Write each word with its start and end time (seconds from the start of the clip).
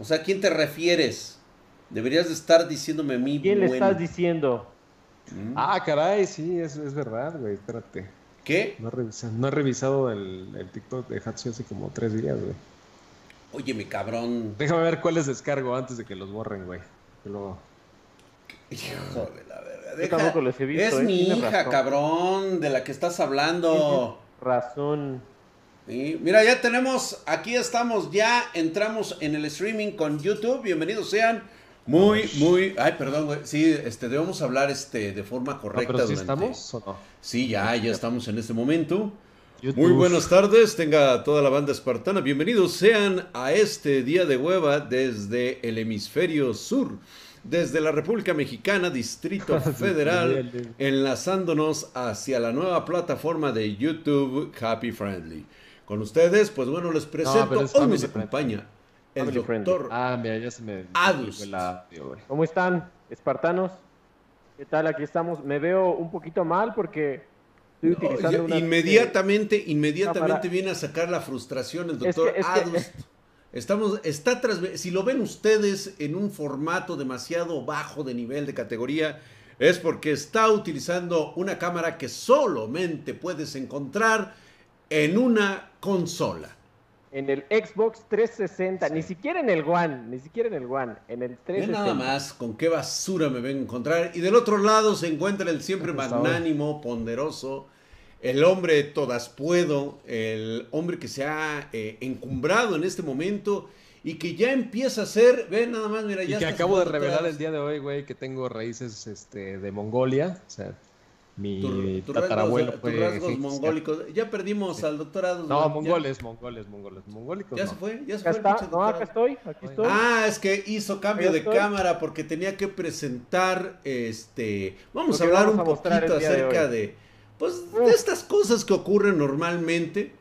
O 0.00 0.04
sea, 0.04 0.18
¿a 0.18 0.22
quién 0.22 0.40
te 0.40 0.48
refieres? 0.48 1.38
Deberías 1.90 2.28
de 2.28 2.34
estar 2.34 2.66
diciéndome 2.66 3.14
a 3.14 3.18
mí. 3.18 3.40
¿Quién 3.42 3.60
le 3.60 3.66
estás 3.66 3.98
diciendo? 3.98 4.66
Mm. 5.30 5.52
Ah, 5.56 5.82
caray, 5.84 6.26
sí, 6.26 6.58
es, 6.58 6.76
es 6.76 6.94
verdad, 6.94 7.38
güey, 7.38 7.54
espérate. 7.54 8.08
¿Qué? 8.44 8.76
No 8.78 8.88
he 8.88 8.90
revisado, 8.90 9.32
no 9.34 9.48
he 9.48 9.50
revisado 9.50 10.10
el, 10.10 10.48
el 10.56 10.68
TikTok 10.70 11.08
de 11.08 11.22
Hatsu 11.24 11.50
hace 11.50 11.64
como 11.64 11.90
tres 11.92 12.14
días, 12.14 12.40
güey. 12.40 12.54
Oye, 13.52 13.74
mi 13.74 13.84
cabrón. 13.84 14.54
Déjame 14.56 14.82
ver 14.82 15.00
cuáles 15.00 15.26
descargo 15.26 15.76
antes 15.76 15.96
de 15.98 16.04
que 16.04 16.14
los 16.14 16.30
borren, 16.30 16.66
güey. 16.66 16.80
Luego... 17.24 17.58
Hijo 18.70 19.30
de 19.34 19.44
la 19.48 19.60
verga. 19.60 19.94
Deja... 19.96 20.86
es 20.86 20.94
¿eh? 20.94 21.02
mi 21.02 21.22
hija, 21.22 21.68
cabrón, 21.68 22.60
de 22.60 22.70
la 22.70 22.84
que 22.84 22.92
estás 22.92 23.18
hablando. 23.20 24.20
Razón. 24.40 25.20
Mira, 25.86 26.44
ya 26.44 26.60
tenemos, 26.60 27.18
aquí 27.26 27.56
estamos, 27.56 28.10
ya 28.12 28.44
entramos 28.54 29.16
en 29.20 29.34
el 29.34 29.44
streaming 29.46 29.92
con 29.92 30.20
YouTube. 30.20 30.62
Bienvenidos 30.62 31.10
sean. 31.10 31.42
Muy, 31.86 32.30
muy, 32.36 32.74
ay, 32.78 32.94
perdón, 32.98 33.26
güey. 33.26 33.40
Sí, 33.44 33.64
este, 33.64 34.08
debemos 34.08 34.42
hablar 34.42 34.70
este, 34.70 35.12
de 35.12 35.24
forma 35.24 35.58
correcta. 35.58 35.92
¿pero 35.92 36.10
estamos 36.10 36.76
Sí, 37.20 37.48
ya, 37.48 37.74
ya 37.76 37.90
estamos 37.90 38.28
en 38.28 38.38
este 38.38 38.52
momento. 38.52 39.12
Muy 39.74 39.92
buenas 39.92 40.28
tardes, 40.28 40.76
tenga 40.76 41.24
toda 41.24 41.42
la 41.42 41.48
banda 41.48 41.72
espartana. 41.72 42.20
Bienvenidos 42.20 42.72
sean 42.72 43.28
a 43.32 43.52
este 43.52 44.02
día 44.02 44.24
de 44.24 44.36
hueva 44.36 44.80
desde 44.80 45.66
el 45.68 45.78
hemisferio 45.78 46.54
sur, 46.54 46.98
desde 47.42 47.80
la 47.80 47.90
República 47.90 48.32
Mexicana, 48.32 48.90
Distrito 48.90 49.60
Federal, 49.78 50.74
enlazándonos 50.78 51.90
hacia 51.94 52.38
la 52.38 52.52
nueva 52.52 52.84
plataforma 52.84 53.52
de 53.52 53.76
YouTube 53.76 54.52
Happy 54.60 54.92
Friendly. 54.92 55.44
Con 55.90 56.00
ustedes, 56.02 56.50
pues 56.50 56.68
bueno, 56.68 56.92
les 56.92 57.04
presento, 57.04 57.66
hoy 57.74 57.88
nos 57.88 58.04
acompaña 58.04 58.64
el 59.12 59.34
doctor 59.34 59.88
Ah, 59.90 60.16
mira, 60.22 60.38
ya 60.38 60.48
se 60.48 60.62
me... 60.62 60.84
¿Cómo 62.28 62.44
están, 62.44 62.88
espartanos? 63.10 63.72
¿Qué 64.56 64.66
tal? 64.66 64.86
Aquí 64.86 65.02
estamos. 65.02 65.42
Me 65.42 65.58
veo 65.58 65.90
un 65.90 66.12
poquito 66.12 66.44
mal 66.44 66.74
porque 66.76 67.24
estoy 67.74 67.90
utilizando 67.90 68.44
una... 68.44 68.56
Inmediatamente, 68.56 69.64
inmediatamente 69.66 70.48
viene 70.48 70.70
a 70.70 70.76
sacar 70.76 71.10
la 71.10 71.22
frustración 71.22 71.90
el 71.90 71.98
doctor 71.98 72.34
es 72.36 72.92
Estamos, 73.52 73.98
está 74.04 74.40
tras, 74.40 74.60
si 74.76 74.92
lo 74.92 75.02
ven 75.02 75.20
ustedes 75.20 75.96
en 75.98 76.14
un 76.14 76.30
formato 76.30 76.96
demasiado 76.96 77.64
bajo 77.64 78.04
de 78.04 78.14
nivel 78.14 78.46
de 78.46 78.54
categoría, 78.54 79.20
es 79.58 79.80
porque 79.80 80.12
está 80.12 80.52
utilizando 80.52 81.32
una 81.34 81.58
cámara 81.58 81.98
que 81.98 82.08
solamente 82.08 83.12
puedes 83.12 83.56
encontrar 83.56 84.36
en 84.90 85.16
una 85.16 85.70
consola. 85.80 86.56
En 87.12 87.28
el 87.28 87.44
Xbox 87.48 88.04
360, 88.08 88.88
ni 88.90 89.02
siquiera 89.02 89.40
en 89.40 89.50
el 89.50 89.64
One, 89.64 90.02
ni 90.08 90.20
siquiera 90.20 90.48
en 90.48 90.54
el 90.54 90.66
One, 90.66 90.94
en 91.08 91.22
el 91.22 91.38
360. 91.38 91.72
nada 91.72 91.94
más 91.94 92.32
con 92.32 92.56
qué 92.56 92.68
basura 92.68 93.28
me 93.28 93.40
ven 93.40 93.56
a 93.56 93.60
encontrar. 93.62 94.12
Y 94.14 94.20
del 94.20 94.36
otro 94.36 94.58
lado 94.58 94.94
se 94.94 95.08
encuentra 95.08 95.50
el 95.50 95.62
siempre 95.62 95.92
magnánimo, 95.92 96.80
ponderoso, 96.80 97.66
el 98.20 98.44
hombre 98.44 98.84
todas 98.84 99.28
puedo, 99.28 99.98
el 100.06 100.68
hombre 100.70 100.98
que 100.98 101.08
se 101.08 101.24
ha 101.24 101.68
eh, 101.72 101.96
encumbrado 102.00 102.76
en 102.76 102.84
este 102.84 103.02
momento 103.02 103.68
y 104.04 104.14
que 104.14 104.36
ya 104.36 104.52
empieza 104.52 105.02
a 105.02 105.06
ser, 105.06 105.48
ven 105.50 105.72
nada 105.72 105.88
más, 105.88 106.04
mira, 106.04 106.22
ya. 106.22 106.36
Y 106.36 106.38
que 106.38 106.46
acabo 106.46 106.78
de 106.78 106.84
revelar 106.84 107.26
el 107.26 107.36
día 107.38 107.50
de 107.50 107.58
hoy, 107.58 107.78
güey, 107.78 108.06
que 108.06 108.14
tengo 108.14 108.48
raíces 108.48 109.08
este, 109.08 109.58
de 109.58 109.72
Mongolia, 109.72 110.40
o 110.46 110.50
sea, 110.50 110.74
mi 111.36 112.02
tatarabuelo 112.02 112.72
fue 112.72 112.92
rasgos 112.96 113.38
mongólicos. 113.38 113.98
Ya 114.12 114.30
perdimos 114.30 114.84
al 114.84 114.98
doctor 114.98 115.26
Adams. 115.26 115.48
No, 115.48 115.68
mongoles, 115.68 116.22
mongoles, 116.22 116.68
mongoles, 116.68 117.06
mongólicos. 117.06 117.58
Ya 117.58 117.66
se 117.66 117.74
fue, 117.74 118.02
ya 118.06 118.18
se 118.18 118.24
fue. 118.24 118.32
Está? 118.32 118.68
No, 118.70 118.84
acá 118.84 119.04
estoy, 119.04 119.38
aquí 119.44 119.66
estoy. 119.66 119.86
Ah, 119.88 120.24
es 120.28 120.38
que 120.38 120.62
hizo 120.66 121.00
cambio 121.00 121.32
de 121.32 121.42
cámara 121.44 121.98
porque 121.98 122.24
tenía 122.24 122.56
que 122.56 122.68
presentar, 122.68 123.80
este, 123.84 124.76
vamos 124.92 125.20
a 125.20 125.24
hablar 125.24 125.48
un 125.48 125.64
poquito 125.64 126.16
acerca 126.16 126.68
de, 126.68 126.94
pues, 127.38 127.72
de 127.72 127.90
estas 127.90 128.22
cosas 128.22 128.64
que 128.64 128.74
ocurren 128.74 129.16
normalmente, 129.18 130.12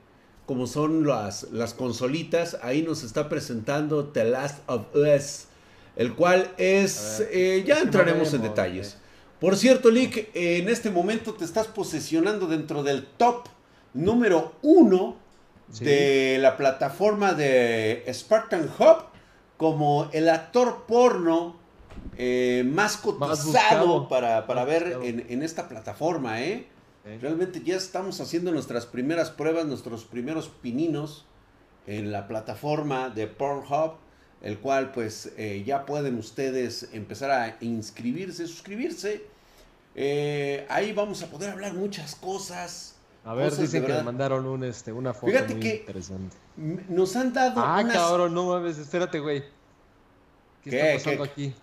como 0.46 0.68
son 0.68 1.06
las, 1.06 1.44
las 1.52 1.74
consolitas. 1.74 2.58
Ahí 2.62 2.82
nos 2.82 3.04
está 3.04 3.28
presentando 3.30 4.06
The 4.06 4.24
Last 4.26 4.60
of 4.68 4.96
Us, 4.96 5.48
el 5.96 6.14
cual 6.16 6.50
es, 6.58 7.22
eh, 7.32 7.64
ya 7.68 7.82
entraremos 7.82 8.34
en 8.34 8.44
detalles. 8.44 8.98
Por 9.40 9.56
cierto, 9.56 9.90
Lick, 9.90 10.32
en 10.34 10.68
este 10.68 10.90
momento 10.90 11.34
te 11.34 11.46
estás 11.46 11.68
posesionando 11.68 12.48
dentro 12.48 12.84
del 12.84 13.06
top 13.06 13.48
número 13.94 14.54
uno 14.62 15.16
de 15.80 16.38
la 16.40 16.58
plataforma 16.58 17.34
de 17.34 18.04
Spartan 18.12 18.70
Hub 18.78 19.06
como 19.56 20.10
el 20.12 20.28
actor 20.30 20.84
porno 20.88 21.56
eh, 22.18 22.66
más 22.68 22.98
cotizado 22.98 24.10
para, 24.10 24.66
ver 24.66 24.98
en, 25.04 25.44
esta 25.44 25.70
plataforma, 25.70 26.42
¿eh? 26.42 26.68
Realmente 27.22 27.62
ya 27.64 27.78
estamos 27.78 28.20
haciendo 28.20 28.52
nuestras 28.52 28.86
primeras 28.86 29.32
pruebas, 29.32 29.66
nuestros 29.66 30.04
primeros 30.04 30.50
pininos 30.50 31.26
en 31.88 32.12
la 32.12 32.28
plataforma 32.28 33.10
de 33.10 33.28
Pornhub, 33.28 33.94
el 34.42 34.60
cual 34.60 34.92
pues 34.92 35.32
eh, 35.38 35.64
ya 35.66 35.86
pueden 35.86 36.18
ustedes 36.18 36.90
empezar 36.94 37.32
a 37.32 37.58
inscribirse, 37.62 38.48
suscribirse 38.48 39.24
eh, 39.96 40.66
ahí 40.70 40.94
vamos 40.94 41.22
a 41.24 41.28
poder 41.28 41.50
hablar 41.52 41.74
muchas 41.74 42.16
cosas. 42.16 42.96
A 43.26 43.34
ver, 43.34 43.54
dicen 43.54 43.86
que 43.86 43.94
me 43.94 44.04
mandaron 44.04 44.46
un, 44.46 44.64
este, 44.64 44.94
una 44.94 45.14
foto 45.14 45.28
Fíjate 45.28 45.54
muy 45.54 45.62
que 45.62 45.76
interesante. 45.76 46.38
Nos 46.56 47.16
han 47.16 47.34
dado. 47.34 47.60
Ah, 47.62 47.84
cabrón, 47.92 48.34
no 48.34 48.46
mames, 48.46 48.78
espérate, 48.78 49.20
güey. 49.20 49.44
¿Qué, 50.64 50.70
está 50.70 51.04
pasando 51.04 51.24
aquí? 51.26 51.54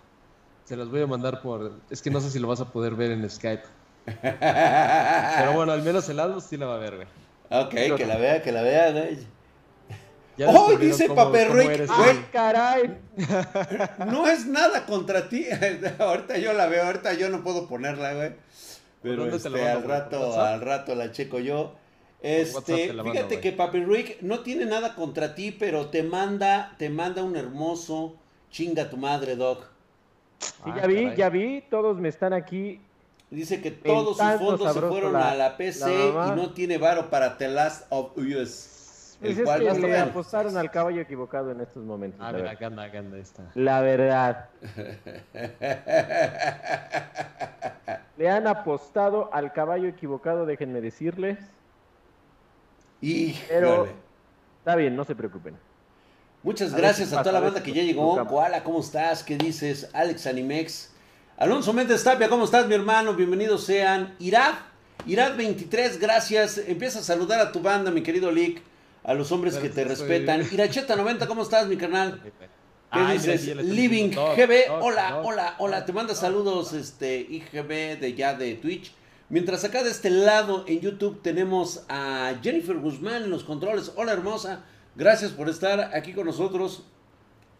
Se 0.64 0.76
los 0.76 0.90
voy 0.90 1.02
a 1.02 1.06
mandar 1.06 1.40
por. 1.40 1.80
Es 1.88 2.02
que 2.02 2.10
no 2.10 2.20
sé 2.20 2.30
si 2.30 2.38
lo 2.38 2.48
vas 2.48 2.60
a 2.60 2.70
poder 2.70 2.94
ver 2.94 3.12
en 3.12 3.28
Skype. 3.28 3.62
Pero 4.04 5.52
bueno, 5.54 5.72
al 5.72 5.82
menos 5.82 6.08
el 6.08 6.20
Atlas 6.20 6.46
sí 6.46 6.56
la 6.56 6.66
va 6.66 6.74
a 6.74 6.78
ver, 6.78 6.96
güey. 6.96 7.08
Ok, 7.50 7.96
que 7.96 8.06
la 8.06 8.16
vea, 8.16 8.42
que 8.42 8.52
la 8.52 8.62
vea, 8.62 8.90
güey. 8.92 9.18
¡Oh! 10.46 10.76
Dice 10.76 11.08
Paperrick, 11.08 11.86
güey. 11.86 12.24
caray! 12.32 12.98
No 14.06 14.26
es 14.28 14.46
nada 14.46 14.84
contra 14.84 15.28
ti. 15.28 15.46
ahorita 15.98 16.36
yo 16.38 16.52
la 16.52 16.66
veo, 16.66 16.84
ahorita 16.84 17.14
yo 17.14 17.30
no 17.30 17.42
puedo 17.42 17.66
ponerla, 17.66 18.14
güey. 18.14 18.32
Pero 19.02 19.26
este, 19.26 19.68
al 19.68 19.84
rato, 19.84 20.40
al 20.40 20.60
rato 20.60 20.94
la 20.94 21.12
checo 21.12 21.38
yo. 21.38 21.74
Este, 22.22 22.92
fíjate 22.92 23.40
que 23.40 23.52
Papi 23.52 23.84
Rick 23.84 24.22
no 24.22 24.40
tiene 24.40 24.64
nada 24.64 24.94
contra 24.94 25.34
ti, 25.34 25.52
pero 25.52 25.86
te 25.90 26.02
manda, 26.02 26.74
te 26.78 26.90
manda 26.90 27.22
un 27.22 27.36
hermoso 27.36 28.16
chinga 28.50 28.90
tu 28.90 28.96
madre, 28.96 29.36
Doc. 29.36 29.66
Sí, 30.38 30.50
ya 30.66 30.82
ah, 30.82 30.86
vi, 30.86 31.14
ya 31.14 31.28
vi, 31.28 31.62
todos 31.70 31.98
me 31.98 32.08
están 32.08 32.32
aquí. 32.32 32.80
Dice 33.30 33.60
que 33.60 33.70
todos 33.70 34.16
sus 34.16 34.32
fondos 34.38 34.72
se 34.72 34.80
fueron 34.80 35.16
a 35.16 35.34
la 35.34 35.56
PC 35.56 35.90
y 35.90 36.36
no 36.36 36.52
tiene 36.52 36.78
varo 36.78 37.10
para 37.10 37.36
The 37.38 37.48
Last 37.48 37.86
of 37.90 38.16
Us. 38.16 38.75
El 39.22 39.44
cual 39.44 39.66
es 39.66 39.78
que 39.78 39.86
le 39.86 39.98
apostaron 39.98 40.56
al 40.56 40.70
caballo 40.70 41.00
equivocado 41.00 41.50
en 41.50 41.60
estos 41.60 41.84
momentos. 41.84 42.20
A 42.20 42.32
ver, 42.32 42.46
acá 42.46 42.66
anda, 42.66 42.84
acá 42.84 42.98
anda, 42.98 43.18
está. 43.18 43.44
La 43.54 43.80
verdad. 43.80 44.48
le 48.18 48.28
han 48.28 48.46
apostado 48.46 49.30
al 49.32 49.52
caballo 49.52 49.88
equivocado, 49.88 50.44
déjenme 50.44 50.80
decirles. 50.80 51.38
y 53.00 53.34
Pero 53.48 53.88
está 54.58 54.76
bien, 54.76 54.94
no 54.94 55.04
se 55.04 55.14
preocupen. 55.14 55.56
Muchas 56.42 56.74
gracias 56.74 57.12
a 57.12 57.22
toda 57.22 57.32
la 57.32 57.40
banda 57.40 57.62
que 57.62 57.72
ya 57.72 57.82
llegó. 57.82 58.24
Koala, 58.26 58.62
¿cómo 58.62 58.80
estás? 58.80 59.24
¿Qué 59.24 59.36
dices? 59.36 59.90
Alex 59.94 60.26
Animex. 60.26 60.92
Alonso 61.38 61.72
Méndez 61.72 62.04
Tapia, 62.04 62.28
¿cómo 62.28 62.44
estás, 62.44 62.66
mi 62.66 62.74
hermano? 62.74 63.14
Bienvenidos 63.14 63.64
sean. 63.64 64.14
Irad, 64.18 64.54
Irad 65.06 65.36
23, 65.36 65.98
gracias. 65.98 66.58
Empieza 66.58 67.00
a 67.00 67.02
saludar 67.02 67.40
a 67.40 67.50
tu 67.50 67.60
banda, 67.60 67.90
mi 67.90 68.02
querido 68.02 68.30
Lick 68.30 68.62
a 69.06 69.14
los 69.14 69.30
hombres 69.30 69.56
que 69.56 69.70
te 69.70 69.84
respetan. 69.84 70.44
Iracheta 70.50 70.96
90, 70.96 71.28
¿cómo 71.28 71.42
estás, 71.42 71.68
mi 71.68 71.76
carnal? 71.76 72.20
¿Qué 72.92 73.12
dices? 73.12 73.46
Living 73.56 74.10
GB, 74.10 74.80
hola, 74.80 75.20
hola, 75.22 75.54
hola, 75.58 75.86
te 75.86 75.92
manda 75.92 76.14
saludos 76.14 76.72
este 76.72 77.20
IGB 77.20 78.00
de 78.00 78.14
ya 78.16 78.34
de 78.34 78.54
Twitch. 78.54 78.92
Mientras 79.28 79.62
acá 79.62 79.84
de 79.84 79.90
este 79.90 80.10
lado 80.10 80.64
en 80.66 80.80
YouTube 80.80 81.22
tenemos 81.22 81.84
a 81.88 82.34
Jennifer 82.42 82.76
Guzmán 82.78 83.22
en 83.22 83.30
los 83.30 83.44
controles. 83.44 83.92
Hola 83.94 84.12
hermosa, 84.12 84.64
gracias 84.96 85.30
por 85.30 85.48
estar 85.48 85.94
aquí 85.94 86.12
con 86.12 86.26
nosotros 86.26 86.82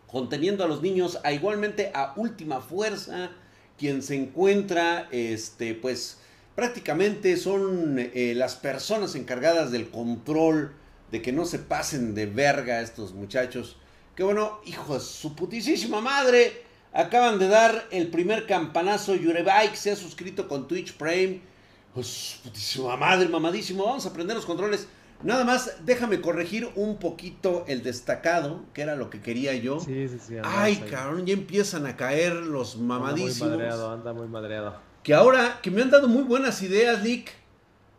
conteniendo 0.08 0.64
a 0.64 0.68
los 0.68 0.82
niños, 0.82 1.20
a 1.22 1.32
igualmente 1.32 1.92
a 1.94 2.12
Última 2.16 2.60
Fuerza, 2.60 3.30
quien 3.78 4.02
se 4.02 4.16
encuentra, 4.16 5.06
este, 5.12 5.74
pues 5.74 6.18
prácticamente 6.56 7.36
son 7.36 7.98
eh, 7.98 8.32
las 8.34 8.56
personas 8.56 9.14
encargadas 9.14 9.70
del 9.70 9.90
control 9.90 10.72
de 11.10 11.22
que 11.22 11.32
no 11.32 11.44
se 11.44 11.58
pasen 11.58 12.14
de 12.14 12.26
verga 12.26 12.80
estos 12.80 13.12
muchachos. 13.12 13.76
Que 14.14 14.22
bueno, 14.22 14.60
hijo 14.64 14.94
de 14.94 15.00
su 15.00 15.34
putísima 15.34 16.00
madre. 16.00 16.64
Acaban 16.92 17.38
de 17.38 17.48
dar 17.48 17.86
el 17.90 18.08
primer 18.08 18.46
campanazo. 18.46 19.14
Yurebike 19.14 19.76
se 19.76 19.90
ha 19.90 19.96
suscrito 19.96 20.48
con 20.48 20.66
Twitch 20.66 20.94
Prime. 20.94 21.40
Pues 21.94 22.40
putísima 22.42 22.96
madre, 22.96 23.28
mamadísimo. 23.28 23.84
Vamos 23.84 24.06
a 24.06 24.08
aprender 24.08 24.36
los 24.36 24.46
controles. 24.46 24.88
Nada 25.22 25.44
más, 25.44 25.76
déjame 25.84 26.20
corregir 26.20 26.68
un 26.74 26.98
poquito 26.98 27.64
el 27.68 27.82
destacado, 27.82 28.64
que 28.74 28.82
era 28.82 28.96
lo 28.96 29.08
que 29.08 29.20
quería 29.20 29.54
yo. 29.54 29.80
Sí, 29.80 30.08
sí, 30.08 30.18
sí. 30.26 30.34
Ay, 30.42 30.76
cabrón, 30.90 31.24
ya 31.26 31.32
empiezan 31.32 31.86
a 31.86 31.96
caer 31.96 32.34
los 32.34 32.76
mamadísimos. 32.76 33.42
Anda 33.42 33.48
muy 33.48 33.56
madreado, 33.56 33.92
anda 33.92 34.12
muy 34.12 34.28
madreado. 34.28 34.76
Que 35.02 35.14
ahora, 35.14 35.60
que 35.62 35.70
me 35.70 35.82
han 35.82 35.90
dado 35.90 36.08
muy 36.08 36.22
buenas 36.22 36.60
ideas, 36.62 37.02
Lick. 37.02 37.32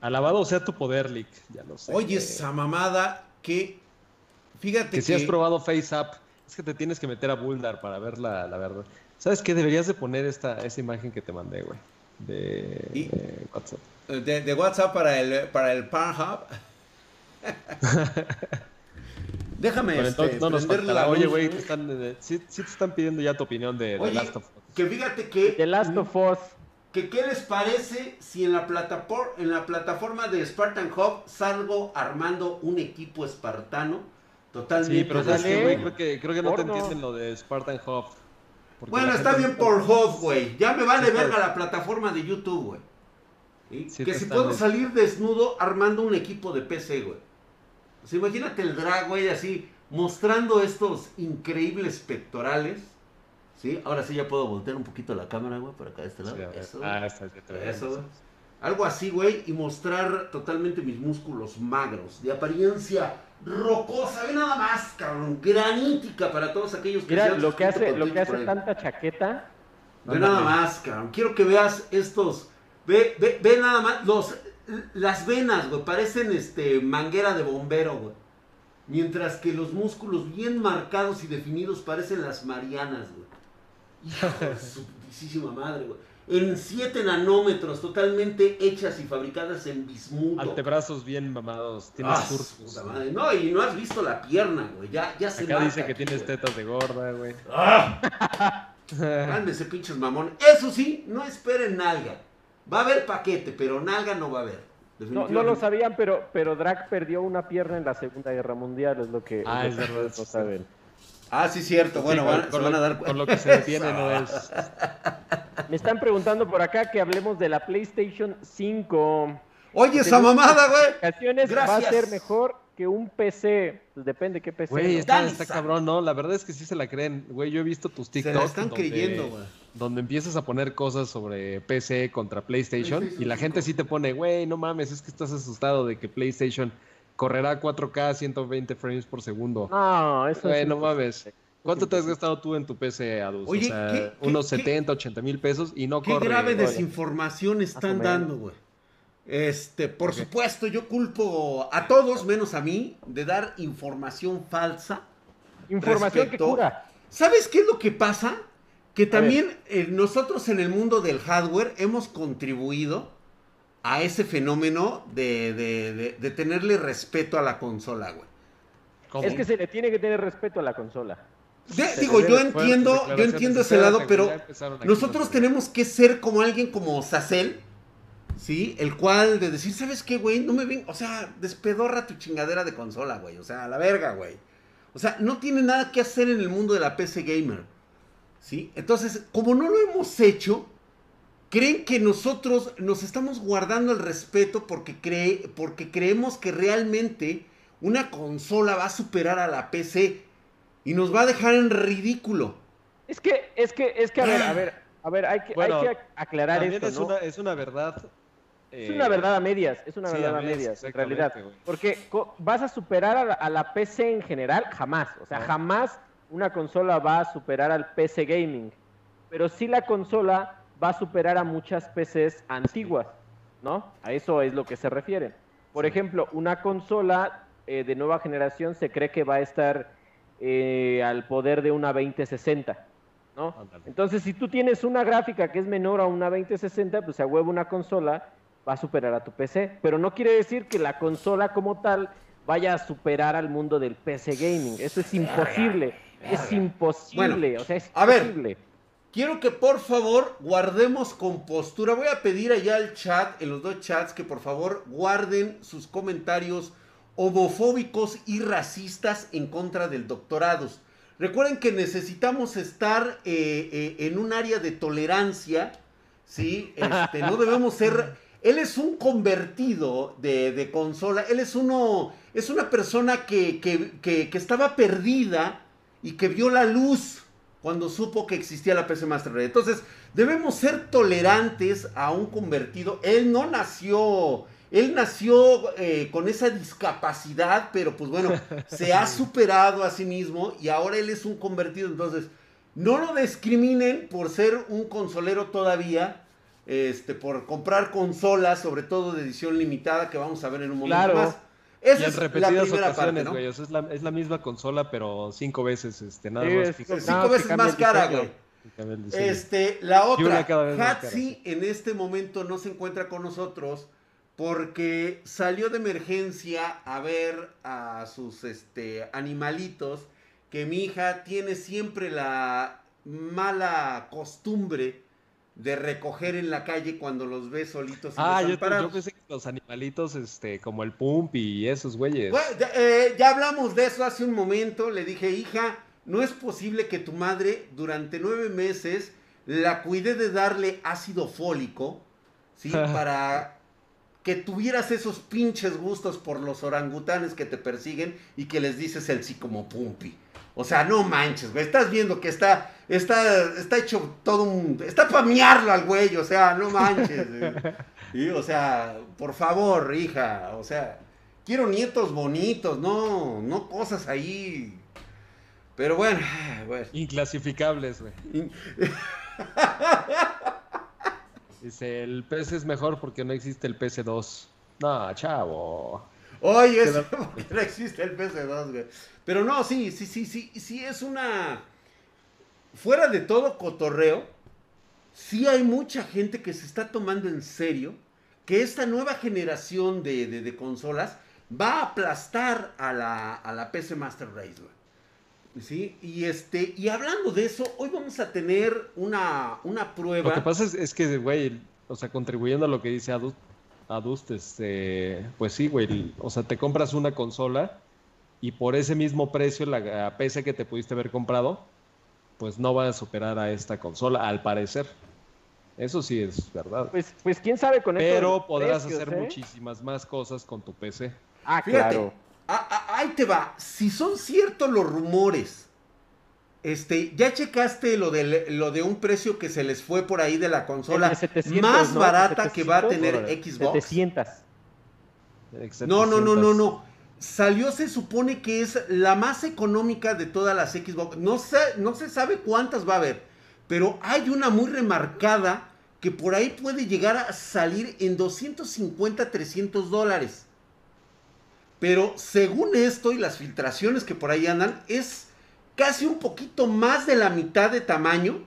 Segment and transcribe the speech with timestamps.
[0.01, 1.27] Alabado sea tu poder, Lick.
[1.53, 1.93] Ya lo sé.
[1.93, 3.79] Oye, esa mamada que.
[4.59, 4.97] Fíjate que.
[4.97, 6.15] Que si has probado FaceApp,
[6.47, 8.85] es que te tienes que meter a Bulldar para ver la, verdad.
[9.17, 9.53] ¿Sabes qué?
[9.53, 11.77] Deberías de poner esta, esa imagen que te mandé, güey.
[12.19, 13.09] De,
[13.53, 13.79] WhatsApp.
[14.07, 16.39] De, WhatsApp para el, para el Pornhub.
[19.59, 23.97] Déjame este, no nos Oye, güey, eh, sí, te están pidiendo ya tu opinión de
[23.97, 24.49] The Last of Us.
[24.75, 25.51] Que fíjate que.
[25.53, 26.37] The Last of Us.
[26.97, 31.91] Que qué les parece si en la, plataforma, en la plataforma de Spartan Hub salgo
[31.93, 33.99] armando un equipo espartano
[34.51, 34.97] totalmente.
[34.97, 37.79] Sí, pero sabes que, güey, creo que, creo que no te entienden lo de Spartan
[37.85, 38.05] Hub.
[38.87, 40.57] Bueno, está bien por Hub, güey.
[40.57, 42.79] Ya me vale verga la plataforma de YouTube,
[43.69, 43.87] güey.
[43.89, 47.19] que si puedo salir desnudo armando un equipo de PC, güey.
[48.03, 52.79] O sea, imagínate el drag, güey, así, mostrando estos increíbles pectorales.
[53.57, 53.81] ¿Sí?
[53.83, 56.37] Ahora sí ya puedo voltear un poquito la cámara, güey, para acá de este lado.
[56.51, 57.25] eso, ah, está,
[57.63, 58.03] eso,
[58.61, 64.93] Algo así, güey, y mostrar totalmente mis músculos magros, de apariencia rocosa, ve nada más,
[64.97, 69.49] cabrón, granítica para todos aquellos que Mira, lo que hace, lo que hace tanta chaqueta.
[70.05, 71.09] Ve nada más, cabrón.
[71.11, 72.49] Quiero que veas estos.
[72.85, 74.35] Ve, ve, ve nada más los
[74.93, 78.13] las venas, güey, parecen este manguera de bombero, güey.
[78.87, 83.26] Mientras que los músculos bien marcados y definidos parecen las marianas, güey.
[84.05, 85.99] Hijo de su putísima madre, güey.
[86.29, 90.41] En 7 nanómetros, totalmente hechas y fabricadas en bismuto.
[90.41, 93.03] Antebrazos bien mamados, tienes ah.
[93.13, 94.89] No, y no has visto la pierna, güey.
[94.89, 97.33] Ya, ya se Acá dice que tienes tetas de gorda, güey.
[97.49, 98.73] ¡Ah!
[99.47, 100.33] ese pinches mamón.
[100.53, 102.19] Eso sí, no esperen nalga.
[102.71, 104.59] Va a haber paquete, pero nalga no va a haber.
[104.99, 108.99] No, no, lo sabían, pero, pero Drac perdió una pierna en la Segunda Guerra Mundial,
[108.99, 110.65] es lo que, ah, es verdad, no saben.
[111.29, 112.01] Ah, sí, cierto.
[112.01, 114.51] Bueno, van, se van a dar Por lo que se detiene no es.
[115.69, 119.41] Me están preguntando por acá que hablemos de la PlayStation 5.
[119.73, 121.13] Oye, esa mamada, güey.
[121.55, 124.71] Va a ser mejor que un PC, pues depende qué PC.
[124.71, 125.99] Güey, está, cabrón, ¿no?
[125.99, 127.25] La verdad es que sí se la creen.
[127.29, 128.39] Güey, yo he visto tus TikToks.
[128.39, 129.43] Se están creyendo, güey.
[129.73, 134.13] Donde empiezas a poner cosas sobre PC contra PlayStation, y la gente sí te pone,
[134.13, 136.71] güey, no mames, es que estás asustado de que PlayStation
[137.17, 139.67] correrá 4K 120 frames por segundo.
[139.69, 141.29] No, eso Güey, no mames.
[141.63, 143.49] ¿Cuánto te has gastado tú en tu PC, Adus?
[143.49, 146.19] Oye, o sea, unos 70, 80 mil pesos y no corre.
[146.19, 148.55] Qué grave desinformación están dando, güey.
[149.25, 155.01] Este, por supuesto, yo culpo a todos, menos a mí, de dar información falsa.
[155.67, 156.85] Información que cura.
[157.09, 158.37] ¿Sabes qué es lo que pasa?
[158.93, 163.11] Que también eh, nosotros en el mundo del hardware hemos contribuido
[163.83, 169.25] a ese fenómeno de, de, tenerle respeto a la consola, güey.
[169.25, 171.17] Es que se le tiene que tener respeto a la consola.
[171.99, 174.29] digo, yo entiendo, yo entiendo ese lado, pero
[174.83, 177.61] nosotros tenemos que ser como alguien como Sacel,
[178.37, 178.75] ¿sí?
[178.79, 180.41] El cual de decir, ¿sabes qué, güey?
[180.41, 183.37] No me ven, o sea, despedorra tu chingadera de consola, güey.
[183.37, 184.37] O sea, a la verga, güey.
[184.93, 187.63] O sea, no tiene nada que hacer en el mundo de la PC gamer.
[188.39, 188.71] ¿Sí?
[188.75, 190.67] Entonces, como no lo hemos hecho,
[191.49, 197.45] creen que nosotros nos estamos guardando el respeto porque, cree, porque creemos que realmente
[197.81, 200.21] una consola va a superar a la PC
[200.83, 202.55] y nos va a dejar en ridículo.
[203.07, 204.73] Es que, es que, es que, a ver, a ver,
[205.03, 208.03] a ver, hay que, hay que aclarar esto, es, una, es una verdad
[208.71, 211.33] es una verdad a medias, es una verdad a medias, en realidad.
[211.65, 211.97] Porque
[212.37, 215.07] vas a superar a la, PC en general, jamás.
[215.21, 215.97] O sea, jamás
[216.29, 218.71] una consola va a superar al PC gaming.
[219.29, 223.07] Pero sí la consola va a superar a muchas PCs antiguas,
[223.61, 223.85] ¿no?
[224.03, 225.33] A eso es lo que se refieren.
[225.73, 229.91] Por ejemplo, una consola eh, de nueva generación se cree que va a estar
[230.39, 232.85] eh, al poder de una 2060.
[233.35, 233.53] ¿no?
[233.85, 237.49] Entonces, si tú tienes una gráfica que es menor a una 2060, pues a huevo
[237.49, 238.29] una consola
[238.67, 239.77] va a superar a tu PC.
[239.81, 242.09] Pero no quiere decir que la consola como tal
[242.47, 244.77] vaya a superar al mundo del PC gaming.
[244.79, 245.93] Eso es imposible.
[246.23, 247.57] Es imposible.
[247.59, 248.57] o sea, es a ver,
[249.17, 251.95] quiero que por favor guardemos compostura.
[251.95, 255.87] Voy a pedir allá al chat, en los dos chats, que por favor guarden sus
[255.87, 256.71] comentarios
[257.15, 260.81] homofóbicos y racistas en contra del doctorados.
[261.17, 265.71] Recuerden que necesitamos estar eh, eh, en un área de tolerancia,
[266.27, 266.75] ¿sí?
[266.75, 271.23] Este, no debemos ser él es un convertido de, consola.
[271.27, 272.13] Él es uno.
[272.35, 275.61] Es una persona que, que, estaba perdida
[276.03, 277.23] y que vio la luz
[277.61, 279.81] cuando supo que existía la PC Master Entonces,
[280.13, 282.99] debemos ser tolerantes a un convertido.
[283.03, 288.31] Él no nació él nació eh, con esa discapacidad, pero pues bueno,
[288.67, 291.87] se ha superado a sí mismo y ahora él es un convertido.
[291.87, 292.25] Entonces,
[292.75, 296.23] no lo discriminen por ser un consolero todavía,
[296.65, 300.79] este, por comprar consolas, sobre todo de edición limitada, que vamos a ver en un
[300.79, 301.37] momento más.
[301.81, 303.49] Esa es repetidas la primera ocasiones, parte, ¿no?
[303.49, 306.75] es, la, es, la, misma consola, pero cinco veces, este, nada más.
[306.75, 308.29] cinco veces más cara, güey.
[309.13, 313.87] Este, la otra, Hatsi en este momento no se encuentra con nosotros
[314.35, 320.01] porque salió de emergencia a ver a sus este, animalitos
[320.49, 325.01] que mi hija tiene siempre la mala costumbre
[325.55, 328.13] de recoger en la calle cuando los ve solitos.
[328.17, 332.33] ah, yo, yo, pensé los animalitos, este, como el Pump y esos güeyes.
[332.59, 334.89] ya, eh, ya, hablamos de eso hace un momento.
[334.89, 339.11] Le dije, hija, no es posible que tu madre durante nueve meses
[339.45, 342.01] la cuide de darle ácido fólico,
[342.55, 342.69] ¿sí?
[342.71, 343.57] Para
[344.23, 349.07] que tuvieras esos pinches gustos por los orangutanes que te persiguen y que les dices
[349.09, 350.17] el sí como pumpi.
[350.53, 351.63] O sea, no manches, güey.
[351.63, 354.81] Estás viendo que está, está, está hecho todo un.
[354.85, 357.27] Está para miarlo al güey, o sea, no manches.
[358.13, 360.51] y, o sea, por favor, hija.
[360.57, 360.99] O sea,
[361.45, 364.77] quiero nietos bonitos, no, no cosas ahí
[365.77, 366.19] pero bueno,
[366.91, 368.13] Inclasificables, güey.
[371.61, 374.47] Dice, el PS es mejor porque no existe el PS2.
[374.79, 376.03] No, chavo.
[376.41, 378.85] Oye, eso porque no existe el PS2, güey.
[379.23, 381.61] Pero no, sí, sí, sí, sí, sí es una...
[382.73, 384.25] Fuera de todo cotorreo,
[385.17, 387.95] sí hay mucha gente que se está tomando en serio
[388.45, 391.17] que esta nueva generación de, consolas
[391.49, 394.61] va a aplastar a la, a la PC Master Race.
[395.59, 400.29] Sí, y este, y hablando de eso, hoy vamos a tener una, una prueba.
[400.29, 405.25] Lo que pasa es, que, güey, o sea, contribuyendo a lo que dice Adust, este,
[405.39, 407.79] pues sí, güey, o sea, te compras una consola
[408.39, 411.65] y por ese mismo precio, la PC que te pudiste haber comprado,
[412.37, 414.85] pues no va a superar a esta consola, al parecer.
[415.77, 416.89] Eso sí es verdad.
[416.89, 418.13] Pues, pues quién sabe con eso.
[418.15, 419.21] Pero podrás hacer ¿eh?
[419.21, 421.11] muchísimas más cosas con tu PC.
[421.45, 422.11] Ah, claro.
[422.47, 423.53] Ah, ah, ahí te va.
[423.57, 425.67] Si son ciertos los rumores,
[426.63, 430.37] este, ¿ya checaste lo de, lo de un precio que se les fue por ahí
[430.37, 431.17] de la consola
[431.61, 433.73] más barata que va a tener Xbox?
[433.73, 434.27] 700.
[435.87, 436.83] No, no, no, no, no.
[437.19, 441.17] Salió, se supone que es la más económica de todas las Xbox.
[441.17, 443.23] No, sé, no se sabe cuántas va a haber,
[443.67, 445.69] pero hay una muy remarcada
[445.99, 450.45] que por ahí puede llegar a salir en 250, 300 dólares.
[451.79, 455.27] Pero según esto y las filtraciones que por ahí andan, es
[455.75, 458.43] casi un poquito más de la mitad de tamaño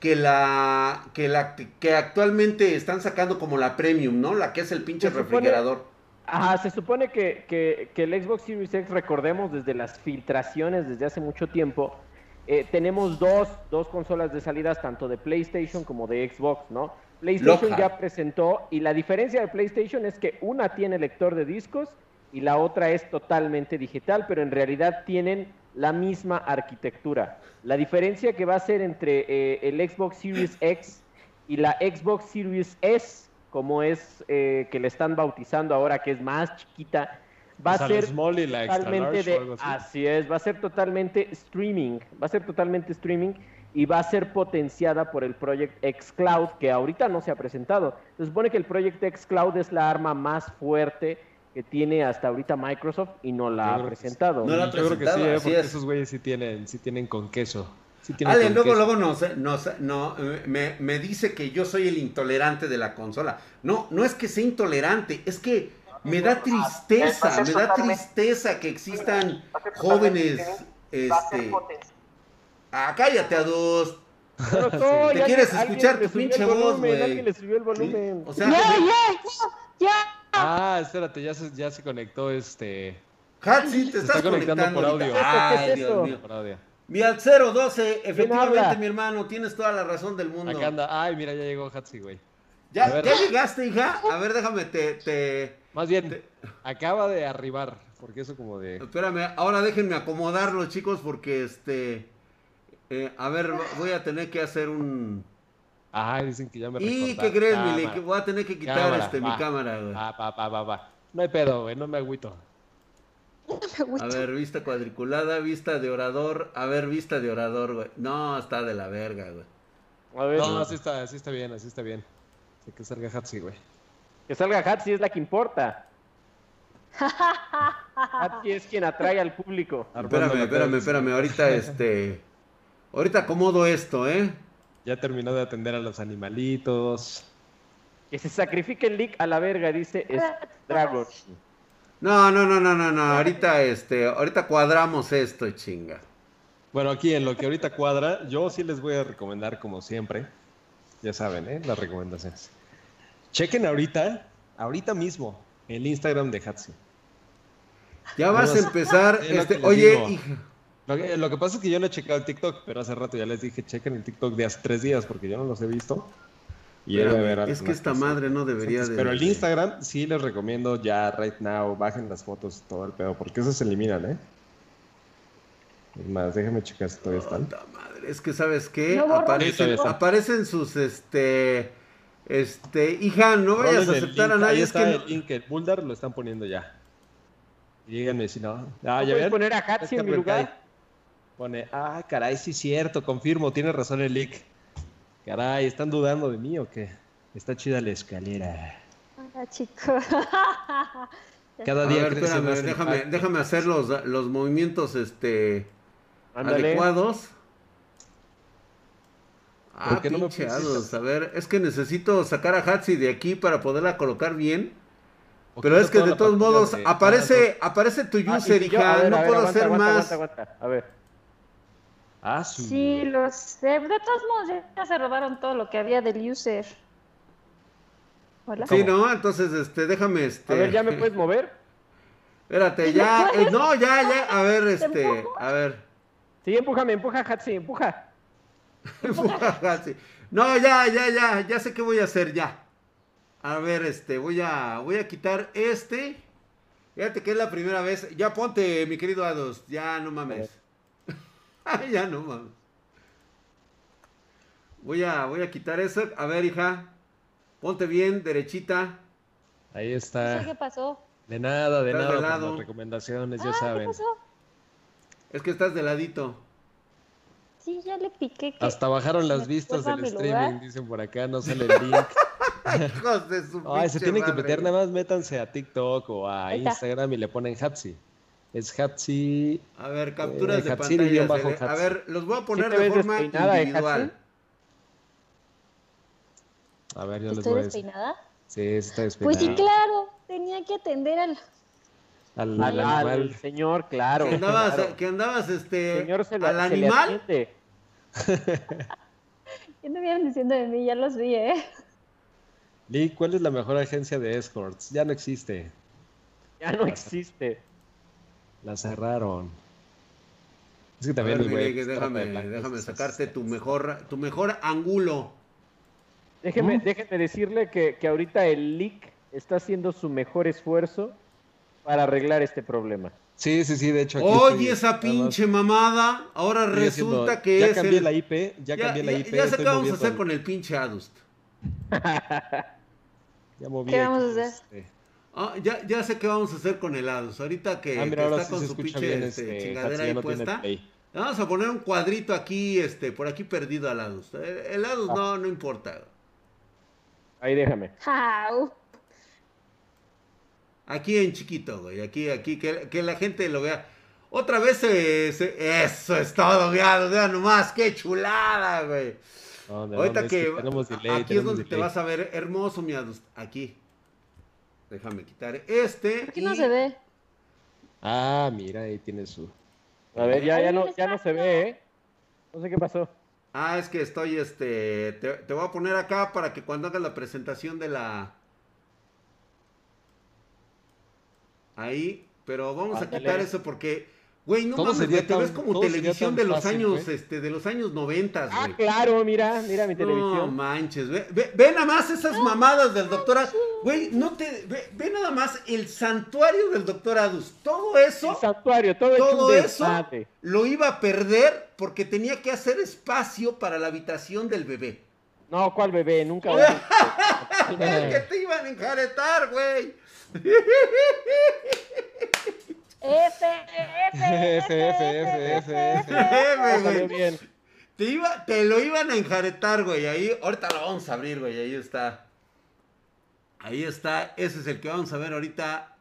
[0.00, 4.34] que la que la que actualmente están sacando como la premium, ¿no?
[4.34, 5.84] La que es el pinche refrigerador.
[6.26, 11.20] ajá, se supone que, que, el Xbox Series X, recordemos desde las filtraciones desde hace
[11.20, 11.98] mucho tiempo,
[12.46, 16.92] eh, tenemos dos, dos consolas de salidas, tanto de PlayStation como de Xbox, ¿no?
[17.20, 21.88] PlayStation ya presentó, y la diferencia de PlayStation es que una tiene lector de discos
[22.32, 27.38] y la otra es totalmente digital, pero en realidad tienen la misma arquitectura.
[27.62, 31.02] La diferencia que va a ser entre eh, el Xbox Series X
[31.48, 36.20] y la Xbox Series S, como es eh, que le están bautizando ahora, que es
[36.20, 37.20] más chiquita,
[37.64, 42.44] va a ser totalmente de, así es, va a ser totalmente streaming, va a ser
[42.44, 43.32] totalmente streaming
[43.74, 47.36] y va a ser potenciada por el Project X Cloud, que ahorita no se ha
[47.36, 47.94] presentado.
[48.16, 51.18] Se supone que el Project X Cloud es la arma más fuerte
[51.52, 54.44] que tiene hasta ahorita Microsoft y no la ha presentado.
[54.44, 55.52] No la ha presentado, Yo creo que sí, ¿eh?
[55.54, 57.68] porque esos güeyes sí tienen, sí tienen con queso.
[58.02, 59.24] Sí Ale, luego, luego nos,
[59.80, 60.14] no,
[60.46, 63.40] me, me, dice que yo soy el intolerante de la consola.
[63.64, 65.70] No, no es que sea intolerante, es que
[66.06, 69.42] me da tristeza, me da tristeza que existan
[69.76, 71.52] jóvenes, este...
[72.72, 73.98] Ah, cállate a dos.
[75.12, 77.22] ¿Te quieres escuchar tu pinche voz, güey?
[77.22, 78.24] le subió el volumen.
[78.26, 79.30] O sea, ya, ya,
[79.78, 79.92] ya.
[80.32, 83.00] Ah, espérate, ya se, ya se conectó este.
[83.40, 85.14] Hatsi, te estás conectando, por audio.
[85.16, 86.20] Ay, Dios mío.
[86.20, 86.58] Por audio.
[86.88, 90.56] Mi al 012, efectivamente, mi hermano, tienes toda la razón del mundo.
[90.56, 91.02] Acá anda.
[91.02, 92.20] Ay, mira, ya llegó Hatsi, güey.
[92.72, 94.00] ¿Ya, ¿Ya llegaste, hija?
[94.10, 94.94] A ver, déjame, te...
[94.94, 96.24] te Más bien,
[96.64, 98.78] acaba de arribar, porque eso como de...
[98.78, 102.08] Espérame, ahora déjenme acomodarlo, chicos, porque este...
[102.88, 105.22] Eh, a ver, voy a tener que hacer un...
[105.92, 107.88] Ah, dicen que ya me ¿Y qué crees, Mili?
[107.88, 109.92] Que voy a tener que quitar este, mi cámara, güey.
[109.92, 110.92] Va, va, va, va, va.
[111.12, 112.34] No hay pedo, güey, no me agüito.
[114.00, 116.52] A ver, vista cuadriculada, vista de orador.
[116.54, 117.90] A ver, vista de orador, güey.
[117.96, 119.44] No, está de la verga, güey.
[120.16, 120.38] A ver.
[120.38, 122.02] No, así está, así está bien, así está bien.
[122.66, 123.75] Hay que salga Hatsi, güey.
[124.26, 125.86] Que salga Hatsi es la que importa.
[127.94, 129.86] Hatsi es quien atrae al público.
[129.94, 131.12] Espérame, espérame, espérame.
[131.12, 132.20] Ahorita este.
[132.92, 134.32] Ahorita acomodo esto, ¿eh?
[134.84, 137.24] Ya terminó de atender a los animalitos.
[138.10, 140.06] Que se sacrifique el leak a la verga, dice
[140.68, 141.06] Dragon.
[142.00, 143.02] No, no, no, no, no, no.
[143.02, 146.00] Ahorita, este, ahorita cuadramos esto, chinga.
[146.72, 150.26] Bueno, aquí en lo que ahorita cuadra, yo sí les voy a recomendar, como siempre,
[151.02, 151.60] ya saben, ¿eh?
[151.64, 152.50] Las recomendaciones.
[153.32, 156.72] Chequen ahorita, ahorita mismo, el Instagram de Hatsi.
[158.16, 160.38] Ya vas a empezar, este, oye, hija.
[160.86, 163.26] Lo que, pasa es que yo no he checado el TikTok, pero hace rato ya
[163.26, 166.08] les dije, chequen el TikTok de hace tres días, porque yo no los he visto.
[166.86, 168.94] Y es que esta madre no debería de...
[168.94, 173.14] Pero el Instagram sí les recomiendo ya, right now, bajen las fotos, todo el pedo,
[173.14, 174.16] porque esos se eliminan, ¿eh?
[175.98, 177.48] Es más, déjame checar si todavía están.
[177.72, 179.00] madre, es que ¿sabes qué?
[179.00, 181.72] aparecen, sus, este...
[182.28, 184.56] Este, hija, no vayas a aceptar a nadie.
[184.56, 186.76] Ahí está el link, el Bulldar lo están poniendo ya.
[187.86, 188.66] Díganme si no.
[188.84, 189.30] Ah, ¿ya ven?
[189.30, 190.60] poner a Hatsi en mi lugar?
[191.38, 194.42] Pone, ah, caray, sí es cierto, confirmo, tiene razón el leak.
[195.24, 196.90] Caray, ¿están dudando de mí o qué?
[197.34, 198.80] Está chida la escalera.
[199.16, 200.04] Hola, chicos.
[201.64, 205.66] Cada día déjame, déjame hacer los, los movimientos este
[206.34, 207.28] adecuados.
[209.78, 213.98] Ah, qué no A ver, es que necesito sacar a Hatsi de aquí para poderla
[213.98, 214.72] colocar bien.
[215.60, 219.08] Pero es que de todos modos aparece, aparece tu ah, user, hija.
[219.10, 220.10] no puedo hacer más.
[220.12, 220.84] A ver.
[222.22, 223.80] Ah, sí, lo sé.
[223.80, 226.66] De todos modos, ya se robaron todo lo que había del user.
[228.46, 228.66] Hola.
[228.66, 230.52] Sí, no, entonces, este, déjame, este...
[230.52, 231.52] A ver, ¿ya me puedes mover?
[232.42, 235.84] Espérate, ya, eh, no, ya, ya, a ver, este, a ver.
[236.44, 238.05] Sí, empújame, empuja, Hatsi, empuja.
[240.30, 242.64] No, ya, ya, ya, ya sé qué voy a hacer, ya.
[243.42, 246.16] A ver, este, voy a, voy a quitar este.
[246.96, 248.08] Fíjate que es la primera vez.
[248.16, 250.50] Ya ponte, mi querido Ados, ya no mames.
[251.92, 252.52] ya no mames.
[254.82, 256.02] Voy a, voy a quitar eso.
[256.16, 256.86] A ver, hija.
[257.60, 258.98] Ponte bien, derechita.
[259.74, 260.44] Ahí está.
[260.44, 261.00] ¿Qué pasó?
[261.28, 262.14] De nada, de nada.
[262.14, 262.50] De lado.
[262.50, 263.82] Las recomendaciones, ya saben.
[263.82, 264.18] ¿qué pasó?
[265.30, 266.36] Es que estás de ladito.
[267.66, 268.54] Sí, ya le piqué.
[268.60, 272.06] Hasta bajaron las vistas del streaming, dicen por acá, no sale el link.
[272.96, 276.54] Hijos de su Ay, se tienen que meter, nada más métanse a TikTok o a
[276.54, 277.96] Instagram y le ponen Hatsi.
[278.52, 279.60] Es Hatsi.
[279.78, 281.72] A ver, capturas eh, de pantalla.
[281.72, 284.12] A ver, los voy a poner de forma individual.
[286.94, 287.84] a ver, yo les voy a decir.
[287.84, 288.14] despeinada?
[288.46, 289.40] Sí, está despeinada.
[289.40, 290.08] Pues sí, claro.
[290.28, 291.38] Tenía que atender al.
[292.36, 294.28] Al, al, al señor, claro.
[294.28, 294.96] Que andabas, claro.
[294.96, 297.20] Que andabas este, señor se lo, al animal.
[299.82, 300.84] ¿Qué me vienen diciendo de mí?
[300.84, 301.64] Ya los vi, ¿eh?
[302.88, 304.90] Lee, ¿cuál es la mejor agencia de escorts?
[304.90, 305.70] Ya no existe.
[306.60, 307.58] Ya no existe.
[308.64, 309.50] La cerraron.
[311.00, 311.38] Es que también
[311.86, 315.30] déjame, déjame sacarte tu mejor, tu mejor ángulo.
[316.42, 321.12] Déjeme, déjeme decirle que, que ahorita el leak está haciendo su mejor esfuerzo
[321.84, 323.12] para arreglar este problema.
[323.36, 324.24] Sí, sí, sí, de hecho.
[324.24, 329.34] Oye, esa pinche mamada, ahora resulta que ya Cambié la IP, ya, cambié la IP.
[329.34, 331.12] Ya, sé qué vamos a hacer con el pinche Adust.
[331.90, 334.46] ya moví ¿Qué vamos a hacer?
[334.46, 334.86] Este.
[335.34, 337.40] Ah, ya, ya sé qué vamos a hacer con el Adust.
[337.40, 340.62] Ahorita que, ah, está con su pinche este, este, chingadera ahí puesta.
[341.12, 344.34] Vamos a poner un cuadrito aquí, este, por aquí perdido al Adust.
[344.34, 345.14] El, Adust ah.
[345.14, 346.04] no, no importa.
[347.40, 347.90] Ahí déjame.
[350.86, 352.00] Aquí en chiquito, güey.
[352.00, 353.86] Aquí, aquí, que, la gente lo vea.
[354.30, 359.16] Otra vez Eso es todo, vean, vean nomás, qué chulada, güey.
[359.68, 360.52] Ahorita que,
[361.10, 362.94] aquí es donde te vas a ver hermoso, mi
[363.34, 363.76] Aquí.
[364.88, 366.26] Déjame quitar este.
[366.28, 366.96] Aquí no se ve.
[368.00, 369.50] Ah, mira, ahí tiene su.
[370.14, 371.80] A ver, ya, ya, no, ya no se ve, ¿eh?
[372.54, 373.08] No sé qué pasó.
[373.52, 377.02] Ah, es que estoy, este, te, te voy a poner acá para que cuando hagas
[377.02, 378.35] la presentación de la,
[381.76, 384.08] ahí, pero vamos a quitar eso porque,
[384.46, 388.50] güey, no mames, te ves como televisión de los años, este, de los años noventas,
[388.52, 390.36] Ah, claro, mira, mira mi televisión.
[390.36, 395.10] No manches, ve, ve, nada más esas mamadas del doctor Adus, güey, no te, ve,
[395.10, 398.30] nada más el santuario del doctor Adus, todo eso.
[398.30, 399.86] El santuario, todo, todo eso
[400.40, 405.06] lo iba a perder porque tenía que hacer espacio para la habitación del bebé.
[405.50, 406.24] No, ¿cuál bebé?
[406.24, 406.50] Nunca.
[407.70, 409.94] el que te iban a enjaretar, güey.
[413.00, 413.46] F,
[414.12, 417.48] F, F, F, F,
[417.96, 420.06] Te, iba, te lo iban a enjaretar, güey.
[420.06, 421.58] Ahí, ahorita lo vamos a abrir, güey.
[421.58, 422.26] Ahí está.
[423.58, 425.96] Ahí está, ese es el que vamos a ver ahorita.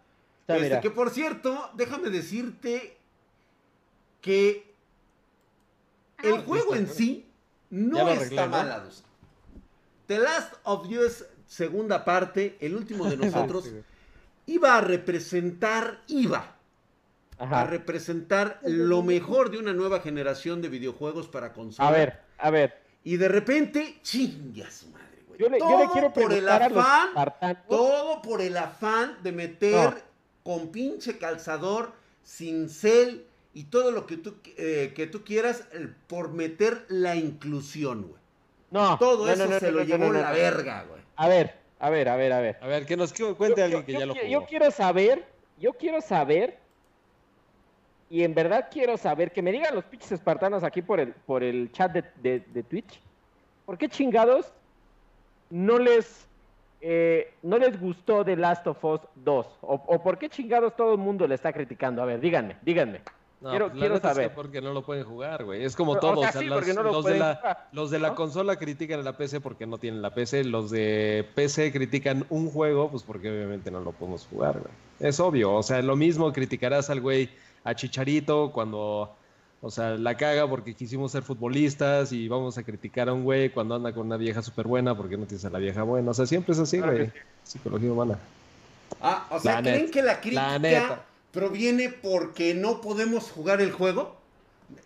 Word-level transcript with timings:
Este, 0.48 0.80
que 0.82 0.92
por 0.92 1.10
cierto, 1.10 1.72
déjame 1.74 2.10
decirte 2.10 2.98
que 4.22 4.72
el 6.22 6.42
juego 6.42 6.76
en 6.76 6.88
sí 6.88 7.28
no 7.70 8.08
está 8.10 8.48
mal. 8.48 8.88
The 10.08 10.20
Last 10.20 10.54
of 10.64 10.88
Us, 10.88 11.26
segunda 11.48 12.06
parte, 12.06 12.58
el 12.60 12.76
último 12.76 13.10
de 13.10 13.18
nosotros, 13.18 13.68
iba 14.48 14.78
a 14.78 14.82
representar, 14.82 16.02
iba 16.08 16.56
a 17.38 17.66
representar 17.66 18.60
lo 18.64 19.04
mejor 19.04 19.52
de 19.52 19.58
una 19.58 19.74
nueva 19.74 20.00
generación 20.00 20.62
de 20.62 20.70
videojuegos 20.70 21.28
para 21.28 21.54
consola. 21.54 21.90
A 21.90 21.92
ver, 21.92 22.20
a 22.38 22.50
ver. 22.50 22.82
Y 23.04 23.18
de 23.18 23.28
repente, 23.28 24.00
chingas, 24.02 24.86
madre. 24.92 25.06
Yo 25.38 25.50
le, 25.50 25.58
todo 25.58 25.92
quiero 25.92 26.14
por 26.14 26.32
el 26.32 26.48
afán, 26.48 27.10
todo 27.68 28.22
por 28.22 28.42
el 28.42 28.56
afán 28.56 29.18
de 29.22 29.32
meter 29.34 30.04
con 30.44 30.70
pinche 30.70 31.18
calzador, 31.18 31.92
cincel 32.24 33.26
y 33.54 33.66
todo 33.66 33.92
lo 33.92 34.06
que 34.06 34.18
tú, 34.18 34.36
eh, 34.58 34.94
que 34.96 35.08
tú 35.08 35.24
quieras 35.24 35.66
por 36.08 36.32
meter 36.32 36.86
la 36.88 37.16
inclusión, 37.16 38.04
güey. 38.04 38.22
No. 38.72 38.98
Todo 38.98 39.30
eso 39.30 39.60
se 39.60 39.72
lo 39.72 39.84
llevó 39.84 40.12
la 40.12 40.32
verga, 40.32 40.84
güey. 40.84 41.02
A 41.18 41.28
ver, 41.28 41.65
a 41.80 41.90
ver, 41.90 42.10
a 42.10 42.16
ver, 42.16 42.34
a 42.34 42.40
ver. 42.40 42.58
A 42.62 42.68
ver, 42.68 42.86
que 42.86 42.98
nos 42.98 43.14
cuente 43.14 43.62
alguien 43.62 43.84
que 43.84 43.94
ya 43.94 44.06
lo 44.06 44.14
jugó. 44.14 44.26
Yo 44.28 44.46
quiero 44.46 44.72
saber, 44.72 45.26
yo 45.60 45.74
quiero 45.74 46.02
saber, 46.02 46.58
y 48.10 48.24
en 48.24 48.34
verdad 48.34 48.70
quiero 48.72 48.98
saber, 48.98 49.32
que 49.32 49.42
me 49.42 49.52
digan 49.52 49.76
los 49.76 49.86
pinches 49.86 50.12
espartanos 50.12 50.64
aquí 50.64 50.82
por 50.82 51.00
el, 51.00 51.14
por 51.14 51.44
el 51.44 51.72
chat 51.72 51.92
de, 51.92 52.40
de 52.40 52.64
Twitch, 52.64 53.02
¿por 53.66 53.78
qué 53.78 53.90
chingados 53.90 54.52
no 55.50 55.80
les, 55.80 56.28
eh, 56.82 57.34
no 57.42 57.58
les 57.58 57.80
gustó 57.80 58.24
The 58.24 58.36
Last 58.36 58.68
of 58.68 58.84
Us 58.84 59.02
2? 59.16 59.48
O, 59.62 60.04
por 60.04 60.18
qué 60.18 60.30
chingados 60.30 60.76
todo 60.76 60.94
el 60.94 61.00
mundo 61.00 61.28
le 61.28 61.36
está 61.36 61.52
criticando? 61.52 62.02
A 62.02 62.06
ver, 62.06 62.20
díganme, 62.20 62.58
díganme. 62.62 63.02
Quiero, 63.42 63.68
pues 63.70 63.80
quiero 63.80 64.00
saber. 64.00 64.28
Es 64.28 64.32
porque 64.32 64.62
no 64.62 64.74
lo 64.74 64.86
pueden 64.86 65.04
jugar, 65.04 65.44
güey. 65.44 65.64
Es 65.64 65.76
como 65.76 65.98
todos. 65.98 66.16
los, 66.16 66.34
de 67.06 67.18
la, 67.18 67.68
los, 67.72 67.92
de 67.92 68.00
la, 68.00 68.16
consola 68.16 68.56
critican 68.58 69.00
a 69.00 69.04
la 69.04 69.18
PC 69.18 69.42
porque 69.42 69.66
no 69.66 69.78
tienen 69.78 70.02
la 70.02 70.14
PC. 70.14 70.44
Los 70.44 70.72
de 70.72 71.28
PC 71.36 71.72
critican 71.72 72.26
un 72.30 72.50
juego, 72.50 72.90
pues 72.90 73.04
porque 73.04 73.32
obviamente 73.32 73.72
no 73.72 73.82
lo 73.82 73.92
podemos 73.92 74.28
jugar, 74.28 74.60
güey. 74.60 74.74
Es 75.00 75.20
obvio. 75.20 75.54
O 75.54 75.64
sea, 75.64 75.82
lo 75.82 75.96
mismo 75.96 76.32
criticarás 76.32 76.90
al 76.90 77.02
güey 77.02 77.30
a 77.64 77.76
Chicharito 77.76 78.52
cuando 78.52 79.16
o 79.62 79.72
sea, 79.72 79.98
la 79.98 80.16
caga 80.16 80.48
porque 80.48 80.76
quisimos 80.76 81.12
ser 81.12 81.24
futbolistas 81.24 82.12
y 82.12 82.28
vamos 82.28 82.56
a 82.60 82.64
criticar 82.64 83.10
a 83.10 83.14
un 83.14 83.24
güey 83.24 83.50
cuando 83.50 83.74
anda 83.74 83.92
con 83.94 84.06
una 84.06 84.16
vieja 84.16 84.44
súper 84.44 84.68
buena 84.68 84.96
porque 84.96 85.18
no 85.18 85.26
tienes 85.26 85.44
a 85.44 85.50
la 85.50 85.58
vieja 85.58 85.82
buena. 85.82 86.12
O 86.12 86.14
sea, 86.14 86.28
siempre 86.28 86.54
es 86.54 86.60
así, 86.60 86.80
güey. 86.80 87.12
Psicología 87.44 87.92
humana. 87.92 88.20
Ah, 89.02 89.26
o 89.32 89.40
sea, 89.40 89.64
¿creen 89.64 89.90
que 89.90 90.04
la 90.04 90.22
crítica 90.22 91.02
proviene 91.36 91.90
porque 91.90 92.56
no 92.56 92.82
podemos 92.82 93.30
jugar 93.30 93.62
el 93.62 93.72
juego? 93.72 94.16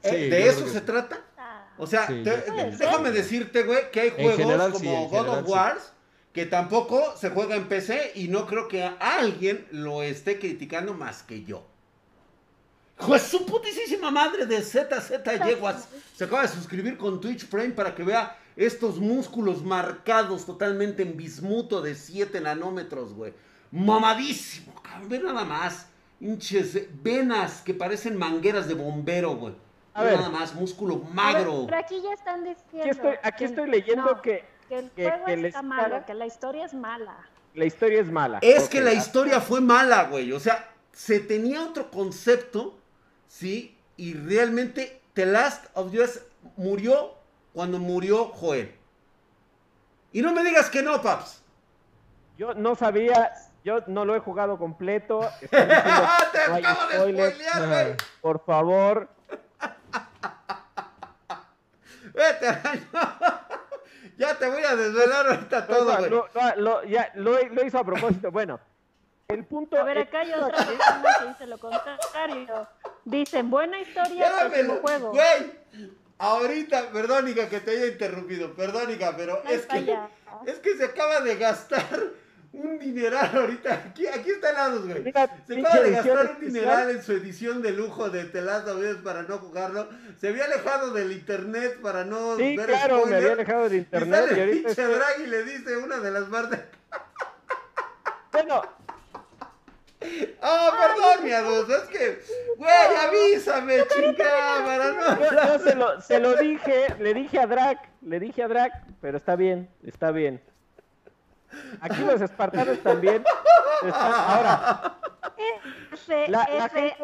Eh, 0.03 0.29
¿De 0.29 0.49
eso 0.49 0.67
se 0.67 0.81
trata? 0.81 1.21
O 1.77 1.87
sea, 1.87 2.07
déjame 2.07 3.11
decirte, 3.11 3.63
güey, 3.63 3.89
que 3.91 4.01
hay 4.01 4.09
juegos 4.09 4.73
como 4.73 5.07
God 5.07 5.29
of 5.29 5.47
Wars 5.47 5.93
que 6.33 6.45
tampoco 6.45 7.15
se 7.17 7.29
juega 7.29 7.55
en 7.55 7.67
PC 7.67 8.13
y 8.15 8.27
no 8.27 8.45
creo 8.45 8.67
que 8.67 8.83
alguien 8.83 9.65
lo 9.71 10.03
esté 10.03 10.39
criticando 10.39 10.93
más 10.93 11.23
que 11.23 11.43
yo. 11.43 11.63
Pues 12.97 13.23
su 13.23 13.45
putísima 13.45 14.11
madre 14.11 14.45
de 14.45 14.61
ZZ 14.61 15.23
Yeguas 15.45 15.87
se 16.15 16.25
acaba 16.25 16.41
de 16.41 16.49
suscribir 16.49 16.97
con 16.97 17.21
Twitch 17.21 17.47
Prime 17.47 17.69
para 17.69 17.95
que 17.95 18.03
vea 18.03 18.37
estos 18.57 18.99
músculos 18.99 19.63
marcados 19.63 20.45
totalmente 20.45 21.01
en 21.03 21.15
bismuto 21.15 21.81
de 21.81 21.95
7 21.95 22.41
nanómetros, 22.41 23.13
güey. 23.13 23.33
Mamadísimo, 23.71 24.73
cabrón. 24.83 25.09
Ve 25.09 25.19
nada 25.19 25.45
más. 25.45 25.87
Hinches 26.19 26.77
venas 27.01 27.61
que 27.61 27.73
parecen 27.73 28.17
mangueras 28.17 28.67
de 28.67 28.73
bombero, 28.73 29.35
güey. 29.35 29.55
A 29.93 30.03
ver. 30.03 30.17
Nada 30.17 30.29
más, 30.29 30.53
músculo 30.53 30.97
magro. 30.97 31.65
pero 31.65 31.77
aquí 31.77 32.01
ya 32.01 32.13
están 32.13 32.43
diciendo. 32.43 32.81
Aquí 32.81 32.89
estoy, 32.89 33.15
aquí 33.23 33.43
estoy 33.45 33.69
leyendo 33.69 34.21
que, 34.21 34.43
que. 34.67 34.77
el 34.77 35.11
juego 35.11 35.47
está 35.47 35.61
malo, 35.61 36.05
que 36.05 36.13
la 36.13 36.25
historia 36.25 36.65
es 36.65 36.73
mala. 36.73 37.17
La 37.55 37.65
historia 37.65 38.01
es 38.01 38.11
mala. 38.11 38.39
Es 38.41 38.69
que 38.69 38.81
la 38.81 38.93
historia 38.93 39.41
fue 39.41 39.61
mala, 39.61 40.03
güey. 40.05 40.31
O 40.31 40.39
sea, 40.39 40.69
se 40.91 41.19
tenía 41.19 41.63
otro 41.63 41.89
concepto 41.89 42.79
¿sí? 43.29 43.77
Y 43.95 44.13
realmente 44.13 45.01
The 45.13 45.25
Last 45.27 45.65
of 45.73 45.93
Us 45.93 46.21
murió 46.57 47.15
cuando 47.53 47.79
murió 47.79 48.25
Joel. 48.25 48.75
Y 50.11 50.21
no 50.21 50.33
me 50.33 50.43
digas 50.43 50.69
que 50.69 50.81
no, 50.81 51.01
Paps. 51.01 51.41
Yo 52.37 52.53
no 52.53 52.75
sabía, 52.75 53.31
yo 53.63 53.83
no 53.87 54.05
lo 54.05 54.15
he 54.15 54.19
jugado 54.19 54.57
completo. 54.57 55.21
Te 55.49 55.57
acabo 55.57 56.87
de 56.87 56.97
spoilear, 56.97 57.67
güey. 57.67 57.95
Por 58.21 58.43
favor. 58.45 59.09
Vete, 62.13 62.47
ya 64.17 64.37
te 64.37 64.49
voy 64.49 64.63
a 64.63 64.75
desvelar 64.75 65.27
ahorita 65.27 65.67
todo, 65.67 65.97
güey. 65.97 66.09
Lo, 66.57 66.83
ya, 66.83 67.11
lo 67.15 67.65
hizo 67.65 67.77
a 67.77 67.83
propósito. 67.83 68.31
Bueno, 68.31 68.59
el 69.29 69.45
punto. 69.45 69.77
A 69.77 69.83
ver, 69.83 69.99
acá 69.99 70.21
hay 70.21 70.33
otra 70.33 70.65
persona 70.65 71.15
que 71.19 71.27
dice 71.27 71.45
lo 71.45 71.57
contrario. 71.59 72.67
Dicen, 73.05 73.49
buena 73.51 73.79
historia, 73.79 74.49
pésimo 74.49 74.77
juego. 74.77 75.11
Güey, 75.11 75.53
ahorita, 76.17 76.89
perdónica 76.89 77.47
que 77.47 77.59
te 77.59 77.71
haya 77.71 77.85
interrumpido, 77.87 78.55
perdónica, 78.55 79.15
pero 79.15 79.43
es 79.47 79.67
que, 79.67 79.99
es 80.47 80.59
que 80.59 80.77
se 80.77 80.85
acaba 80.85 81.21
de 81.21 81.35
gastar 81.35 81.99
un 82.53 82.79
dineral 82.79 83.31
ahorita. 83.35 83.73
Aquí, 83.89 84.07
aquí 84.07 84.31
está 84.31 84.51
helados, 84.51 84.85
güey. 84.85 85.03
Se 85.03 85.09
acaba 85.09 85.81
de 85.81 85.91
gastar 85.91 86.35
un 86.35 86.45
dineral 86.45 86.89
en 86.91 87.03
su 87.03 87.13
edición 87.13 87.61
de 87.61 87.71
lujo 87.71 88.09
de 88.09 88.25
Telazo 88.25 88.79
para 89.03 89.23
no 89.23 89.37
jugarlo. 89.37 89.89
Se 90.19 90.29
había 90.29 90.45
alejado 90.45 90.91
del 90.91 91.11
internet 91.11 91.79
para 91.81 92.03
no 92.03 92.37
sí, 92.37 92.57
ver 92.57 92.67
claro, 92.67 93.05
me 93.05 93.15
había 93.15 93.33
alejado 93.33 93.69
del 93.69 93.79
internet. 93.79 94.25
Y, 94.35 94.39
ahorita 94.39 94.87
Draghi 94.87 95.27
le 95.27 95.43
dice 95.43 95.77
una 95.77 95.99
de 95.99 96.11
las 96.11 96.23
partes. 96.25 96.59
Bueno, 98.31 98.61
Oh, 100.41 100.69
perdón, 100.79 101.25
mi 101.25 101.31
adulto, 101.33 101.75
es 101.75 101.83
que, 101.89 102.21
güey, 102.55 102.95
avísame, 103.05 103.85
chingada, 103.87 104.93
no. 104.93 105.19
Yo, 105.19 105.59
se, 105.59 105.75
lo, 105.75 106.01
se 106.01 106.19
lo 106.19 106.35
dije, 106.35 106.95
le 106.99 107.13
dije 107.13 107.39
a 107.39 107.47
Drac, 107.47 107.79
le 108.01 108.19
dije 108.19 108.43
a 108.43 108.47
Drac, 108.47 108.71
pero 109.01 109.17
está 109.17 109.35
bien, 109.35 109.69
está 109.83 110.11
bien. 110.11 110.41
Aquí 111.81 112.01
los 112.01 112.21
espartanos 112.21 112.79
también. 112.79 113.23
ahora, 113.93 114.99
la, 116.27 116.45
gente, 116.45 116.95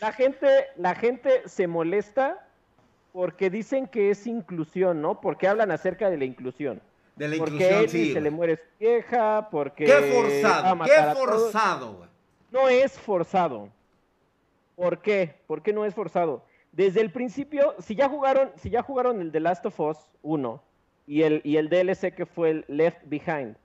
la, 0.00 0.12
gente, 0.12 0.66
la 0.76 0.94
gente 0.94 1.48
se 1.48 1.66
molesta 1.66 2.46
porque 3.12 3.50
dicen 3.50 3.86
que 3.86 4.10
es 4.10 4.26
inclusión, 4.26 5.02
¿no? 5.02 5.20
Porque 5.20 5.48
hablan 5.48 5.70
acerca 5.70 6.08
de 6.10 6.16
la 6.16 6.24
inclusión. 6.24 6.80
De 7.16 7.28
la 7.28 7.36
inclusión, 7.36 7.88
sí. 7.88 8.12
se 8.12 8.20
le 8.20 8.30
muere 8.30 8.56
su 8.56 8.62
vieja, 8.80 9.48
porque. 9.50 9.84
Qué 9.84 9.92
forzado, 9.92 10.84
qué 10.84 11.14
forzado. 11.14 12.08
No 12.50 12.68
es 12.68 12.98
forzado. 12.98 13.68
¿Por 14.74 15.00
qué? 15.00 15.34
¿Por 15.46 15.62
qué 15.62 15.72
no 15.72 15.84
es 15.84 15.94
forzado? 15.94 16.44
Desde 16.72 17.02
el 17.02 17.12
principio, 17.12 17.74
si 17.78 17.94
ya 17.94 18.08
jugaron, 18.08 18.50
si 18.56 18.70
ya 18.70 18.82
jugaron 18.82 19.20
el 19.20 19.30
The 19.30 19.40
Last 19.40 19.66
of 19.66 19.78
Us 19.78 19.98
1 20.22 20.62
y 21.06 21.22
el, 21.22 21.40
y 21.44 21.56
el 21.56 21.68
DLC 21.68 22.14
que 22.14 22.26
fue 22.26 22.50
el 22.50 22.64
Left 22.68 23.00
Behind, 23.06 23.56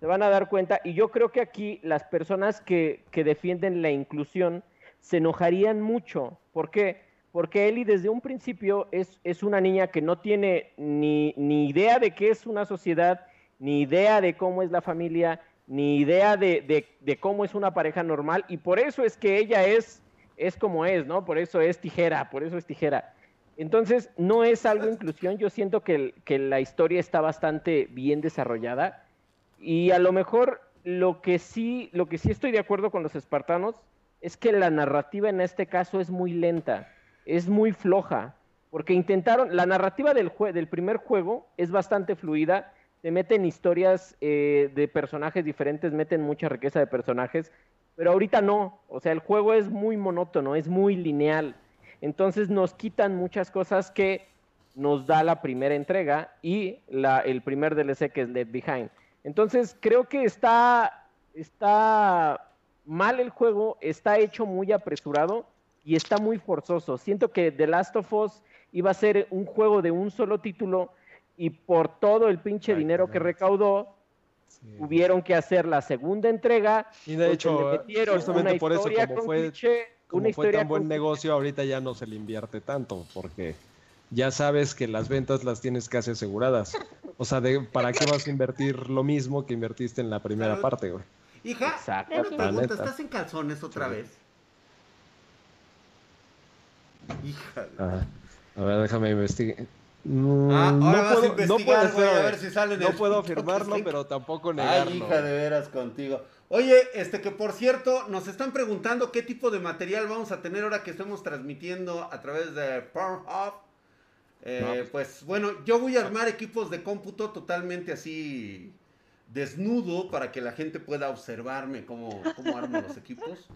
se 0.00 0.06
van 0.06 0.22
a 0.22 0.28
dar 0.28 0.48
cuenta, 0.48 0.80
y 0.84 0.94
yo 0.94 1.10
creo 1.10 1.30
que 1.30 1.40
aquí 1.40 1.80
las 1.82 2.04
personas 2.04 2.60
que, 2.60 3.04
que 3.10 3.24
defienden 3.24 3.82
la 3.82 3.90
inclusión 3.90 4.62
se 5.00 5.18
enojarían 5.18 5.80
mucho. 5.80 6.38
¿Por 6.52 6.70
qué? 6.70 7.04
porque 7.34 7.66
Ellie 7.66 7.84
desde 7.84 8.08
un 8.08 8.20
principio 8.20 8.86
es, 8.92 9.18
es 9.24 9.42
una 9.42 9.60
niña 9.60 9.88
que 9.88 10.00
no 10.00 10.18
tiene 10.18 10.70
ni, 10.76 11.34
ni, 11.36 11.68
idea 11.68 11.98
de 11.98 12.12
qué 12.12 12.30
es 12.30 12.46
una 12.46 12.64
sociedad, 12.64 13.26
ni 13.58 13.80
idea 13.80 14.20
de 14.20 14.36
cómo 14.36 14.62
es 14.62 14.70
la 14.70 14.80
familia, 14.80 15.40
ni 15.66 15.96
idea 15.96 16.36
de, 16.36 16.86
de, 17.00 17.16
cómo 17.18 17.44
es 17.44 17.56
una 17.56 17.74
pareja 17.74 18.04
normal, 18.04 18.44
y 18.46 18.58
por 18.58 18.78
eso 18.78 19.02
es 19.02 19.16
que 19.16 19.36
ella 19.36 19.66
es, 19.66 20.00
es 20.36 20.56
como 20.56 20.86
es, 20.86 21.06
¿no? 21.06 21.24
Por 21.24 21.36
eso 21.36 21.60
es 21.60 21.80
tijera, 21.80 22.30
por 22.30 22.44
eso 22.44 22.56
es 22.56 22.64
tijera. 22.64 23.13
Entonces, 23.56 24.10
no 24.16 24.44
es 24.44 24.66
algo 24.66 24.88
inclusión, 24.88 25.38
yo 25.38 25.50
siento 25.50 25.82
que, 25.82 26.14
que 26.24 26.38
la 26.38 26.60
historia 26.60 27.00
está 27.00 27.20
bastante 27.20 27.88
bien 27.90 28.20
desarrollada, 28.20 29.04
y 29.58 29.92
a 29.92 29.98
lo 29.98 30.12
mejor 30.12 30.60
lo 30.82 31.22
que 31.22 31.38
sí, 31.38 31.88
lo 31.92 32.06
que 32.06 32.18
sí 32.18 32.30
estoy 32.30 32.50
de 32.50 32.58
acuerdo 32.58 32.90
con 32.90 33.02
los 33.02 33.14
espartanos 33.14 33.76
es 34.20 34.36
que 34.36 34.52
la 34.52 34.70
narrativa 34.70 35.28
en 35.28 35.40
este 35.40 35.66
caso 35.66 36.00
es 36.00 36.10
muy 36.10 36.32
lenta 36.32 36.88
es 37.24 37.48
muy 37.48 37.72
floja, 37.72 38.34
porque 38.70 38.92
intentaron, 38.92 39.54
la 39.54 39.66
narrativa 39.66 40.14
del, 40.14 40.32
del 40.52 40.68
primer 40.68 40.98
juego 40.98 41.46
es 41.56 41.70
bastante 41.70 42.16
fluida, 42.16 42.72
te 43.02 43.10
meten 43.10 43.44
historias 43.44 44.16
eh, 44.20 44.70
de 44.74 44.88
personajes 44.88 45.44
diferentes, 45.44 45.92
meten 45.92 46.22
mucha 46.22 46.48
riqueza 46.48 46.80
de 46.80 46.86
personajes, 46.86 47.52
pero 47.96 48.12
ahorita 48.12 48.40
no, 48.40 48.80
o 48.88 49.00
sea, 49.00 49.12
el 49.12 49.20
juego 49.20 49.54
es 49.54 49.68
muy 49.68 49.96
monótono, 49.96 50.56
es 50.56 50.68
muy 50.68 50.96
lineal, 50.96 51.54
entonces 52.04 52.50
nos 52.50 52.74
quitan 52.74 53.16
muchas 53.16 53.50
cosas 53.50 53.90
que 53.90 54.28
nos 54.74 55.06
da 55.06 55.22
la 55.22 55.40
primera 55.40 55.74
entrega 55.74 56.36
y 56.42 56.80
la, 56.86 57.20
el 57.20 57.40
primer 57.40 57.74
DLC 57.74 58.12
que 58.12 58.20
es 58.20 58.28
Left 58.28 58.52
Behind. 58.52 58.90
Entonces, 59.24 59.74
creo 59.80 60.06
que 60.06 60.24
está, 60.24 61.08
está 61.32 62.50
mal 62.84 63.20
el 63.20 63.30
juego, 63.30 63.78
está 63.80 64.18
hecho 64.18 64.44
muy 64.44 64.70
apresurado 64.70 65.46
y 65.82 65.96
está 65.96 66.18
muy 66.18 66.36
forzoso. 66.36 66.98
Siento 66.98 67.30
que 67.30 67.50
The 67.50 67.66
Last 67.68 67.96
of 67.96 68.12
Us 68.12 68.42
iba 68.70 68.90
a 68.90 68.94
ser 68.94 69.26
un 69.30 69.46
juego 69.46 69.80
de 69.80 69.90
un 69.90 70.10
solo 70.10 70.40
título 70.40 70.90
y 71.38 71.48
por 71.48 71.88
todo 72.00 72.28
el 72.28 72.38
pinche 72.38 72.74
dinero 72.74 73.10
que 73.10 73.18
recaudó, 73.18 73.94
tuvieron 74.78 75.22
que 75.22 75.34
hacer 75.34 75.64
la 75.64 75.80
segunda 75.80 76.28
entrega. 76.28 76.86
Y 77.06 77.16
de 77.16 77.32
hecho, 77.32 77.80
justamente 78.12 78.58
por 78.58 78.72
eso, 78.72 78.90
como 79.08 79.22
fue, 79.22 79.52
como 80.14 80.32
fue 80.32 80.52
tan 80.52 80.68
buen 80.68 80.88
negocio, 80.88 81.32
ahorita 81.32 81.64
ya 81.64 81.80
no 81.80 81.94
se 81.94 82.06
le 82.06 82.16
invierte 82.16 82.60
tanto, 82.60 83.06
porque 83.12 83.54
ya 84.10 84.30
sabes 84.30 84.74
que 84.74 84.86
las 84.86 85.08
ventas 85.08 85.44
las 85.44 85.60
tienes 85.60 85.88
casi 85.88 86.12
aseguradas. 86.12 86.76
O 87.16 87.24
sea, 87.24 87.40
de, 87.40 87.60
¿para 87.60 87.92
qué 87.92 88.06
vas 88.06 88.26
a 88.26 88.30
invertir 88.30 88.88
lo 88.88 89.02
mismo 89.02 89.46
que 89.46 89.54
invertiste 89.54 90.00
en 90.00 90.10
la 90.10 90.22
primera 90.22 90.60
parte, 90.60 90.90
güey? 90.90 91.04
Hija, 91.42 91.76
una 92.10 92.22
pregunta, 92.36 92.74
¿estás 92.74 93.00
en 93.00 93.08
calzones 93.08 93.62
otra 93.62 93.88
vez? 93.88 94.08
Hija. 97.24 97.66
A 98.56 98.62
ver, 98.62 98.82
déjame 98.82 99.10
investigar. 99.10 99.66
Mm, 100.04 100.50
ah, 100.50 100.70
no, 100.72 101.20
puedo, 101.20 101.46
no 101.46 101.64
puedo, 101.64 102.10
a 102.10 102.22
ver 102.22 102.36
si 102.36 102.50
sale 102.50 102.76
No 102.76 102.92
puedo 102.92 103.18
afirmarlo, 103.18 103.76
pero 103.82 104.06
tampoco 104.06 104.52
negarlo. 104.52 104.90
Ay, 104.90 104.98
hija, 104.98 105.22
de 105.22 105.32
veras 105.32 105.68
contigo. 105.68 106.22
Oye, 106.54 106.84
este 106.94 107.20
que 107.20 107.32
por 107.32 107.50
cierto, 107.50 108.06
nos 108.08 108.28
están 108.28 108.52
preguntando 108.52 109.10
qué 109.10 109.22
tipo 109.22 109.50
de 109.50 109.58
material 109.58 110.06
vamos 110.06 110.30
a 110.30 110.40
tener 110.40 110.62
ahora 110.62 110.84
que 110.84 110.92
estemos 110.92 111.24
transmitiendo 111.24 112.08
a 112.12 112.20
través 112.20 112.54
de 112.54 112.80
Pornhub. 112.80 113.54
Eh, 114.44 114.62
pues, 114.62 114.90
pues 114.90 115.24
bueno, 115.24 115.64
yo 115.64 115.80
voy 115.80 115.96
a 115.96 116.02
armar 116.06 116.28
equipos 116.28 116.70
de 116.70 116.84
cómputo 116.84 117.30
totalmente 117.30 117.90
así 117.90 118.72
desnudo 119.32 120.12
para 120.12 120.30
que 120.30 120.40
la 120.40 120.52
gente 120.52 120.78
pueda 120.78 121.08
observarme 121.08 121.84
cómo, 121.84 122.22
cómo 122.36 122.56
armo 122.56 122.80
los 122.80 122.96
equipos. 122.96 123.48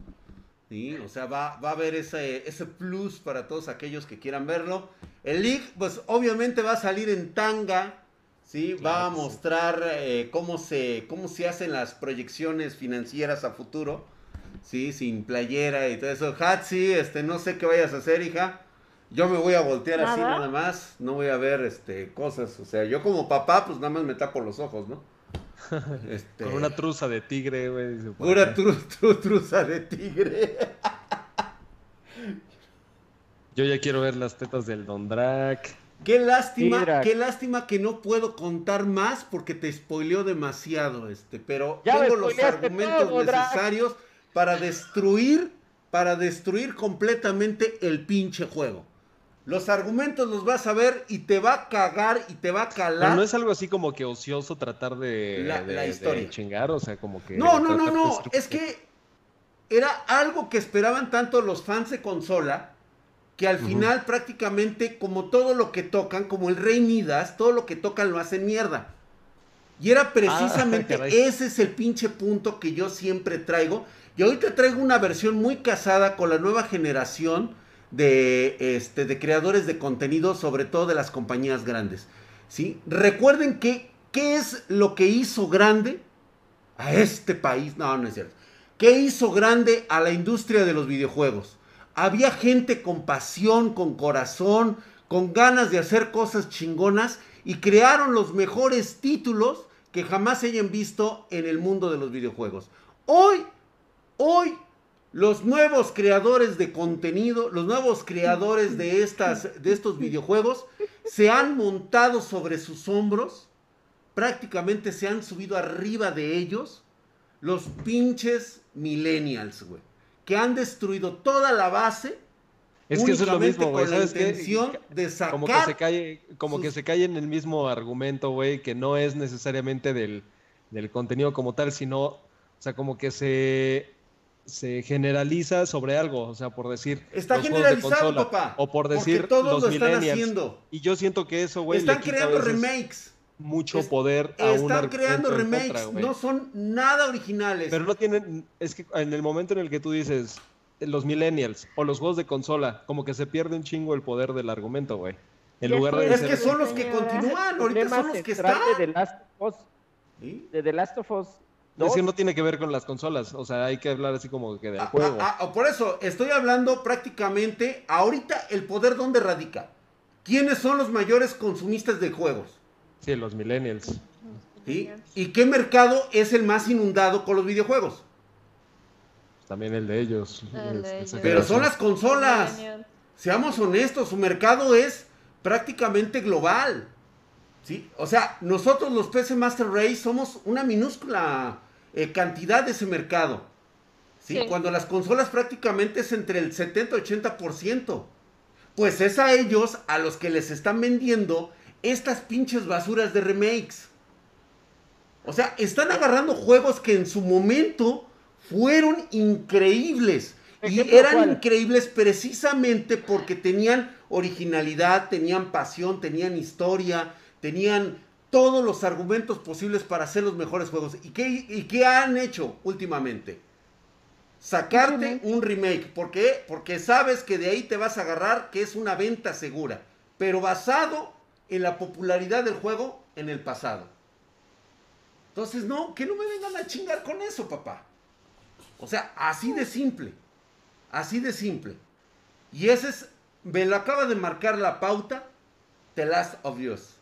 ¿sí? 0.69 0.97
O 0.97 1.09
sea, 1.09 1.27
va, 1.27 1.57
va 1.61 1.69
a 1.69 1.75
haber 1.75 1.95
ese, 1.95 2.49
ese 2.49 2.67
plus 2.67 3.21
para 3.21 3.47
todos 3.47 3.69
aquellos 3.69 4.07
que 4.07 4.19
quieran 4.19 4.45
verlo. 4.45 4.89
El 5.23 5.43
League, 5.45 5.71
pues 5.79 6.01
obviamente 6.07 6.63
va 6.63 6.73
a 6.73 6.77
salir 6.77 7.09
en 7.11 7.33
tanga, 7.33 8.03
¿sí? 8.49 8.75
va 8.75 9.07
a 9.07 9.11
mostrar 9.11 9.83
eh, 9.85 10.31
cómo, 10.33 10.59
se, 10.59 11.05
cómo 11.09 11.29
se 11.29 11.47
hacen 11.47 11.71
las 11.71 11.95
proyecciones 11.95 12.75
financieras 12.75 13.45
a 13.45 13.51
futuro, 13.51 14.05
¿sí? 14.63 14.93
Sin 14.93 15.25
playera 15.25 15.89
y 15.89 15.99
todo 15.99 16.11
eso. 16.11 16.35
Hatsi, 16.39 16.93
este, 16.93 17.23
no 17.23 17.39
sé 17.39 17.59
qué 17.59 17.67
vayas 17.67 17.93
a 17.93 17.99
hacer, 17.99 18.23
hija. 18.23 18.63
Yo 19.11 19.29
me 19.29 19.39
voy 19.39 19.55
a 19.55 19.61
voltear 19.61 20.01
así 20.01 20.21
nada 20.21 20.49
más, 20.49 20.97
no 20.99 21.15
voy 21.15 21.29
a 21.29 21.37
ver 21.37 21.61
este, 21.61 22.13
cosas. 22.13 22.59
O 22.61 22.65
sea, 22.65 22.85
yo 22.85 23.03
como 23.03 23.29
papá, 23.29 23.65
pues 23.65 23.79
nada 23.79 23.91
más 23.91 24.03
me 24.03 24.15
tapo 24.15 24.41
los 24.41 24.59
ojos, 24.59 24.89
¿no? 24.89 25.03
Este... 26.09 26.45
Con 26.45 26.55
una 26.55 26.75
truza 26.75 27.09
de 27.09 27.21
tigre, 27.21 27.69
güey. 27.69 27.99
Pura 28.17 28.55
truza 28.55 29.65
de 29.65 29.81
tigre. 29.81 30.57
Yo 33.57 33.65
ya 33.65 33.81
quiero 33.81 34.01
ver 34.01 34.17
las 34.17 34.37
tetas 34.37 34.67
del 34.67 34.87
Don 34.87 35.09
Drac. 35.09 35.69
Qué 36.05 36.19
lástima, 36.21 37.01
qué 37.03 37.15
lástima 37.15 37.67
que 37.67 37.79
no 37.79 38.01
puedo 38.01 38.37
contar 38.37 38.87
más 38.87 39.25
porque 39.25 39.55
te 39.55 39.73
spoileó 39.73 40.25
demasiado, 40.25 41.11
este, 41.11 41.41
pero 41.41 41.83
tengo 41.85 42.17
los 42.17 42.39
argumentos 42.39 43.13
necesarios 43.27 43.97
para 44.33 44.57
destruir, 44.57 45.53
para 45.91 46.17
destruir 46.17 46.75
completamente 46.75 47.79
el 47.83 48.07
pinche 48.07 48.47
juego. 48.47 48.85
Los 49.45 49.71
argumentos 49.71 50.29
los 50.29 50.45
vas 50.45 50.67
a 50.67 50.75
ver 50.75 51.07
y 51.09 51.21
te 51.21 51.41
va 51.41 51.55
a 51.55 51.69
cagar 51.71 52.21
y 52.29 52.35
te 52.35 52.51
va 52.51 52.63
a 52.63 52.69
calar. 52.69 53.01
Pero 53.01 53.15
no 53.17 53.23
es 53.23 53.33
algo 53.33 53.51
así 53.51 53.67
como 53.67 53.95
que 53.95 54.05
ocioso 54.05 54.57
tratar 54.57 54.97
de, 54.97 55.43
la, 55.43 55.87
historia. 55.87 56.29
chingar, 56.29 56.71
o 56.71 56.79
sea, 56.79 56.99
como 56.99 57.25
que... 57.25 57.39
No, 57.39 57.59
no, 57.59 57.75
no, 57.75 57.91
no, 57.91 58.23
es 58.33 58.47
que 58.47 58.79
era 59.71 59.89
algo 60.07 60.51
que 60.51 60.59
esperaban 60.59 61.11
tanto 61.11 61.41
los 61.41 61.63
fans 61.63 61.91
de 61.91 62.03
consola, 62.03 62.73
que 63.39 63.47
al 63.47 63.61
final 63.61 64.05
prácticamente 64.05 64.99
como 64.99 65.27
todo 65.27 65.55
lo 65.55 65.71
que 65.71 65.85
tocan, 65.85 66.25
como 66.25 66.49
el 66.49 66.57
Rey 66.57 66.81
Midas, 66.81 67.37
todo 67.37 67.53
lo 67.53 67.67
que 67.67 67.77
tocan 67.77 68.11
lo 68.11 68.19
hacen 68.19 68.45
mierda. 68.45 68.97
Y 69.81 69.93
era 69.93 70.01
ah, 70.01 70.11
precisamente 70.13 70.99
ese 71.25 71.47
es 71.47 71.61
el 71.61 71.69
pinche 71.69 72.09
punto 72.09 72.59
que 72.59 72.75
yo 72.75 72.91
siempre 72.91 73.39
traigo. 73.39 73.87
Y 74.17 74.25
ahorita 74.25 74.57
traigo 74.57 74.83
una 74.83 74.99
versión 74.99 75.37
muy 75.37 75.59
casada 75.59 76.17
con 76.17 76.31
la 76.31 76.39
nueva 76.39 76.65
generación 76.65 77.53
de, 77.93 78.57
este, 78.59 79.05
de 79.05 79.21
creadores 79.21 79.69
de 79.69 79.79
contenido, 79.79 80.35
sobre 80.35 80.65
todo 80.65 80.87
de 80.87 80.97
las 80.97 81.13
compañías 81.13 81.65
grandes. 81.65 82.09
¿sí? 82.49 82.81
Recuerden 82.89 83.61
que, 83.61 83.93
¿qué 84.11 84.35
es 84.35 84.65
lo 84.67 84.97
que 84.97 85.07
hizo 85.07 85.47
grande 85.47 86.01
a 86.77 86.93
este 86.93 87.37
país? 87.37 87.77
No, 87.77 87.97
no 87.99 88.09
es 88.09 88.15
cierto. 88.15 88.35
¿Qué 88.79 88.99
hizo 88.99 89.31
grande 89.31 89.87
a 89.89 90.01
la 90.01 90.11
industria 90.11 90.65
de 90.65 90.73
los 90.73 90.89
videojuegos? 90.89 91.58
Había 92.01 92.31
gente 92.31 92.81
con 92.81 93.05
pasión, 93.05 93.75
con 93.75 93.97
corazón, 93.97 94.77
con 95.09 95.33
ganas 95.33 95.73
de 95.73 95.81
hacer 95.81 96.13
cosas 96.13 96.49
chingonas 96.49 97.19
y 97.45 97.57
crearon 97.57 98.15
los 98.15 98.35
mejores 98.35 98.99
títulos 99.01 99.65
que 99.91 100.05
jamás 100.05 100.39
se 100.39 100.47
hayan 100.47 100.71
visto 100.71 101.27
en 101.31 101.45
el 101.45 101.59
mundo 101.59 101.91
de 101.91 101.99
los 101.99 102.13
videojuegos. 102.13 102.71
Hoy, 103.07 103.45
hoy 104.17 104.57
los 105.11 105.45
nuevos 105.45 105.91
creadores 105.93 106.57
de 106.57 106.73
contenido, 106.73 107.49
los 107.49 107.65
nuevos 107.65 108.05
creadores 108.05 108.79
de, 108.79 109.03
estas, 109.03 109.61
de 109.61 109.73
estos 109.73 109.99
videojuegos, 109.99 110.67
se 111.05 111.31
han 111.31 111.57
montado 111.57 112.21
sobre 112.21 112.59
sus 112.59 112.87
hombros, 112.87 113.49
prácticamente 114.15 114.93
se 114.93 115.09
han 115.09 115.25
subido 115.25 115.57
arriba 115.57 116.13
de 116.13 116.37
ellos, 116.37 116.85
los 117.41 117.65
pinches 117.85 118.61
millennials, 118.75 119.65
güey, 119.65 119.83
que 120.29 120.37
han 120.37 120.55
destruido 120.55 121.15
toda 121.15 121.53
la 121.53 121.71
base. 121.71 122.19
Es 122.91 123.03
que 123.03 123.13
eso 123.13 123.25
es 123.25 123.31
lo 123.31 123.39
mismo, 123.39 123.71
güey. 123.71 123.87
¿Sabes 123.87 124.13
qué? 124.13 124.79
De 124.91 125.09
sacar... 125.09 125.33
Como 125.33 125.47
que 125.47 125.63
se 125.65 125.75
cae, 125.75 126.21
como 126.37 126.61
que 126.61 126.71
se 126.71 126.85
cae 126.85 127.05
en 127.05 127.17
el 127.17 127.27
mismo 127.27 127.67
argumento, 127.67 128.29
güey, 128.29 128.61
que 128.61 128.75
no 128.75 128.99
es 128.99 129.17
necesariamente 129.17 129.95
del, 129.95 130.23
del 130.71 130.91
contenido 130.91 131.33
como 131.33 131.55
tal, 131.55 131.73
sino, 131.73 132.03
o 132.03 132.21
sea, 132.59 132.75
como 132.75 132.99
que 132.99 133.11
se 133.11 133.95
se 134.45 134.83
generaliza 134.83 135.65
sobre 135.67 135.97
algo, 135.97 136.27
o 136.27 136.35
sea, 136.35 136.49
por 136.49 136.69
decir 136.69 137.07
está 137.13 137.41
generalizado, 137.43 138.15
papá, 138.15 138.55
o 138.57 138.71
por 138.71 138.89
decir 138.89 139.29
todos 139.29 139.63
lo 139.63 139.69
están 139.69 139.95
haciendo. 139.97 140.63
Y 140.71 140.81
yo 140.81 140.97
siento 140.97 141.27
que 141.27 141.43
eso, 141.43 141.63
güey, 141.63 141.81
están 141.81 142.01
creando 142.01 142.41
remakes, 142.41 143.13
mucho 143.39 143.89
poder 143.89 144.35
a 144.39 144.51
Están 144.53 144.89
creando 144.89 145.31
remakes, 145.31 145.93
no 145.93 146.15
son 146.15 146.51
nada 146.55 147.09
originales. 147.09 147.69
Pero 147.71 147.85
no 147.85 147.95
tienen, 147.95 148.45
es 148.61 148.75
que 148.75 148.87
en 148.95 149.13
el 149.13 149.23
momento 149.23 149.55
en 149.55 149.61
el 149.61 149.71
que 149.71 149.81
tú 149.81 149.93
dices 149.93 150.41
los 150.81 151.05
millennials 151.05 151.69
o 151.77 151.85
los 151.85 151.99
juegos 151.99 152.17
de 152.17 152.27
consola, 152.27 152.83
como 152.87 153.05
que 153.05 153.15
se 153.15 153.27
pierde 153.27 153.57
un 153.57 153.65
chingo 153.65 153.95
el 153.95 154.03
poder 154.03 154.33
del 154.33 154.51
argumento, 154.51 154.97
güey. 154.97 155.17
En 155.61 155.73
lugar 155.73 155.97
de 155.97 156.15
es 156.15 156.21
que 156.21 156.37
son 156.37 156.59
los 156.59 156.71
que 156.71 156.91
continúan, 156.91 157.61
ahorita 157.61 157.89
son 157.89 158.09
los 158.09 158.23
que 158.23 158.33
están. 158.33 158.59
De 158.79 158.87
The 158.87 158.93
Last 158.93 159.23
of 159.39 159.55
Us, 159.55 159.55
de 160.53 160.63
The 160.63 160.73
Last 160.73 160.99
of 160.99 161.11
Us 161.11 161.29
es 161.87 161.95
que 161.95 162.03
no 162.03 162.15
tiene 162.15 162.35
que 162.35 162.43
ver 162.43 162.59
con 162.59 162.73
las 162.73 162.85
consolas, 162.85 163.35
o 163.35 163.45
sea, 163.45 163.67
hay 163.67 163.79
que 163.79 163.91
hablar 163.91 164.15
así 164.15 164.29
como 164.29 164.59
que 164.59 164.71
del 164.71 164.81
ah, 164.81 164.87
juego. 164.87 165.19
Ah, 165.21 165.37
ah, 165.41 165.53
por 165.53 165.67
eso, 165.67 165.99
estoy 166.03 166.31
hablando 166.31 166.83
prácticamente, 166.83 167.85
ahorita 167.89 168.47
el 168.51 168.65
poder 168.65 168.97
dónde 168.97 169.21
radica. 169.21 169.71
¿Quiénes 170.25 170.59
son 170.59 170.77
los 170.79 170.91
mayores 170.91 171.35
consumistas 171.35 172.01
de 172.01 172.11
juegos? 172.11 172.58
Sí, 173.01 173.17
los 173.17 173.35
millennials. 173.35 174.01
¿Y 175.15 175.27
qué 175.29 175.47
mercado 175.47 176.09
es 176.13 176.33
el 176.33 176.43
más 176.43 176.69
inundado 176.69 177.25
con 177.25 177.37
los 177.37 177.47
videojuegos? 177.47 178.05
También 179.49 179.75
el 179.75 179.87
de 179.87 180.01
ellos. 180.01 180.45
Pero 181.23 181.43
son 181.43 181.63
las 181.63 181.77
consolas. 181.77 182.59
Seamos 183.17 183.59
honestos, 183.59 184.11
su 184.11 184.17
mercado 184.17 184.75
es 184.75 185.07
prácticamente 185.43 186.21
global. 186.21 186.87
¿Sí? 187.65 187.91
O 187.97 188.07
sea, 188.07 188.37
nosotros 188.41 188.93
los 188.93 189.09
PC 189.09 189.35
Master 189.35 189.69
Race 189.69 189.97
somos 189.97 190.41
una 190.45 190.65
minúscula 190.65 191.59
eh, 191.95 192.13
cantidad 192.13 192.63
de 192.63 192.71
ese 192.71 192.87
mercado. 192.87 193.43
¿sí? 194.21 194.41
Cuando 194.49 194.71
las 194.71 194.87
consolas 194.87 195.29
prácticamente 195.29 196.01
es 196.01 196.13
entre 196.13 196.39
el 196.39 196.55
70-80%. 196.55 198.05
Pues 198.77 199.01
es 199.01 199.19
a 199.19 199.33
ellos 199.33 199.79
a 199.87 199.99
los 199.99 200.17
que 200.17 200.31
les 200.31 200.51
están 200.51 200.81
vendiendo 200.81 201.53
estas 201.83 202.21
pinches 202.21 202.67
basuras 202.67 203.13
de 203.15 203.21
remakes. 203.21 203.89
O 205.25 205.33
sea, 205.33 205.55
están 205.59 205.93
agarrando 205.93 206.35
juegos 206.35 206.81
que 206.81 206.95
en 206.95 207.07
su 207.07 207.21
momento 207.21 208.07
fueron 208.49 209.07
increíbles. 209.11 210.35
Y 210.63 210.81
eran 210.93 211.31
increíbles 211.31 211.87
precisamente 211.87 212.97
porque 212.97 213.37
tenían 213.37 213.95
originalidad, 214.09 215.09
tenían 215.09 215.53
pasión, 215.53 216.01
tenían 216.01 216.37
historia, 216.37 217.15
tenían 217.41 218.03
todos 218.31 218.65
los 218.65 218.83
argumentos 218.85 219.39
posibles 219.39 219.83
para 219.83 220.05
hacer 220.05 220.25
los 220.25 220.35
mejores 220.35 220.71
juegos. 220.71 220.97
¿Y 221.03 221.11
qué, 221.11 221.47
y 221.49 221.65
qué 221.65 221.87
han 221.87 222.17
hecho 222.17 222.57
últimamente? 222.65 223.41
Sacarte 224.41 225.21
un 225.23 225.43
remake. 225.43 225.93
¿Por 225.93 226.11
qué? 226.11 226.45
Porque 226.49 226.79
sabes 226.79 227.23
que 227.23 227.39
de 227.39 227.51
ahí 227.51 227.63
te 227.65 227.77
vas 227.77 227.99
a 227.99 228.03
agarrar 228.03 228.51
que 228.51 228.63
es 228.63 228.75
una 228.77 228.95
venta 228.95 229.35
segura. 229.35 229.83
Pero 230.17 230.41
basado 230.41 231.13
en 231.49 231.63
la 231.63 231.79
popularidad 231.79 232.45
del 232.45 232.55
juego 232.55 233.03
en 233.17 233.29
el 233.29 233.41
pasado. 233.41 233.87
Entonces, 235.31 235.65
no, 235.65 235.95
que 235.95 236.07
no 236.07 236.15
me 236.15 236.27
vengan 236.27 236.57
a 236.57 236.67
chingar 236.67 237.03
con 237.03 237.23
eso, 237.23 237.49
papá. 237.49 237.85
O 238.79 238.87
sea, 238.87 239.13
así 239.17 239.53
de 239.53 239.65
simple. 239.65 240.13
Así 240.91 241.21
de 241.21 241.33
simple. 241.33 241.77
Y 242.53 242.69
ese 242.69 242.89
es, 242.89 243.09
me 243.45 243.65
lo 243.67 243.77
acaba 243.77 244.07
de 244.07 244.15
marcar 244.15 244.59
la 244.59 244.81
pauta 244.81 245.29
The 245.95 246.07
Last 246.07 246.35
of 246.43 246.59
Us. 246.59 246.95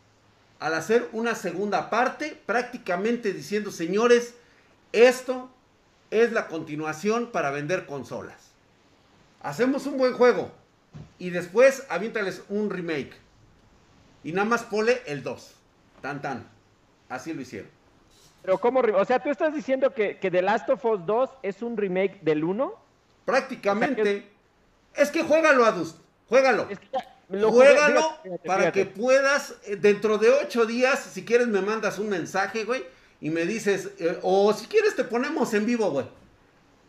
Al 0.58 0.74
hacer 0.74 1.08
una 1.12 1.34
segunda 1.34 1.90
parte, 1.90 2.40
prácticamente 2.46 3.32
diciendo, 3.32 3.70
señores, 3.70 4.34
esto 4.92 5.50
es 6.10 6.32
la 6.32 6.48
continuación 6.48 7.30
para 7.30 7.50
vender 7.50 7.86
consolas. 7.86 8.52
Hacemos 9.42 9.86
un 9.86 9.98
buen 9.98 10.14
juego 10.14 10.50
y 11.18 11.30
después 11.30 11.84
aviéntales 11.88 12.42
un 12.48 12.70
remake. 12.70 13.14
Y 14.26 14.32
nada 14.32 14.48
más 14.48 14.64
pole 14.64 15.02
el 15.06 15.22
2. 15.22 15.54
Tan 16.02 16.20
tan. 16.20 16.44
Así 17.08 17.32
lo 17.32 17.42
hicieron. 17.42 17.70
Pero 18.42 18.58
¿cómo? 18.58 18.80
O 18.80 19.04
sea, 19.04 19.20
tú 19.20 19.30
estás 19.30 19.54
diciendo 19.54 19.94
que, 19.94 20.18
The 20.20 20.42
Last 20.42 20.68
of 20.68 20.84
Us 20.84 21.06
2 21.06 21.30
es 21.44 21.62
un 21.62 21.76
remake 21.76 22.18
del 22.22 22.42
1? 22.42 22.74
Prácticamente. 23.24 24.28
es... 24.96 25.10
que 25.12 25.22
juégalo, 25.22 25.64
Adust. 25.64 25.98
Juégalo. 26.28 26.66
Juégalo 27.28 28.18
para 28.44 28.72
que 28.72 28.84
puedas, 28.84 29.54
eh, 29.64 29.76
dentro 29.76 30.18
de 30.18 30.30
ocho 30.30 30.66
días, 30.66 30.98
si 30.98 31.24
quieres 31.24 31.46
me 31.46 31.60
mandas 31.60 32.00
un 32.00 32.08
mensaje, 32.08 32.64
güey, 32.64 32.84
y 33.20 33.30
me 33.30 33.46
dices, 33.46 33.90
eh, 34.00 34.18
o 34.22 34.52
si 34.52 34.66
quieres 34.66 34.96
te 34.96 35.04
ponemos 35.04 35.54
en 35.54 35.66
vivo, 35.66 35.88
güey. 35.92 36.06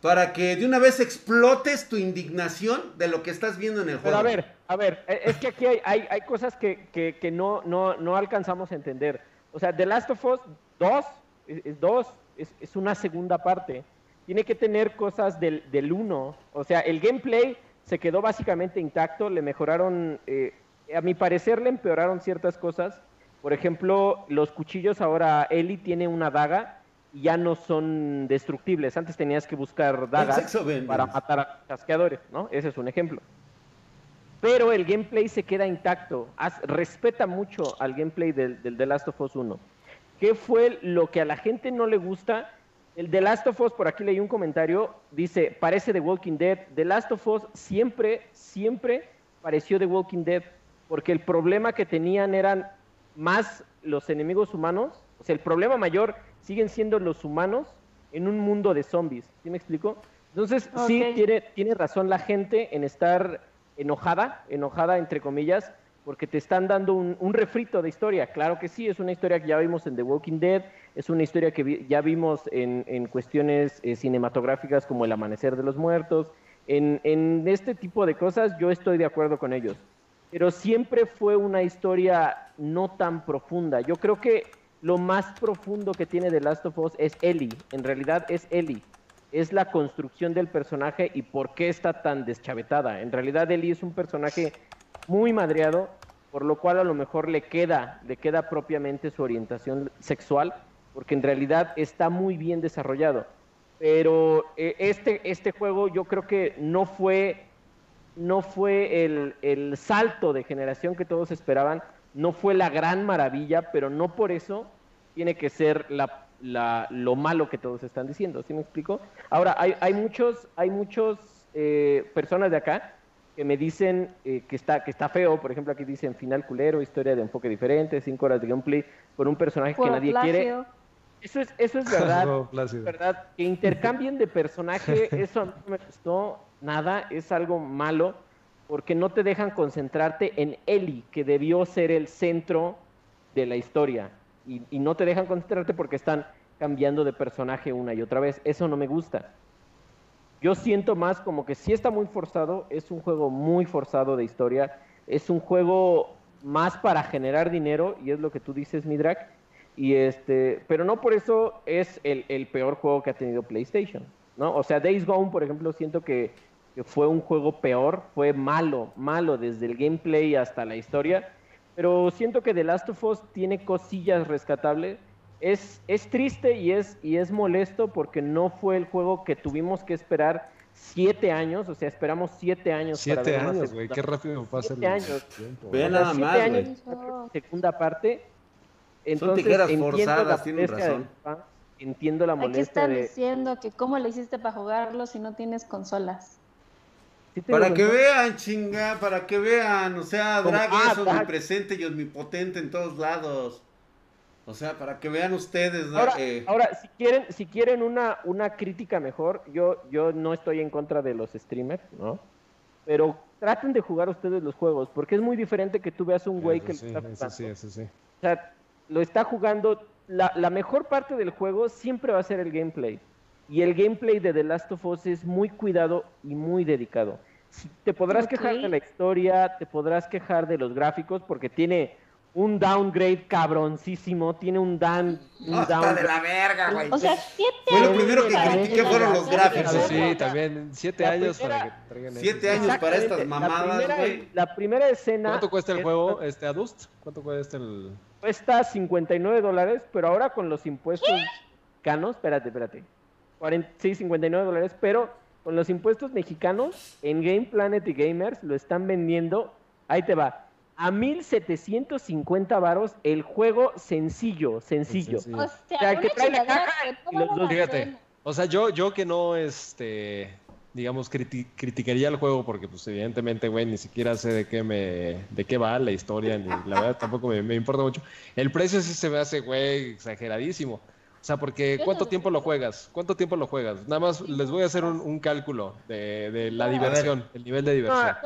Para 0.00 0.32
que 0.32 0.54
de 0.54 0.64
una 0.64 0.78
vez 0.78 1.00
explotes 1.00 1.88
tu 1.88 1.96
indignación 1.96 2.96
de 2.98 3.08
lo 3.08 3.22
que 3.22 3.30
estás 3.30 3.58
viendo 3.58 3.82
en 3.82 3.88
el 3.88 3.98
juego. 3.98 4.16
Pero 4.16 4.18
a 4.18 4.22
ver, 4.22 4.54
a 4.68 4.76
ver, 4.76 5.04
e, 5.08 5.20
es 5.24 5.36
que 5.38 5.48
aquí 5.48 5.66
hay, 5.66 6.06
hay, 6.08 6.20
cosas 6.20 6.54
que, 6.54 6.88
que, 6.92 7.30
no, 7.32 7.62
no, 7.64 7.96
no, 7.96 8.16
alcanzamos 8.16 8.70
a 8.70 8.76
entender. 8.76 9.20
O 9.52 9.58
sea, 9.58 9.74
The 9.74 9.86
Last 9.86 10.10
of 10.10 10.24
Us 10.24 10.40
2 10.78 11.04
es, 11.48 11.80
dos, 11.80 12.06
es, 12.36 12.48
es, 12.60 12.76
una 12.76 12.94
segunda 12.94 13.38
parte. 13.38 13.82
Tiene 14.26 14.44
que 14.44 14.54
tener 14.54 14.94
cosas 14.94 15.40
del, 15.40 15.64
del 15.72 15.90
1. 15.90 16.36
O 16.52 16.64
sea, 16.64 16.80
el 16.80 17.00
gameplay 17.00 17.56
se 17.84 17.98
quedó 17.98 18.20
básicamente 18.20 18.78
intacto, 18.78 19.30
le 19.30 19.42
mejoraron, 19.42 20.20
eh, 20.26 20.54
a 20.94 21.00
mi 21.00 21.14
parecer 21.14 21.60
le 21.60 21.70
empeoraron 21.70 22.20
ciertas 22.20 22.56
cosas. 22.56 23.00
Por 23.42 23.52
ejemplo, 23.52 24.26
los 24.28 24.52
cuchillos 24.52 25.00
ahora 25.00 25.46
Eli 25.50 25.76
tiene 25.78 26.06
una 26.06 26.30
daga 26.30 26.77
ya 27.12 27.36
no 27.36 27.54
son 27.54 28.28
destructibles. 28.28 28.96
Antes 28.96 29.16
tenías 29.16 29.46
que 29.46 29.56
buscar 29.56 30.08
dagas 30.10 30.56
para 30.86 31.06
matar 31.06 31.40
a 31.40 31.60
chasqueadores, 31.66 32.20
¿no? 32.32 32.48
Ese 32.50 32.68
es 32.68 32.78
un 32.78 32.88
ejemplo. 32.88 33.20
Pero 34.40 34.72
el 34.72 34.84
gameplay 34.84 35.28
se 35.28 35.42
queda 35.42 35.66
intacto. 35.66 36.28
respeta 36.62 37.26
mucho 37.26 37.80
al 37.80 37.94
gameplay 37.94 38.32
del, 38.32 38.62
del 38.62 38.76
The 38.76 38.86
Last 38.86 39.08
of 39.08 39.20
Us 39.20 39.34
1. 39.34 39.58
¿Qué 40.20 40.34
fue 40.34 40.78
lo 40.82 41.10
que 41.10 41.20
a 41.20 41.24
la 41.24 41.36
gente 41.36 41.70
no 41.70 41.86
le 41.86 41.96
gusta? 41.96 42.52
El 42.96 43.10
The 43.10 43.20
Last 43.20 43.46
of 43.46 43.60
Us, 43.60 43.72
por 43.72 43.86
aquí 43.86 44.02
leí 44.02 44.18
un 44.18 44.26
comentario, 44.26 44.92
dice, 45.12 45.56
parece 45.60 45.92
The 45.92 46.00
Walking 46.00 46.36
Dead. 46.36 46.58
The 46.74 46.84
Last 46.84 47.12
of 47.12 47.24
Us 47.28 47.46
siempre, 47.54 48.26
siempre 48.32 49.08
pareció 49.40 49.78
The 49.78 49.86
Walking 49.86 50.24
Dead, 50.24 50.42
porque 50.88 51.12
el 51.12 51.20
problema 51.20 51.72
que 51.72 51.86
tenían 51.86 52.34
eran 52.34 52.68
más 53.14 53.62
los 53.84 54.10
enemigos 54.10 54.52
humanos, 54.52 55.00
o 55.20 55.24
sea, 55.24 55.32
el 55.32 55.40
problema 55.40 55.76
mayor 55.76 56.16
siguen 56.42 56.68
siendo 56.68 56.98
los 56.98 57.24
humanos 57.24 57.74
en 58.12 58.28
un 58.28 58.38
mundo 58.38 58.74
de 58.74 58.82
zombies. 58.82 59.30
¿Sí 59.42 59.50
me 59.50 59.56
explico? 59.56 59.96
Entonces, 60.30 60.70
sí, 60.86 61.04
tiene, 61.14 61.40
tiene 61.54 61.74
razón 61.74 62.08
la 62.08 62.18
gente 62.18 62.74
en 62.74 62.84
estar 62.84 63.40
enojada, 63.76 64.44
enojada 64.48 64.98
entre 64.98 65.20
comillas, 65.20 65.72
porque 66.04 66.26
te 66.26 66.38
están 66.38 66.68
dando 66.68 66.94
un, 66.94 67.34
refrito 67.34 67.82
de 67.82 67.88
historia. 67.88 68.28
Claro 68.28 68.58
que 68.58 68.68
sí, 68.68 68.88
es 68.88 68.98
una 68.98 69.12
historia 69.12 69.40
que 69.40 69.48
ya 69.48 69.58
vimos 69.58 69.86
en 69.86 69.94
The 69.94 70.02
Walking 70.02 70.38
Dead, 70.38 70.64
es 70.94 71.10
una 71.10 71.22
historia 71.22 71.50
que 71.50 71.84
ya 71.86 72.00
vimos 72.00 72.42
en, 72.50 73.06
cuestiones 73.08 73.78
eh, 73.82 73.94
cinematográficas 73.94 74.86
como 74.86 75.04
El 75.04 75.12
Amanecer 75.12 75.54
de 75.54 75.62
los 75.62 75.76
Muertos. 75.76 76.30
En, 76.66 77.00
en, 77.04 77.46
este 77.46 77.74
tipo 77.74 78.06
de 78.06 78.14
cosas 78.14 78.56
yo 78.58 78.70
estoy 78.70 78.96
de 78.96 79.04
acuerdo 79.04 79.38
con 79.38 79.52
ellos, 79.52 79.76
pero 80.30 80.50
siempre 80.50 81.04
fue 81.04 81.36
una 81.36 81.62
historia 81.62 82.52
no 82.56 82.90
tan 82.90 83.24
profunda. 83.24 83.80
Yo 83.82 83.96
creo 83.96 84.20
que 84.20 84.44
lo 84.80 84.98
más 84.98 85.26
profundo 85.40 85.92
que 85.92 86.06
tiene 86.06 86.30
The 86.30 86.40
Last 86.40 86.64
of 86.66 86.78
Us 86.78 86.92
es 86.98 87.16
Ellie, 87.20 87.56
en 87.72 87.84
realidad 87.84 88.26
es 88.28 88.46
Ellie. 88.50 88.82
Es 89.30 89.52
la 89.52 89.70
construcción 89.70 90.32
del 90.32 90.48
personaje 90.48 91.10
y 91.12 91.22
por 91.22 91.54
qué 91.54 91.68
está 91.68 92.02
tan 92.02 92.24
deschavetada. 92.24 93.02
En 93.02 93.12
realidad 93.12 93.50
Ellie 93.50 93.72
es 93.72 93.82
un 93.82 93.92
personaje 93.92 94.54
muy 95.06 95.34
madreado, 95.34 95.90
por 96.30 96.44
lo 96.44 96.56
cual 96.56 96.78
a 96.78 96.84
lo 96.84 96.94
mejor 96.94 97.28
le 97.28 97.42
queda, 97.42 98.00
le 98.06 98.16
queda 98.16 98.48
propiamente 98.48 99.10
su 99.10 99.22
orientación 99.22 99.90
sexual, 99.98 100.54
porque 100.94 101.14
en 101.14 101.22
realidad 101.22 101.72
está 101.76 102.08
muy 102.08 102.38
bien 102.38 102.60
desarrollado. 102.60 103.26
Pero 103.78 104.44
eh, 104.56 104.76
este, 104.78 105.20
este 105.30 105.52
juego 105.52 105.88
yo 105.88 106.04
creo 106.04 106.26
que 106.26 106.54
no 106.58 106.86
fue, 106.86 107.44
no 108.16 108.40
fue 108.40 109.04
el, 109.04 109.34
el 109.42 109.76
salto 109.76 110.32
de 110.32 110.42
generación 110.42 110.94
que 110.94 111.04
todos 111.04 111.30
esperaban, 111.30 111.82
no 112.14 112.32
fue 112.32 112.54
la 112.54 112.70
gran 112.70 113.04
maravilla, 113.04 113.70
pero 113.72 113.90
no 113.90 114.14
por 114.14 114.32
eso 114.32 114.66
tiene 115.14 115.34
que 115.34 115.50
ser 115.50 115.86
la, 115.88 116.26
la, 116.40 116.86
lo 116.90 117.16
malo 117.16 117.48
que 117.48 117.58
todos 117.58 117.82
están 117.82 118.06
diciendo. 118.06 118.42
¿Sí 118.42 118.54
me 118.54 118.60
explico? 118.60 119.00
Ahora, 119.30 119.54
hay, 119.58 119.74
hay 119.80 119.94
muchos, 119.94 120.48
hay 120.56 120.70
muchos 120.70 121.18
eh, 121.54 122.10
personas 122.14 122.50
de 122.50 122.56
acá 122.56 122.94
que 123.38 123.44
me 123.44 123.56
dicen 123.56 124.14
eh, 124.24 124.42
que, 124.48 124.56
está, 124.56 124.82
que 124.82 124.90
está 124.90 125.08
feo, 125.08 125.40
por 125.40 125.52
ejemplo 125.52 125.72
aquí 125.72 125.84
dicen 125.84 126.14
final 126.16 126.44
culero, 126.44 126.82
historia 126.82 127.14
de 127.14 127.22
enfoque 127.22 127.48
diferente, 127.48 128.00
cinco 128.00 128.26
horas 128.26 128.40
de 128.40 128.48
gameplay 128.48 128.84
con 129.16 129.28
un 129.28 129.36
personaje 129.36 129.76
que 129.80 129.90
nadie 129.90 130.12
quiere. 130.22 130.64
Eso 131.20 131.40
es, 131.40 131.54
eso 131.56 131.78
es 131.78 131.84
verdad, 131.90 132.26
verdad. 132.82 133.26
Que 133.36 133.44
intercambien 133.44 134.18
de 134.18 134.26
personaje, 134.26 135.08
eso 135.22 135.44
no 135.46 135.52
me 135.68 135.78
gustó 135.78 136.40
nada, 136.60 137.06
es 137.10 137.30
algo 137.30 137.58
malo, 137.58 138.16
porque 138.68 138.94
no 138.94 139.08
te 139.08 139.22
dejan 139.22 139.50
concentrarte 139.50 140.34
en 140.40 140.58
Ellie, 140.66 141.02
que 141.10 141.24
debió 141.24 141.64
ser 141.64 141.90
el 141.90 142.06
centro 142.06 142.76
de 143.34 143.46
la 143.46 143.56
historia. 143.56 144.10
Y, 144.46 144.78
no 144.78 144.94
te 144.94 145.04
dejan 145.04 145.26
concentrarte 145.26 145.74
porque 145.74 145.96
están 145.96 146.26
cambiando 146.58 147.04
de 147.04 147.12
personaje 147.12 147.72
una 147.72 147.94
y 147.94 148.02
otra 148.02 148.20
vez. 148.20 148.40
Eso 148.44 148.68
no 148.68 148.76
me 148.76 148.86
gusta. 148.86 149.32
Yo 150.40 150.54
siento 150.54 150.94
más 150.94 151.20
como 151.20 151.44
que 151.44 151.54
sí 151.54 151.72
está 151.72 151.90
muy 151.90 152.06
forzado, 152.06 152.66
es 152.70 152.90
un 152.90 153.00
juego 153.00 153.28
muy 153.28 153.64
forzado 153.64 154.16
de 154.16 154.24
historia, 154.24 154.78
es 155.06 155.30
un 155.30 155.40
juego 155.40 156.14
más 156.44 156.76
para 156.78 157.02
generar 157.02 157.50
dinero, 157.50 157.96
y 158.04 158.12
es 158.12 158.20
lo 158.20 158.30
que 158.30 158.38
tú 158.38 158.52
dices, 158.52 158.86
Midrak, 158.86 159.28
y 159.76 159.94
este, 159.94 160.62
pero 160.68 160.84
no 160.84 161.00
por 161.00 161.12
eso 161.12 161.54
es 161.66 162.00
el, 162.04 162.46
peor 162.48 162.76
juego 162.76 163.02
que 163.02 163.10
ha 163.10 163.14
tenido 163.14 163.42
PlayStation, 163.42 164.04
¿no? 164.36 164.54
O 164.54 164.62
sea, 164.62 164.78
Days 164.78 165.04
Gone, 165.04 165.30
por 165.30 165.42
ejemplo, 165.42 165.72
siento 165.72 166.02
que, 166.02 166.30
que 166.78 166.84
fue 166.84 167.08
un 167.08 167.20
juego 167.20 167.60
peor, 167.60 168.04
fue 168.14 168.32
malo, 168.32 168.92
malo 168.94 169.36
desde 169.36 169.66
el 169.66 169.76
gameplay 169.76 170.36
hasta 170.36 170.64
la 170.64 170.76
historia, 170.76 171.28
pero 171.74 172.08
siento 172.12 172.40
que 172.40 172.54
The 172.54 172.62
Last 172.62 172.88
of 172.88 173.02
Us 173.02 173.20
tiene 173.32 173.64
cosillas 173.64 174.28
rescatables, 174.28 174.96
es, 175.40 175.80
es 175.88 176.08
triste 176.08 176.56
y 176.56 176.70
es, 176.70 176.96
y 177.02 177.16
es 177.16 177.32
molesto 177.32 177.88
porque 177.88 178.22
no 178.22 178.50
fue 178.50 178.76
el 178.76 178.84
juego 178.84 179.24
que 179.24 179.34
tuvimos 179.34 179.82
que 179.82 179.92
esperar 179.92 180.50
siete 180.72 181.32
años, 181.32 181.68
o 181.68 181.74
sea, 181.74 181.88
esperamos 181.88 182.30
siete 182.38 182.72
años. 182.72 183.00
Siete 183.00 183.36
años, 183.36 183.72
güey, 183.72 183.88
qué 183.88 184.00
rápido 184.00 184.44
pasa 184.44 184.76
siete 184.76 184.86
el 184.86 184.92
años. 184.92 185.28
tiempo. 185.36 185.70
Ve 185.72 185.90
nada 185.90 186.14
más, 186.14 186.48
güey. 186.48 186.76
Segunda 187.32 187.76
parte. 187.76 188.24
Entonces, 189.04 189.44
Son 189.44 189.66
tijeras 189.66 189.72
forzadas, 189.72 190.44
tienen 190.44 190.68
razón. 190.68 191.08
entiendo 191.80 192.24
la 192.24 192.36
molestia 192.36 192.60
Aquí 192.60 192.92
están 192.92 192.94
diciendo 192.94 193.58
que 193.60 193.72
cómo 193.72 193.98
le 193.98 194.10
hiciste 194.10 194.38
para 194.38 194.54
jugarlo 194.54 195.06
si 195.08 195.18
no 195.18 195.34
tienes 195.34 195.64
consolas. 195.64 196.37
Para 197.42 197.74
que 197.74 197.84
vean, 197.84 198.36
chinga, 198.36 198.98
para 199.00 199.26
que 199.26 199.38
vean, 199.38 199.98
o 199.98 200.02
sea, 200.02 200.42
Drag 200.42 200.70
ah, 200.72 200.92
es 200.92 200.98
omnipresente 200.98 201.74
y 201.74 201.84
omnipotente 201.84 202.58
en 202.58 202.70
todos 202.70 202.98
lados. 202.98 203.62
O 204.46 204.54
sea, 204.54 204.78
para 204.78 204.98
que 204.98 205.10
vean 205.10 205.34
ustedes. 205.34 205.92
Ahora, 205.92 206.14
eh, 206.18 206.42
ahora, 206.46 206.74
si 206.74 206.88
quieren, 206.88 207.26
si 207.28 207.44
quieren 207.44 207.82
una, 207.82 208.16
una 208.24 208.56
crítica 208.56 208.98
mejor, 208.98 209.42
yo, 209.52 209.82
yo 209.90 210.12
no 210.12 210.32
estoy 210.32 210.60
en 210.60 210.70
contra 210.70 211.02
de 211.02 211.12
los 211.12 211.32
streamers, 211.34 211.82
¿no? 211.98 212.18
Pero 212.86 213.18
traten 213.40 213.74
de 213.74 213.80
jugar 213.80 214.08
ustedes 214.08 214.42
los 214.42 214.54
juegos, 214.54 214.88
porque 214.94 215.16
es 215.16 215.20
muy 215.20 215.36
diferente 215.36 215.80
que 215.80 215.92
tú 215.92 216.06
veas 216.06 216.26
un 216.26 216.40
güey 216.40 216.60
que 216.60 216.72
lo 216.72 216.78
está 216.78 217.00
jugando. 217.00 217.30
Sí, 217.30 217.54
sí. 217.54 217.82
O 217.82 218.20
sea, 218.22 218.54
lo 218.88 219.02
está 219.02 219.22
jugando. 219.22 219.86
La, 220.06 220.32
la 220.34 220.48
mejor 220.48 220.86
parte 220.86 221.14
del 221.14 221.28
juego 221.28 221.68
siempre 221.68 222.14
va 222.14 222.20
a 222.20 222.22
ser 222.22 222.40
el 222.40 222.50
gameplay. 222.50 222.98
Y 223.50 223.60
el 223.60 223.74
gameplay 223.74 224.18
de 224.18 224.32
The 224.32 224.44
Last 224.44 224.72
of 224.72 224.84
Us 224.86 225.04
es 225.04 225.24
muy 225.24 225.50
cuidado 225.50 226.04
y 226.24 226.34
muy 226.34 226.64
dedicado. 226.64 227.18
Te 227.84 227.94
podrás 227.94 228.26
quejar 228.26 228.56
de 228.60 228.68
la 228.68 228.76
historia, 228.76 229.56
te 229.58 229.66
podrás 229.66 230.06
quejar 230.06 230.46
de 230.46 230.58
los 230.58 230.74
gráficos, 230.74 231.22
porque 231.26 231.48
tiene 231.48 231.96
un 232.34 232.58
downgrade 232.58 233.26
cabroncísimo, 233.26 234.36
tiene 234.36 234.58
un 234.58 234.78
down. 234.78 235.20
Un 235.40 235.66
down 235.66 235.94
de 235.94 236.02
la 236.02 236.20
verga, 236.20 236.72
güey. 236.72 236.88
O 236.90 236.98
sea, 236.98 237.16
siete 237.16 237.56
Fue 237.66 237.80
lo 237.80 237.94
primero 237.94 238.28
que 238.28 238.34
critiqué 238.34 238.84
fueron 238.84 239.12
los 239.12 239.28
gráficos. 239.28 239.72
Sí, 239.88 240.14
también. 240.16 240.68
Siete 240.72 241.06
años 241.06 241.38
para 241.38 241.64
que 241.64 241.70
traigan 241.88 242.14
Siete 242.14 242.50
años 242.50 242.78
para 242.78 242.96
estas 242.96 243.26
mamadas, 243.26 243.98
güey. 243.98 244.28
La, 244.34 244.54
primera 244.54 244.88
escena. 244.88 245.30
¿Cuánto 245.30 245.50
cuesta 245.50 245.72
el 245.72 245.82
juego, 245.82 246.22
este 246.22 246.46
Adust? 246.46 246.84
¿Cuánto 247.02 247.22
cuesta 247.22 247.56
el.? 247.56 247.90
Cuesta 248.20 248.62
59 248.62 249.40
dólares, 249.40 249.82
pero 249.92 250.08
ahora 250.08 250.30
con 250.30 250.48
los 250.48 250.66
impuestos 250.66 251.10
mexicanos, 251.10 252.16
espérate, 252.16 252.48
espérate. 252.48 252.84
sí, 253.78 253.94
59 253.94 254.44
dólares, 254.44 254.76
pero 254.80 255.10
con 255.44 255.56
los 255.56 255.70
impuestos 255.70 256.12
mexicanos 256.12 256.98
en 257.02 257.22
Game 257.22 257.42
Planet 257.42 257.86
y 257.86 257.92
Gamers 257.92 258.42
lo 258.42 258.54
están 258.54 258.86
vendiendo, 258.86 259.52
ahí 259.88 260.02
te 260.02 260.14
va, 260.14 260.48
a 260.76 260.90
1750 260.92 262.58
varos 262.60 262.92
el 263.02 263.22
juego 263.22 263.72
sencillo, 263.76 264.60
sencillo. 264.60 265.18
O 265.18 265.48
sea, 265.68 265.98
que 265.98 266.08
trae 266.10 266.30
la 266.30 266.46
caja 266.46 266.72
y 267.10 267.16
los 267.16 267.28
dos. 267.36 267.48
Fíjate, 267.48 267.96
o 268.22 268.32
sea, 268.32 268.44
yo, 268.44 268.70
yo 268.70 268.94
que 268.94 269.04
no, 269.04 269.34
este, 269.34 270.30
digamos, 270.72 271.10
criticaría 271.10 272.08
el 272.08 272.16
juego 272.16 272.44
porque, 272.44 272.68
pues, 272.68 272.86
evidentemente, 272.86 273.48
güey, 273.48 273.66
ni 273.66 273.76
siquiera 273.76 274.16
sé 274.16 274.32
de 274.32 274.46
qué 274.46 274.62
me, 274.62 275.24
de 275.30 275.44
qué 275.44 275.58
va 275.58 275.78
la 275.78 275.90
historia, 275.90 276.38
ni 276.38 276.48
la 276.48 276.80
verdad 276.80 276.98
tampoco 276.98 277.28
me, 277.28 277.54
importa 277.54 277.82
mucho. 277.82 278.00
El 278.36 278.52
precio 278.52 278.80
sí 278.80 278.94
se 278.94 279.10
me 279.10 279.18
hace, 279.18 279.40
güey, 279.40 279.90
exageradísimo. 279.90 280.80
O 281.20 281.24
sea, 281.28 281.36
porque 281.36 281.80
¿cuánto 281.84 282.06
tiempo 282.06 282.30
lo 282.30 282.40
juegas? 282.40 282.88
¿Cuánto 282.92 283.16
tiempo 283.16 283.36
lo 283.36 283.46
juegas? 283.46 283.86
Nada 283.88 284.00
más 284.00 284.20
les 284.20 284.50
voy 284.50 284.62
a 284.62 284.66
hacer 284.66 284.84
un, 284.84 285.18
cálculo 285.18 285.74
de, 285.88 286.30
de 286.30 286.50
la 286.50 286.68
diversión, 286.68 287.28
el 287.34 287.44
nivel 287.44 287.64
de 287.64 287.74
diversión. 287.74 288.16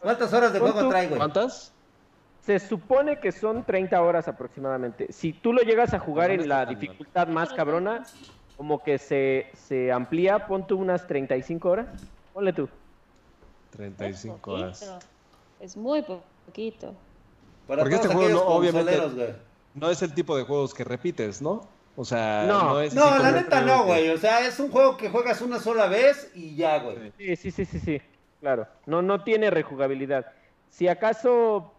¿Cuántas 0.00 0.32
horas 0.32 0.52
de 0.52 0.60
juego 0.60 0.88
trae, 0.88 1.08
güey? 1.08 1.18
¿Cuántas? 1.18 1.72
Se 2.40 2.58
supone 2.58 3.18
que 3.20 3.32
son 3.32 3.64
30 3.64 4.00
horas 4.00 4.28
aproximadamente. 4.28 5.12
Si 5.12 5.32
tú 5.32 5.52
lo 5.52 5.62
llegas 5.62 5.92
a 5.92 5.98
jugar 5.98 6.30
en 6.30 6.48
la 6.48 6.64
dificultad 6.64 7.28
más 7.28 7.52
cabrona, 7.52 8.04
como 8.56 8.82
que 8.82 8.98
se, 8.98 9.50
se 9.54 9.92
amplía, 9.92 10.46
pon 10.46 10.66
tú 10.66 10.78
unas 10.78 11.06
35 11.06 11.68
horas. 11.68 11.86
Ponle 12.32 12.52
tú. 12.52 12.68
35 13.70 14.52
horas. 14.52 14.98
Es 15.60 15.76
muy 15.76 16.02
poquito. 16.02 16.94
Porque 17.66 17.96
este 17.96 18.08
juego 18.08 18.28
no, 18.30 18.42
obviamente 18.42 19.36
no 19.74 19.90
es 19.90 20.02
el 20.02 20.14
tipo 20.14 20.36
de 20.36 20.44
juegos 20.44 20.72
que 20.72 20.84
repites, 20.84 21.42
¿no? 21.42 21.68
O 22.00 22.04
sea, 22.04 22.44
no, 22.46 22.80
es 22.80 22.94
no 22.94 23.18
la 23.18 23.32
neta 23.32 23.60
no, 23.62 23.84
güey. 23.84 24.08
O 24.10 24.18
sea, 24.18 24.46
es 24.46 24.60
un 24.60 24.70
juego 24.70 24.96
que 24.96 25.10
juegas 25.10 25.40
una 25.40 25.58
sola 25.58 25.88
vez 25.88 26.30
y 26.32 26.54
ya, 26.54 26.78
güey. 26.78 27.12
Sí, 27.18 27.34
sí, 27.34 27.50
sí, 27.50 27.64
sí, 27.64 27.80
sí. 27.80 28.02
Claro. 28.40 28.68
No, 28.86 29.02
no 29.02 29.24
tiene 29.24 29.50
rejugabilidad. 29.50 30.26
Si 30.70 30.86
acaso 30.86 31.72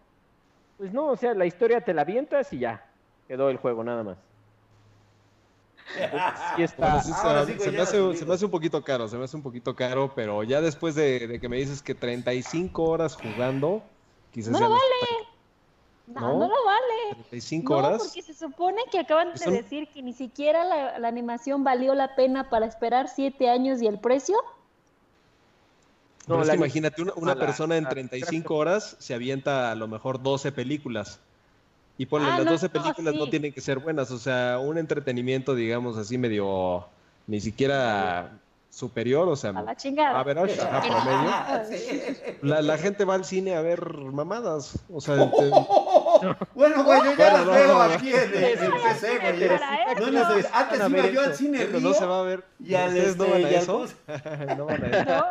pues 0.80 0.94
no, 0.94 1.08
o 1.08 1.16
sea, 1.16 1.34
la 1.34 1.44
historia 1.44 1.82
te 1.82 1.92
la 1.92 2.00
avientas 2.02 2.50
y 2.54 2.60
ya. 2.60 2.82
Quedó 3.28 3.50
el 3.50 3.58
juego, 3.58 3.84
nada 3.84 4.02
más. 4.02 4.16
Sí 6.56 6.62
está. 6.62 7.02
se, 7.02 7.70
me 7.70 7.80
hace, 7.80 8.44
un 8.44 8.50
poquito 8.50 8.82
caro, 8.82 9.06
se 9.06 9.18
me 9.18 9.24
hace 9.24 9.36
un 9.36 9.42
poquito 9.42 9.76
caro, 9.76 10.12
pero 10.14 10.42
ya 10.42 10.62
después 10.62 10.94
de, 10.94 11.38
que 11.38 11.48
me 11.50 11.58
dices 11.58 11.82
que 11.82 11.94
35 11.94 12.82
horas 12.82 13.14
jugando, 13.16 13.82
quizás... 14.32 14.52
No 14.52 14.60
lo 14.60 14.70
vale. 14.70 15.29
No, 16.14 16.32
no, 16.38 16.48
lo 16.48 16.64
vale. 16.64 17.24
35 17.28 17.76
horas. 17.76 17.92
No, 17.92 17.98
porque 17.98 18.22
se 18.22 18.34
supone 18.34 18.82
que 18.90 18.98
acaban 18.98 19.32
de 19.34 19.50
decir 19.50 19.88
que 19.88 20.02
ni 20.02 20.12
siquiera 20.12 20.64
la, 20.64 20.98
la, 20.98 21.08
animación 21.08 21.64
valió 21.64 21.94
la 21.94 22.14
pena 22.16 22.50
para 22.50 22.66
esperar 22.66 23.08
7 23.08 23.48
años 23.48 23.80
y 23.82 23.86
el 23.86 23.98
precio. 23.98 24.36
No, 26.26 26.54
imagínate, 26.54 27.02
una, 27.16 27.34
persona 27.34 27.76
en 27.76 27.88
35 27.88 28.54
horas 28.54 28.96
se 28.98 29.14
avienta 29.14 29.72
a 29.72 29.74
lo 29.74 29.88
mejor 29.88 30.22
12 30.22 30.52
películas. 30.52 31.18
Y 31.98 32.06
ponle, 32.06 32.28
ah, 32.30 32.38
las 32.38 32.46
12 32.46 32.68
películas 32.68 33.14
no 33.14 33.28
tienen 33.28 33.52
que 33.52 33.60
ser 33.60 33.78
buenas, 33.78 34.10
o 34.10 34.18
sea, 34.18 34.58
un 34.58 34.78
entretenimiento, 34.78 35.54
digamos 35.54 35.98
así, 35.98 36.16
medio, 36.16 36.86
ni 37.26 37.40
siquiera 37.40 38.38
superior, 38.70 39.28
o 39.28 39.36
sea, 39.36 39.50
a 39.50 39.62
la 39.62 39.76
chingada. 39.76 40.18
A 40.18 40.22
ver, 40.22 40.38
a 40.38 40.42
promedio. 40.42 41.30
La, 42.42 42.62
la, 42.62 42.78
gente 42.78 43.04
va 43.04 43.14
al 43.14 43.24
cine 43.24 43.54
a 43.54 43.60
ver 43.60 43.92
mamadas, 43.94 44.78
o 44.88 45.00
sea, 45.00 45.16
bueno, 46.54 46.84
güey, 46.84 47.00
yo 47.04 47.12
ya 47.14 47.32
las 47.32 47.46
veo 47.46 47.82
aquí 47.82 48.12
en, 48.12 48.34
el 48.34 48.72
PC, 48.72 49.18
güey. 49.18 50.12
No, 50.12 50.26
antes 50.52 50.90
iba 50.90 51.06
yo 51.06 51.22
al 51.22 51.34
cine 51.34 51.66
Río. 51.66 51.80
No 51.80 51.94
se 51.94 52.06
va 52.06 52.20
a 52.20 52.22
ver. 52.22 52.44
Y 52.58 52.74
al 52.74 52.96
este, 52.96 53.16
no 53.24 53.30
van 53.30 53.44
a 53.44 53.50
eso. 53.50 53.86
no 54.56 54.66
van 54.66 54.84
a 54.84 54.88
eso. 54.88 55.24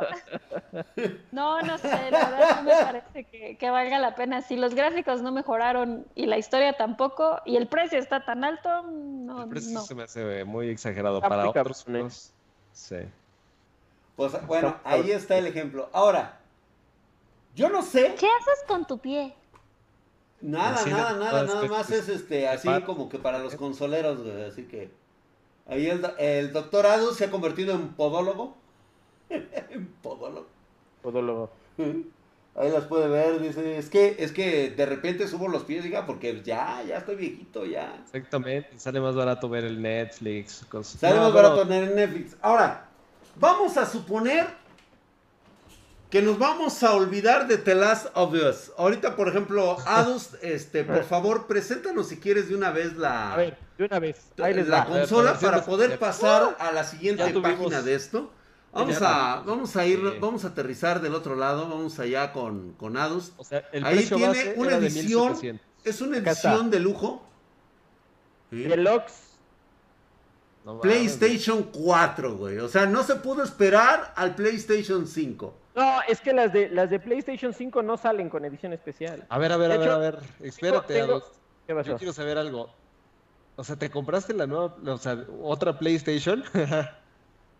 No, 1.31 1.61
no 1.61 1.77
sé, 1.77 2.11
la 2.11 2.29
verdad 2.29 2.55
no 2.57 2.63
me 2.63 2.71
parece 2.83 3.23
que, 3.25 3.57
que 3.57 3.69
valga 3.69 3.99
la 3.99 4.15
pena. 4.15 4.41
Si 4.41 4.55
los 4.55 4.75
gráficos 4.75 5.21
no 5.21 5.31
mejoraron 5.31 6.05
y 6.15 6.25
la 6.25 6.37
historia 6.37 6.73
tampoco, 6.73 7.41
y 7.45 7.57
el 7.57 7.67
precio 7.67 7.99
está 7.99 8.25
tan 8.25 8.43
alto, 8.43 8.83
no. 8.83 9.43
El 9.43 9.49
precio 9.49 9.79
se 9.81 9.95
me 9.95 10.03
hace 10.03 10.43
muy 10.45 10.69
exagerado 10.69 11.21
para 11.21 11.49
otros. 11.49 11.85
Sí. 12.71 12.97
Pues 14.15 14.45
bueno, 14.47 14.75
ahí 14.83 15.11
está 15.11 15.37
el 15.37 15.47
ejemplo. 15.47 15.89
Ahora, 15.93 16.39
yo 17.55 17.69
no 17.69 17.81
sé. 17.81 18.15
¿Qué 18.19 18.27
haces 18.27 18.63
con 18.67 18.85
tu 18.85 18.97
pie? 18.97 19.33
Nada, 20.41 20.85
nada, 20.85 21.13
nada, 21.17 21.43
nada 21.43 21.67
más 21.67 21.91
es 21.91 22.07
este, 22.07 22.47
así 22.47 22.69
como 22.85 23.09
que 23.09 23.19
para 23.19 23.39
los 23.39 23.55
consoleros, 23.55 24.19
así 24.49 24.63
que 24.63 24.89
ahí 25.67 25.87
el, 25.87 26.05
el 26.17 26.53
doctor 26.53 26.85
Adus 26.85 27.17
se 27.17 27.25
ha 27.25 27.31
convertido 27.31 27.73
en 27.75 27.89
podólogo. 27.89 28.55
en 29.29 29.87
podólogo. 30.01 30.47
Podólogo. 31.01 31.49
Ahí 32.55 32.71
las 32.71 32.85
puede 32.85 33.07
ver, 33.07 33.39
dice, 33.39 33.77
es 33.77 33.89
que, 33.89 34.17
es 34.19 34.33
que 34.33 34.71
de 34.71 34.85
repente 34.85 35.29
subo 35.29 35.47
los 35.47 35.63
pies, 35.63 35.81
diga, 35.81 36.05
porque 36.05 36.41
ya, 36.43 36.83
ya 36.85 36.97
estoy 36.97 37.15
viejito, 37.15 37.65
ya. 37.65 37.95
Exactamente, 38.03 38.77
sale 38.77 38.99
más 38.99 39.15
barato 39.15 39.47
ver 39.47 39.63
el 39.63 39.81
Netflix. 39.81 40.65
Sale 40.81 41.19
más 41.19 41.31
barato 41.31 41.65
ver 41.65 41.83
el 41.83 41.95
Netflix. 41.95 42.35
Ahora, 42.41 42.89
vamos 43.37 43.77
a 43.77 43.85
suponer 43.85 44.47
que 46.09 46.21
nos 46.21 46.39
vamos 46.39 46.81
a 46.83 46.93
olvidar 46.93 47.47
de 47.47 47.57
The 47.57 47.75
Last 47.75 48.07
of 48.15 48.33
Us. 48.33 48.71
Ahorita, 48.77 49.15
por 49.15 49.27
ejemplo, 49.27 49.77
Adus, 49.85 50.31
este, 50.41 50.83
por 50.83 51.03
favor, 51.03 51.47
preséntanos 51.47 52.07
si 52.07 52.17
quieres 52.17 52.49
de 52.49 52.55
una 52.55 52.71
vez 52.71 52.97
la. 52.97 53.33
A 53.33 53.37
ver, 53.37 53.57
de 53.77 53.85
una 53.85 53.99
vez. 53.99 54.31
la 54.37 54.85
consola 54.85 55.37
para 55.39 55.63
poder 55.63 55.99
pasar 55.99 56.57
a 56.59 56.71
la 56.71 56.83
siguiente 56.83 57.31
página 57.39 57.81
de 57.81 57.95
esto. 57.95 58.31
Vamos 58.71 59.01
a, 59.01 59.41
vamos 59.45 59.75
a 59.75 59.85
ir, 59.87 59.99
vamos 60.19 60.45
a 60.45 60.49
aterrizar 60.49 61.01
del 61.01 61.15
otro 61.15 61.35
lado, 61.35 61.67
vamos 61.67 61.97
allá 61.99 62.31
con, 62.31 62.73
con 62.73 62.97
Adus. 62.97 63.33
O 63.37 63.43
sea, 63.43 63.67
el 63.71 63.83
Ahí 63.83 64.05
tiene 64.05 64.53
una 64.57 64.75
edición, 64.75 65.59
es 65.83 66.01
una 66.01 66.17
edición 66.17 66.69
de 66.69 66.79
lujo. 66.79 67.25
Deluxe 68.51 69.28
PlayStation 70.81 71.63
4, 71.63 72.37
güey. 72.37 72.57
O 72.59 72.67
sea, 72.67 72.85
no 72.85 73.03
se 73.03 73.15
pudo 73.15 73.43
esperar 73.43 74.13
al 74.15 74.35
PlayStation 74.35 75.07
5. 75.07 75.53
No, 75.75 76.01
es 76.07 76.19
que 76.19 76.33
las 76.33 76.51
de 76.51 76.69
las 76.69 76.89
de 76.89 76.99
PlayStation 76.99 77.53
5 77.53 77.81
no 77.83 77.97
salen 77.97 78.29
con 78.29 78.43
edición 78.45 78.73
especial. 78.73 79.25
A 79.29 79.37
ver, 79.37 79.51
a 79.51 79.57
ver, 79.57 79.71
a 79.71 79.77
ver, 79.77 79.89
a 79.89 79.97
ver. 79.97 80.19
Espérate, 80.41 80.97
Yo 81.85 81.97
quiero 81.97 82.13
saber 82.13 82.37
algo. 82.37 82.69
O 83.55 83.63
sea, 83.63 83.75
¿te 83.75 83.89
compraste 83.89 84.33
la 84.33 84.47
nueva, 84.47 84.75
o 84.85 84.97
sea, 84.97 85.25
otra 85.41 85.77
PlayStation? 85.77 86.43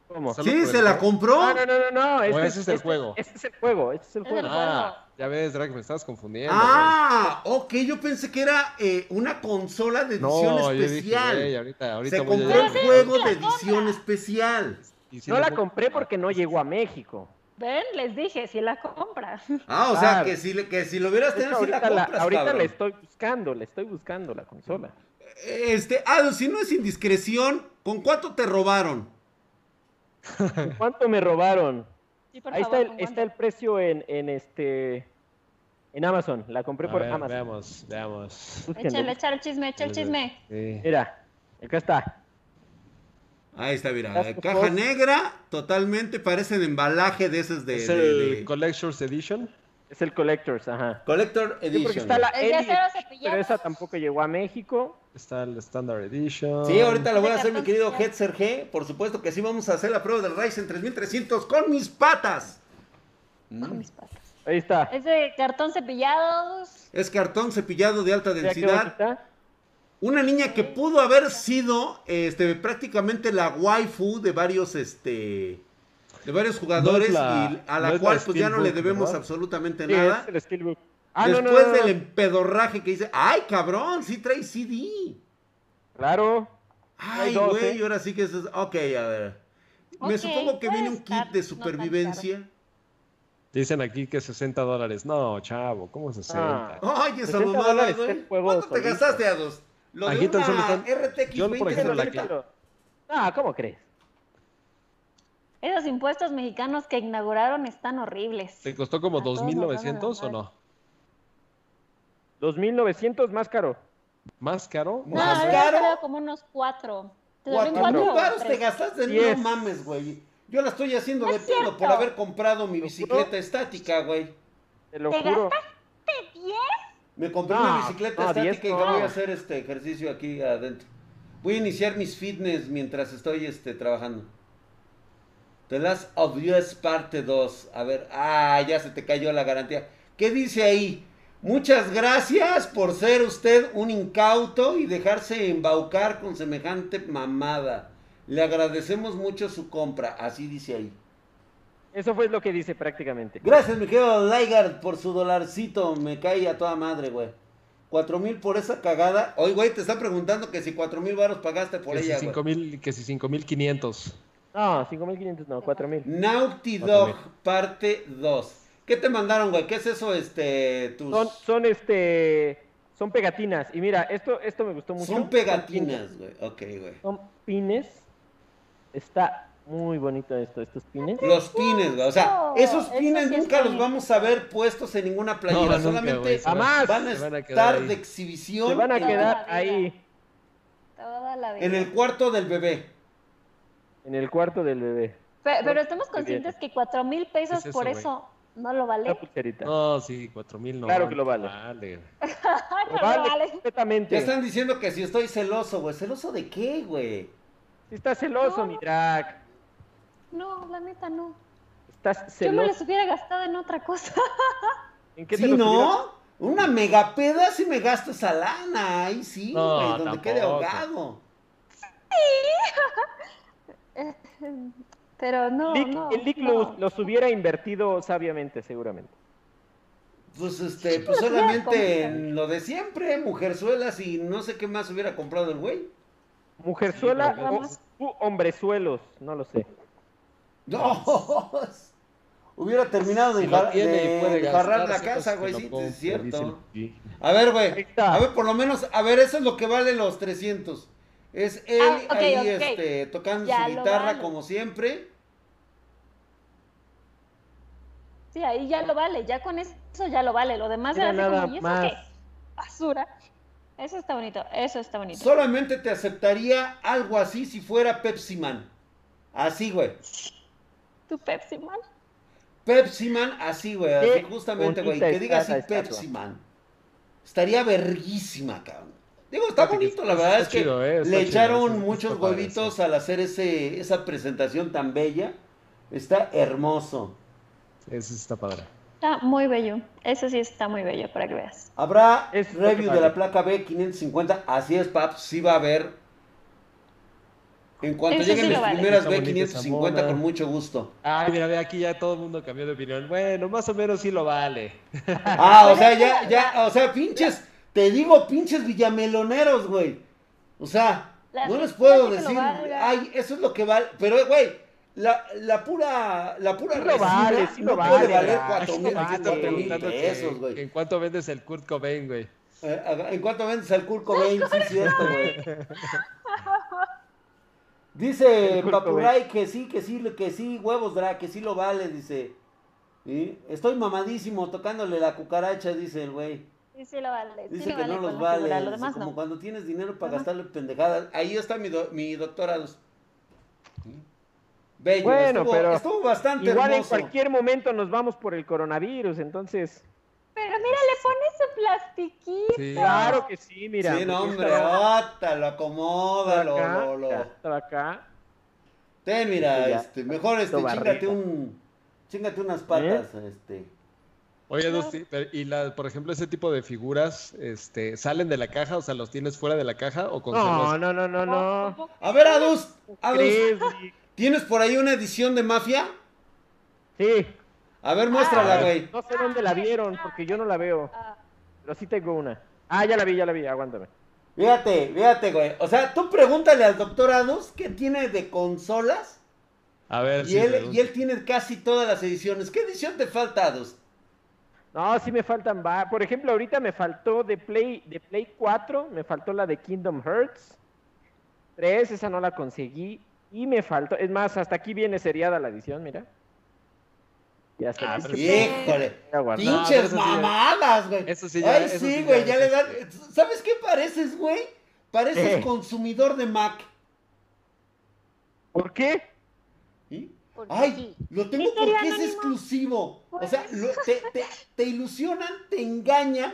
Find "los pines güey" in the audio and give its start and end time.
181.21-182.05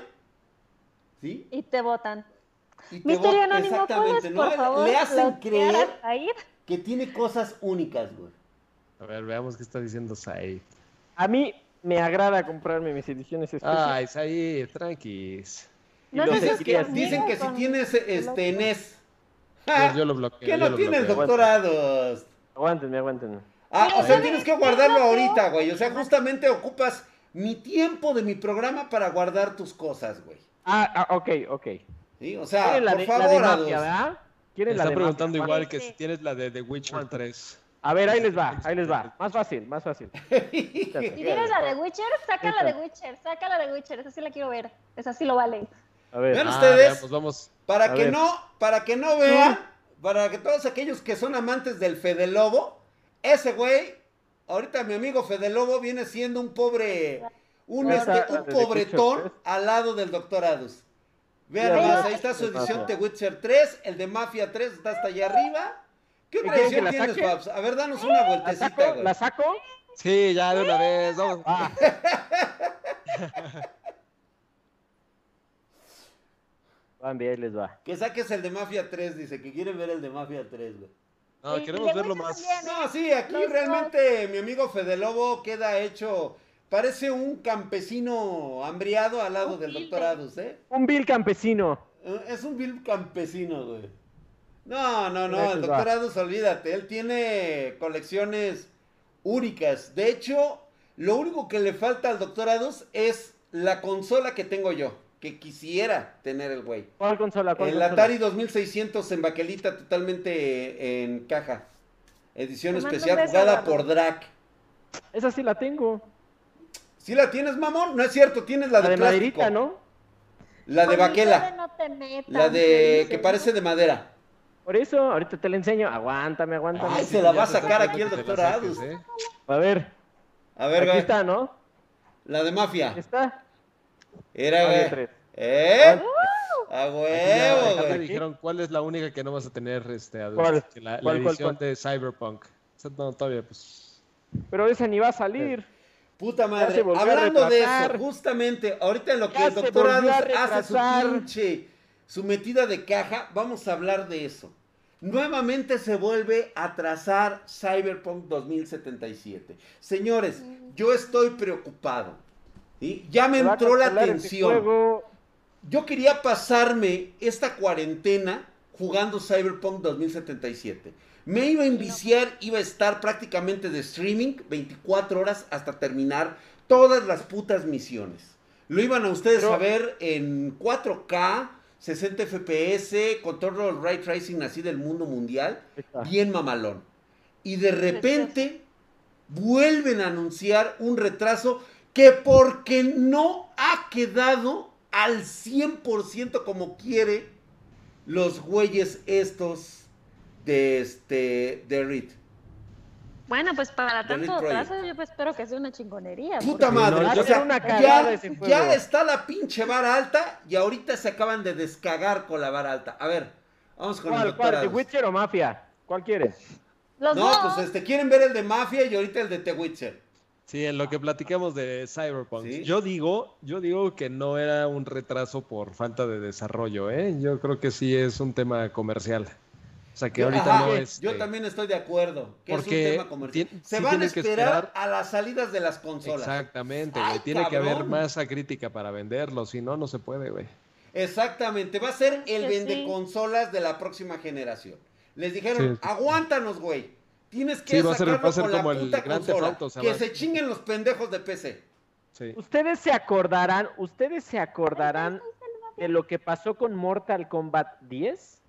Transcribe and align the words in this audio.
¿Sí? 1.21 1.47
Y 1.51 1.63
te 1.63 1.81
votan. 1.81 2.25
Y 2.91 3.01
te 3.01 3.17
votan. 3.17 3.63
Exactamente, 3.63 4.29
¿no? 4.29 4.85
Le 4.85 4.95
hacen 4.95 5.33
creer 5.33 5.87
que 6.65 6.77
tiene 6.77 7.11
cosas 7.11 7.55
únicas, 7.61 8.09
güey. 8.17 8.31
A 8.99 9.05
ver, 9.05 9.23
veamos 9.23 9.57
qué 9.57 9.63
está 9.63 9.79
diciendo 9.79 10.15
Said. 10.15 10.59
A 11.15 11.27
mí 11.27 11.53
me 11.83 11.99
agrada 11.99 12.45
comprarme 12.45 12.93
mis 12.93 13.07
ediciones 13.09 13.53
especiales. 13.53 13.87
Ay, 13.87 14.07
Said, 14.07 14.69
tranquis. 14.69 15.69
No 16.11 16.23
que, 16.25 16.39
dicen 16.91 17.25
que 17.25 17.35
si 17.35 17.47
tienes 17.49 17.93
este 17.93 18.51
NES. 18.53 18.95
yo, 19.95 20.05
lo 20.05 20.15
bloqueo. 20.15 20.47
Que 20.47 20.57
no 20.57 20.73
tienes 20.75 21.07
doctorados. 21.07 22.25
Aguántenme, 22.55 22.97
aguántenme. 22.97 23.54
Ah, 23.75 23.89
o 23.97 24.03
sea, 24.03 24.21
tienes 24.21 24.43
que 24.43 24.55
guardarlo 24.55 24.99
ahorita, 24.99 25.49
güey. 25.49 25.69
O 25.71 25.77
sea, 25.77 25.91
justamente 25.91 26.49
ocupas 26.49 27.03
mi 27.33 27.55
tiempo 27.55 28.13
de 28.13 28.23
mi 28.23 28.35
programa 28.35 28.89
para 28.89 29.09
guardar 29.09 29.57
tus 29.57 29.73
cosas, 29.73 30.23
güey. 30.23 30.37
Ah, 30.63 30.91
ah 30.95 31.15
ok, 31.15 31.29
ok. 31.49 31.67
Sí, 32.19 32.37
o 32.37 32.47
sea, 32.47 32.79
por 32.81 33.05
favor, 33.05 33.41
la 33.41 33.57
de 33.57 33.65
¿verdad? 33.65 34.19
¿Quieren 34.55 34.79
Está 34.79 34.89
preguntando 34.89 35.37
igual 35.37 35.67
que 35.67 35.81
si 35.81 35.91
tienes 35.91 36.21
la 36.21 36.33
de 36.33 36.49
The 36.49 36.61
Witcher 36.61 37.09
3. 37.09 37.59
A 37.81 37.93
ver, 37.93 38.09
ahí 38.09 38.21
les 38.21 38.35
va, 38.35 38.57
ahí 38.63 38.73
les 38.73 38.89
va. 38.89 39.13
Más 39.19 39.31
fácil, 39.31 39.67
más 39.67 39.83
fácil. 39.83 40.09
Si 40.29 40.89
tienes 40.91 41.49
la 41.49 41.61
de 41.61 41.75
Witcher, 41.75 42.05
saca 42.25 42.51
la 42.51 42.63
de 42.63 42.73
Witcher, 42.81 43.17
saca 43.21 43.49
la 43.49 43.59
de 43.59 43.73
Witcher, 43.73 43.99
esa 43.99 44.09
sí 44.09 44.21
la 44.21 44.31
quiero 44.31 44.49
ver. 44.49 44.71
Esa 44.95 45.13
sí 45.13 45.25
lo 45.25 45.35
vale. 45.35 45.67
A 46.11 46.19
ver. 46.19 46.33
Vean 46.33 46.47
ah, 46.47 46.51
ustedes, 46.51 47.09
vamos. 47.09 47.51
para 47.65 47.93
que 47.93 48.09
no, 48.09 48.33
para 48.57 48.85
que 48.85 48.95
no 48.95 49.17
vean, 49.17 49.59
para 50.01 50.29
que 50.31 50.37
todos 50.37 50.65
aquellos 50.65 51.01
que 51.01 51.15
son 51.15 51.35
amantes 51.35 51.79
del 51.79 51.97
Fede 51.97 52.25
Lobo, 52.25 52.81
ese 53.33 53.53
güey, 53.53 53.95
ahorita 54.47 54.83
mi 54.83 54.93
amigo 54.93 55.23
Fede 55.23 55.49
Lobo 55.49 55.79
viene 55.79 56.05
siendo 56.05 56.39
un 56.39 56.53
pobre, 56.53 57.23
un, 57.67 57.91
este, 57.91 58.25
un 58.29 58.45
pobretón 58.45 59.33
al 59.43 59.65
lado 59.65 59.95
del 59.95 60.11
Doctor 60.11 60.45
Adus. 60.45 60.83
Vean 61.47 61.75
más, 61.75 62.05
ahí 62.05 62.15
está 62.15 62.33
su 62.33 62.45
edición 62.45 62.87
de 62.87 62.95
Witcher 62.95 63.39
3, 63.39 63.81
el 63.83 63.97
de 63.97 64.07
Mafia 64.07 64.51
3 64.51 64.73
está 64.73 64.91
hasta 64.91 65.07
allá 65.07 65.27
arriba. 65.27 65.83
¿Qué 66.29 66.39
otra 66.39 66.57
edición 66.57 66.89
tienes, 66.89 67.19
Fabs? 67.19 67.47
A 67.47 67.59
ver, 67.59 67.75
danos 67.75 68.03
una 68.03 68.23
vueltecita, 68.23 68.91
güey. 68.91 69.03
¿La 69.03 69.13
saco? 69.13 69.43
Sí, 69.95 70.33
ya 70.33 70.55
de 70.55 70.63
una 70.63 70.77
vez, 70.77 71.15
vamos. 71.15 71.41
Ah. 71.45 71.71
Van 76.99 77.17
bien, 77.19 77.39
les 77.39 77.55
va. 77.55 77.79
Que 77.85 77.95
saques 77.95 78.31
el 78.31 78.41
de 78.41 78.49
Mafia 78.49 78.89
3, 78.89 79.15
dice, 79.15 79.39
que 79.39 79.53
quiere 79.53 79.73
ver 79.73 79.91
el 79.91 80.01
de 80.01 80.09
Mafia 80.09 80.49
3, 80.49 80.79
güey. 80.79 80.89
No, 81.45 81.63
queremos 81.63 81.93
verlo 81.93 82.15
más. 82.15 82.43
No, 82.65 82.89
sí, 82.89 83.11
aquí 83.13 83.35
realmente 83.47 84.27
mi 84.27 84.39
amigo 84.39 84.67
Fede 84.69 84.97
Lobo 84.97 85.43
queda 85.43 85.79
hecho 85.79 86.35
Parece 86.69 87.11
un 87.11 87.37
campesino 87.37 88.65
hambriado 88.65 89.21
al 89.21 89.33
lado 89.33 89.57
del 89.57 89.71
doctor 89.71 90.03
Adus, 90.03 90.37
¿eh? 90.37 90.57
Un 90.69 90.87
vil 90.87 91.05
campesino. 91.05 91.79
Eh, 92.03 92.19
es 92.29 92.43
un 92.43 92.57
vil 92.57 92.81
campesino, 92.83 93.65
güey. 93.65 93.89
No, 94.65 95.09
no, 95.11 95.27
no, 95.27 95.53
el 95.53 95.61
doctor 95.61 95.87
Adus, 95.87 96.17
olvídate, 96.17 96.73
él 96.73 96.87
tiene 96.87 97.75
colecciones 97.77 98.67
únicas. 99.23 99.93
De 99.93 100.09
hecho, 100.09 100.59
lo 100.97 101.17
único 101.17 101.47
que 101.47 101.59
le 101.59 101.73
falta 101.73 102.09
al 102.09 102.17
doctor 102.17 102.49
Adus 102.49 102.85
es 102.93 103.35
la 103.51 103.79
consola 103.79 104.33
que 104.33 104.43
tengo 104.43 104.71
yo, 104.71 104.97
que 105.25 105.39
quisiera 105.39 106.17
tener 106.21 106.51
el 106.51 106.61
güey. 106.61 106.85
¿Cuál 106.99 107.17
consola? 107.17 107.57
el 107.59 107.81
Atari 107.81 108.19
2600 108.19 109.11
en 109.11 109.21
baquelita, 109.23 109.75
totalmente 109.75 111.03
en 111.03 111.25
caja. 111.25 111.63
Edición 112.35 112.75
especial 112.75 113.27
jugada 113.27 113.63
por 113.63 113.87
Drac. 113.87 114.23
Esa 115.13 115.31
sí 115.31 115.41
la 115.41 115.55
tengo. 115.55 115.99
¿Sí 116.97 117.15
la 117.15 117.31
tienes, 117.31 117.57
mamón? 117.57 117.95
No 117.95 118.03
es 118.03 118.11
cierto, 118.11 118.43
tienes 118.43 118.69
la, 118.71 118.81
la 118.81 118.89
de, 118.89 118.97
maderita, 118.97 119.49
¿no? 119.49 119.79
La 120.67 120.85
de 120.85 120.95
baquela. 120.95 121.71
la 122.27 122.49
de 122.49 123.07
que 123.09 123.17
parece 123.17 123.51
de 123.51 123.61
madera. 123.61 124.11
Por 124.63 124.75
eso, 124.75 125.11
ahorita 125.11 125.37
te 125.37 125.49
la 125.49 125.55
enseño. 125.55 125.87
Aguántame, 125.87 126.55
aguántame. 126.55 126.89
Ay, 126.97 127.05
se 127.05 127.21
la 127.21 127.31
va 127.31 127.43
a 127.43 127.47
sacar 127.47 127.81
aquí 127.81 128.01
el 128.01 128.11
doctor 128.11 128.41
Adus. 128.41 128.79
¿eh? 128.79 128.99
A 129.47 129.57
ver. 129.57 129.87
A 130.55 130.67
ver, 130.67 130.87
Aquí 130.87 130.99
está, 130.99 131.23
¿no? 131.23 131.51
La 132.25 132.43
de 132.43 132.51
mafia. 132.51 132.93
¿Está? 132.95 133.43
Era, 134.33 134.65
güey. 134.65 135.07
¿Eh? 135.35 136.01
A 136.71 136.85
huevo, 136.87 137.87
güey. 137.87 137.99
dijeron 137.99 138.37
cuál 138.41 138.59
es 138.59 138.71
la 138.71 138.81
única 138.81 139.13
que 139.13 139.23
no 139.23 139.31
vas 139.31 139.45
a 139.45 139.49
tener, 139.49 139.89
este? 139.91 140.19
¿Cuál? 140.33 140.65
La, 140.75 141.01
la 141.01 141.11
edición 141.13 141.57
de 141.57 141.75
Cyberpunk. 141.75 142.45
No, 142.97 143.13
todavía, 143.13 143.43
pues. 143.43 144.01
Pero 144.49 144.67
esa 144.67 144.87
ni 144.87 144.99
va 144.99 145.09
a 145.09 145.13
salir. 145.13 145.65
Puta 146.17 146.47
madre, 146.47 146.81
hablando 146.95 147.49
de 147.49 147.61
eso, 147.61 147.97
justamente, 147.97 148.77
ahorita 148.79 149.13
en 149.13 149.19
lo 149.19 149.33
que 149.33 149.45
el 149.45 149.53
doctor 149.53 149.89
hace 149.89 150.63
su 150.63 150.77
pinche, 151.01 151.67
su 152.07 152.23
metida 152.23 152.65
de 152.65 152.85
caja, 152.85 153.29
vamos 153.33 153.67
a 153.67 153.73
hablar 153.73 154.07
de 154.07 154.23
eso. 154.23 154.49
Nuevamente 155.01 155.77
se 155.77 155.97
vuelve 155.97 156.53
a 156.55 156.73
trazar 156.73 157.43
Cyberpunk 157.47 158.27
2077. 158.29 159.57
Señores, 159.81 160.41
yo 160.73 160.93
estoy 160.93 161.31
preocupado. 161.31 162.13
y 162.79 163.05
Ya 163.09 163.27
me 163.27 163.39
entró 163.39 163.75
la 163.75 163.93
tensión. 163.93 164.63
Yo 165.67 165.85
quería 165.85 166.21
pasarme 166.21 167.13
esta 167.19 167.55
cuarentena 167.55 168.47
jugando 168.77 169.19
Cyberpunk 169.19 169.81
2077. 169.81 170.93
Me 171.25 171.47
iba 171.47 171.63
a 171.63 171.67
enviciar, 171.67 172.37
iba 172.39 172.59
a 172.59 172.61
estar 172.61 173.01
prácticamente 173.01 173.71
de 173.71 173.79
streaming 173.79 174.35
24 174.47 175.19
horas 175.19 175.45
hasta 175.49 175.79
terminar 175.79 176.37
todas 176.67 177.07
las 177.07 177.23
putas 177.23 177.65
misiones. 177.65 178.35
Lo 178.67 178.81
iban 178.81 179.05
a 179.05 179.09
ustedes 179.09 179.43
a 179.43 179.57
ver 179.57 179.95
en 179.99 180.57
4K, 180.59 181.49
60 181.79 182.27
FPS, 182.27 183.21
con 183.23 183.39
todo 183.39 183.69
el 183.69 183.81
ray 183.81 183.97
tracing 183.99 184.43
así 184.43 184.61
del 184.61 184.77
mundo 184.77 185.05
mundial, 185.05 185.63
bien 186.03 186.31
mamalón. 186.31 186.83
Y 187.43 187.55
de 187.55 187.71
repente 187.71 188.61
vuelven 189.29 190.01
a 190.01 190.07
anunciar 190.07 190.75
un 190.77 190.97
retraso 190.97 191.63
que 191.93 192.11
porque 192.11 192.83
no 192.83 193.49
ha 193.57 193.89
quedado 193.89 194.74
al 194.95 195.23
100% 195.23 196.45
como 196.45 196.77
quiere 196.77 197.27
los 198.05 198.39
güeyes 198.39 199.01
estos 199.05 199.83
de 200.45 200.79
este 200.79 201.65
de 201.67 201.83
Reed. 201.83 202.11
Bueno, 203.27 203.51
pues 203.55 203.71
para 203.71 204.07
tanto 204.07 204.37
trazo 204.37 204.85
yo 204.85 204.95
pues 204.95 205.09
espero 205.09 205.33
que 205.33 205.45
sea 205.45 205.57
una 205.57 205.73
chingonería. 205.73 206.39
Puta 206.39 206.71
madre, 206.71 207.05
o 207.07 207.23
sea, 207.25 207.45
ya, 207.81 208.15
ya, 208.47 208.73
está 208.73 209.03
la 209.03 209.25
pinche 209.25 209.65
vara 209.65 209.95
alta 209.95 210.39
y 210.47 210.55
ahorita 210.55 210.95
se 210.95 211.09
acaban 211.09 211.43
de 211.43 211.55
descagar 211.55 212.25
con 212.25 212.39
la 212.39 212.49
vara 212.49 212.71
alta. 212.71 212.95
A 212.97 213.07
ver, 213.07 213.33
vamos 213.77 213.99
con 213.99 214.13
el 214.13 214.21
doctor. 214.21 214.51
¿Cuál, 214.51 214.61
¿The 214.61 214.67
Witcher 214.67 215.03
o 215.03 215.11
Mafia? 215.11 215.61
¿Cuál 215.85 216.05
quieres? 216.05 216.37
Los 216.99 217.17
no, 217.17 217.31
pues 217.43 217.67
este, 217.67 217.83
quieren 217.83 218.07
ver 218.07 218.21
el 218.21 218.33
de 218.33 218.43
Mafia 218.43 218.85
y 218.85 218.95
ahorita 218.95 219.19
el 219.19 219.29
de 219.29 219.39
The 219.39 219.51
Witcher. 219.51 220.04
Sí, 220.45 220.63
en 220.63 220.77
lo 220.77 220.89
que 220.89 220.99
platicamos 220.99 221.55
de 221.55 221.85
Cyberpunk. 221.87 222.45
Yo 222.63 222.81
digo, 222.81 223.35
yo 223.41 223.61
digo 223.61 223.95
que 223.95 224.09
no 224.09 224.37
era 224.37 224.67
un 224.67 224.85
retraso 224.85 225.41
por 225.41 225.73
falta 225.73 226.05
de 226.05 226.19
desarrollo, 226.19 226.91
¿eh? 226.91 227.15
Yo 227.19 227.39
creo 227.39 227.59
que 227.59 227.71
sí 227.71 227.95
es 227.95 228.19
un 228.19 228.33
tema 228.33 228.71
comercial. 228.71 229.27
O 229.95 229.97
sea, 229.97 230.11
que 230.11 230.23
ahorita 230.23 230.59
no 230.59 230.73
es. 230.73 230.99
Yo 230.99 231.17
también 231.17 231.45
estoy 231.45 231.67
de 231.67 231.75
acuerdo. 231.75 232.35
Que 232.45 232.53
porque 232.53 232.83
es 232.83 232.91
un 232.91 232.97
tema 232.97 233.09
comercial. 233.09 233.47
Se 233.63 233.79
van 233.79 234.01
a 234.01 234.05
esperar, 234.05 234.71
a 234.75 234.87
las 234.87 235.11
salidas 235.11 235.51
de 235.51 235.61
las 235.61 235.79
consolas. 235.79 236.27
Exactamente, 236.27 236.99
güey. 236.99 237.19
Tiene 237.19 237.47
que 237.49 237.57
haber 237.57 237.85
masa 237.85 238.27
crítica 238.27 238.69
para 238.69 238.91
venderlo. 238.91 239.45
Si 239.45 239.61
no, 239.61 239.77
no 239.77 239.87
se 239.87 239.97
puede, 239.97 240.29
güey. 240.29 240.45
Exactamente. 240.93 241.79
Va 241.79 241.89
a 241.89 241.93
ser 241.93 242.23
el 242.27 242.45
vende 242.47 242.83
consolas 242.85 243.51
de 243.51 243.61
la 243.61 243.79
próxima 243.79 244.17
generación. 244.19 244.75
Les 245.15 245.33
dijeron, 245.33 245.79
aguántanos, 245.81 246.59
güey. 246.59 246.89
Tienes 247.29 247.61
que 247.61 247.81
sí, 247.81 247.87
sacarlo 247.87 248.21
va 248.21 248.29
a 248.29 248.31
ser, 248.31 248.43
con 248.43 248.51
como 248.51 248.73
la 248.73 248.79
puta 248.79 248.97
el 248.97 249.03
consola. 249.03 249.57
que 249.81 249.93
se 249.95 250.13
chinguen 250.13 250.47
los 250.47 250.59
pendejos 250.59 251.11
de 251.11 251.19
PC. 251.19 251.63
Ustedes 252.35 252.79
se 252.79 252.93
acordarán, 252.93 253.69
ustedes 253.77 254.23
se 254.23 254.39
acordarán 254.39 255.21
de 255.77 255.87
lo 255.87 256.07
que 256.07 256.19
pasó 256.19 256.55
con 256.55 256.73
Mortal 256.73 257.27
Kombat 257.27 257.81
10? 257.81 258.41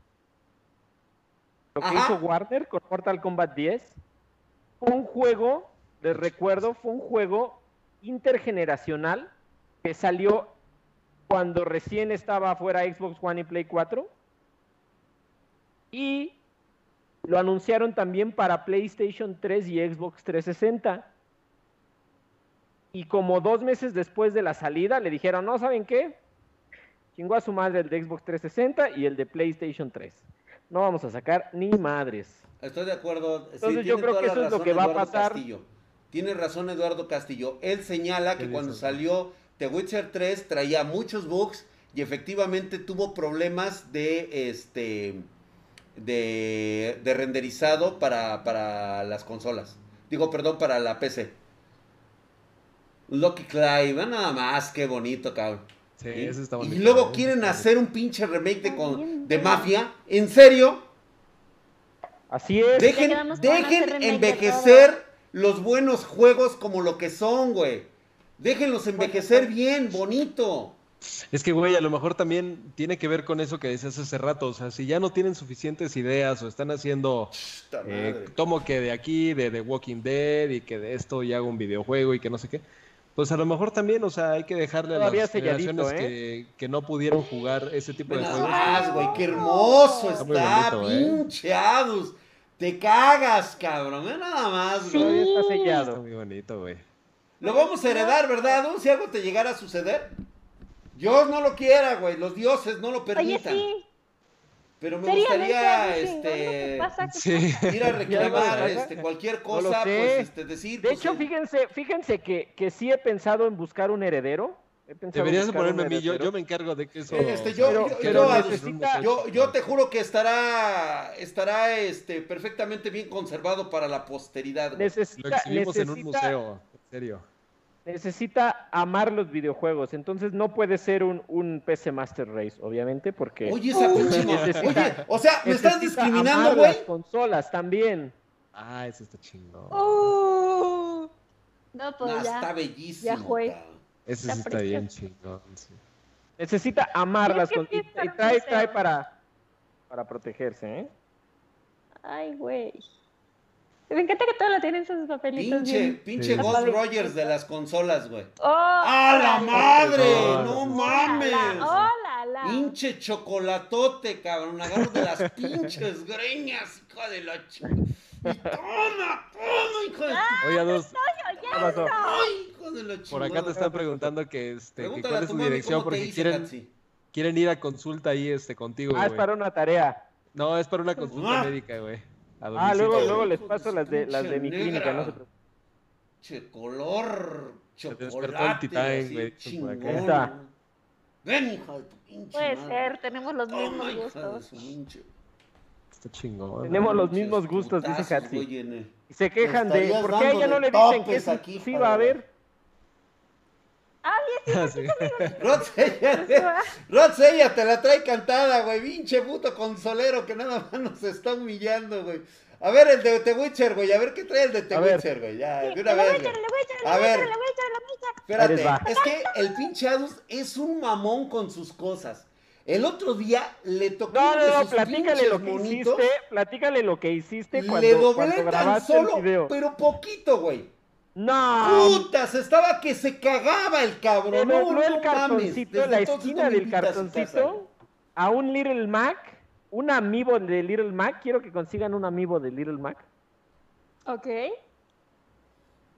Lo 1.75 1.83
que 1.83 1.95
hizo 1.95 2.15
Warner 2.15 2.69
con 2.69 2.81
Mortal 2.89 3.21
Kombat 3.21 3.55
10 3.55 3.83
fue 4.79 4.93
un 4.93 5.05
juego, 5.05 5.71
les 6.03 6.17
recuerdo, 6.17 6.75
fue 6.75 6.93
un 6.93 7.01
juego 7.01 7.61
intergeneracional 8.03 9.31
que 9.83 9.95
salió 9.95 10.49
cuando 11.29 11.65
recién 11.65 12.13
estaba 12.13 12.55
fuera 12.57 12.83
Xbox 12.83 13.19
One 13.21 13.41
y 13.41 13.45
Play 13.45 13.65
4 13.65 14.09
y 15.91 16.35
lo 17.27 17.39
anunciaron 17.39 17.95
también 17.95 18.33
para 18.33 18.65
PlayStation 18.65 19.37
3 19.41 19.69
y 19.69 19.89
Xbox 19.89 20.23
360. 20.23 21.07
Y 22.93 23.05
como 23.05 23.41
dos 23.41 23.63
meses 23.63 23.95
después 23.95 24.33
de 24.33 24.43
la 24.43 24.55
salida 24.55 25.01
le 25.01 25.11
dijeron, 25.11 25.45
no, 25.45 25.59
¿saben 25.59 25.85
qué? 25.85 26.17
Chingó 27.17 27.35
a 27.35 27.41
su 27.41 27.53
madre 27.53 27.81
el 27.81 27.89
de 27.89 28.03
Xbox 28.03 28.25
360 28.25 28.99
y 28.99 29.07
el 29.07 29.17
de 29.17 29.27
PlayStation 29.27 29.91
3. 29.91 30.15
No 30.71 30.81
vamos 30.81 31.05
a 31.05 31.11
sacar 31.11 31.51
ni 31.53 31.71
madres. 31.71 32.43
Estoy 32.63 32.87
de 32.87 32.93
acuerdo. 32.93 33.51
Entonces 33.53 33.85
yo 33.85 33.99
creo 33.99 34.19
que 34.19 34.27
eso 34.27 34.45
es 34.45 34.51
lo 34.51 34.63
que 34.63 34.73
va 34.73 34.85
a 34.85 34.95
pasar. 34.95 35.35
Tiene 36.11 36.33
razón 36.35 36.71
Eduardo 36.71 37.09
Castillo. 37.09 37.59
Él 37.61 37.83
señala 37.83 38.39
que 38.39 38.49
cuando 38.49 38.73
salió 38.73 39.33
The 39.59 39.67
Witcher 39.67 40.13
3 40.13 40.49
traía 40.49 40.85
muchos 40.85 41.27
bugs 41.27 41.67
y 41.95 42.03
efectivamente 42.03 42.79
tuvo 42.79 43.15
problemas 43.15 43.93
de 43.93 44.51
este 44.51 45.23
de, 45.97 47.01
renderizado 47.05 47.99
para, 47.99 49.05
las 49.05 49.25
consolas. 49.25 49.77
Digo, 50.11 50.31
perdón, 50.31 50.59
para 50.59 50.79
la 50.79 50.99
PC. 50.99 51.31
Lucky 53.09 53.45
Clive, 53.45 54.07
nada 54.07 54.33
más, 54.33 54.71
qué 54.71 54.87
bonito, 54.87 55.33
cabrón. 55.33 55.61
Sí, 55.97 56.09
¿Y? 56.09 56.27
eso 56.27 56.43
está 56.43 56.57
bonito. 56.57 56.75
Y 56.77 56.79
luego 56.79 57.13
quieren 57.13 57.45
hacer 57.45 57.79
un 57.79 57.87
pinche 57.87 58.27
remake 58.27 58.63
de, 58.63 58.77
con, 58.77 59.27
de 59.27 59.39
Mafia. 59.39 59.93
¿En 60.07 60.29
serio? 60.29 60.83
Así 62.29 62.61
es. 62.61 62.79
Dejen, 62.79 63.13
dejen 63.41 64.03
envejecer 64.03 65.07
los 65.33 65.63
buenos 65.63 66.05
juegos 66.05 66.57
como 66.57 66.83
lo 66.83 66.99
que 66.99 67.11
son, 67.11 67.53
güey. 67.53 67.85
Déjenlos 68.39 68.87
envejecer 68.87 69.47
bien, 69.47 69.91
bonito. 69.91 70.76
Es 71.33 71.43
que, 71.43 71.53
güey, 71.53 71.75
a 71.75 71.81
lo 71.81 71.91
mejor 71.91 72.15
también 72.15 72.73
tiene 72.75 72.99
que 72.99 73.09
ver 73.09 73.25
con 73.25 73.41
eso 73.41 73.59
que 73.59 73.69
decías 73.69 73.99
hace 73.99 74.19
rato. 74.19 74.49
O 74.49 74.55
sea, 74.55 74.71
si 74.71 74.87
ya 74.87 75.01
no 75.01 75.11
tienen 75.11 75.35
suficientes 75.35 75.97
ideas 75.97 76.43
o 76.43 76.49
están 76.49 76.71
haciendo. 76.71 77.31
Eh, 77.87 78.27
tomo 78.35 78.65
que 78.65 78.81
de 78.81 78.93
aquí, 78.93 79.35
de 79.35 79.51
The 79.51 79.61
Walking 79.61 80.03
Dead 80.03 80.51
y 80.51 80.61
que 80.61 80.79
de 80.79 80.95
esto 80.95 81.23
y 81.23 81.33
hago 81.33 81.49
un 81.49 81.59
videojuego 81.59 82.15
y 82.15 82.21
que 82.21 82.31
no 82.31 82.39
sé 82.39 82.49
qué. 82.49 82.61
Pues 83.17 83.33
a 83.33 83.39
lo 83.39 83.47
mejor 83.47 83.71
también, 83.71 84.05
o 84.05 84.11
sea, 84.11 84.33
hay 84.33 84.45
que 84.45 84.55
dejarle 84.55 84.97
a 84.97 84.99
las 84.99 85.33
generaciones 85.33 85.93
¿eh? 85.95 86.47
que, 86.59 86.69
no 86.69 86.83
pudieron 86.83 87.23
jugar 87.23 87.71
ese 87.73 87.95
tipo 87.95 88.15
de 88.15 88.23
juegos. 88.23 88.51
Más, 88.51 88.93
güey, 88.93 89.09
qué 89.17 89.25
hermoso 89.25 90.11
está, 90.11 90.71
¿eh? 90.87 91.23
pinche 91.23 91.51
Te 92.59 92.79
cagas, 92.79 93.57
cabrón. 93.59 94.05
nada 94.21 94.49
más, 94.51 94.93
güey. 94.93 95.21
está 95.21 95.43
sellado. 95.49 95.91
Está 95.93 96.01
muy 96.03 96.13
bonito, 96.13 96.61
güey. 96.61 96.77
Lo 97.41 97.55
vamos 97.55 97.83
a 97.83 97.91
heredar, 97.91 98.29
¿verdad? 98.29 98.67
Si 98.79 98.89
algo 98.91 99.07
te 99.07 99.23
llegara 99.23 99.51
a 99.51 99.57
suceder. 99.57 100.11
Dios 100.97 101.29
no 101.29 101.41
lo 101.41 101.55
quiera, 101.55 101.97
güey. 101.97 102.17
Los 102.17 102.35
dioses 102.35 102.79
no 102.81 102.91
lo 102.91 103.05
permitan. 103.05 103.53
Oye, 103.53 103.63
sí. 103.63 103.87
Pero 104.79 104.99
me 104.99 105.17
gustaría 105.17 105.97
este 105.97 106.79
ir 107.73 107.85
a 107.85 107.93
reclamar 107.93 108.71
este, 108.71 108.97
cualquier 108.97 109.43
cosa, 109.43 109.83
pues 109.83 110.21
este, 110.21 110.45
decir. 110.45 110.83
De 110.83 110.89
pues, 110.89 111.01
hecho, 111.01 111.15
fíjense, 111.15 111.69
fíjense 111.69 112.19
que, 112.19 112.53
que 112.55 112.71
sí 112.71 112.91
he 112.91 112.99
pensado 112.99 113.47
en 113.47 113.57
buscar 113.57 113.91
un 113.91 114.03
heredero. 114.03 114.59
Deberías 115.01 115.51
ponerme 115.51 115.83
a 115.83 115.87
mí, 115.87 116.01
yo, 116.01 116.15
yo, 116.17 116.31
me 116.31 116.39
encargo 116.39 116.77
de 116.77 116.87
que 116.87 117.01
eso. 117.01 117.17
Este, 117.17 117.55
yo, 117.55 117.89
yo, 119.03 119.27
yo, 119.29 119.49
te 119.49 119.61
juro 119.61 119.91
que 119.91 119.99
estará, 119.99 121.13
estará 121.17 121.77
este, 121.77 122.21
perfectamente 122.21 122.91
bien 122.91 123.09
conservado 123.09 123.69
para 123.69 123.89
la 123.89 124.05
posteridad. 124.05 124.77
Necesita, 124.77 125.29
Lo 125.29 125.37
exhibimos 125.37 125.77
en 125.79 125.91
un 125.91 126.03
museo, 126.03 126.61
en 126.73 126.91
serio 126.91 127.36
necesita 127.87 128.69
amar 128.73 129.13
los 129.13 129.31
videojuegos, 129.31 129.95
entonces 129.95 130.33
no 130.33 130.53
puede 130.53 130.77
ser 130.77 131.05
un, 131.05 131.23
un 131.29 131.63
PC 131.65 131.93
Master 131.93 132.29
Race, 132.29 132.57
obviamente, 132.61 133.13
porque... 133.13 133.51
Oye, 133.53 133.71
esa 133.71 133.95
pinche... 133.95 134.27
Oye, 134.67 134.95
o 135.07 135.19
sea, 135.19 135.41
¿me 135.45 135.53
estás 135.53 135.81
discriminando, 135.81 136.57
güey? 136.57 136.67
las 136.67 136.77
consolas 136.79 137.49
también. 137.51 138.13
Ah, 138.53 138.89
eso 138.89 139.05
está 139.05 139.19
chingón. 139.19 139.69
Oh. 139.71 141.09
No, 141.73 141.97
pues 141.97 142.25
ya. 142.25 142.35
Está 142.35 142.53
bellísimo. 142.53 143.05
Ya 143.05 143.17
fue. 143.23 143.57
Eso 144.05 144.33
sí 144.33 144.39
está 144.39 144.59
bien 144.59 144.89
chingón, 144.89 145.41
Necesita 146.39 146.91
amarlas 146.93 147.51
con... 147.51 147.69
y, 147.71 147.83
trae, 148.15 148.41
trae 148.41 148.69
para, 148.69 149.13
para 149.89 150.05
protegerse, 150.05 150.81
¿eh? 150.81 150.89
Ay, 152.03 152.35
güey. 152.35 152.73
Me 153.89 154.01
encanta 154.01 154.25
que 154.27 154.35
todo 154.37 154.49
lo 154.49 154.61
tienen 154.61 154.85
sus 154.85 155.07
papelitos. 155.07 155.63
Pinche, 155.63 155.93
pinche 156.05 156.37
Ghost 156.37 156.67
Rogers 156.67 157.15
de 157.15 157.25
las 157.25 157.45
consolas, 157.45 158.11
güey. 158.11 158.27
Oh, 158.41 158.47
¡A 158.49 159.19
la 159.23 159.41
madre! 159.41 160.13
¡No 160.45 160.67
mames! 160.67 161.33
¡Hola, 161.33 162.27
la! 162.27 162.45
Pinche 162.51 162.99
chocolatote, 162.99 164.21
cabrón. 164.21 164.61
Agarro 164.61 164.91
de 164.91 165.03
las 165.03 165.31
pinches 165.33 166.05
greñas, 166.05 166.83
hijo 166.91 167.11
de 167.11 167.23
la 167.23 167.47
chica. 167.47 167.69
Y 167.71 168.35
toma, 168.35 169.31
toma, 169.33 169.85
hijo 169.89 170.05
de 170.05 170.15
Oye, 170.49 170.65
dos. 170.65 170.93
Ay, 171.93 172.49
hijo 172.51 172.71
de 172.73 172.83
la 172.83 172.97
Por 173.09 173.23
acá 173.23 173.45
te 173.45 173.51
están 173.53 173.71
preguntando 173.71 174.29
que, 174.29 174.53
este, 174.53 174.83
que 174.83 175.01
cuál 175.01 175.23
es 175.23 175.31
tu 175.31 175.39
dirección 175.39 175.85
porque 175.85 176.11
quieren, 176.11 176.69
quieren 177.13 177.39
ir 177.39 177.49
a 177.49 177.61
consulta 177.61 178.11
ahí 178.11 178.31
este, 178.31 178.57
contigo, 178.57 178.95
Ah, 178.97 179.07
es 179.07 179.13
para 179.13 179.33
una 179.33 179.53
tarea. 179.53 180.09
No, 180.35 180.59
es 180.59 180.67
para 180.67 180.83
una 180.83 180.97
consulta 180.97 181.41
ah. 181.41 181.45
médica, 181.45 181.79
güey. 181.79 182.16
Ah, 182.41 182.75
luego, 182.75 183.01
luego 183.01 183.25
les 183.25 183.41
paso 183.41 183.73
las 183.73 183.89
de, 183.89 184.07
las 184.07 184.25
de 184.25 184.41
mi 184.41 184.51
clínica, 184.51 184.93
no 184.93 185.05
se 185.05 185.13
Che, 186.21 186.51
color, 186.51 187.55
chocolate, 187.77 188.67
Está. 188.67 190.41
Ven, 191.23 191.53
hija 191.53 191.73
de 191.73 191.83
tu 191.83 191.97
pinche 191.99 192.33
Puede 192.33 192.57
ser, 192.69 192.99
tenemos 192.99 193.35
los 193.35 193.49
mismos 193.49 193.95
gustos. 193.95 194.53
Está 195.91 196.11
chingón. 196.11 196.63
Tenemos 196.65 196.95
los 196.95 197.13
mismos 197.13 197.47
gustos, 197.47 197.85
dice 197.85 198.15
Hatsi. 198.15 198.39
Y 199.09 199.15
se 199.15 199.31
quejan 199.31 199.69
de, 199.69 199.89
¿por 200.01 200.19
qué 200.19 200.25
a 200.27 200.33
ella 200.33 200.47
no 200.47 200.61
le 200.61 200.71
dicen 200.71 201.05
que 201.05 201.17
es 201.17 201.29
exclusiva? 201.29 201.95
A 201.95 201.97
ver. 201.97 202.36
Ah, 204.55 204.69
sí, 204.69 204.87
Rodsella 206.89 207.55
te 207.55 207.65
la 207.65 207.83
trae 207.83 208.03
cantada, 208.03 208.63
güey. 208.63 208.81
Pinche 208.81 209.23
puto 209.23 209.55
consolero 209.55 210.25
que 210.25 210.37
nada 210.37 210.69
más 210.71 210.81
nos 210.81 211.03
está 211.03 211.35
humillando, 211.35 212.05
güey. 212.05 212.23
A 212.61 212.71
ver 212.71 212.89
el 212.89 213.03
de 213.03 213.21
The 213.21 213.33
Witcher, 213.35 213.75
güey. 213.75 213.93
A 213.93 213.99
ver 213.99 214.15
qué 214.15 214.25
trae 214.25 214.45
el 214.45 214.53
de 214.53 214.63
The 214.63 214.79
Witcher, 214.79 215.21
güey. 215.21 215.37
Ya, 215.39 215.63
de 215.63 215.81
una 215.81 215.95
vez. 215.95 216.23
A 216.85 216.99
ver. 216.99 217.21
Espérate. 218.19 218.91
Es 218.91 218.99
que 219.01 219.23
el 219.37 219.55
pinche 219.55 219.89
Adus 219.89 220.17
es 220.29 220.57
un 220.57 220.81
mamón 220.81 221.29
con 221.29 221.51
sus 221.51 221.73
cosas. 221.73 222.27
El 222.65 222.85
otro 222.85 223.15
día 223.15 223.57
le 223.63 223.91
tocó 223.91 224.13
no, 224.15 224.35
no, 224.35 224.65
no, 224.65 224.69
platícale 224.69 225.29
lo 225.29 225.41
que 225.41 225.55
hiciste, 225.55 226.11
platícale 226.29 226.83
lo 226.83 226.99
que 226.99 227.13
hiciste 227.13 227.65
cuando, 227.65 227.81
le 227.81 227.95
doblé 227.95 228.35
cuando 228.35 228.51
tan 228.51 228.85
solo, 228.85 229.47
pero 229.49 229.77
poquito, 229.77 230.41
güey. 230.41 230.76
No. 231.17 231.89
Putas, 231.89 232.35
estaba 232.35 232.79
que 232.79 232.95
se 232.95 233.19
cagaba 233.19 233.83
el 233.83 233.99
cabrón. 234.01 234.47
no, 234.47 234.71
no, 234.71 234.83
el 234.83 235.01
cartoncito, 235.01 235.87
la 235.87 236.01
esquina 236.01 236.51
del 236.51 236.71
cartoncito, 236.71 237.71
a 238.15 238.29
un 238.29 238.53
Little 238.53 238.87
Mac, 238.87 239.17
un 239.71 239.91
amiibo 239.91 240.39
de 240.39 240.63
Little 240.63 240.93
Mac. 240.93 241.23
Quiero 241.23 241.41
que 241.41 241.51
consigan 241.51 241.95
un 241.95 242.05
amiibo 242.05 242.39
de 242.39 242.51
Little 242.51 242.77
Mac. 242.77 242.99
Ok. 244.05 244.27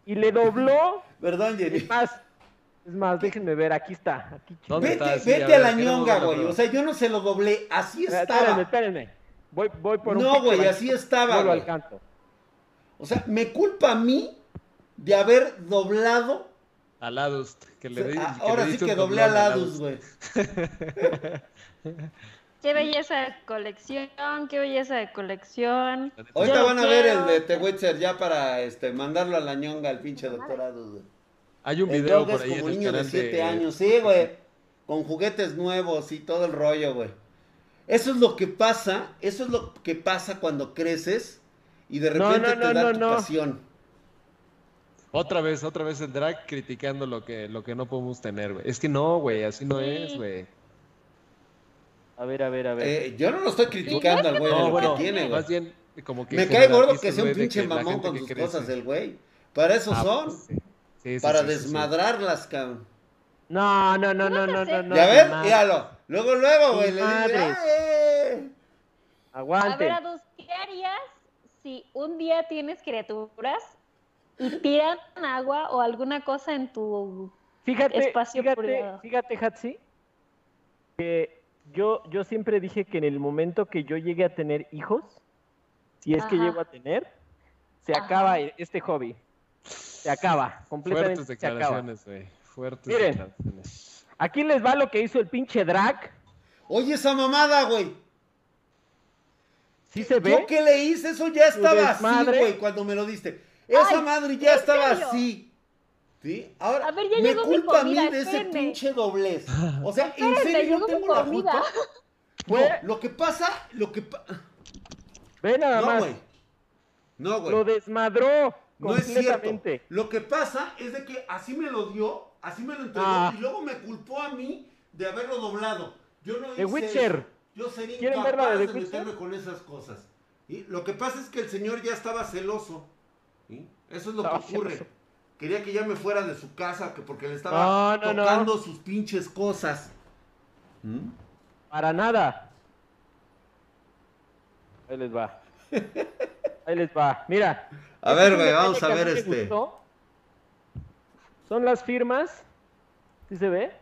Y 0.06 0.14
le 0.14 0.30
dobló. 0.30 1.02
Perdón, 1.20 1.58
Jenny. 1.58 1.78
Es 1.78 1.88
más, 1.88 2.10
es 2.86 2.94
más, 2.94 3.20
déjenme 3.20 3.56
ver, 3.56 3.72
aquí 3.72 3.94
está. 3.94 4.36
Aquí, 4.36 4.56
vete, 4.80 5.04
vete 5.26 5.52
a, 5.52 5.58
la 5.58 5.72
ñonga, 5.72 6.20
güey. 6.20 6.44
O 6.44 6.52
sea, 6.52 6.66
yo 6.66 6.84
no 6.84 6.94
se 6.94 7.08
lo 7.08 7.22
doblé, 7.22 7.66
así 7.70 8.04
estaba. 8.04 8.22
Espérenme, 8.22 8.62
espérenme. 8.62 9.10
Voy, 9.50 9.68
voy 9.82 9.98
por 9.98 10.16
un 10.16 10.22
No, 10.22 10.42
güey, 10.42 10.64
así 10.64 10.90
estaba. 10.90 11.38
No 11.38 11.42
lo 11.42 11.52
alcanzo. 11.52 12.00
O 12.98 13.04
sea, 13.04 13.24
me 13.26 13.52
culpa 13.52 13.90
a 13.90 13.94
mí 13.96 14.38
de 14.99 15.14
haber 15.14 15.66
doblado. 15.66 16.49
A 17.01 17.11
Ladus. 17.11 17.57
Que 17.80 17.88
le 17.88 18.18
ahora 18.40 18.66
sí 18.66 18.76
que 18.76 18.94
doblé 18.94 19.22
a 19.22 19.28
Ladus, 19.28 19.78
güey. 19.78 19.99
Qué 22.61 22.74
belleza 22.74 23.14
de 23.20 23.34
colección, 23.46 24.09
qué 24.51 24.59
belleza 24.59 24.96
de 24.96 25.12
colección. 25.12 26.12
Ahorita 26.34 26.64
van 26.64 26.80
a 26.80 26.86
ver 26.86 27.07
el 27.07 27.24
de 27.26 27.40
The 27.40 27.57
Witcher 27.57 28.01
ya 28.01 28.18
para 28.18 28.62
este 28.62 28.92
mandarlo 28.92 29.36
a 29.36 29.40
la 29.40 29.55
ñonga 29.55 29.90
al 29.90 30.01
pinche 30.01 30.28
doctorado, 30.28 30.90
güey. 30.90 31.03
Hay 31.62 31.82
un 31.82 31.88
video 31.88 32.26
por 32.26 32.42
ahí 32.42 32.59
como 32.59 32.70
niño 32.70 32.90
de 32.90 33.05
7 33.05 33.42
años, 33.42 33.76
sí, 33.76 34.01
güey. 34.03 34.30
Con 34.86 35.05
juguetes 35.05 35.55
nuevos 35.55 36.11
y 36.11 36.18
todo 36.18 36.46
el 36.46 36.53
rollo, 36.53 36.94
güey. 36.94 37.11
Eso 37.86 38.11
es 38.11 38.16
lo 38.16 38.34
que 38.34 38.49
pasa, 38.49 39.14
eso 39.20 39.44
es 39.44 39.51
lo 39.51 39.72
que 39.74 39.94
pasa 39.94 40.40
cuando 40.40 40.74
creces 40.74 41.40
y 41.88 42.01
de 42.01 42.11
repente 42.11 42.57
te 42.57 42.74
da 42.74 42.92
tu 42.92 42.99
pasión. 42.99 43.67
Otra 45.11 45.40
vez, 45.40 45.64
otra 45.64 45.84
vez 45.84 46.00
el 46.00 46.12
drag 46.12 46.46
criticando 46.46 47.06
lo 47.06 47.24
que, 47.24 47.48
lo 47.48 47.64
que 47.64 47.74
no 47.74 47.86
podemos 47.86 48.20
tener, 48.20 48.52
güey. 48.52 48.68
Es 48.68 48.78
que 48.78 48.88
no, 48.88 49.18
güey, 49.18 49.44
así 49.44 49.64
no 49.64 49.80
es, 49.80 50.16
güey. 50.16 50.46
A 52.18 52.24
ver, 52.24 52.42
a 52.42 52.50
ver, 52.50 52.66
a 52.66 52.74
ver. 52.74 52.86
Eh, 52.86 53.16
yo 53.16 53.30
no 53.30 53.40
lo 53.40 53.50
estoy 53.50 53.66
criticando 53.66 54.28
al 54.28 54.38
güey 54.38 54.52
de 54.52 54.70
lo 54.70 54.94
que 54.94 55.02
tiene, 55.02 55.20
güey. 55.20 55.30
Más 55.30 55.48
bien, 55.48 55.72
como 56.04 56.26
que. 56.26 56.36
Me 56.36 56.46
cae 56.46 56.68
gordo 56.68 56.98
que 57.00 57.12
sea 57.12 57.24
un 57.24 57.32
pinche 57.32 57.66
mamón 57.66 58.00
con 58.00 58.18
sus 58.18 58.30
cosas 58.32 58.66
del 58.66 58.82
güey. 58.82 59.16
Para 59.54 59.76
eso 59.76 59.92
ah, 59.94 60.02
son. 60.02 60.24
Pues 60.26 60.61
sí. 61.02 61.20
para 61.20 61.42
desmadrarlas, 61.42 62.46
cabrón. 62.46 62.86
No, 63.48 63.96
no, 63.96 64.12
no, 64.12 64.28
no, 64.28 64.46
no, 64.46 64.64
no, 64.64 64.82
no. 64.82 64.94
Ya 64.94 65.06
ves, 65.06 65.26
míralo. 65.42 65.88
Luego, 66.09 66.34
luego, 66.34 66.76
güey. 66.76 66.92
Le 66.92 67.02
digo, 67.02 68.48
Aguante. 69.32 69.90
A 69.90 70.00
ver, 70.00 70.20
¿qué 70.36 70.52
harías 70.52 71.00
si 71.62 71.86
un 71.94 72.18
día 72.18 72.46
tienes 72.48 72.82
criaturas 72.82 73.62
y 74.39 74.51
tiran 74.61 74.99
agua 75.16 75.70
o 75.70 75.80
alguna 75.80 76.24
cosa 76.24 76.55
en 76.55 76.72
tu 76.72 77.32
fíjate, 77.64 77.99
espacio 77.99 78.43
fíjate, 78.43 78.84
Fíjate, 79.03 79.36
Hatsi, 79.36 79.78
que 80.97 81.43
yo, 81.72 82.03
yo 82.11 82.24
siempre 82.24 82.61
dije 82.61 82.84
que 82.84 82.99
en 82.99 83.05
el 83.05 83.18
momento 83.18 83.66
que 83.66 83.84
yo 83.84 83.97
llegue 83.97 84.24
a 84.24 84.34
tener 84.34 84.68
hijos, 84.72 85.03
si 86.01 86.14
es 86.14 86.24
que 86.26 86.36
llego 86.36 86.61
a 86.61 86.64
tener, 86.64 87.07
se 87.84 87.93
acaba 87.93 88.39
este 88.39 88.80
hobby. 88.80 89.16
Se 89.62 90.11
acaba, 90.11 90.64
completamente. 90.68 91.16
Fuertes 91.16 91.28
declaraciones, 91.28 92.05
güey. 92.05 92.28
Fuertes 92.43 92.86
Miren, 92.86 93.11
declaraciones. 93.11 94.07
Aquí 94.16 94.45
les 94.45 94.64
va 94.64 94.74
lo 94.74 94.91
que 94.91 95.01
hizo 95.01 95.18
el 95.18 95.26
pinche 95.26 95.64
drag. 95.64 96.11
Oye, 96.68 96.95
esa 96.95 97.14
mamada, 97.14 97.64
güey. 97.64 97.95
¿Sí 99.91 100.05
se 100.05 100.20
ve? 100.20 100.30
¿Yo 100.30 100.47
qué 100.47 100.62
le 100.62 100.84
hice? 100.84 101.11
Eso 101.11 101.28
ya 101.28 101.47
estaba 101.47 101.91
así, 101.91 102.24
güey, 102.26 102.59
cuando 102.59 102.84
me 102.84 102.95
lo 102.95 103.07
diste. 103.07 103.47
Esa 103.68 104.00
madre 104.00 104.36
ya 104.38 104.54
estaba 104.54 104.90
así. 104.90 105.52
¿Sí? 106.22 106.52
Ahora, 106.58 106.90
me 106.90 107.36
culpa 107.36 107.80
a 107.80 107.84
mí 107.84 107.94
de 107.94 108.20
ese 108.20 108.46
pinche 108.46 108.92
doblez. 108.92 109.46
O 109.84 109.92
sea, 109.92 110.14
en 110.16 110.36
serio, 110.36 110.80
yo 110.80 110.86
tengo 110.86 111.14
la 111.14 111.24
culpa. 111.24 111.62
No, 112.48 112.56
lo 112.82 112.98
que 112.98 113.10
pasa, 113.10 113.68
lo 113.72 113.92
que 113.92 114.02
pasa. 114.02 114.42
Ve 115.42 115.58
nada 115.58 115.80
no, 115.80 115.98
Güey. 115.98 116.16
No, 117.18 117.40
güey. 117.40 117.52
Lo 117.52 117.64
desmadró. 117.64 118.54
No 118.78 118.96
es 118.96 119.06
cierto. 119.06 119.60
Lo 119.88 120.08
que 120.08 120.20
pasa 120.20 120.74
es 120.78 120.92
de 120.92 121.04
que 121.04 121.24
así 121.28 121.54
me 121.54 121.70
lo 121.70 121.86
dio, 121.86 122.28
así 122.40 122.62
me 122.62 122.74
lo 122.74 122.84
entregó 122.84 123.06
ah. 123.06 123.34
y 123.36 123.40
luego 123.40 123.62
me 123.62 123.78
culpó 123.78 124.22
a 124.22 124.30
mí 124.30 124.70
de 124.92 125.06
haberlo 125.06 125.38
doblado. 125.38 125.94
Yo 126.22 126.38
no 126.38 126.52
hice 126.52 126.64
Witcher. 126.64 127.26
Yo 127.54 127.70
sería 127.70 127.96
incapaz 127.96 128.58
de, 128.58 128.66
de 128.68 128.72
meterme 128.72 129.14
con 129.14 129.34
esas 129.34 129.58
cosas. 129.62 130.06
Y 130.46 130.62
lo 130.64 130.84
que 130.84 130.92
pasa 130.92 131.20
es 131.20 131.28
que 131.28 131.40
el 131.40 131.50
señor 131.50 131.82
ya 131.82 131.92
estaba 131.92 132.24
celoso. 132.24 132.88
Eso 133.49 134.11
es 134.11 134.16
lo 134.16 134.22
que 134.22 134.28
ocurre. 134.28 134.86
Quería 135.38 135.62
que 135.62 135.72
ya 135.72 135.84
me 135.84 135.94
fuera 135.94 136.22
de 136.22 136.34
su 136.34 136.55
casa 136.55 136.94
que 136.94 137.01
porque 137.01 137.28
le 137.28 137.34
estaba 137.34 138.01
tocando 138.01 138.59
sus 138.59 138.78
pinches 138.78 139.28
cosas. 139.28 139.92
¿Mm? 140.82 141.11
Para 141.70 141.92
nada. 141.92 142.51
Ahí 144.88 144.96
les 144.96 145.14
va. 145.14 145.40
Ahí 146.66 146.76
les 146.76 146.90
va. 146.96 147.24
Mira. 147.28 147.68
A 148.01 148.12
ver, 148.14 148.36
güey, 148.36 148.53
vamos 148.53 148.82
a 148.82 148.88
ver 148.88 149.09
este. 149.09 149.49
Son 151.49 151.64
las 151.64 151.82
firmas, 151.82 152.42
¿sí 153.28 153.36
se 153.36 153.49
ve? 153.49 153.72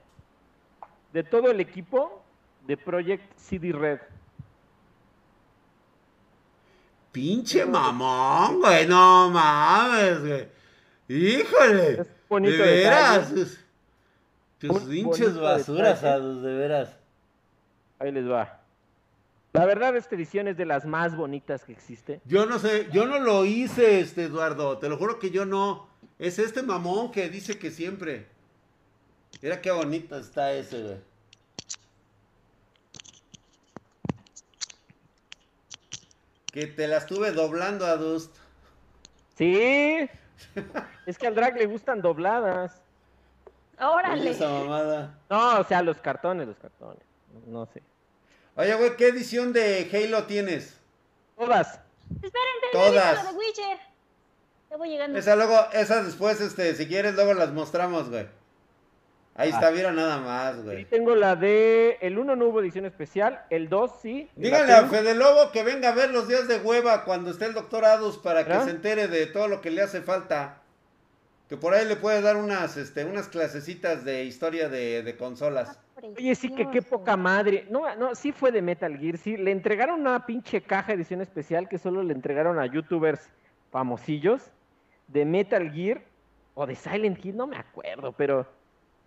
De 1.13 1.25
todo 1.25 1.51
el 1.51 1.61
equipo 1.61 2.23
de 2.67 2.77
Project 2.77 3.37
CD 3.37 3.73
Red. 3.73 4.01
Pinche 7.17 7.65
mamón, 7.65 8.61
güey, 8.61 8.87
no 8.87 9.31
mames, 9.31 10.21
güey. 10.21 10.49
Híjole. 11.09 12.01
Es 12.03 12.09
bonito 12.29 12.63
de 12.63 12.69
veras. 12.69 13.33
Tus, 14.59 14.81
pinches 14.83 15.35
basuras, 15.39 16.03
de 16.03 16.55
veras. 16.55 16.91
Ahí 17.99 18.13
les 18.13 18.31
va. 18.31 18.61
La 19.55 19.65
verdad, 19.65 19.97
esta 19.97 20.15
edición 20.15 20.47
es 20.49 20.59
de 20.59 20.67
las 20.67 20.85
más 20.85 21.17
bonitas 21.17 21.65
que 21.65 21.73
existe. 21.73 22.21
Yo 22.27 22.45
no 22.45 22.59
sé, 22.59 22.89
yo 22.93 23.07
no 23.07 23.19
lo 23.19 23.47
hice, 23.47 24.01
este 24.01 24.25
Eduardo. 24.25 24.77
Te 24.77 24.91
lo 24.91 24.99
juro 24.99 25.19
que 25.19 25.31
yo 25.31 25.47
no. 25.47 25.89
Es 26.19 26.39
este 26.39 26.63
mamón 26.63 27.13
que 27.13 27.31
dice 27.31 27.59
que 27.59 27.71
siempre. 27.71 28.27
Mira 29.41 29.63
qué 29.63 29.71
bonito 29.71 30.19
está 30.19 30.53
ese, 30.53 30.83
güey. 30.83 30.97
Que 36.57 36.67
te 36.67 36.89
la 36.89 36.97
estuve 36.97 37.33
doblando 37.33 37.85
a 37.85 37.97
Dust. 37.97 38.35
Sí. 39.37 40.09
es 41.07 41.19
que 41.19 41.27
al 41.27 41.35
drag 41.35 41.55
le 41.59 41.67
gustan 41.67 42.01
dobladas. 42.01 42.81
Órale. 43.79 44.31
esa 44.31 44.49
mamada. 44.49 45.19
No, 45.29 45.61
o 45.61 45.65
sea, 45.65 45.83
los 45.83 45.99
cartones, 45.99 46.49
los 46.49 46.57
cartones. 46.57 47.03
No, 47.47 47.67
sé. 47.67 47.83
Oye, 48.55 48.75
güey, 48.75 48.97
¿qué 48.97 49.09
edición 49.09 49.53
de 49.53 49.87
Halo 49.93 50.25
tienes? 50.25 50.81
Todas. 51.37 51.79
Esperen, 52.23 52.33
Todas. 52.73 53.31
de 53.31 53.37
Witcher. 53.37 53.79
Voy 54.79 54.89
llegando. 54.89 55.19
Esa 55.19 55.37
luego, 55.37 55.59
esa 55.75 56.03
después, 56.03 56.41
este, 56.41 56.75
si 56.75 56.89
quieres, 56.89 57.17
luego 57.17 57.35
las 57.35 57.53
mostramos, 57.53 58.09
güey. 58.09 58.29
Ahí 59.39 59.51
está, 59.51 59.71
mira 59.71 59.93
nada 59.93 60.19
más, 60.19 60.65
güey. 60.65 60.79
Sí, 60.79 60.85
tengo 60.87 61.15
la 61.15 61.37
de. 61.37 61.99
El 62.01 62.19
1 62.19 62.37
no 62.37 62.47
hubo 62.47 62.61
edición 62.61 62.87
especial, 62.87 63.45
el 63.51 63.69
2 63.69 63.91
sí. 64.01 64.31
Díganle 64.35 64.73
a 64.73 64.87
Fede 64.87 65.15
Lobo 65.15 65.53
que 65.53 65.63
venga 65.63 65.91
a 65.91 65.95
ver 65.95 66.11
los 66.11 66.27
días 66.27 66.49
de 66.49 66.57
hueva 66.57 67.05
cuando 67.05 67.31
esté 67.31 67.45
el 67.45 67.53
doctor 67.53 67.85
Adus 67.85 68.17
para 68.17 68.47
que 68.47 68.55
¿Ah? 68.55 68.65
se 68.65 68.71
entere 68.71 69.09
de 69.09 69.27
todo 69.27 69.49
lo 69.49 69.61
que 69.61 69.71
le 69.71 69.83
hace 69.83 70.01
falta. 70.01 70.63
Que 71.51 71.57
por 71.57 71.75
ahí 71.75 71.87
le 71.87 71.97
puede 71.97 72.23
dar 72.23 72.37
unas, 72.37 72.77
este, 72.77 73.05
unas 73.05 73.29
clasecitas 73.29 74.05
de 74.05 74.25
historia 74.25 74.69
de, 74.69 75.15
consolas. 75.19 75.79
Oye, 76.17 76.35
sí 76.35 76.53
que 76.53 76.71
qué 76.71 76.83
poca 76.83 77.17
madre. 77.17 77.67
No, 77.71 77.95
no, 77.95 78.15
sí 78.15 78.33
fue 78.33 78.51
de 78.51 78.63
Metal 78.63 78.99
Gear, 78.99 79.19
sí. 79.19 79.37
Le 79.37 79.53
entregaron 79.53 80.01
una 80.01 80.25
pinche 80.27 80.63
caja 80.63 80.95
edición 80.95 81.21
especial 81.21 81.69
que 81.69 81.79
solo 81.79 82.03
le 82.03 82.15
entregaron 82.15 82.59
a 82.59 82.67
youtubers 82.67 83.31
famosillos 83.71 84.51
de 85.09 85.25
Metal 85.25 85.71
Gear 85.71 86.01
o 86.55 86.67
de 86.67 86.75
Silent 86.75 87.23
Hill, 87.25 87.37
no 87.37 87.47
me 87.47 87.59
acuerdo, 87.59 88.13
pero 88.13 88.47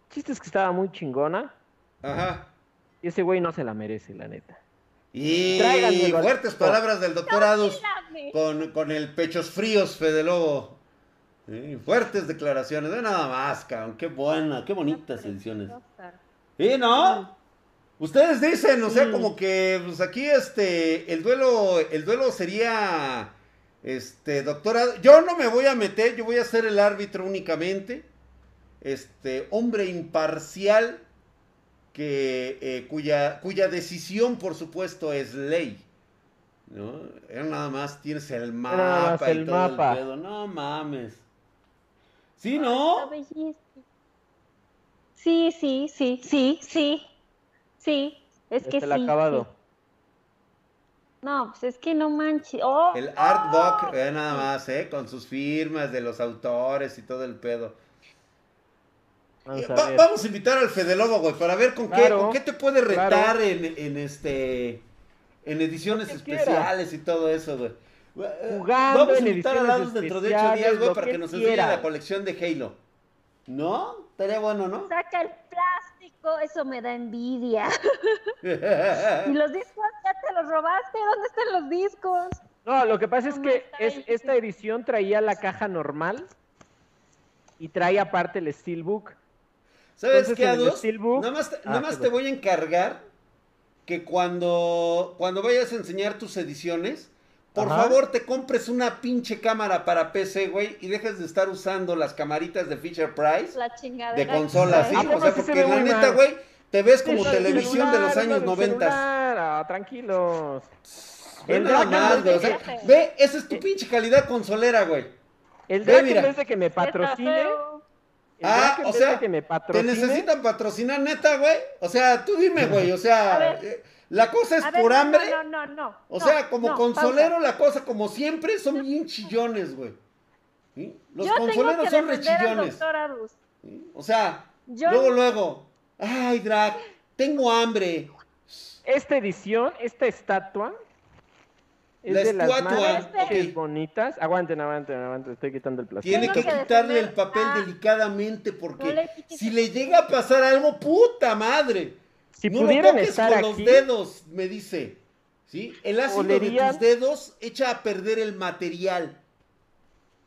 chiste 0.09 0.31
es 0.31 0.39
que 0.39 0.47
estaba 0.47 0.71
muy 0.71 0.91
chingona. 0.91 1.53
Ajá. 2.01 2.47
Y 3.01 3.07
ese 3.07 3.21
güey 3.21 3.39
no 3.41 3.51
se 3.51 3.63
la 3.63 3.73
merece, 3.73 4.13
la 4.13 4.27
neta. 4.27 4.59
Y 5.11 5.59
fuertes 6.11 6.53
palabras 6.53 6.99
del 7.01 7.15
doctor 7.15 7.43
Adus 7.43 7.81
con, 8.31 8.71
con, 8.71 8.91
el 8.91 9.13
pechos 9.15 9.49
fríos, 9.49 9.97
Fede 9.97 10.23
Lobo. 10.23 10.77
fuertes 11.83 12.27
declaraciones, 12.27 12.91
de 12.91 13.01
nada 13.01 13.27
más, 13.27 13.65
cabrón. 13.65 13.97
Qué 13.97 14.07
buena, 14.07 14.65
qué 14.65 14.73
bonitas 14.73 15.25
ediciones. 15.25 15.71
¿Y 16.57 16.77
no? 16.77 17.37
Ustedes 17.97 18.39
dicen, 18.39 18.83
o 18.83 18.89
sea, 18.89 19.11
como 19.11 19.35
que 19.35 19.81
pues 19.85 19.99
aquí 19.99 20.25
este 20.25 21.11
el 21.11 21.23
duelo 21.23 21.79
el 21.79 22.05
duelo 22.05 22.31
sería 22.31 23.29
este 23.83 24.43
doctora, 24.43 25.01
yo 25.01 25.21
no 25.21 25.35
me 25.37 25.47
voy 25.47 25.65
a 25.65 25.75
meter, 25.75 26.15
yo 26.15 26.23
voy 26.23 26.37
a 26.37 26.45
ser 26.45 26.65
el 26.65 26.79
árbitro 26.79 27.25
únicamente 27.25 28.05
este, 28.81 29.47
hombre 29.51 29.85
imparcial 29.85 30.99
que, 31.93 32.57
eh, 32.61 32.87
cuya, 32.89 33.39
cuya 33.41 33.67
decisión, 33.67 34.37
por 34.37 34.55
supuesto, 34.55 35.13
es 35.13 35.33
ley. 35.33 35.77
¿no? 36.67 37.01
Era 37.27 37.43
nada 37.43 37.69
más 37.69 38.01
tienes 38.01 38.29
el 38.31 38.53
mapa 38.53 39.31
y 39.31 39.45
todo 39.45 39.69
mapa. 39.69 39.91
el 39.91 39.97
pedo. 39.99 40.15
No 40.15 40.47
mames. 40.47 41.15
¿Sí, 42.37 42.57
no? 42.57 43.09
Sí, 45.15 45.51
sí, 45.51 45.87
sí, 45.89 46.21
sí, 46.23 46.59
sí. 46.61 47.05
Sí, 47.77 48.17
es 48.49 48.67
que 48.67 48.79
sí. 48.79 48.91
acabado. 48.91 49.47
No, 51.21 51.51
pues 51.51 51.63
es 51.63 51.77
que 51.77 51.93
no 51.93 52.09
manches. 52.09 52.61
Oh, 52.63 52.93
el 52.95 53.11
artbook, 53.15 53.89
oh. 53.89 54.11
nada 54.11 54.35
más, 54.35 54.69
¿eh? 54.69 54.87
Con 54.89 55.09
sus 55.09 55.27
firmas 55.27 55.91
de 55.91 55.99
los 55.99 56.21
autores 56.21 56.97
y 56.97 57.01
todo 57.01 57.25
el 57.25 57.35
pedo. 57.35 57.73
Vamos 59.97 60.23
a, 60.23 60.27
invitar 60.27 60.57
al 60.59 60.69
Fede 60.69 60.95
Lobo, 60.95 61.19
güey, 61.19 61.33
para 61.33 61.55
ver 61.55 61.73
con, 61.73 61.89
qué, 61.89 62.09
con 62.09 62.31
qué 62.31 62.39
te 62.39 62.53
puede 62.53 62.81
retar 62.81 63.41
en, 63.41 63.73
en, 63.77 63.97
este 63.97 64.83
en 65.45 65.61
ediciones 65.61 66.09
especiales 66.09 66.93
y 66.93 66.99
todo 66.99 67.29
eso, 67.29 67.57
güey. 67.57 67.71
Jugando 68.15 68.99
Vamos 68.99 69.21
a 69.21 69.27
invitar 69.27 69.57
a 69.57 69.63
Lados 69.63 69.93
dentro 69.93 70.21
de 70.21 70.35
ocho 70.35 70.55
días, 70.55 70.77
güey, 70.77 70.93
para 70.93 71.07
que, 71.07 71.17
nos 71.17 71.33
enseñe 71.33 71.55
la 71.55 71.81
colección 71.81 72.25
de 72.25 72.31
Halo. 72.31 72.73
¿No? 73.47 73.95
Estaría 74.11 74.39
bueno, 74.39 74.67
¿no? 74.67 74.87
Saca 74.87 75.21
el 75.21 75.29
plástico, 75.49 76.37
eso 76.39 76.65
me 76.65 76.81
da 76.81 76.93
envidia. 76.93 77.67
y 78.43 79.33
los 79.33 79.51
discos 79.53 79.85
ya 80.03 80.13
te 80.27 80.33
los 80.33 80.47
robaste, 80.47 80.99
¿dónde 80.99 81.27
están 81.27 81.61
los 81.61 81.69
discos? 81.69 82.27
No, 82.65 82.85
lo 82.85 82.99
que 82.99 83.07
pasa 83.07 83.29
es 83.29 83.39
que 83.39 83.65
es, 83.79 84.03
esta 84.05 84.35
edición 84.35 84.85
traía 84.85 85.21
la 85.21 85.35
caja 85.35 85.67
normal 85.67 86.27
y 87.57 87.69
trae 87.69 87.99
aparte 87.99 88.39
el 88.39 88.53
Steelbook. 88.53 89.13
¿Sabes 89.99 90.31
qué, 90.33 90.47
Adus? 90.47 90.81
Nada 90.81 91.31
más, 91.31 91.51
ah, 91.65 91.99
te 91.99 92.07
voy 92.07 92.27
a 92.27 92.29
encargar 92.29 93.01
que 93.85 94.05
cuando, 94.05 95.15
cuando 95.17 95.43
vayas 95.43 95.73
a 95.73 95.75
enseñar 95.75 96.17
tus 96.17 96.37
ediciones, 96.37 97.09
por 97.53 97.67
favor 97.67 98.09
te 98.09 98.23
compres 98.23 98.69
una 98.69 99.01
pinche 99.01 99.41
cámara 99.41 99.83
para 99.83 100.13
PC, 100.13 100.47
güey, 100.47 100.77
y 100.79 100.87
dejes 100.87 101.19
de 101.19 101.25
estar 101.25 101.49
usando 101.49 101.97
las 101.97 102.13
camaritas 102.13 102.69
de 102.69 102.77
Fisher 102.77 103.13
Price 103.13 103.59
de 104.15 104.27
consolas, 104.27 104.87
¿sí? 104.87 104.95
O 104.95 105.19
sea, 105.19 105.35
porque 105.35 105.67
la 105.67 105.81
neta, 105.81 106.11
güey, 106.11 106.37
te 106.69 106.81
ves 106.81 107.03
como 107.03 107.25
televisión 107.25 107.91
de 107.91 107.99
los 107.99 108.15
años 108.15 108.41
90. 108.43 108.87
Ah, 108.89 109.65
tranquilos. 109.67 110.63
Ve 111.45 111.59
nada 111.59 111.83
más, 111.83 112.23
güey. 112.23 112.35
O 112.35 112.39
sea, 112.39 112.57
ve, 112.85 113.15
esa 113.17 113.37
es 113.37 113.49
tu 113.49 113.59
pinche 113.59 113.85
calidad 113.89 114.29
consolera, 114.29 114.83
güey. 114.83 115.05
El 115.67 115.83
Drake 115.83 116.17
en 116.17 116.23
vez 116.23 116.37
de 116.37 116.45
que 116.45 116.55
me 116.55 116.69
patrocine. 116.69 117.47
Ah, 118.41 118.77
o 118.85 118.93
sea, 118.93 119.19
que 119.19 119.27
me 119.27 119.41
te 119.41 119.83
necesitan 119.83 120.41
patrocinar 120.41 120.99
neta, 120.99 121.37
güey. 121.37 121.57
O 121.81 121.89
sea, 121.89 122.23
tú 122.23 122.35
dime, 122.37 122.67
güey. 122.67 122.91
O 122.91 122.97
sea, 122.97 123.59
eh, 123.61 123.83
la 124.09 124.31
cosa 124.31 124.57
es 124.57 124.65
por 124.81 124.93
hambre. 124.93 125.29
No, 125.29 125.43
no, 125.43 125.65
no. 125.67 125.95
O 126.07 126.19
sea, 126.19 126.49
como 126.49 126.73
consolero, 126.75 127.39
la 127.39 127.57
cosa, 127.57 127.83
como 127.83 128.07
siempre, 128.07 128.57
son 128.59 128.81
bien 128.81 129.05
chillones, 129.05 129.75
güey. 129.75 129.93
Los 131.13 131.29
consoleros 131.31 131.89
son 131.89 132.07
rechillones. 132.07 132.79
O 133.93 134.01
sea, 134.03 134.45
luego, 134.67 135.09
luego. 135.09 135.69
Ay, 135.97 136.39
Drag, 136.39 136.77
tengo 137.15 137.51
hambre. 137.51 138.09
Esta 138.85 139.17
edición, 139.17 139.73
esta 139.79 140.05
estatua, 140.07 140.73
es 142.03 142.13
de 142.13 142.33
las 142.33 142.63
más 142.63 143.53
bonitas. 143.53 144.15
Aguanten, 144.19 144.61
aguanten, 144.61 144.95
aguanten, 144.97 145.33
estoy 145.33 145.51
quitando 145.51 145.81
el 145.81 145.87
plástico. 145.87 146.17
Tiene 146.17 146.33
que, 146.33 146.41
quitarle 146.41 146.99
el 146.99 147.11
papel 147.11 147.43
ah. 147.45 147.59
delicadamente 147.59 148.53
porque 148.53 149.09
si 149.29 149.49
le 149.49 149.69
llega 149.69 149.99
a 149.99 150.07
pasar 150.07 150.43
algo, 150.43 150.79
puta 150.79 151.35
madre. 151.35 151.93
Si 152.31 152.49
no 152.49 152.63
lo 152.63 152.81
toques 152.81 153.15
con 153.15 153.41
los 153.41 153.57
dedos, 153.57 154.23
me 154.31 154.47
dice. 154.47 154.97
¿Sí? 155.47 155.73
El 155.83 155.99
ácido 155.99 156.23
de 156.23 156.39
tus 156.39 156.79
dedos 156.79 157.33
echa 157.41 157.71
a 157.71 157.83
perder 157.83 158.19
el 158.19 158.35
material. 158.35 159.17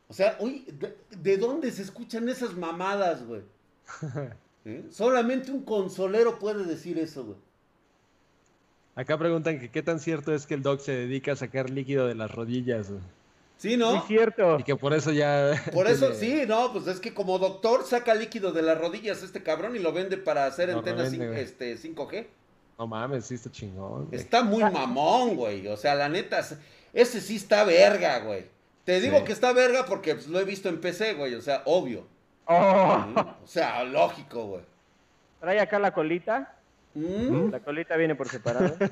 O 0.08 0.14
sea, 0.14 0.36
uy, 0.40 0.66
¿de, 1.10 1.36
dónde 1.38 1.70
se 1.70 1.82
escuchan 1.82 2.28
esas 2.28 2.54
mamadas, 2.54 3.24
güey? 3.24 3.42
¿Eh? 4.64 4.84
Solamente 4.90 5.50
un 5.50 5.64
consolero 5.64 6.38
puede 6.38 6.64
decir 6.64 6.98
eso, 6.98 7.24
güey. 7.24 7.38
Acá 8.94 9.16
preguntan 9.16 9.58
que 9.58 9.70
qué 9.70 9.82
tan 9.82 10.00
cierto 10.00 10.34
es 10.34 10.46
que 10.46 10.54
el 10.54 10.62
Doc 10.62 10.80
se 10.80 10.92
dedica 10.92 11.32
a 11.32 11.36
sacar 11.36 11.70
líquido 11.70 12.06
de 12.06 12.14
las 12.14 12.30
rodillas. 12.30 12.90
Güey. 12.90 13.00
Sí, 13.56 13.76
¿no? 13.76 13.96
Es 13.96 14.04
cierto. 14.06 14.58
Y 14.58 14.64
que 14.64 14.74
por 14.74 14.92
eso 14.92 15.12
ya. 15.12 15.52
Por 15.72 15.86
eso 15.86 16.12
sí, 16.14 16.42
no, 16.48 16.72
pues 16.72 16.88
es 16.88 16.98
que 16.98 17.14
como 17.14 17.38
doctor 17.38 17.84
saca 17.84 18.12
líquido 18.12 18.50
de 18.50 18.60
las 18.60 18.76
rodillas 18.76 19.22
este 19.22 19.42
cabrón 19.42 19.76
y 19.76 19.78
lo 19.78 19.92
vende 19.92 20.16
para 20.16 20.46
hacer 20.46 20.70
antenas 20.70 21.12
este, 21.12 21.76
5G. 21.76 22.26
No 22.76 22.88
mames, 22.88 23.26
sí 23.26 23.36
está 23.36 23.52
chingón. 23.52 24.08
Está 24.10 24.42
muy 24.42 24.64
mamón, 24.64 25.36
güey. 25.36 25.68
O 25.68 25.76
sea, 25.76 25.94
la 25.94 26.08
neta, 26.08 26.40
ese 26.92 27.20
sí 27.20 27.36
está 27.36 27.62
verga, 27.62 28.18
güey. 28.18 28.46
Te 28.84 29.00
digo 29.00 29.22
que 29.22 29.32
está 29.32 29.52
verga 29.52 29.84
porque 29.86 30.14
pues, 30.14 30.26
lo 30.26 30.40
he 30.40 30.44
visto 30.44 30.68
en 30.68 30.80
PC, 30.80 31.14
güey. 31.14 31.36
O 31.36 31.40
sea, 31.40 31.62
obvio. 31.64 32.04
Oh. 32.46 33.06
O 33.44 33.46
sea, 33.46 33.84
lógico, 33.84 34.44
güey. 34.44 34.62
Trae 35.38 35.60
acá 35.60 35.78
la 35.78 35.94
colita. 35.94 36.56
Mm. 36.94 37.50
La 37.50 37.60
colita 37.60 37.96
viene 37.96 38.14
por 38.14 38.28
separado. 38.28 38.76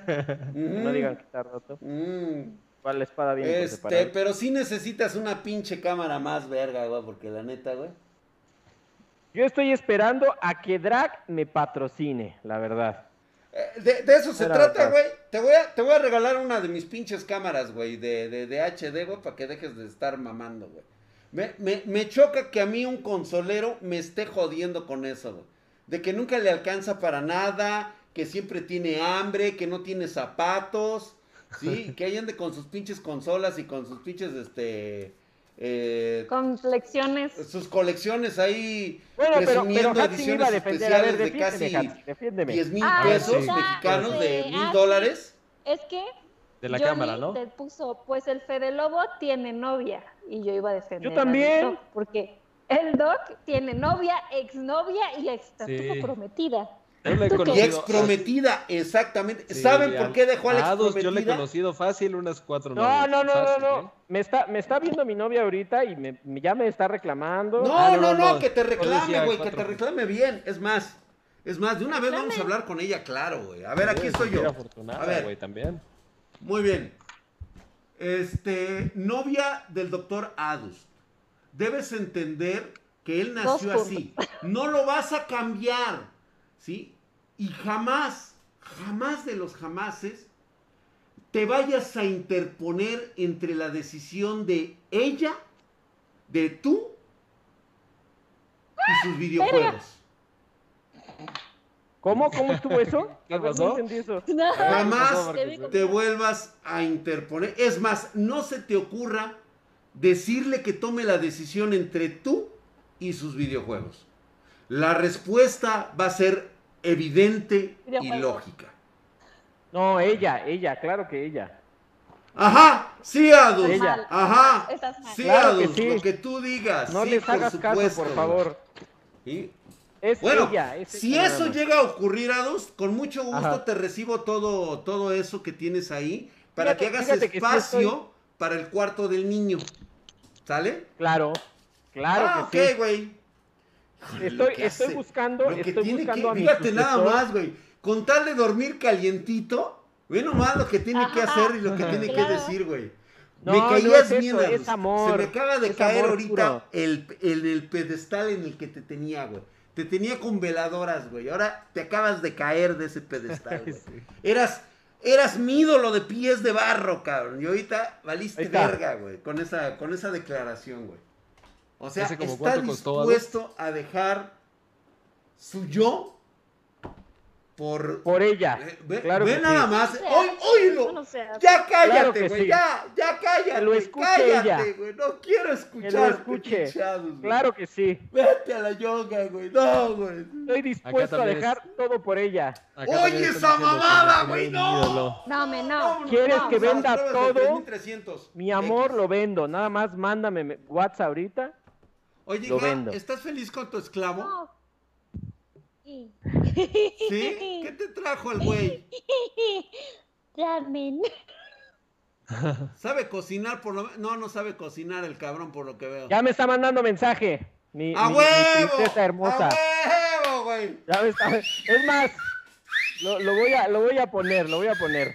Mm. 0.55 0.83
No 0.83 0.93
digan 0.93 1.17
que 1.17 1.23
está 1.23 1.43
roto. 1.43 1.79
Mm. 1.81 2.43
La 2.83 3.05
espada 3.05 3.35
viene 3.35 3.53
por 3.53 3.61
este, 3.61 3.77
separado. 3.77 4.11
Pero 4.13 4.33
sí 4.33 4.51
necesitas 4.51 5.15
una 5.15 5.43
pinche 5.43 5.81
cámara 5.81 6.19
más 6.19 6.49
verga, 6.49 6.87
güey, 6.87 7.03
porque 7.03 7.31
la 7.31 7.43
neta, 7.43 7.75
güey. 7.75 7.91
Yo 9.33 9.45
estoy 9.45 9.73
esperando 9.73 10.35
a 10.41 10.61
que 10.61 10.79
Drag 10.79 11.25
me 11.29 11.47
patrocine, 11.47 12.39
la 12.43 12.59
verdad. 12.59 13.07
Eh, 13.53 14.03
de, 14.05 14.15
eso 14.15 14.33
se 14.33 14.47
trata, 14.47 14.91
güey. 14.91 15.05
Te 15.31 15.41
voy, 15.41 15.53
a, 15.53 15.73
te 15.75 15.83
voy 15.83 15.93
a 15.93 15.99
regalar 15.99 16.37
una 16.37 16.61
de 16.61 16.69
mis 16.69 16.85
pinches 16.85 17.25
cámaras, 17.25 17.73
güey, 17.73 17.97
de, 17.97 18.29
de, 18.29 18.47
de 18.47 18.61
HD, 18.61 19.07
güey, 19.07 19.23
para 19.23 19.37
que 19.37 19.47
dejes 19.47 19.77
de 19.77 19.87
estar 19.87 20.19
mamando, 20.19 20.69
güey. 20.69 20.85
Me, 21.33 21.55
me, 21.59 21.83
me, 21.87 22.09
choca 22.09 22.51
que 22.51 22.61
a 22.61 22.67
mí 22.67 22.85
un 22.87 23.03
consolero 23.03 23.77
me 23.81 23.99
esté 23.99 24.27
jodiendo 24.27 24.87
con 24.87 25.05
eso, 25.05 25.33
güey. 25.33 25.45
De 25.91 26.01
que 26.01 26.13
nunca 26.13 26.39
le 26.39 26.51
alcanza 26.51 27.01
para 27.01 27.21
nada, 27.21 27.95
que 28.15 28.25
siempre 28.25 28.61
tiene 28.61 29.01
hambre, 29.01 29.57
que 29.57 29.67
no 29.67 29.83
tiene 29.83 30.09
zapatos, 30.09 31.17
¿sí? 31.59 31.93
que 31.97 32.05
ahí 32.05 32.17
ande 32.17 32.37
con 32.37 32.55
sus 32.55 32.67
pinches 32.67 33.01
consolas 33.01 33.59
y 33.59 33.65
con 33.65 33.87
sus 33.87 33.99
pinches, 33.99 34.33
este... 34.33 35.13
Eh, 35.63 36.25
con 36.29 36.57
colecciones. 36.57 37.33
Sus 37.51 37.69
colecciones 37.69 38.39
ahí 38.39 39.03
bueno, 39.15 39.37
presumiendo 39.37 39.93
pero, 39.93 40.07
ediciones 40.07 40.53
especiales 40.55 41.19
de 41.19 41.39
casi 41.39 41.69
10 41.69 42.71
mil 42.71 42.83
ah, 42.83 43.03
pesos 43.05 43.45
mexicanos 43.45 44.19
de 44.21 44.45
mil 44.49 44.73
dólares. 44.73 45.35
Es 45.67 45.81
que 45.91 46.03
de 46.63 46.69
la 46.71 46.79
cámara, 46.79 47.19
¿no? 47.19 47.35
Te 47.35 47.47
puso, 47.47 48.03
pues 48.07 48.27
el 48.27 48.41
Fede 48.41 48.71
Lobo 48.71 49.01
tiene 49.19 49.53
novia 49.53 50.03
y 50.29 50.43
yo 50.43 50.55
iba 50.55 50.71
a 50.71 50.75
defender. 50.75 51.11
Yo 51.11 51.15
también. 51.15 51.79
porque 51.93 52.40
el 52.71 52.97
Doc 52.97 53.21
tiene 53.45 53.75
novia, 53.75 54.15
exnovia 54.31 55.19
y 55.19 55.29
ex 55.29 55.53
prometida. 56.01 56.71
Y 57.05 57.61
ex 57.61 57.79
prometida, 57.81 58.65
exactamente. 58.69 59.55
¿Saben 59.55 59.97
por 59.97 60.13
qué 60.13 60.27
dejó 60.27 60.51
a 60.51 60.55
la? 60.55 60.77
Yo 61.01 61.11
le 61.11 61.23
he 61.23 61.27
conocido 61.27 61.73
fácil 61.73 62.15
unas 62.15 62.41
cuatro 62.41 62.75
No, 62.75 63.07
no, 63.07 63.25
no, 63.25 63.35
no, 63.35 63.59
no. 63.59 63.81
¿eh? 63.81 63.91
Me 64.09 64.21
está, 64.21 64.47
me 64.47 64.59
está 64.59 64.79
viendo 64.79 65.05
mi 65.05 65.15
novia 65.15 65.43
ahorita 65.43 65.85
y 65.85 65.97
me, 65.97 66.21
ya 66.25 66.55
me 66.55 66.69
está 66.69 66.89
reclamando. 66.89 67.63
No, 67.63 67.77
ah, 67.77 67.97
no, 67.97 68.15
no, 68.15 68.39
que 68.39 68.51
te 68.51 68.63
reclame, 68.63 69.25
güey, 69.25 69.39
que 69.39 69.51
te 69.51 69.65
reclame 69.65 70.05
bien. 70.05 70.43
Es 70.47 70.61
más, 70.61 70.97
es 71.45 71.59
más, 71.59 71.79
de 71.79 71.87
una 71.87 72.01
vez 72.01 72.13
vamos 72.13 72.39
a 72.39 72.43
hablar 72.43 72.67
con 72.67 72.81
ella, 72.81 73.03
claro, 73.03 73.47
güey. 73.47 73.65
A 73.65 73.75
ver, 73.75 73.89
aquí 73.89 74.07
estoy 74.07 74.31
yo. 74.31 74.43
A 74.93 75.07
ver, 75.07 75.25
güey, 75.25 75.37
también. 75.37 75.81
Muy 76.41 76.63
bien. 76.63 76.95
Este, 77.99 78.93
novia 78.95 79.65
del 79.69 79.91
doctor 79.91 80.33
Adus. 80.37 80.90
Debes 81.53 81.93
entender 81.93 82.75
que 83.05 83.21
él 83.21 83.35
nació 83.35 83.73
así. 83.73 84.15
No 84.43 84.69
lo 84.69 84.87
vas 84.87 85.13
a 85.13 85.27
cambiar, 85.27 86.09
¿sí? 86.59 86.95
Y 87.37 87.49
jamás, 87.49 88.35
jamás 88.59 89.27
de 89.27 89.37
los 89.37 89.55
jamases, 89.55 90.29
te 91.31 91.45
vayas 91.45 91.95
a 91.97 92.05
interponer 92.05 93.13
entre 93.17 93.55
la 93.55 93.69
decisión 93.69 94.47
de 94.47 94.77
ella, 94.91 95.35
de 96.29 96.49
tú 96.49 96.89
y 98.77 99.07
sus 99.07 99.19
videojuegos. 99.19 99.97
¿Cómo? 102.01 102.31
¿Cómo 102.31 102.53
estuvo 102.55 102.81
eso? 102.81 103.11
¿Qué 103.29 103.39
pasó? 103.39 103.77
Jamás 104.57 105.33
te 105.71 105.85
vuelvas 105.85 106.55
a 106.65 106.83
interponer. 106.83 107.55
Es 107.59 107.81
más, 107.81 108.15
no 108.15 108.43
se 108.43 108.61
te 108.61 108.77
ocurra 108.77 109.37
decirle 109.95 110.63
que 110.63 110.73
tome 110.73 111.05
la 111.05 111.19
decisión 111.19 111.73
entre 111.73 112.09
tú 112.09 112.49
y 112.99 113.13
sus 113.13 113.37
videojuegos. 113.37 114.07
La 114.69 114.95
respuesta 114.95 115.93
va 115.99 116.07
a 116.07 116.11
ser 116.11 116.51
evidente 116.83 117.77
y 117.87 118.13
lógica. 118.19 118.67
No, 119.73 120.01
ella, 120.01 120.47
ella, 120.47 120.79
claro 120.81 121.09
que 121.09 121.25
ella. 121.25 121.59
Ajá, 122.35 122.95
sí, 123.03 123.33
Adus. 123.33 123.69
Ella. 123.69 124.07
Ajá, 124.09 124.69
sí, 125.15 125.29
Adus, 125.29 125.77
lo 125.79 126.01
que 126.01 126.13
tú 126.13 126.41
digas. 126.41 126.93
No 126.93 127.05
sí, 127.05 127.11
les 127.11 127.29
hagas 127.29 127.57
caso, 127.57 127.81
por 127.97 128.15
favor. 128.15 128.61
¿Sí? 129.25 129.53
bueno, 130.23 130.51
si 130.87 131.19
eso 131.19 131.49
llega 131.49 131.79
a 131.79 131.83
ocurrir, 131.83 132.33
Adus, 132.33 132.69
con 132.75 132.97
mucho 132.97 133.25
gusto 133.25 133.63
te 133.63 133.75
recibo 133.75 134.23
todo, 134.23 134.81
todo 134.81 135.13
eso 135.13 135.43
que 135.43 135.53
tienes 135.53 135.91
ahí 135.91 136.31
para 136.55 136.77
que 136.77 136.87
hagas 136.87 137.09
espacio 137.09 138.10
para 138.41 138.55
el 138.55 138.69
cuarto 138.69 139.07
del 139.07 139.29
niño. 139.29 139.59
¿Sale? 140.47 140.87
Claro, 140.97 141.35
claro 141.93 142.27
ah, 142.27 142.49
que 142.51 142.73
güey. 142.73 143.13
Estoy, 144.23 144.55
estoy 144.57 144.95
buscando, 144.95 145.51
estoy 145.51 145.93
buscando 145.93 146.33
que, 146.33 146.41
Fíjate 146.41 146.73
nada 146.73 147.05
más, 147.05 147.33
güey. 147.33 147.53
Con 147.83 148.07
tal 148.07 148.25
de 148.25 148.35
dormir 148.35 148.79
calientito, 148.79 149.85
ve 150.09 150.23
nomás 150.23 150.57
lo 150.57 150.67
que 150.67 150.79
tiene 150.79 151.07
que 151.13 151.21
hacer 151.21 151.57
y 151.57 151.61
lo 151.61 151.77
que 151.77 151.85
tiene 151.85 152.11
que 152.11 152.25
decir, 152.25 152.65
güey. 152.65 152.91
me 153.45 153.59
caías 153.59 154.09
bien, 154.09 154.39
Se 154.39 154.77
me 154.79 155.25
acaba 155.25 155.59
de 155.59 155.75
caer 155.75 156.07
ahorita 156.07 156.65
el, 156.73 157.07
el, 157.21 157.45
el 157.45 157.69
pedestal 157.69 158.31
en 158.31 158.45
el 158.45 158.57
que 158.57 158.69
te 158.69 158.81
tenía, 158.81 159.27
güey. 159.27 159.43
Te 159.75 159.85
tenía 159.85 160.19
con 160.19 160.41
veladoras, 160.41 161.11
güey. 161.11 161.29
Ahora 161.29 161.69
te 161.75 161.83
acabas 161.83 162.23
de 162.23 162.35
caer 162.35 162.79
de 162.79 162.87
ese 162.87 163.03
pedestal, 163.03 163.63
güey. 163.67 164.03
Eras, 164.23 164.63
eras 165.03 165.39
mi 165.39 165.61
ídolo 165.61 165.93
de 165.93 166.01
pies 166.01 166.43
de 166.43 166.53
barro, 166.53 167.03
cabrón. 167.03 167.43
Y 167.43 167.47
ahorita 167.47 168.01
valiste 168.05 168.49
verga, 168.49 168.95
güey, 168.95 169.23
con 169.23 169.41
esa, 169.41 169.77
con 169.77 169.93
esa 169.93 170.11
declaración, 170.11 170.87
güey. 170.87 170.99
O 171.79 171.89
sea, 171.89 172.05
está 172.05 172.59
dispuesto 172.59 173.55
a 173.57 173.71
dejar 173.71 174.35
su 175.39 175.67
yo 175.67 176.20
por, 177.61 178.03
por 178.03 178.23
ella. 178.23 178.59
Ve, 178.87 179.03
claro 179.03 179.27
ve 179.27 179.39
nada 179.39 179.67
más. 179.67 180.01
¡Oy, 180.03 180.29
oílo! 180.51 181.05
ya 181.39 181.67
cállate, 181.67 182.29
güey. 182.29 182.47
ya, 182.47 182.87
ya 182.97 183.19
cállate. 183.19 183.61
lo 183.61 183.75
escuche 183.75 184.07
cállate, 184.17 184.73
güey. 184.73 184.95
No 184.95 185.21
quiero 185.21 185.53
escuchar. 185.53 185.91
Que 185.91 185.97
lo 185.99 186.07
escuche. 186.07 186.73
claro 187.21 187.53
que 187.53 187.67
sí. 187.67 187.99
Vete 188.11 188.55
a 188.55 188.61
la 188.61 188.73
yoga, 188.73 189.27
güey. 189.27 189.51
No, 189.51 189.95
güey. 189.95 190.21
Estoy 190.21 190.63
dispuesto 190.63 191.21
a 191.21 191.27
dejar 191.27 191.63
todo 191.77 192.03
por 192.03 192.19
ella. 192.19 192.55
Oye, 192.77 193.27
esa 193.27 193.59
mamada, 193.59 194.23
güey. 194.25 194.51
No. 194.51 195.23
No, 195.27 195.47
me 195.47 195.63
no. 195.63 196.07
¿Quieres 196.09 196.41
que 196.49 196.59
venda 196.59 196.97
todo? 197.13 197.63
Mi 198.33 198.51
amor, 198.51 198.95
lo 198.95 199.07
vendo. 199.07 199.47
Nada 199.47 199.69
más 199.69 199.95
mándame 199.95 200.61
WhatsApp 200.67 201.09
ahorita. 201.09 201.53
Oye, 202.25 202.49
¿estás 202.93 203.21
feliz 203.21 203.51
con 203.51 203.69
tu 203.69 203.77
esclavo? 203.77 204.49
¿Sí? 207.09 207.61
¿Qué 207.63 207.75
te 207.77 207.89
trajo 207.89 208.33
el 208.33 208.39
güey? 208.41 208.89
ramen. 210.37 211.03
¿Sabe 212.77 213.09
cocinar 213.09 213.61
por 213.61 213.75
lo 213.75 213.91
No, 213.97 214.17
no 214.17 214.29
sabe 214.29 214.57
cocinar 214.57 215.05
el 215.05 215.19
cabrón 215.19 215.51
por 215.51 215.67
lo 215.67 215.79
que 215.79 215.89
veo. 215.89 216.09
Ya 216.09 216.23
me 216.23 216.31
está 216.31 216.47
mandando 216.47 216.83
mensaje. 216.83 217.47
Mi, 217.73 217.95
¡A 217.97 218.09
huevo! 218.09 218.71
princesa 218.77 219.05
hermosa. 219.05 219.49
¡A 219.49 220.29
huevo, 220.29 220.45
güey! 220.45 220.79
Ya 220.87 221.03
me 221.03 221.09
está... 221.09 221.37
Es 221.37 221.85
más, 221.87 222.11
lo, 223.03 223.19
lo, 223.19 223.35
voy 223.35 223.53
a, 223.53 223.69
lo 223.69 223.81
voy 223.81 223.99
a 223.99 224.11
poner, 224.11 224.49
lo 224.49 224.59
voy 224.59 224.69
a 224.69 224.75
poner. 224.75 225.15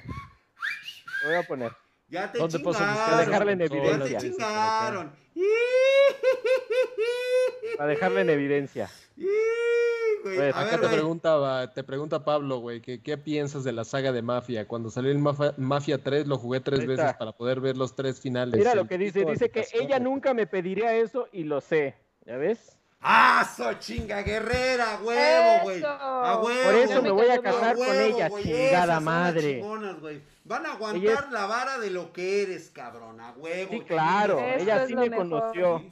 Lo 1.24 1.30
voy 1.30 1.38
a 1.38 1.44
poner. 1.44 1.72
Ya 2.08 2.32
te 2.32 2.38
¿Dónde 2.38 2.58
chingaron. 2.58 2.96
Para 2.96 3.18
dejarle 3.18 3.52
en 3.54 3.62
evidencia. 3.62 4.08
Ya 4.08 4.20
te 4.20 4.32
chingaron. 4.32 5.25
Para 7.78 7.90
dejarle 7.90 8.22
en 8.22 8.30
evidencia. 8.30 8.90
Güey, 10.24 10.40
a 10.40 10.60
acá 10.60 10.78
ver, 10.78 10.82
te, 10.82 10.96
pregunta, 10.96 11.74
te 11.74 11.84
pregunta 11.84 12.24
Pablo, 12.24 12.60
güey, 12.60 12.82
que 12.82 13.02
qué 13.02 13.18
piensas 13.18 13.64
de 13.64 13.72
la 13.72 13.84
saga 13.84 14.12
de 14.12 14.22
Mafia. 14.22 14.68
Cuando 14.68 14.90
salió 14.90 15.12
el 15.12 15.20
Mafia, 15.20 16.02
3 16.02 16.28
lo 16.28 16.38
jugué 16.38 16.62
tres 16.62 16.86
veces 16.88 17.14
para 17.14 17.34
poder 17.34 17.60
ver 17.60 17.78
los 17.78 17.96
tres 17.96 18.20
finales. 18.20 18.58
Mira 18.58 18.76
lo 18.76 18.88
que 18.88 18.98
dice, 18.98 19.26
dice 19.26 19.50
que 19.50 19.66
ella 19.74 20.00
nunca 20.00 20.34
me 20.34 20.48
pediría 20.48 20.96
eso 20.96 21.28
y 21.32 21.44
lo 21.44 21.62
sé. 21.62 21.96
¿Ya 22.26 22.38
ves? 22.38 22.75
¡Ah, 23.08 23.48
so 23.56 23.72
chinga 23.76 24.24
guerrera! 24.24 25.00
¡Huevo, 25.00 25.64
güey! 25.64 25.84
¡A 25.86 26.40
huevo! 26.42 26.64
Por 26.64 26.76
eso 26.76 27.04
me 27.04 27.12
voy 27.12 27.30
a 27.30 27.40
casar 27.40 27.76
con 27.76 27.96
ella, 27.96 28.30
chingada 28.32 29.00
madre. 29.00 29.64
Van 30.44 30.66
a 30.66 30.72
aguantar 30.72 31.32
la 31.32 31.46
vara 31.46 31.78
de 31.78 31.92
lo 31.92 32.12
que 32.12 32.42
eres, 32.42 32.72
cabrón, 32.72 33.20
a 33.22 33.34
huevo. 33.34 33.72
Sí, 33.72 33.82
claro, 33.82 34.40
ella 34.40 34.88
sí 34.88 34.96
me 34.96 35.12
conoció. 35.12 35.84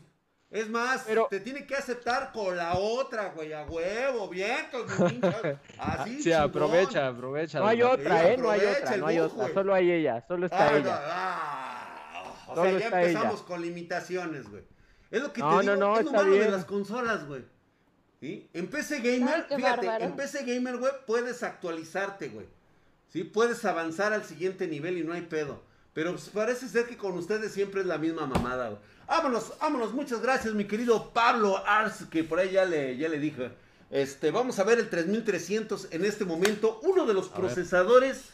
Es 0.50 0.70
más, 0.70 1.06
te 1.30 1.40
tiene 1.40 1.68
que 1.68 1.76
aceptar 1.76 2.32
con 2.32 2.58
la 2.58 2.76
otra, 2.78 3.30
güey, 3.30 3.54
a 3.54 3.64
huevo, 3.64 4.28
bien, 4.30 4.68
Así, 5.78 6.22
Sí, 6.22 6.32
aprovecha, 6.32 7.08
aprovecha. 7.08 7.60
No 7.60 7.68
hay 7.68 7.82
otra, 7.84 8.32
¿eh? 8.32 8.38
No 8.38 8.50
hay 8.50 8.62
otra, 8.62 8.98
no 8.98 9.08
hay 9.08 9.20
otra. 9.20 9.54
Solo 9.54 9.74
hay 9.74 9.92
ella, 9.92 10.24
solo 10.28 10.46
está 10.48 10.68
ah, 10.68 10.78
ella. 10.78 11.02
Ah, 11.06 12.46
o 12.48 12.56
sea, 12.56 12.72
ya 12.78 12.86
empezamos 12.86 13.42
con 13.44 13.62
limitaciones, 13.62 14.50
güey. 14.50 14.64
Es 15.14 15.22
lo 15.22 15.32
que 15.32 15.42
te 15.42 15.48
digo, 15.48 15.62
no, 15.62 15.76
no, 15.76 16.00
es 16.00 16.06
lo 16.06 16.12
malo 16.12 16.34
de 16.34 16.50
las 16.50 16.66
consolas, 16.66 17.28
güey. 17.28 17.44
¿Sí? 18.20 18.50
En 18.52 18.66
PC 18.66 19.00
Gamer, 19.00 19.46
fíjate, 19.56 20.04
en 20.04 20.16
PC 20.16 20.44
Gamer, 20.44 20.78
güey, 20.78 20.92
puedes 21.06 21.44
actualizarte, 21.44 22.30
güey. 22.30 22.48
¿Sí? 23.10 23.24
Puedes 23.24 23.64
avanzar 23.64 24.12
al 24.12 24.24
siguiente 24.24 24.68
nivel 24.68 24.98
y 24.98 25.04
no 25.04 25.14
hay 25.14 25.22
pedo. 25.22 25.62
Pero 25.94 26.14
pues, 26.14 26.30
parece 26.30 26.68
ser 26.68 26.88
que 26.88 26.98
con 26.98 27.14
ustedes 27.14 27.52
siempre 27.52 27.82
es 27.82 27.86
la 27.86 28.00
misma 28.00 28.26
mamada, 28.26 28.70
güey. 28.70 28.82
Vámonos, 29.08 29.54
vámonos, 29.62 29.94
muchas 29.94 30.20
gracias, 30.20 30.56
mi 30.56 30.66
querido 30.66 31.12
Pablo 31.12 31.64
Ars, 31.68 32.06
que 32.10 32.24
por 32.24 32.40
ahí 32.40 32.50
ya 32.50 32.66
le, 32.66 32.98
ya 32.98 33.08
le 33.08 33.20
dije. 33.20 33.52
Este, 33.92 34.32
vamos 34.32 34.58
a 34.58 34.64
ver 34.64 34.80
el 34.80 34.90
3300 34.90 35.90
en 35.92 36.06
este 36.06 36.26
momento, 36.26 36.80
uno 36.82 37.06
de 37.06 37.14
los 37.14 37.30
procesadores 37.30 38.30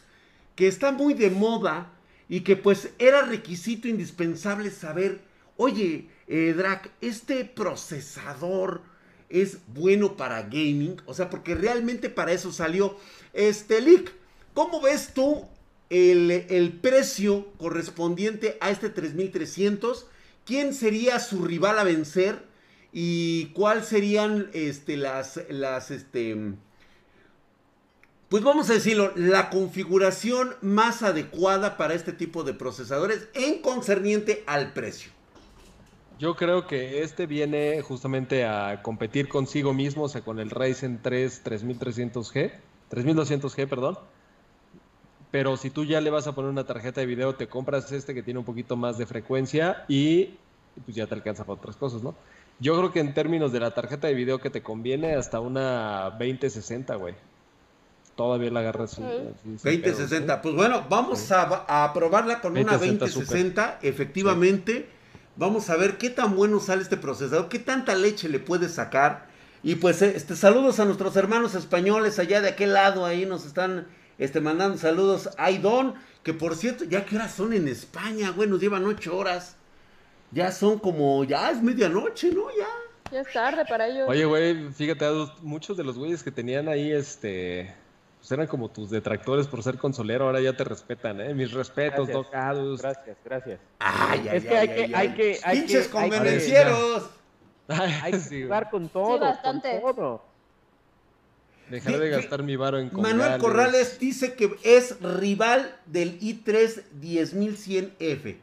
que 0.56 0.66
está 0.66 0.92
muy 0.92 1.12
de 1.12 1.28
moda 1.28 1.90
y 2.26 2.40
que 2.40 2.56
pues 2.56 2.88
era 2.98 3.20
requisito 3.20 3.86
indispensable 3.86 4.70
saber, 4.70 5.20
oye, 5.60 6.08
eh, 6.26 6.54
Drac, 6.56 6.90
este 7.00 7.44
procesador 7.44 8.82
es 9.28 9.58
bueno 9.68 10.16
para 10.16 10.42
gaming, 10.42 10.96
o 11.06 11.14
sea, 11.14 11.30
porque 11.30 11.54
realmente 11.54 12.10
para 12.10 12.32
eso 12.32 12.52
salió 12.52 12.96
este 13.32 13.80
leak. 13.80 14.12
¿Cómo 14.54 14.80
ves 14.80 15.12
tú 15.14 15.46
el, 15.88 16.30
el 16.30 16.72
precio 16.72 17.52
correspondiente 17.58 18.58
a 18.60 18.70
este 18.70 18.90
3300? 18.90 20.06
quién 20.50 20.74
sería 20.74 21.20
su 21.20 21.44
rival 21.44 21.78
a 21.78 21.84
vencer 21.84 22.42
y 22.92 23.46
cuál 23.54 23.84
serían 23.84 24.50
este, 24.52 24.96
las, 24.96 25.40
las, 25.48 25.92
este, 25.92 26.54
pues 28.28 28.42
vamos 28.42 28.68
a 28.68 28.74
decirlo, 28.74 29.12
la 29.14 29.48
configuración 29.50 30.56
más 30.60 31.02
adecuada 31.02 31.76
para 31.76 31.94
este 31.94 32.12
tipo 32.12 32.42
de 32.42 32.54
procesadores 32.54 33.28
en 33.34 33.62
concerniente 33.62 34.42
al 34.46 34.72
precio. 34.72 35.12
Yo 36.20 36.36
creo 36.36 36.66
que 36.66 37.02
este 37.02 37.26
viene 37.26 37.80
justamente 37.80 38.44
a 38.44 38.82
competir 38.82 39.26
consigo 39.26 39.72
mismo, 39.72 40.02
o 40.04 40.08
sea, 40.10 40.20
con 40.20 40.38
el 40.38 40.50
Ryzen 40.50 41.00
3 41.00 41.42
3300G, 41.42 42.52
3200G, 42.90 43.66
perdón. 43.66 43.98
Pero 45.30 45.56
si 45.56 45.70
tú 45.70 45.86
ya 45.86 46.02
le 46.02 46.10
vas 46.10 46.26
a 46.26 46.34
poner 46.34 46.50
una 46.50 46.64
tarjeta 46.64 47.00
de 47.00 47.06
video, 47.06 47.36
te 47.36 47.48
compras 47.48 47.90
este 47.92 48.12
que 48.12 48.22
tiene 48.22 48.38
un 48.38 48.44
poquito 48.44 48.76
más 48.76 48.98
de 48.98 49.06
frecuencia 49.06 49.86
y 49.88 50.34
pues 50.84 50.94
ya 50.94 51.06
te 51.06 51.14
alcanza 51.14 51.44
para 51.44 51.58
otras 51.58 51.76
cosas, 51.76 52.02
¿no? 52.02 52.14
Yo 52.58 52.76
creo 52.76 52.92
que 52.92 53.00
en 53.00 53.14
términos 53.14 53.50
de 53.50 53.60
la 53.60 53.70
tarjeta 53.70 54.06
de 54.06 54.12
video 54.12 54.40
que 54.40 54.50
te 54.50 54.62
conviene, 54.62 55.14
hasta 55.14 55.40
una 55.40 56.10
2060, 56.18 56.96
güey. 56.96 57.14
Todavía 58.14 58.50
la 58.50 58.60
agarras. 58.60 59.00
2060. 59.00 60.42
Pues 60.42 60.54
bueno, 60.54 60.84
vamos 60.90 61.32
a, 61.32 61.64
a, 61.84 61.94
probarla 61.94 62.42
con 62.42 62.58
una 62.58 62.76
2060. 62.76 63.78
Efectivamente, 63.80 64.99
vamos 65.36 65.70
a 65.70 65.76
ver 65.76 65.98
qué 65.98 66.10
tan 66.10 66.36
bueno 66.36 66.60
sale 66.60 66.82
este 66.82 66.96
procesador, 66.96 67.48
qué 67.48 67.58
tanta 67.58 67.94
leche 67.94 68.28
le 68.28 68.38
puede 68.38 68.68
sacar. 68.68 69.28
Y 69.62 69.76
pues, 69.76 70.02
eh, 70.02 70.12
este, 70.16 70.36
saludos 70.36 70.80
a 70.80 70.84
nuestros 70.84 71.16
hermanos 71.16 71.54
españoles 71.54 72.18
allá 72.18 72.40
de 72.40 72.48
aquel 72.48 72.72
lado, 72.72 73.04
ahí 73.04 73.26
nos 73.26 73.44
están 73.44 73.86
este, 74.18 74.40
mandando 74.40 74.78
saludos. 74.78 75.30
Don, 75.62 75.94
que 76.22 76.34
por 76.34 76.56
cierto, 76.56 76.84
ya 76.84 77.04
que 77.04 77.16
horas 77.16 77.32
son 77.34 77.52
en 77.52 77.68
España, 77.68 78.30
güey, 78.30 78.48
nos 78.48 78.60
llevan 78.60 78.84
ocho 78.86 79.16
horas. 79.16 79.56
Ya 80.32 80.52
son 80.52 80.78
como, 80.78 81.24
ya 81.24 81.50
es 81.50 81.62
medianoche, 81.62 82.30
¿no? 82.30 82.48
Ya. 82.50 82.68
Ya 83.10 83.20
es 83.22 83.32
tarde 83.32 83.64
para 83.68 83.88
ellos. 83.88 84.08
Oye, 84.08 84.24
güey, 84.24 84.72
fíjate, 84.72 85.06
muchos 85.42 85.76
de 85.76 85.82
los 85.82 85.98
güeyes 85.98 86.22
que 86.22 86.30
tenían 86.30 86.68
ahí, 86.68 86.92
este, 86.92 87.74
pues 88.30 88.38
eran 88.38 88.46
como 88.46 88.68
tus 88.68 88.90
detractores 88.90 89.48
por 89.48 89.60
ser 89.60 89.76
consolero, 89.76 90.26
ahora 90.26 90.40
ya 90.40 90.52
te 90.52 90.62
respetan, 90.62 91.20
¿eh? 91.20 91.34
Mis 91.34 91.50
respetos, 91.50 92.06
gracias, 92.06 92.80
Gracias, 92.80 93.16
gracias. 93.24 93.60
Ay, 93.80 94.28
ay, 94.30 94.36
es 94.36 94.44
que 94.44 94.56
hay 94.56 94.68
que, 94.68 94.96
hay 94.96 95.14
que, 95.14 95.40
hay 95.42 95.58
Pinches 95.58 95.88
convenencieros. 95.88 97.10
Hay 97.66 98.12
que 98.12 98.42
jugar 98.44 98.70
con 98.70 98.88
todo, 98.88 99.14
sí, 99.14 99.20
bastante. 99.20 99.80
con 99.80 99.96
todo. 99.96 100.24
Dejaré 101.70 101.98
de 101.98 102.10
gastar 102.10 102.44
mi 102.44 102.54
varo 102.54 102.78
en 102.78 102.90
Manuel 102.92 103.38
Corrales 103.40 103.98
dice 103.98 104.34
que 104.34 104.56
es 104.62 105.00
rival 105.00 105.76
del 105.86 106.20
i3 106.20 106.84
10100F. 107.00 108.36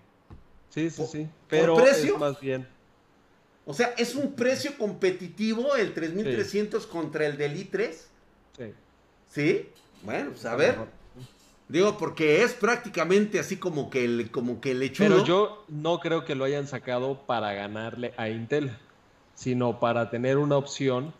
Sí, 0.69 0.89
sí, 0.89 1.05
sí. 1.09 1.29
Pero 1.47 1.77
precio, 1.77 2.17
más 2.17 2.41
bien. 2.41 2.67
O 3.65 3.73
sea, 3.73 3.93
es 3.97 4.15
un 4.15 4.33
precio 4.33 4.77
competitivo 4.77 5.77
el 5.77 5.93
3300 5.93 6.85
contra 6.87 7.25
el 7.25 7.37
del 7.37 7.55
i3. 7.55 7.93
Sí. 8.57 8.73
¿Sí? 9.29 9.69
Bueno, 10.03 10.31
pues 10.31 10.45
a 10.45 10.55
ver. 10.55 10.75
Digo, 11.69 11.97
porque 11.97 12.43
es 12.43 12.53
prácticamente 12.53 13.39
así 13.39 13.57
como 13.57 13.89
que 13.89 14.05
el, 14.05 14.31
como 14.31 14.61
que 14.61 14.71
el 14.71 14.91
Pero 14.97 15.25
yo 15.25 15.65
no 15.67 15.99
creo 15.99 16.23
que 16.23 16.33
lo 16.33 16.45
hayan 16.45 16.65
sacado 16.65 17.19
para 17.25 17.51
ganarle 17.53 18.13
a 18.15 18.29
Intel, 18.29 18.71
sino 19.35 19.79
para 19.79 20.09
tener 20.09 20.37
una 20.37 20.55
opción 20.55 21.13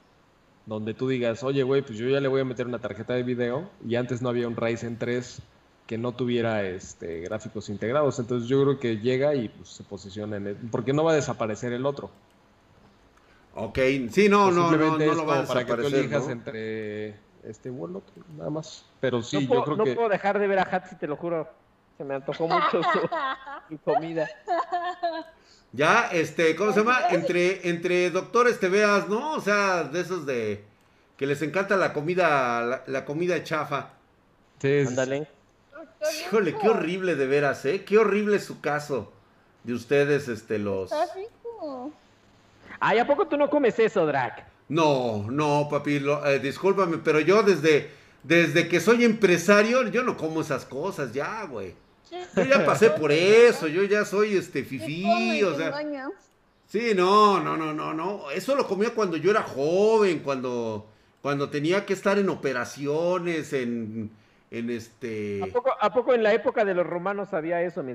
donde 0.66 0.94
tú 0.94 1.10
digas, 1.10 1.44
oye, 1.44 1.64
güey, 1.64 1.82
pues 1.82 1.98
yo 1.98 2.08
ya 2.08 2.22
le 2.22 2.30
voy 2.30 2.42
a 2.42 2.46
meter 2.46 2.66
una 2.66 2.80
tarjeta 2.80 3.14
de 3.14 3.24
video 3.24 3.70
y 3.86 3.96
antes 3.96 4.22
no 4.22 4.30
había 4.30 4.48
un 4.48 4.56
Ryzen 4.56 4.98
3 4.98 5.42
que 5.86 5.98
no 5.98 6.14
tuviera 6.14 6.64
este, 6.64 7.22
gráficos 7.22 7.70
integrados. 7.70 8.20
Entonces 8.20 8.48
yo 8.48 8.62
creo 8.64 8.80
que 8.80 8.98
llega 8.98 9.36
y 9.36 9.50
pues, 9.50 9.70
se 9.70 9.84
posiciona 9.84 10.38
en 10.38 10.48
el, 10.48 10.56
porque 10.72 10.94
no 10.94 11.04
va 11.04 11.12
a 11.12 11.16
desaparecer 11.16 11.74
el 11.74 11.86
otro. 11.86 12.10
Ok, 13.56 13.80
sí, 14.12 14.30
no, 14.30 14.52
no, 14.52 14.72
no, 14.72 14.98
no, 14.98 15.14
lo 15.16 15.26
va 15.26 15.40
a 15.40 15.46
para 15.46 15.66
que 15.66 15.74
tú 15.74 15.88
elijas 15.88 16.30
entre 16.30 17.16
este 17.50 17.70
o 17.70 17.86
el 17.88 17.96
otro, 17.96 18.14
nada 18.38 18.50
más. 18.50 18.86
Pero 19.00 19.22
sí, 19.22 19.48
yo 19.48 19.64
creo 19.64 19.78
no 19.78 19.84
que... 19.84 19.92
No 19.92 19.96
puedo 19.96 20.10
dejar 20.10 20.40
de 20.40 20.48
ver 20.48 20.60
a 20.60 20.64
Hatsi, 20.64 20.96
te 20.96 21.08
lo 21.08 21.16
juro. 21.16 21.48
Se 21.98 22.04
me 22.04 22.16
antojó 22.16 22.48
mucho 22.48 22.82
su, 23.70 23.78
comida. 23.80 24.28
Ya, 25.72 26.10
este, 26.12 26.56
¿cómo 26.56 26.72
se 26.72 26.80
llama? 26.80 27.08
Entre, 27.10 27.70
entre 27.70 28.12
doctores 28.12 28.60
te 28.60 28.70
veas, 28.70 29.10
¿no? 29.10 29.34
O 29.34 29.42
sea, 29.42 29.84
de 29.84 30.02
esos 30.02 30.26
de 30.26 30.64
que 31.18 31.26
les 31.26 31.42
encanta 31.42 31.76
la 31.76 31.94
comida, 31.94 32.84
la, 32.86 33.06
comida 33.06 33.44
chafa. 33.44 33.90
Sí, 34.62 34.84
Ándale. 34.88 35.28
Híjole, 36.28 36.56
qué 36.56 36.70
horrible 36.70 37.16
de 37.16 37.26
veras, 37.26 37.66
¿eh? 37.66 37.84
Qué 37.84 37.98
horrible 37.98 38.40
su 38.40 38.62
caso 38.62 39.12
de 39.64 39.74
ustedes, 39.74 40.28
este, 40.28 40.60
los... 40.60 40.92
Ay, 42.80 43.00
¿a 43.00 43.08
poco 43.08 43.28
tú 43.28 43.38
no 43.38 43.50
comes 43.50 43.80
eso, 43.80 44.06
Drac? 44.06 44.46
No, 44.70 45.26
no, 45.30 45.68
papi, 45.70 46.02
eh, 46.26 46.40
discúlpame, 46.40 46.98
pero 46.98 47.20
yo 47.20 47.44
desde, 47.44 47.90
desde 48.24 48.68
que 48.68 48.80
soy 48.80 49.06
empresario, 49.06 49.88
yo 49.88 50.04
no 50.04 50.18
como 50.18 50.42
esas 50.42 50.66
cosas 50.66 51.14
ya, 51.14 51.44
güey. 51.46 51.74
Yo 52.36 52.44
ya 52.44 52.66
pasé 52.66 52.90
por 52.90 53.12
eso, 53.12 53.68
yo 53.68 53.84
ya 53.84 54.06
soy 54.06 54.36
este 54.36 54.64
fifí, 54.64 55.44
o 55.44 55.56
sea... 55.56 55.74
Sí, 56.68 56.92
no, 56.94 57.40
no, 57.40 57.56
no, 57.56 57.74
no, 57.74 57.94
no. 57.94 58.30
Eso 58.32 58.54
lo 58.56 58.68
comía 58.68 58.90
cuando 58.94 59.16
yo 59.16 59.32
era 59.32 59.42
joven, 59.42 60.20
cuando, 60.20 60.86
cuando 61.22 61.50
tenía 61.50 61.86
que 61.86 61.94
estar 61.94 62.20
en 62.20 62.28
operaciones, 62.28 63.54
en 63.54 64.12
en 64.52 64.70
este... 64.70 65.42
¿A 65.80 65.92
poco, 65.92 66.14
en 66.14 66.24
la 66.24 66.34
época 66.34 66.64
de 66.64 66.74
los 66.74 66.86
romanos 66.86 67.34
había 67.34 67.62
eso, 67.62 67.84
mi? 67.84 67.94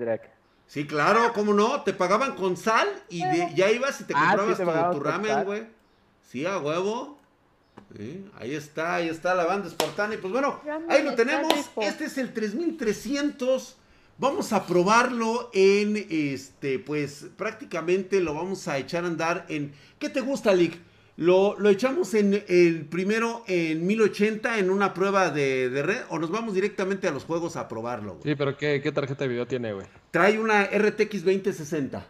Sí, 0.66 0.86
claro, 0.86 1.32
¿cómo 1.34 1.54
no? 1.54 1.82
Te 1.82 1.92
pagaban 1.92 2.34
con 2.34 2.56
sal 2.56 2.88
y 3.08 3.20
ya 3.54 3.70
ibas 3.70 4.00
y 4.00 4.04
te 4.04 4.14
ah, 4.16 4.34
comprabas 4.36 4.92
tu 4.92 5.00
ramen, 5.00 5.44
güey. 5.44 5.66
Sí, 6.32 6.46
a 6.46 6.56
huevo. 6.56 7.18
ahí 8.38 8.54
está, 8.54 8.94
ahí 8.94 9.08
está 9.10 9.34
la 9.34 9.44
banda 9.44 9.68
espartana. 9.68 10.14
Y 10.14 10.16
pues 10.16 10.32
bueno, 10.32 10.62
ahí 10.88 11.02
lo 11.02 11.14
tenemos. 11.14 11.52
Este 11.76 12.06
es 12.06 12.16
el 12.16 12.32
3300. 12.32 13.76
Vamos 14.16 14.54
a 14.54 14.66
probarlo 14.66 15.50
en 15.52 16.06
este, 16.08 16.78
pues 16.78 17.26
prácticamente 17.36 18.18
lo 18.22 18.32
vamos 18.32 18.66
a 18.66 18.78
echar 18.78 19.04
a 19.04 19.08
andar 19.08 19.44
en. 19.50 19.72
¿Qué 19.98 20.08
te 20.08 20.22
gusta, 20.22 20.54
Lick? 20.54 20.78
Lo, 21.18 21.58
lo, 21.58 21.68
echamos 21.68 22.14
en 22.14 22.42
el 22.48 22.86
primero 22.86 23.44
en 23.46 23.86
1080 23.86 24.58
en 24.58 24.70
una 24.70 24.94
prueba 24.94 25.28
de, 25.28 25.82
red 25.84 26.00
o 26.08 26.18
nos 26.18 26.30
vamos 26.30 26.54
directamente 26.54 27.06
a 27.08 27.10
los 27.10 27.24
juegos 27.24 27.56
a 27.56 27.68
probarlo. 27.68 28.18
Sí, 28.22 28.34
pero 28.36 28.56
¿qué, 28.56 28.80
¿qué, 28.82 28.90
tarjeta 28.90 29.24
de 29.24 29.28
video 29.28 29.46
tiene, 29.46 29.74
güey? 29.74 29.86
Trae 30.10 30.38
una 30.38 30.64
RTX 30.64 31.26
2060. 31.26 32.06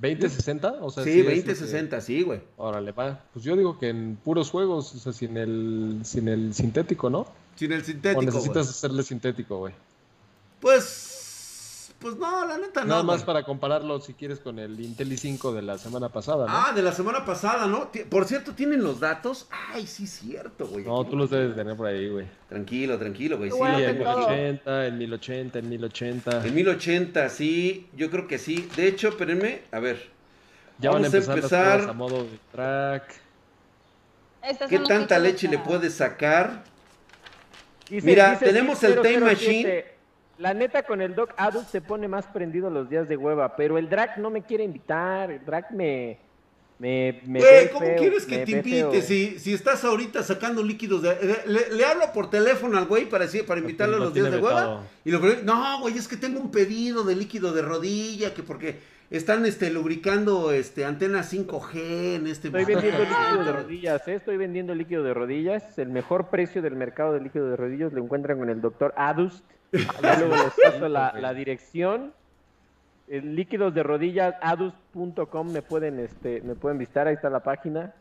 ¿2060? 0.00 0.78
O 0.80 0.90
sea, 0.90 1.04
sí, 1.04 1.22
2060, 1.22 2.00
sí, 2.00 2.22
güey. 2.22 2.40
Órale, 2.56 2.92
va. 2.92 3.20
Pues 3.32 3.44
yo 3.44 3.56
digo 3.56 3.78
que 3.78 3.88
en 3.88 4.16
puros 4.16 4.50
juegos, 4.50 4.94
o 4.94 4.98
sea, 4.98 5.12
sin 5.12 5.36
el, 5.36 6.00
sin 6.04 6.28
el 6.28 6.52
sintético, 6.54 7.08
¿no? 7.08 7.26
Sin 7.56 7.72
el 7.72 7.84
sintético. 7.84 8.20
O 8.20 8.22
necesitas 8.22 8.68
hacerle 8.68 9.02
sintético, 9.02 9.58
güey. 9.58 9.74
Pues 10.60 11.15
pues 11.98 12.16
no, 12.16 12.46
la 12.46 12.58
neta 12.58 12.82
no. 12.82 12.88
Nada 12.88 13.02
más 13.02 13.24
para 13.24 13.42
compararlo, 13.42 14.00
si 14.00 14.12
quieres, 14.12 14.38
con 14.38 14.58
el 14.58 14.78
Intel 14.80 15.10
i5 15.10 15.54
de 15.54 15.62
la 15.62 15.78
semana 15.78 16.10
pasada, 16.10 16.46
¿no? 16.46 16.52
Ah, 16.52 16.72
de 16.74 16.82
la 16.82 16.92
semana 16.92 17.24
pasada, 17.24 17.66
¿no? 17.66 17.90
Por 18.10 18.26
cierto, 18.26 18.52
¿tienen 18.52 18.82
los 18.82 19.00
datos? 19.00 19.48
Ay, 19.50 19.86
sí, 19.86 20.06
cierto, 20.06 20.66
güey. 20.66 20.84
No, 20.84 21.04
tú 21.04 21.16
los 21.16 21.30
debes 21.30 21.56
tener 21.56 21.74
por 21.74 21.86
ahí, 21.86 22.08
güey. 22.08 22.26
Tranquilo, 22.48 22.98
tranquilo, 22.98 23.38
güey. 23.38 23.50
Sí, 23.50 23.58
en 23.62 23.98
1080, 23.98 24.86
en 24.86 24.98
1080, 24.98 25.58
en 25.58 25.68
1080. 25.68 26.46
En 26.46 26.54
1080, 26.54 27.28
sí, 27.30 27.88
yo 27.96 28.10
creo 28.10 28.28
que 28.28 28.38
sí. 28.38 28.68
De 28.76 28.88
hecho, 28.88 29.08
espérenme, 29.08 29.62
a 29.72 29.80
ver. 29.80 30.10
Ya 30.78 30.90
Vamos 30.90 31.10
van 31.10 31.22
a 31.22 31.34
empezar, 31.34 31.80
a, 31.88 31.92
modo 31.94 32.24
de 32.24 32.38
track. 32.52 33.14
¿Qué 34.68 34.78
tanta 34.80 35.18
leche 35.18 35.48
le 35.48 35.58
puedes 35.58 35.94
sacar? 35.94 36.62
Mira, 37.90 38.38
tenemos 38.38 38.82
el 38.84 39.00
Time 39.00 39.20
Machine. 39.20 39.95
La 40.38 40.52
neta, 40.52 40.82
con 40.82 41.00
el 41.00 41.14
Doc 41.14 41.32
Adult 41.36 41.68
se 41.68 41.80
pone 41.80 42.08
más 42.08 42.26
prendido 42.26 42.68
los 42.68 42.90
días 42.90 43.08
de 43.08 43.16
hueva, 43.16 43.56
pero 43.56 43.78
el 43.78 43.88
drag 43.88 44.18
no 44.18 44.30
me 44.30 44.42
quiere 44.42 44.64
invitar. 44.64 45.30
El 45.30 45.44
drag 45.44 45.72
me. 45.72 46.18
Me, 46.78 47.22
me 47.24 47.40
¿cómo 47.72 47.86
quieres 47.96 48.26
que 48.26 48.44
te 48.44 48.50
invite? 48.50 49.00
Si, 49.00 49.38
si 49.38 49.54
estás 49.54 49.82
ahorita 49.82 50.22
sacando 50.22 50.62
líquidos 50.62 51.00
de. 51.00 51.42
Le, 51.46 51.84
hablo 51.86 52.12
por 52.12 52.28
teléfono 52.28 52.76
al 52.76 52.84
güey 52.84 53.08
para, 53.08 53.24
para 53.46 53.60
invitarlo 53.60 53.96
a 53.96 54.00
los 54.00 54.12
días 54.12 54.30
de 54.30 54.36
hueva. 54.36 54.82
Y 55.02 55.10
lo 55.10 55.20
no, 55.42 55.80
güey, 55.80 55.96
es 55.96 56.06
que 56.06 56.18
tengo 56.18 56.38
un 56.38 56.50
pedido 56.50 57.02
de 57.02 57.16
líquido 57.16 57.54
de 57.54 57.62
rodilla, 57.62 58.34
que 58.34 58.42
porque 58.42 58.78
están 59.10 59.46
este, 59.46 59.70
lubricando 59.70 60.52
este, 60.52 60.84
antenas 60.84 61.32
5G 61.32 62.16
en 62.16 62.26
este 62.26 62.48
Estoy 62.48 62.66
vendiendo 62.66 63.04
líquido 63.04 63.44
de 63.44 63.52
rodillas, 63.52 64.08
¿eh? 64.08 64.14
estoy 64.16 64.36
vendiendo 64.36 64.74
líquido 64.74 65.02
de 65.02 65.14
rodillas. 65.14 65.78
El 65.78 65.88
mejor 65.88 66.28
precio 66.28 66.60
del 66.60 66.76
mercado 66.76 67.14
de 67.14 67.20
líquido 67.20 67.48
de 67.48 67.56
rodillas 67.56 67.94
lo 67.94 68.02
encuentran 68.02 68.38
con 68.38 68.50
el 68.50 68.60
doctor 68.60 68.92
Adust 68.98 69.42
luego 69.72 70.36
les 70.36 70.54
paso 70.72 70.88
la, 70.88 71.34
dirección. 71.34 72.12
El 73.08 73.36
líquidos 73.36 73.72
de 73.72 73.82
rodillas, 73.82 74.34
adus.com, 74.40 75.52
me 75.52 75.62
pueden, 75.62 76.00
este, 76.00 76.40
me 76.40 76.56
pueden 76.56 76.78
visitar, 76.78 77.06
ahí 77.06 77.14
está 77.14 77.30
la 77.30 77.40
página. 77.40 77.94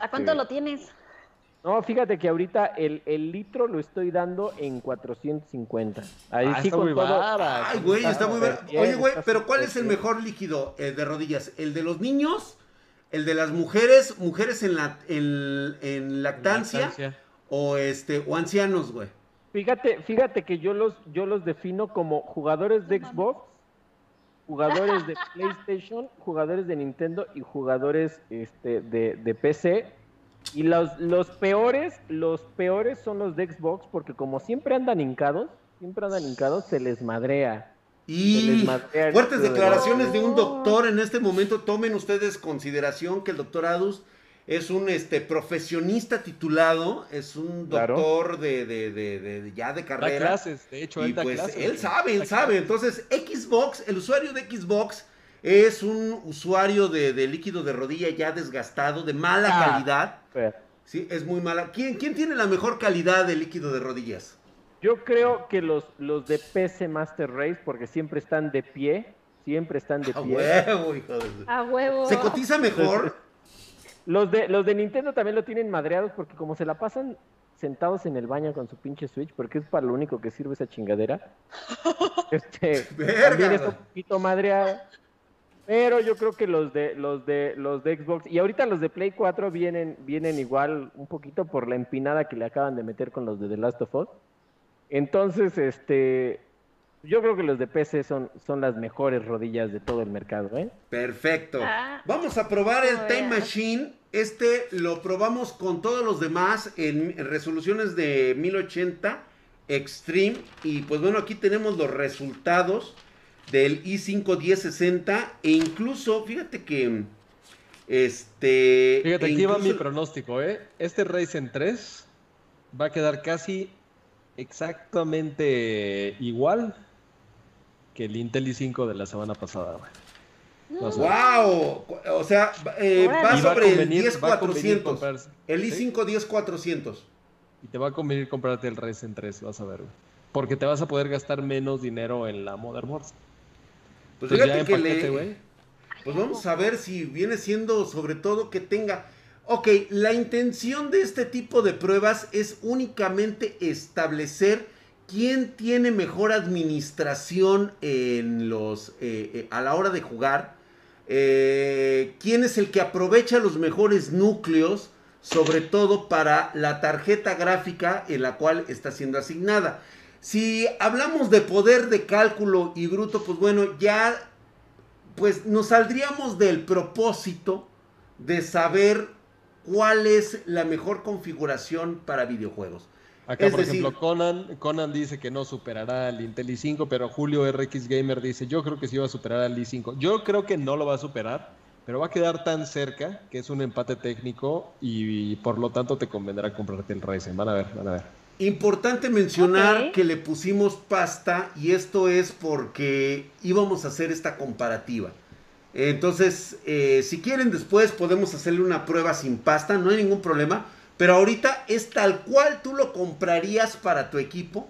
¿A 0.00 0.08
cuánto 0.08 0.30
este, 0.30 0.34
lo 0.42 0.46
tienes? 0.46 0.92
No, 1.64 1.80
fíjate 1.82 2.18
que 2.18 2.28
ahorita 2.28 2.66
el, 2.76 3.02
litro 3.30 3.68
lo 3.68 3.78
estoy 3.78 4.10
dando 4.10 4.52
en 4.58 4.80
450. 4.80 6.02
Ahí 6.30 6.46
ah, 6.48 6.58
sí 6.60 6.68
está 6.68 6.76
muy 6.76 6.94
Ay, 6.98 7.80
güey, 7.80 8.04
está 8.04 8.26
muy 8.26 8.40
barato. 8.40 8.64
Oye, 8.76 8.94
güey, 8.94 9.14
pero 9.24 9.46
¿cuál 9.46 9.62
es 9.62 9.76
el 9.76 9.84
mejor 9.84 10.22
líquido 10.22 10.74
eh, 10.78 10.90
de 10.90 11.04
rodillas? 11.04 11.52
¿El 11.58 11.72
de 11.72 11.84
los 11.84 12.00
niños? 12.00 12.56
¿El 13.12 13.24
de 13.24 13.34
las 13.34 13.50
mujeres? 13.50 14.18
¿Mujeres 14.18 14.64
en, 14.64 14.74
la, 14.74 14.98
en, 15.08 16.22
lactancia? 16.22 16.90
¿O, 17.48 17.76
este, 17.76 18.24
o 18.26 18.36
ancianos, 18.36 18.90
güey? 18.90 19.08
Fíjate, 19.52 19.98
fíjate 20.02 20.44
que 20.44 20.58
yo 20.58 20.72
los, 20.72 20.94
yo 21.12 21.26
los 21.26 21.44
defino 21.44 21.88
como 21.88 22.22
jugadores 22.22 22.88
de 22.88 23.00
Xbox, 23.00 23.44
jugadores 24.46 25.06
de 25.06 25.14
PlayStation, 25.34 26.08
jugadores 26.20 26.66
de 26.66 26.76
Nintendo 26.76 27.26
y 27.34 27.40
jugadores 27.40 28.20
este, 28.30 28.80
de, 28.80 29.34
PC. 29.34 29.86
Y 30.54 30.62
los, 30.62 30.98
los 30.98 31.30
peores, 31.30 32.00
los 32.08 32.40
peores 32.56 32.98
son 32.98 33.18
los 33.18 33.36
de 33.36 33.46
Xbox, 33.46 33.86
porque 33.92 34.14
como 34.14 34.40
siempre 34.40 34.74
andan 34.74 35.00
hincados, 35.00 35.50
siempre 35.78 36.06
andan 36.06 36.24
hincados, 36.24 36.64
se 36.64 36.80
les 36.80 37.02
madrea. 37.02 37.74
Y 38.06 38.66
fuertes 39.12 39.42
declaraciones 39.42 40.12
de 40.12 40.18
un 40.18 40.34
doctor 40.34 40.88
en 40.88 40.98
este 40.98 41.20
momento. 41.20 41.60
Tomen 41.60 41.94
ustedes 41.94 42.36
consideración 42.36 43.22
que 43.22 43.30
el 43.30 43.36
doctor 43.36 43.66
Adus 43.66 44.02
es 44.46 44.70
un 44.70 44.88
este 44.88 45.20
profesionista 45.20 46.22
titulado, 46.22 47.06
es 47.10 47.36
un 47.36 47.68
doctor 47.68 48.38
de, 48.38 48.66
de, 48.66 48.90
de, 48.90 49.52
ya 49.54 49.72
de 49.72 49.84
carrera. 49.84 50.18
Da 50.18 50.30
clases, 50.30 50.68
de 50.70 50.82
hecho, 50.82 51.04
él 51.04 51.14
pues 51.14 51.56
Él 51.56 51.78
sabe, 51.78 52.14
él 52.14 52.26
sabe. 52.26 52.58
Entonces, 52.58 53.04
Xbox, 53.10 53.84
el 53.86 53.98
usuario 53.98 54.32
de 54.32 54.42
Xbox 54.42 55.04
es 55.42 55.82
un 55.82 56.20
usuario 56.24 56.88
de, 56.88 57.12
líquido 57.26 57.62
de 57.62 57.72
rodilla 57.72 58.08
ya 58.10 58.32
desgastado, 58.32 59.02
de 59.02 59.12
mala 59.12 59.48
ah, 59.52 59.64
calidad. 59.64 60.18
Sí, 60.84 61.06
es 61.10 61.24
muy 61.24 61.40
mala. 61.40 61.70
¿Quién, 61.70 61.94
¿Quién 61.94 62.14
tiene 62.14 62.34
la 62.34 62.46
mejor 62.46 62.78
calidad 62.78 63.24
de 63.24 63.36
líquido 63.36 63.72
de 63.72 63.80
rodillas? 63.80 64.36
Yo 64.80 65.04
creo 65.04 65.46
que 65.48 65.62
los, 65.62 65.84
los 65.98 66.26
de 66.26 66.40
PC 66.40 66.88
Master 66.88 67.30
Race, 67.30 67.60
porque 67.64 67.86
siempre 67.86 68.18
están 68.18 68.50
de 68.50 68.64
pie, 68.64 69.14
siempre 69.44 69.78
están 69.78 70.02
de 70.02 70.12
pie. 70.12 70.20
A 70.20 70.66
huevo, 70.66 70.96
hijo 70.96 71.18
de... 71.18 71.30
A 71.46 71.62
huevo. 71.62 72.06
¿Se 72.06 72.18
cotiza 72.18 72.58
mejor? 72.58 73.14
Los 74.06 74.30
de, 74.30 74.48
los 74.48 74.66
de 74.66 74.74
Nintendo 74.74 75.12
también 75.12 75.36
lo 75.36 75.44
tienen 75.44 75.70
madreados 75.70 76.12
porque 76.12 76.34
como 76.34 76.54
se 76.54 76.64
la 76.64 76.74
pasan 76.74 77.16
sentados 77.56 78.06
en 78.06 78.16
el 78.16 78.26
baño 78.26 78.52
con 78.52 78.68
su 78.68 78.76
pinche 78.76 79.06
Switch, 79.06 79.32
porque 79.34 79.58
es 79.58 79.64
para 79.66 79.86
lo 79.86 79.94
único 79.94 80.20
que 80.20 80.30
sirve 80.30 80.54
esa 80.54 80.66
chingadera. 80.66 81.32
este, 82.32 82.82
también 82.82 83.52
un 83.52 83.74
poquito 83.74 84.18
madreado. 84.18 84.76
Pero 85.64 86.00
yo 86.00 86.16
creo 86.16 86.32
que 86.32 86.48
los 86.48 86.72
de 86.72 86.94
los 86.96 87.24
de 87.24 87.54
los 87.56 87.84
de 87.84 87.96
Xbox 87.96 88.26
y 88.26 88.40
ahorita 88.40 88.66
los 88.66 88.80
de 88.80 88.90
Play 88.90 89.12
4 89.12 89.52
vienen 89.52 89.96
vienen 90.00 90.40
igual 90.40 90.90
un 90.96 91.06
poquito 91.06 91.44
por 91.44 91.68
la 91.68 91.76
empinada 91.76 92.24
que 92.24 92.34
le 92.34 92.44
acaban 92.44 92.74
de 92.74 92.82
meter 92.82 93.12
con 93.12 93.24
los 93.24 93.38
de 93.38 93.48
The 93.48 93.56
Last 93.56 93.80
of 93.80 93.94
Us. 93.94 94.08
Entonces, 94.90 95.56
este 95.56 96.40
yo 97.02 97.20
creo 97.20 97.36
que 97.36 97.42
los 97.42 97.58
de 97.58 97.66
PC 97.66 98.04
son, 98.04 98.30
son 98.46 98.60
las 98.60 98.76
mejores 98.76 99.24
rodillas 99.24 99.72
de 99.72 99.80
todo 99.80 100.02
el 100.02 100.10
mercado, 100.10 100.56
¿eh? 100.56 100.70
Perfecto. 100.88 101.60
Ah. 101.62 102.02
Vamos 102.06 102.38
a 102.38 102.48
probar 102.48 102.84
el 102.86 103.06
Time 103.08 103.28
Machine. 103.28 103.92
Este 104.12 104.66
lo 104.70 105.02
probamos 105.02 105.52
con 105.52 105.82
todos 105.82 106.04
los 106.04 106.20
demás 106.20 106.72
en 106.76 107.16
resoluciones 107.18 107.96
de 107.96 108.34
1080 108.36 109.22
Extreme. 109.68 110.36
Y 110.62 110.82
pues 110.82 111.00
bueno, 111.00 111.18
aquí 111.18 111.34
tenemos 111.34 111.76
los 111.76 111.90
resultados 111.90 112.94
del 113.50 113.82
i5 113.82 114.38
1060. 114.38 115.32
E 115.42 115.50
incluso, 115.50 116.24
fíjate 116.24 116.62
que. 116.62 117.02
Este. 117.88 119.00
Fíjate, 119.02 119.26
aquí 119.26 119.44
va 119.44 119.58
mi 119.58 119.72
pronóstico, 119.72 120.40
¿eh? 120.40 120.60
Este 120.78 121.04
Ryzen 121.04 121.50
3 121.50 122.06
va 122.80 122.86
a 122.86 122.90
quedar 122.90 123.22
casi 123.22 123.70
exactamente 124.36 126.16
igual 126.20 126.74
que 127.94 128.06
el 128.06 128.16
Intel 128.16 128.46
i5 128.46 128.86
de 128.86 128.94
la 128.94 129.06
semana 129.06 129.34
pasada, 129.34 129.78
güey. 129.78 129.90
¡Wow! 130.80 131.84
O 132.12 132.24
sea, 132.24 132.52
eh, 132.78 133.06
va 133.06 133.40
sobre 133.40 133.82
el 133.82 133.88
10400. 133.88 135.28
El 135.46 135.64
i5 135.64 136.04
10400. 136.04 137.04
Y 137.62 137.66
te 137.68 137.78
va 137.78 137.88
a 137.88 137.92
convenir 137.92 138.28
comprarte 138.28 138.68
el 138.68 138.76
Ryzen 138.76 139.14
3, 139.14 139.42
vas 139.42 139.60
a 139.60 139.64
ver, 139.64 139.78
güey. 139.78 139.90
Porque 140.32 140.56
te 140.56 140.64
vas 140.64 140.80
a 140.80 140.88
poder 140.88 141.08
gastar 141.08 141.42
menos 141.42 141.82
dinero 141.82 142.26
en 142.26 142.44
la 142.44 142.56
Modern 142.56 142.88
Wars. 142.88 143.12
Pues 144.18 144.32
fíjate 144.32 144.64
que 144.64 144.78
le... 144.78 145.36
Pues 146.04 146.16
vamos 146.16 146.46
a 146.46 146.56
ver 146.56 146.78
si 146.78 147.04
viene 147.04 147.36
siendo 147.36 147.84
sobre 147.84 148.14
todo 148.14 148.50
que 148.50 148.60
tenga... 148.60 149.06
Ok, 149.44 149.68
la 149.90 150.12
intención 150.12 150.90
de 150.90 151.02
este 151.02 151.24
tipo 151.24 151.62
de 151.62 151.74
pruebas 151.74 152.28
es 152.32 152.58
únicamente 152.62 153.56
establecer 153.60 154.66
quién 155.06 155.52
tiene 155.56 155.90
mejor 155.90 156.32
administración 156.32 157.72
en 157.80 158.48
los, 158.48 158.90
eh, 159.00 159.30
eh, 159.34 159.48
a 159.50 159.60
la 159.60 159.74
hora 159.74 159.90
de 159.90 160.00
jugar, 160.00 160.54
eh, 161.08 162.14
quién 162.20 162.44
es 162.44 162.58
el 162.58 162.70
que 162.70 162.80
aprovecha 162.80 163.38
los 163.38 163.58
mejores 163.58 164.12
núcleos, 164.12 164.90
sobre 165.20 165.60
todo 165.60 166.08
para 166.08 166.50
la 166.54 166.80
tarjeta 166.80 167.34
gráfica 167.34 168.04
en 168.08 168.22
la 168.22 168.36
cual 168.36 168.64
está 168.68 168.90
siendo 168.90 169.18
asignada. 169.18 169.82
Si 170.20 170.66
hablamos 170.80 171.30
de 171.30 171.40
poder 171.40 171.88
de 171.88 172.06
cálculo 172.06 172.72
y 172.74 172.86
bruto, 172.86 173.24
pues 173.24 173.38
bueno, 173.38 173.78
ya 173.78 174.30
pues 175.16 175.46
nos 175.46 175.68
saldríamos 175.68 176.38
del 176.38 176.64
propósito 176.64 177.68
de 178.18 178.40
saber 178.40 179.08
cuál 179.64 180.06
es 180.06 180.42
la 180.46 180.64
mejor 180.64 181.02
configuración 181.02 182.00
para 182.04 182.24
videojuegos. 182.24 182.88
Acá, 183.26 183.50
por 183.50 183.60
ejemplo, 183.60 183.94
Conan, 183.94 184.56
Conan 184.58 184.92
dice 184.92 185.18
que 185.18 185.30
no 185.30 185.44
superará 185.44 186.08
al 186.08 186.20
Intel 186.20 186.48
i5, 186.48 186.86
pero 186.88 187.08
Julio 187.08 187.50
RX 187.50 187.88
Gamer 187.88 188.20
dice, 188.20 188.46
yo 188.48 188.64
creo 188.64 188.80
que 188.80 188.88
sí 188.88 188.98
va 188.98 189.06
a 189.06 189.08
superar 189.08 189.40
al 189.40 189.56
i5. 189.56 189.96
Yo 189.98 190.24
creo 190.24 190.44
que 190.44 190.56
no 190.56 190.76
lo 190.76 190.86
va 190.86 190.96
a 190.96 190.98
superar, 190.98 191.52
pero 191.86 192.00
va 192.00 192.06
a 192.06 192.10
quedar 192.10 192.42
tan 192.42 192.66
cerca 192.66 193.20
que 193.30 193.38
es 193.38 193.48
un 193.48 193.62
empate 193.62 193.94
técnico 193.96 194.72
y, 194.80 195.36
por 195.36 195.58
lo 195.58 195.70
tanto 195.70 195.96
te 195.96 196.08
convendrá 196.08 196.52
comprarte 196.52 196.92
el 196.92 197.00
Ryzen. 197.00 197.36
Van 197.36 197.48
a 197.48 197.54
ver, 197.54 197.66
van 197.74 197.88
a 197.88 197.92
ver. 197.92 198.02
Importante 198.38 199.08
mencionar 199.08 199.92
que 199.92 200.02
le 200.02 200.16
pusimos 200.16 200.74
pasta 200.74 201.50
y 201.54 201.72
esto 201.72 202.08
es 202.08 202.32
porque 202.32 203.30
íbamos 203.44 203.84
a 203.84 203.88
hacer 203.88 204.10
esta 204.10 204.36
comparativa. 204.36 205.12
Entonces, 205.74 206.56
eh, 206.66 207.02
si 207.04 207.20
quieren 207.20 207.50
después 207.50 207.92
podemos 207.92 208.34
hacerle 208.34 208.62
una 208.62 208.84
prueba 208.84 209.14
sin 209.14 209.38
pasta, 209.38 209.78
no 209.78 209.90
hay 209.90 209.98
ningún 209.98 210.20
problema. 210.20 210.66
Pero 210.96 211.14
ahorita 211.14 211.64
es 211.68 211.90
tal 211.90 212.20
cual 212.20 212.60
tú 212.62 212.74
lo 212.74 212.92
comprarías 212.92 213.76
para 213.76 214.10
tu 214.10 214.18
equipo. 214.18 214.68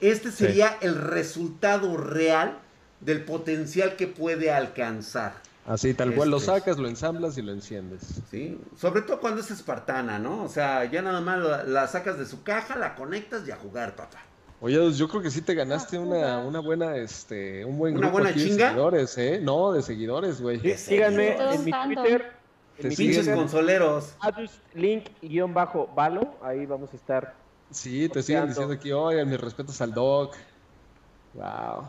Este 0.00 0.30
sería 0.30 0.76
el 0.80 0.94
resultado 0.96 1.96
real 1.96 2.58
del 3.00 3.24
potencial 3.24 3.96
que 3.96 4.06
puede 4.06 4.50
alcanzar. 4.52 5.34
Así, 5.66 5.92
tal 5.92 6.14
cual 6.14 6.30
lo 6.30 6.38
este, 6.38 6.46
sacas, 6.50 6.78
lo 6.78 6.88
ensamblas 6.88 7.36
y 7.36 7.42
lo 7.42 7.52
enciendes. 7.52 8.22
Sí, 8.30 8.58
sobre 8.80 9.02
todo 9.02 9.20
cuando 9.20 9.42
es 9.42 9.50
espartana, 9.50 10.18
¿no? 10.18 10.42
O 10.44 10.48
sea, 10.48 10.86
ya 10.86 11.02
nada 11.02 11.20
más 11.20 11.66
la, 11.66 11.86
sacas 11.86 12.18
de 12.18 12.24
su 12.24 12.42
caja, 12.42 12.76
la 12.76 12.94
conectas 12.94 13.46
y 13.46 13.50
a 13.50 13.56
jugar, 13.56 13.94
papá. 13.94 14.18
Oye, 14.60 14.92
yo 14.92 15.08
creo 15.08 15.20
que 15.20 15.30
sí 15.30 15.42
te 15.42 15.54
ganaste 15.54 15.98
una, 15.98 16.38
una 16.38 16.60
buena, 16.60 16.96
este, 16.96 17.66
un 17.66 17.78
buen 17.78 17.96
¿Una 17.98 18.08
buena 18.08 18.32
chinga? 18.32 18.46
de 18.48 18.68
seguidores, 18.70 19.18
¿eh? 19.18 19.40
No, 19.42 19.72
de 19.72 19.82
seguidores, 19.82 20.40
güey. 20.40 20.58
síganme 20.76 21.36
en 21.36 21.64
mi 21.64 21.70
Twitter. 21.70 22.37
En 22.78 22.94
pinches 22.94 23.28
consoleros. 23.28 24.14
link-balo, 24.74 26.34
ahí 26.42 26.66
vamos 26.66 26.92
a 26.92 26.96
estar. 26.96 27.34
Sí, 27.70 28.08
te 28.08 28.22
siguen 28.22 28.48
diciendo 28.48 28.74
aquí, 28.74 28.92
oigan, 28.92 29.28
mis 29.28 29.40
respetos 29.40 29.80
al 29.80 29.92
Doc. 29.92 30.36
Wow. 31.34 31.88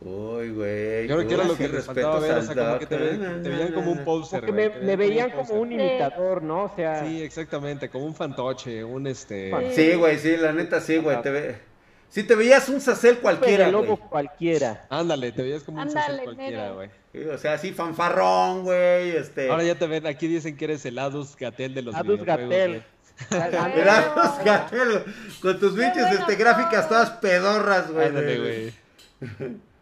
Uy, 0.00 0.50
güey. 0.50 1.08
Yo 1.08 1.16
creo 1.16 1.28
que 1.28 1.34
era 1.34 1.44
lo 1.44 1.56
que 1.56 1.68
les 1.68 1.86
faltaba 1.86 2.18
ver, 2.18 2.38
o 2.38 2.42
sea, 2.42 2.54
como 2.54 2.78
que 2.78 2.86
te, 2.86 2.96
veían 2.96 3.72
como 3.72 3.92
un 3.92 4.04
poser, 4.04 4.52
me, 4.52 4.68
me, 4.68 4.96
veían 4.96 5.30
como 5.30 5.54
un 5.54 5.72
imitador, 5.72 6.42
¿no? 6.42 6.64
O 6.64 6.72
sea... 6.76 7.04
Sí, 7.04 7.22
exactamente, 7.22 7.88
como 7.88 8.04
un 8.04 8.14
fantoche, 8.14 8.84
un 8.84 9.06
este... 9.06 9.50
Sí, 9.72 9.94
güey, 9.94 10.18
sí, 10.18 10.36
la 10.36 10.52
neta 10.52 10.80
sí, 10.80 10.98
güey, 10.98 11.22
te 11.22 11.30
ve... 11.30 11.73
Si 12.14 12.22
te 12.22 12.36
veías 12.36 12.68
un 12.68 12.80
sacel 12.80 13.18
cualquiera, 13.18 13.68
güey. 13.70 13.72
lobo 13.72 13.96
cualquiera. 13.96 14.86
Ándale, 14.88 15.32
te 15.32 15.42
veías 15.42 15.64
como 15.64 15.82
un 15.82 15.90
sacel 15.90 16.20
cualquiera, 16.22 16.70
güey. 16.70 16.88
o 17.28 17.36
sea, 17.38 17.54
así 17.54 17.72
fanfarrón, 17.72 18.62
güey, 18.62 19.16
este... 19.16 19.50
Ahora 19.50 19.64
ya 19.64 19.74
te 19.74 19.88
ven, 19.88 20.06
aquí 20.06 20.28
dicen 20.28 20.56
que 20.56 20.66
eres 20.66 20.86
el 20.86 20.96
Adus 21.00 21.34
Gatel 21.34 21.74
de 21.74 21.82
los 21.82 21.92
Adus 21.92 22.22
Gatel. 22.24 22.84
el 23.32 23.88
Adus 23.88 24.44
Gatel, 24.44 25.04
con 25.42 25.58
tus 25.58 25.74
bichos 25.74 26.08
este, 26.12 26.36
gráficas 26.36 26.88
todas 26.88 27.10
pedorras, 27.10 27.90
güey. 27.90 28.06
Ándale, 28.06 28.38
güey. 28.38 29.60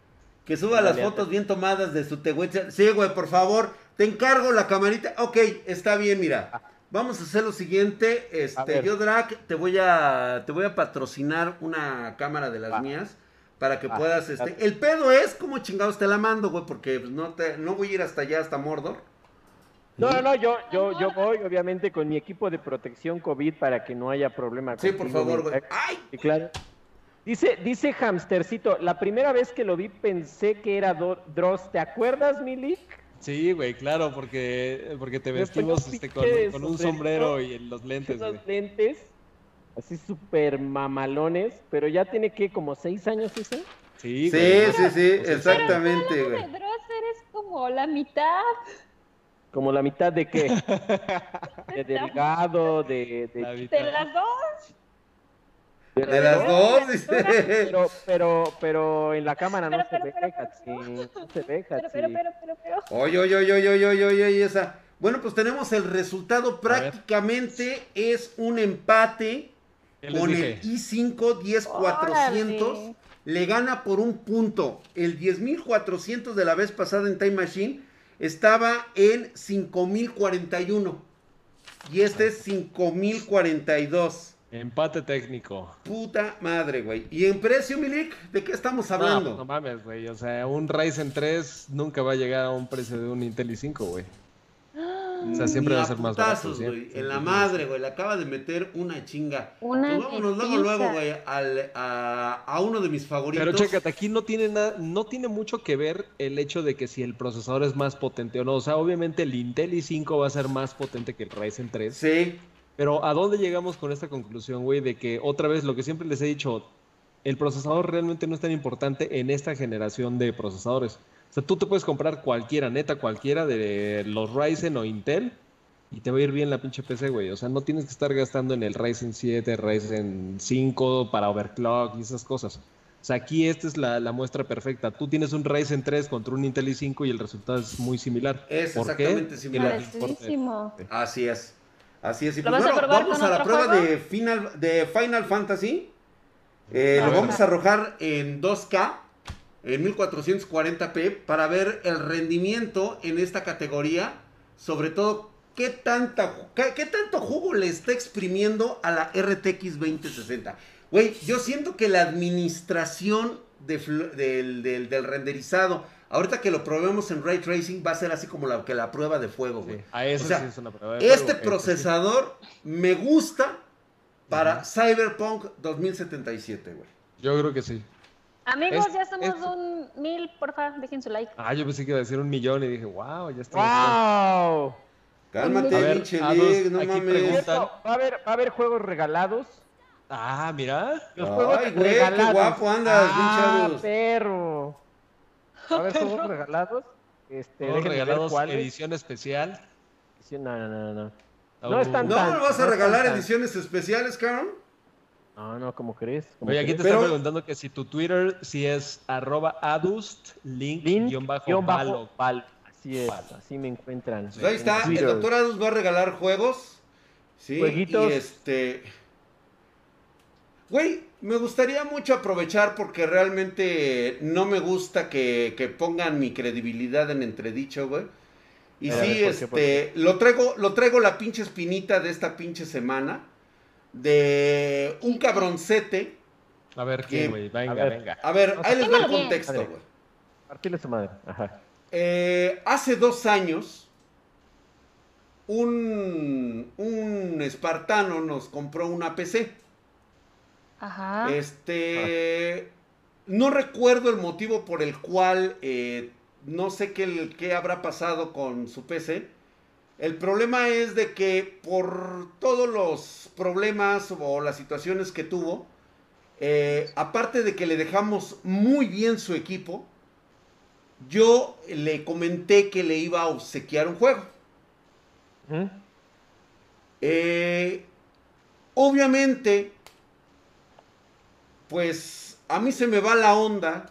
Que 0.45 0.57
suba 0.57 0.81
las 0.81 0.99
fotos 0.99 1.29
bien 1.29 1.47
tomadas 1.47 1.93
de 1.93 2.03
su 2.03 2.17
tehuetza. 2.17 2.69
Sí, 2.69 2.89
güey, 2.89 3.13
por 3.13 3.29
favor. 3.29 3.77
Te 3.95 4.03
encargo 4.03 4.51
la 4.51 4.67
camarita. 4.67 5.13
Ok, 5.19 5.37
está 5.67 5.95
bien, 5.95 6.19
mira. 6.19 6.61
Vamos 6.93 7.19
a 7.19 7.23
hacer 7.23 7.43
lo 7.43 7.51
siguiente. 7.51 8.29
Este, 8.31 8.83
yo, 8.83 8.97
Drac, 8.97 9.47
te 9.47 9.55
voy 9.55 9.79
a. 9.79 10.43
Te 10.45 10.51
voy 10.51 10.63
a 10.63 10.75
patrocinar 10.75 11.57
una 11.59 12.15
cámara 12.17 12.51
de 12.51 12.59
las 12.59 12.83
mías. 12.83 13.17
Para 13.57 13.79
que 13.79 13.89
puedas, 13.89 14.29
este. 14.29 14.63
El 14.63 14.77
pedo 14.77 15.11
es 15.11 15.33
como 15.33 15.57
chingados 15.57 15.97
te 15.97 16.05
la 16.05 16.19
mando, 16.19 16.51
güey. 16.51 16.65
Porque 16.67 16.99
no 16.99 17.33
te, 17.33 17.57
no 17.57 17.73
voy 17.73 17.89
a 17.89 17.93
ir 17.93 18.01
hasta 18.03 18.21
allá, 18.21 18.41
hasta 18.41 18.59
Mordor. 18.59 18.97
No, 19.97 20.11
no, 20.11 20.21
no, 20.21 20.35
yo, 20.35 20.57
yo, 20.71 20.99
yo 20.99 21.11
voy, 21.13 21.37
obviamente, 21.37 21.91
con 21.91 22.07
mi 22.07 22.15
equipo 22.15 22.51
de 22.51 22.59
protección 22.59 23.19
COVID 23.19 23.55
para 23.55 23.83
que 23.83 23.95
no 23.95 24.11
haya 24.11 24.29
problema. 24.29 24.77
Sí, 24.77 24.91
por 24.91 25.09
favor, 25.09 25.41
güey. 25.41 25.61
¡Ay! 25.71 25.97
claro. 26.19 26.51
Dice, 27.25 27.57
dice 27.63 27.91
Hamstercito, 27.99 28.77
la 28.79 28.99
primera 28.99 29.33
vez 29.33 29.51
que 29.51 29.63
lo 29.63 29.75
vi 29.75 29.89
pensé 29.89 30.61
que 30.61 30.77
era 30.77 30.93
Dross. 30.93 31.71
¿Te 31.71 31.79
acuerdas, 31.79 32.39
Milik? 32.43 33.02
Sí, 33.23 33.53
güey, 33.53 33.73
claro, 33.73 34.13
porque, 34.13 34.97
porque 34.99 35.17
te 35.17 35.31
vestimos 35.31 35.87
este, 35.87 36.09
con, 36.09 36.25
un 36.65 36.77
sombrero 36.77 37.39
y 37.39 37.57
los 37.57 37.85
lentes. 37.85 38.19
Los 38.19 38.45
lentes, 38.45 38.97
así 39.77 39.95
súper 39.95 40.59
mamalones, 40.59 41.63
pero 41.69 41.87
ya 41.87 42.03
tiene 42.03 42.31
que 42.31 42.51
como 42.51 42.75
seis 42.75 43.07
años 43.07 43.31
ese. 43.37 43.63
Sí, 43.95 44.29
sí, 44.29 44.61
sí, 44.75 44.89
sí, 44.93 45.11
exactamente, 45.25 46.21
güey. 46.21 46.43
Dross 46.51 46.81
eres 46.89 47.23
como 47.31 47.69
la 47.69 47.87
mitad. 47.87 48.41
¿Como 49.53 49.71
la 49.71 49.81
mitad 49.81 50.11
de 50.11 50.25
qué? 50.25 50.49
de 51.75 51.83
delgado, 51.85 52.83
de... 52.83 53.29
De, 53.33 53.67
de 53.69 53.83
las 53.83 54.13
dos. 54.13 54.75
De, 55.95 56.21
las 56.21 56.47
dos, 56.47 56.87
dice. 56.91 57.07
Pero, 57.07 57.91
pero, 58.05 58.53
pero 58.59 59.13
en 59.13 59.25
la 59.25 59.35
cámara 59.35 59.69
no 59.69 59.77
se 59.89 59.99
ve, 59.99 60.13
No 60.65 61.27
se 61.31 61.41
ve, 61.41 61.65
Pero, 61.69 61.87
pero, 61.91 62.09
pero, 62.11 62.57
pero, 62.63 62.83
Oye, 62.89 63.19
oye, 63.19 63.35
oye, 63.35 63.53
oye, 63.53 63.85
oye, 63.85 64.05
oye, 64.05 64.43
esa. 64.43 64.79
Bueno, 64.99 65.21
pues 65.21 65.35
tenemos 65.35 65.71
el 65.71 65.83
resultado. 65.83 66.61
Prácticamente 66.61 67.83
es 67.93 68.33
un 68.37 68.57
empate 68.57 69.51
con 70.01 70.31
el 70.31 70.61
i5 70.61 71.41
10400. 71.43 72.95
Le 73.25 73.45
gana 73.45 73.83
por 73.83 73.99
un 73.99 74.17
punto. 74.17 74.81
El 74.95 75.17
10400 75.17 76.35
de 76.35 76.45
la 76.45 76.55
vez 76.55 76.71
pasada 76.71 77.07
en 77.07 77.17
Time 77.17 77.31
Machine 77.31 77.81
estaba 78.19 78.87
en 78.95 79.31
5041. 79.35 81.01
Y 81.91 82.01
este 82.01 82.27
es 82.27 82.37
5042. 82.39 84.32
Empate 84.53 85.01
técnico. 85.01 85.75
Puta 85.83 86.37
madre, 86.39 86.83
güey. 86.83 87.07
¿Y 87.09 87.25
en 87.25 87.39
precio, 87.39 87.75
Milik? 87.79 88.15
¿De 88.31 88.43
qué 88.43 88.51
estamos 88.51 88.91
hablando? 88.91 89.31
No, 89.31 89.37
no 89.37 89.45
mames, 89.45 89.83
güey. 89.83 90.07
O 90.07 90.13
sea, 90.13 90.45
un 90.45 90.67
Ryzen 90.67 91.11
3 91.11 91.69
nunca 91.69 92.03
va 92.03 92.11
a 92.11 92.15
llegar 92.15 92.45
a 92.45 92.51
un 92.51 92.67
precio 92.67 92.99
de 92.99 93.07
un 93.07 93.23
Intel 93.23 93.49
i5, 93.49 93.77
güey. 93.79 94.05
O 94.75 95.35
sea, 95.35 95.47
siempre 95.47 95.73
va 95.73 95.81
a 95.81 95.85
ser 95.85 95.97
más 95.97 96.15
barato. 96.15 96.53
güey. 96.53 96.91
En 96.93 97.07
la 97.07 97.19
madre, 97.19 97.65
güey. 97.65 97.79
Le 97.79 97.87
acaba 97.87 98.15
de 98.15 98.25
meter 98.25 98.69
una 98.75 99.03
chinga. 99.05 99.55
Una 99.59 99.95
pues 99.95 100.03
vámonos 100.03 100.37
luego, 100.37 100.57
luego, 100.57 100.91
güey, 100.91 101.13
a, 101.25 102.43
a, 102.45 102.59
uno 102.59 102.79
de 102.79 102.89
mis 102.89 103.07
favoritos. 103.07 103.43
Pero 103.43 103.57
chécate, 103.57 103.89
aquí 103.89 104.07
no 104.07 104.21
tiene 104.21 104.49
nada, 104.49 104.75
no 104.77 105.05
tiene 105.05 105.29
mucho 105.29 105.63
que 105.63 105.75
ver 105.77 106.05
el 106.19 106.37
hecho 106.37 106.61
de 106.61 106.75
que 106.75 106.87
si 106.87 107.01
el 107.01 107.15
procesador 107.15 107.63
es 107.63 107.75
más 107.75 107.95
potente 107.95 108.39
o 108.39 108.43
no. 108.43 108.53
O 108.53 108.61
sea, 108.61 108.75
obviamente 108.77 109.23
el 109.23 109.33
Intel 109.33 109.71
i5 109.71 110.21
va 110.21 110.27
a 110.27 110.29
ser 110.29 110.47
más 110.47 110.75
potente 110.75 111.15
que 111.15 111.23
el 111.23 111.31
Ryzen 111.31 111.69
3. 111.71 111.95
Sí. 111.95 112.39
Pero 112.75 113.05
¿a 113.05 113.13
dónde 113.13 113.37
llegamos 113.37 113.77
con 113.77 113.91
esta 113.91 114.07
conclusión, 114.07 114.63
güey? 114.63 114.79
De 114.79 114.95
que 114.95 115.19
otra 115.21 115.47
vez 115.47 115.63
lo 115.63 115.75
que 115.75 115.83
siempre 115.83 116.07
les 116.07 116.21
he 116.21 116.25
dicho, 116.25 116.65
el 117.23 117.37
procesador 117.37 117.91
realmente 117.91 118.27
no 118.27 118.35
es 118.35 118.41
tan 118.41 118.51
importante 118.51 119.19
en 119.19 119.29
esta 119.29 119.55
generación 119.55 120.17
de 120.17 120.33
procesadores. 120.33 120.99
O 121.29 121.33
sea, 121.33 121.43
tú 121.43 121.55
te 121.55 121.65
puedes 121.65 121.85
comprar 121.85 122.21
cualquiera, 122.21 122.69
neta, 122.69 122.95
cualquiera 122.95 123.45
de 123.45 124.03
los 124.05 124.33
Ryzen 124.33 124.77
o 124.77 124.85
Intel 124.85 125.33
y 125.91 125.99
te 125.99 126.11
va 126.11 126.17
a 126.17 126.21
ir 126.21 126.31
bien 126.31 126.49
la 126.49 126.59
pinche 126.59 126.83
PC, 126.83 127.09
güey. 127.09 127.29
O 127.29 127.37
sea, 127.37 127.49
no 127.49 127.61
tienes 127.61 127.85
que 127.85 127.91
estar 127.91 128.13
gastando 128.13 128.53
en 128.53 128.63
el 128.63 128.73
Ryzen 128.73 129.13
7, 129.13 129.55
Ryzen 129.55 130.35
5 130.39 131.11
para 131.11 131.29
overclock 131.29 131.97
y 131.97 132.01
esas 132.01 132.23
cosas. 132.23 132.57
O 132.57 133.05
sea, 133.05 133.17
aquí 133.17 133.47
esta 133.47 133.67
es 133.67 133.77
la, 133.77 133.99
muestra 134.11 134.43
perfecta. 134.43 134.89
Tú 134.89 135.07
tienes 135.07 135.33
un 135.33 135.43
Ryzen 135.43 135.83
3 135.83 136.07
contra 136.07 136.33
un 136.33 136.45
Intel 136.45 136.67
i5 136.67 137.05
y 137.05 137.09
el 137.09 137.19
resultado 137.19 137.59
es 137.59 137.79
muy 137.79 137.97
similar. 137.97 138.45
Es 138.49 138.75
exactamente 138.75 139.37
similar. 139.37 139.83
Así 140.89 141.27
es. 141.27 141.53
Así 142.03 142.27
es. 142.27 142.37
Y 142.37 142.41
pues 142.41 142.61
bueno, 142.61 142.87
vamos 142.87 143.21
a 143.21 143.29
la 143.29 143.43
prueba 143.43 143.75
de 143.75 143.97
Final, 143.97 144.51
de 144.59 144.85
Final 144.85 145.23
Fantasy. 145.23 145.89
Eh, 146.71 147.01
lo 147.03 147.11
vamos 147.13 147.39
a 147.39 147.45
arrojar 147.45 147.95
en 147.99 148.41
2K, 148.41 148.93
en 149.63 149.85
1440p, 149.85 151.17
para 151.25 151.47
ver 151.47 151.81
el 151.85 151.99
rendimiento 151.99 152.99
en 153.03 153.19
esta 153.19 153.45
categoría. 153.45 154.15
Sobre 154.57 154.89
todo, 154.89 155.31
qué, 155.55 155.69
tanta, 155.69 156.49
qué, 156.55 156.85
tanto 156.85 157.21
jugo 157.21 157.53
le 157.53 157.67
está 157.67 157.93
exprimiendo 157.93 158.81
a 158.83 158.91
la 158.91 159.11
RTX 159.15 159.79
2060. 159.79 160.57
Güey, 160.91 161.15
yo 161.25 161.39
siento 161.39 161.77
que 161.77 161.87
la 161.87 162.01
administración 162.01 163.39
del, 163.65 164.61
del 164.61 165.03
renderizado 165.05 165.85
Ahorita 166.13 166.39
que 166.41 166.51
lo 166.51 166.63
probemos 166.63 167.09
en 167.09 167.23
Ray 167.23 167.39
Tracing 167.39 167.83
va 167.85 167.89
a 167.89 167.95
ser 167.95 168.11
así 168.11 168.27
como 168.27 168.45
la, 168.45 168.63
que 168.63 168.75
la 168.75 168.91
prueba 168.91 169.17
de 169.17 169.27
fuego, 169.27 169.63
güey. 169.63 169.83
a 169.91 170.05
eso 170.05 170.27
sí 170.27 170.33
es 170.47 170.57
una 170.59 170.69
prueba 170.69 170.97
de 170.97 171.11
Este 171.11 171.33
procesador 171.33 172.37
me 172.63 172.93
gusta 172.93 173.57
para 174.29 174.63
Cyberpunk 174.63 175.45
2077, 175.57 176.73
güey. 176.75 176.87
Yo 177.19 177.39
creo 177.39 177.51
que 177.51 177.63
sí. 177.63 177.83
Amigos, 178.45 178.93
ya 178.93 179.01
estamos 179.01 179.41
un 179.41 179.89
mil, 179.95 180.29
porfa, 180.39 180.69
dejen 180.71 181.01
su 181.01 181.09
like. 181.09 181.31
Ah, 181.35 181.55
yo 181.55 181.65
pensé 181.65 181.83
que 181.83 181.91
iba 181.91 181.97
a 181.97 182.01
decir 182.03 182.19
un 182.19 182.29
millón 182.29 182.63
y 182.63 182.67
dije, 182.67 182.85
wow, 182.85 183.31
ya 183.31 183.41
estamos. 183.41 183.65
¡Wow! 183.65 184.75
Cálmate, 185.31 185.93
pinche 185.93 186.19
no 186.69 186.85
mames. 186.85 187.49
Va 187.49 187.81
a, 187.85 187.93
haber, 187.95 188.13
va 188.15 188.31
a 188.31 188.33
haber 188.33 188.49
juegos 188.49 188.81
regalados. 188.83 189.47
Ah, 190.11 190.53
mira. 190.55 191.01
Los 191.15 191.27
juegos 191.27 191.57
Ay, 191.57 191.71
güey, 191.71 191.95
qué 191.95 192.31
guapo 192.31 192.69
andas, 192.69 193.09
ah, 193.11 193.69
perro. 193.81 194.82
A 195.69 195.81
ver, 195.81 195.93
juegos 195.97 196.27
regalados. 196.27 196.83
Este, 197.29 197.65
juegos 197.65 197.83
regalados, 197.83 198.33
edición 198.49 198.93
especial. 198.93 199.59
No, 200.31 200.39
no, 200.39 200.67
no, 200.67 200.93
no. 200.93 201.11
No, 201.61 201.79
están 201.79 202.07
¿No 202.07 202.15
tan, 202.15 202.39
vas 202.41 202.59
a 202.59 202.65
regalar 202.65 203.05
ediciones 203.05 203.55
especiales, 203.55 204.17
Caron? 204.17 204.49
No, 205.35 205.57
no, 205.59 205.73
¿cómo 205.73 205.95
crees? 205.95 206.27
Oye, 206.41 206.59
aquí 206.59 206.73
te 206.73 206.83
están 206.83 206.99
preguntando 206.99 207.43
que 207.43 207.55
si 207.55 207.69
tu 207.69 207.85
Twitter 207.85 208.37
si 208.41 208.65
es 208.65 209.01
arroba 209.07 209.57
adust 209.61 210.35
link, 210.43 210.83
guion 210.83 211.25
bajo, 211.25 212.09
Así 212.69 212.97
es, 212.97 213.09
así 213.09 213.57
me 213.57 213.69
encuentran. 213.69 214.29
Pues 214.33 214.43
ahí 214.43 214.55
está, 214.55 214.83
el 214.83 215.05
doctor 215.05 215.33
Adus 215.33 215.61
va 215.61 215.67
a 215.67 215.71
regalar 215.71 216.13
juegos. 216.19 216.79
Sí, 217.37 217.57
Jueguitos. 217.59 218.11
y 218.11 218.13
este. 218.13 218.83
Güey, 220.69 221.03
me 221.23 221.37
gustaría 221.37 221.85
mucho 221.85 222.15
aprovechar 222.15 222.75
porque 222.75 223.05
realmente 223.07 224.17
no 224.19 224.45
me 224.45 224.59
gusta 224.59 225.09
que, 225.09 225.73
pongan 225.79 226.19
mi 226.19 226.33
credibilidad 226.33 227.09
en 227.09 227.23
entredicho, 227.23 227.87
güey. 227.87 228.03
Y 228.81 228.91
sí, 228.91 229.23
este, 229.23 229.93
lo 229.95 230.17
traigo, 230.17 230.55
lo 230.57 230.73
traigo 230.73 230.99
la 230.99 231.17
pinche 231.17 231.41
espinita 231.41 232.01
de 232.01 232.09
esta 232.09 232.35
pinche 232.35 232.65
semana 232.65 233.23
de 233.93 234.97
un 235.01 235.17
cabroncete. 235.17 236.17
A 236.75 236.83
ver, 236.83 237.05
¿qué, 237.05 237.29
güey? 237.29 237.47
Venga, 237.47 237.85
venga. 237.85 238.19
A 238.21 238.31
ver, 238.33 238.59
ahí 238.61 238.75
les 238.75 238.89
doy 238.89 239.01
el 239.01 239.07
contexto, 239.07 239.53
güey. 239.53 239.81
Partirle 240.49 240.77
su 240.77 240.89
madre. 240.89 241.09
Ajá. 241.25 241.61
Eh, 241.89 242.61
hace 242.65 242.97
dos 242.97 243.25
años, 243.25 243.89
un, 245.47 246.69
un 246.75 247.41
espartano 247.41 248.19
nos 248.19 248.49
compró 248.49 248.87
una 248.87 249.15
PC. 249.15 249.62
Ajá. 250.83 251.33
Este. 251.33 252.69
No 253.25 253.49
recuerdo 253.49 254.09
el 254.09 254.17
motivo 254.17 254.65
por 254.65 254.81
el 254.81 254.97
cual. 254.97 255.55
Eh, 255.61 256.11
no 256.45 256.69
sé 256.69 256.91
qué, 256.91 257.33
qué 257.37 257.53
habrá 257.53 257.81
pasado 257.81 258.33
con 258.33 258.67
su 258.67 258.85
PC. 258.85 259.27
El 259.97 260.17
problema 260.17 260.67
es 260.67 260.93
de 260.93 261.13
que 261.13 261.59
por 261.63 262.27
todos 262.39 262.67
los 262.67 263.29
problemas 263.37 264.11
o 264.11 264.41
las 264.41 264.57
situaciones 264.57 265.13
que 265.13 265.23
tuvo, 265.23 265.65
eh, 266.41 266.91
aparte 266.95 267.43
de 267.43 267.55
que 267.55 267.65
le 267.65 267.77
dejamos 267.77 268.37
muy 268.43 268.87
bien 268.87 269.19
su 269.19 269.33
equipo, 269.35 269.85
yo 271.07 271.57
le 271.69 272.03
comenté 272.03 272.69
que 272.69 272.83
le 272.83 272.97
iba 272.97 273.21
a 273.21 273.27
obsequiar 273.27 273.87
un 273.87 273.95
juego. 273.95 274.25
Eh, 276.99 277.85
obviamente, 278.73 279.71
pues 281.73 282.37
a 282.49 282.59
mí 282.59 282.71
se 282.71 282.85
me 282.85 282.99
va 282.99 283.15
la 283.15 283.33
onda 283.33 283.87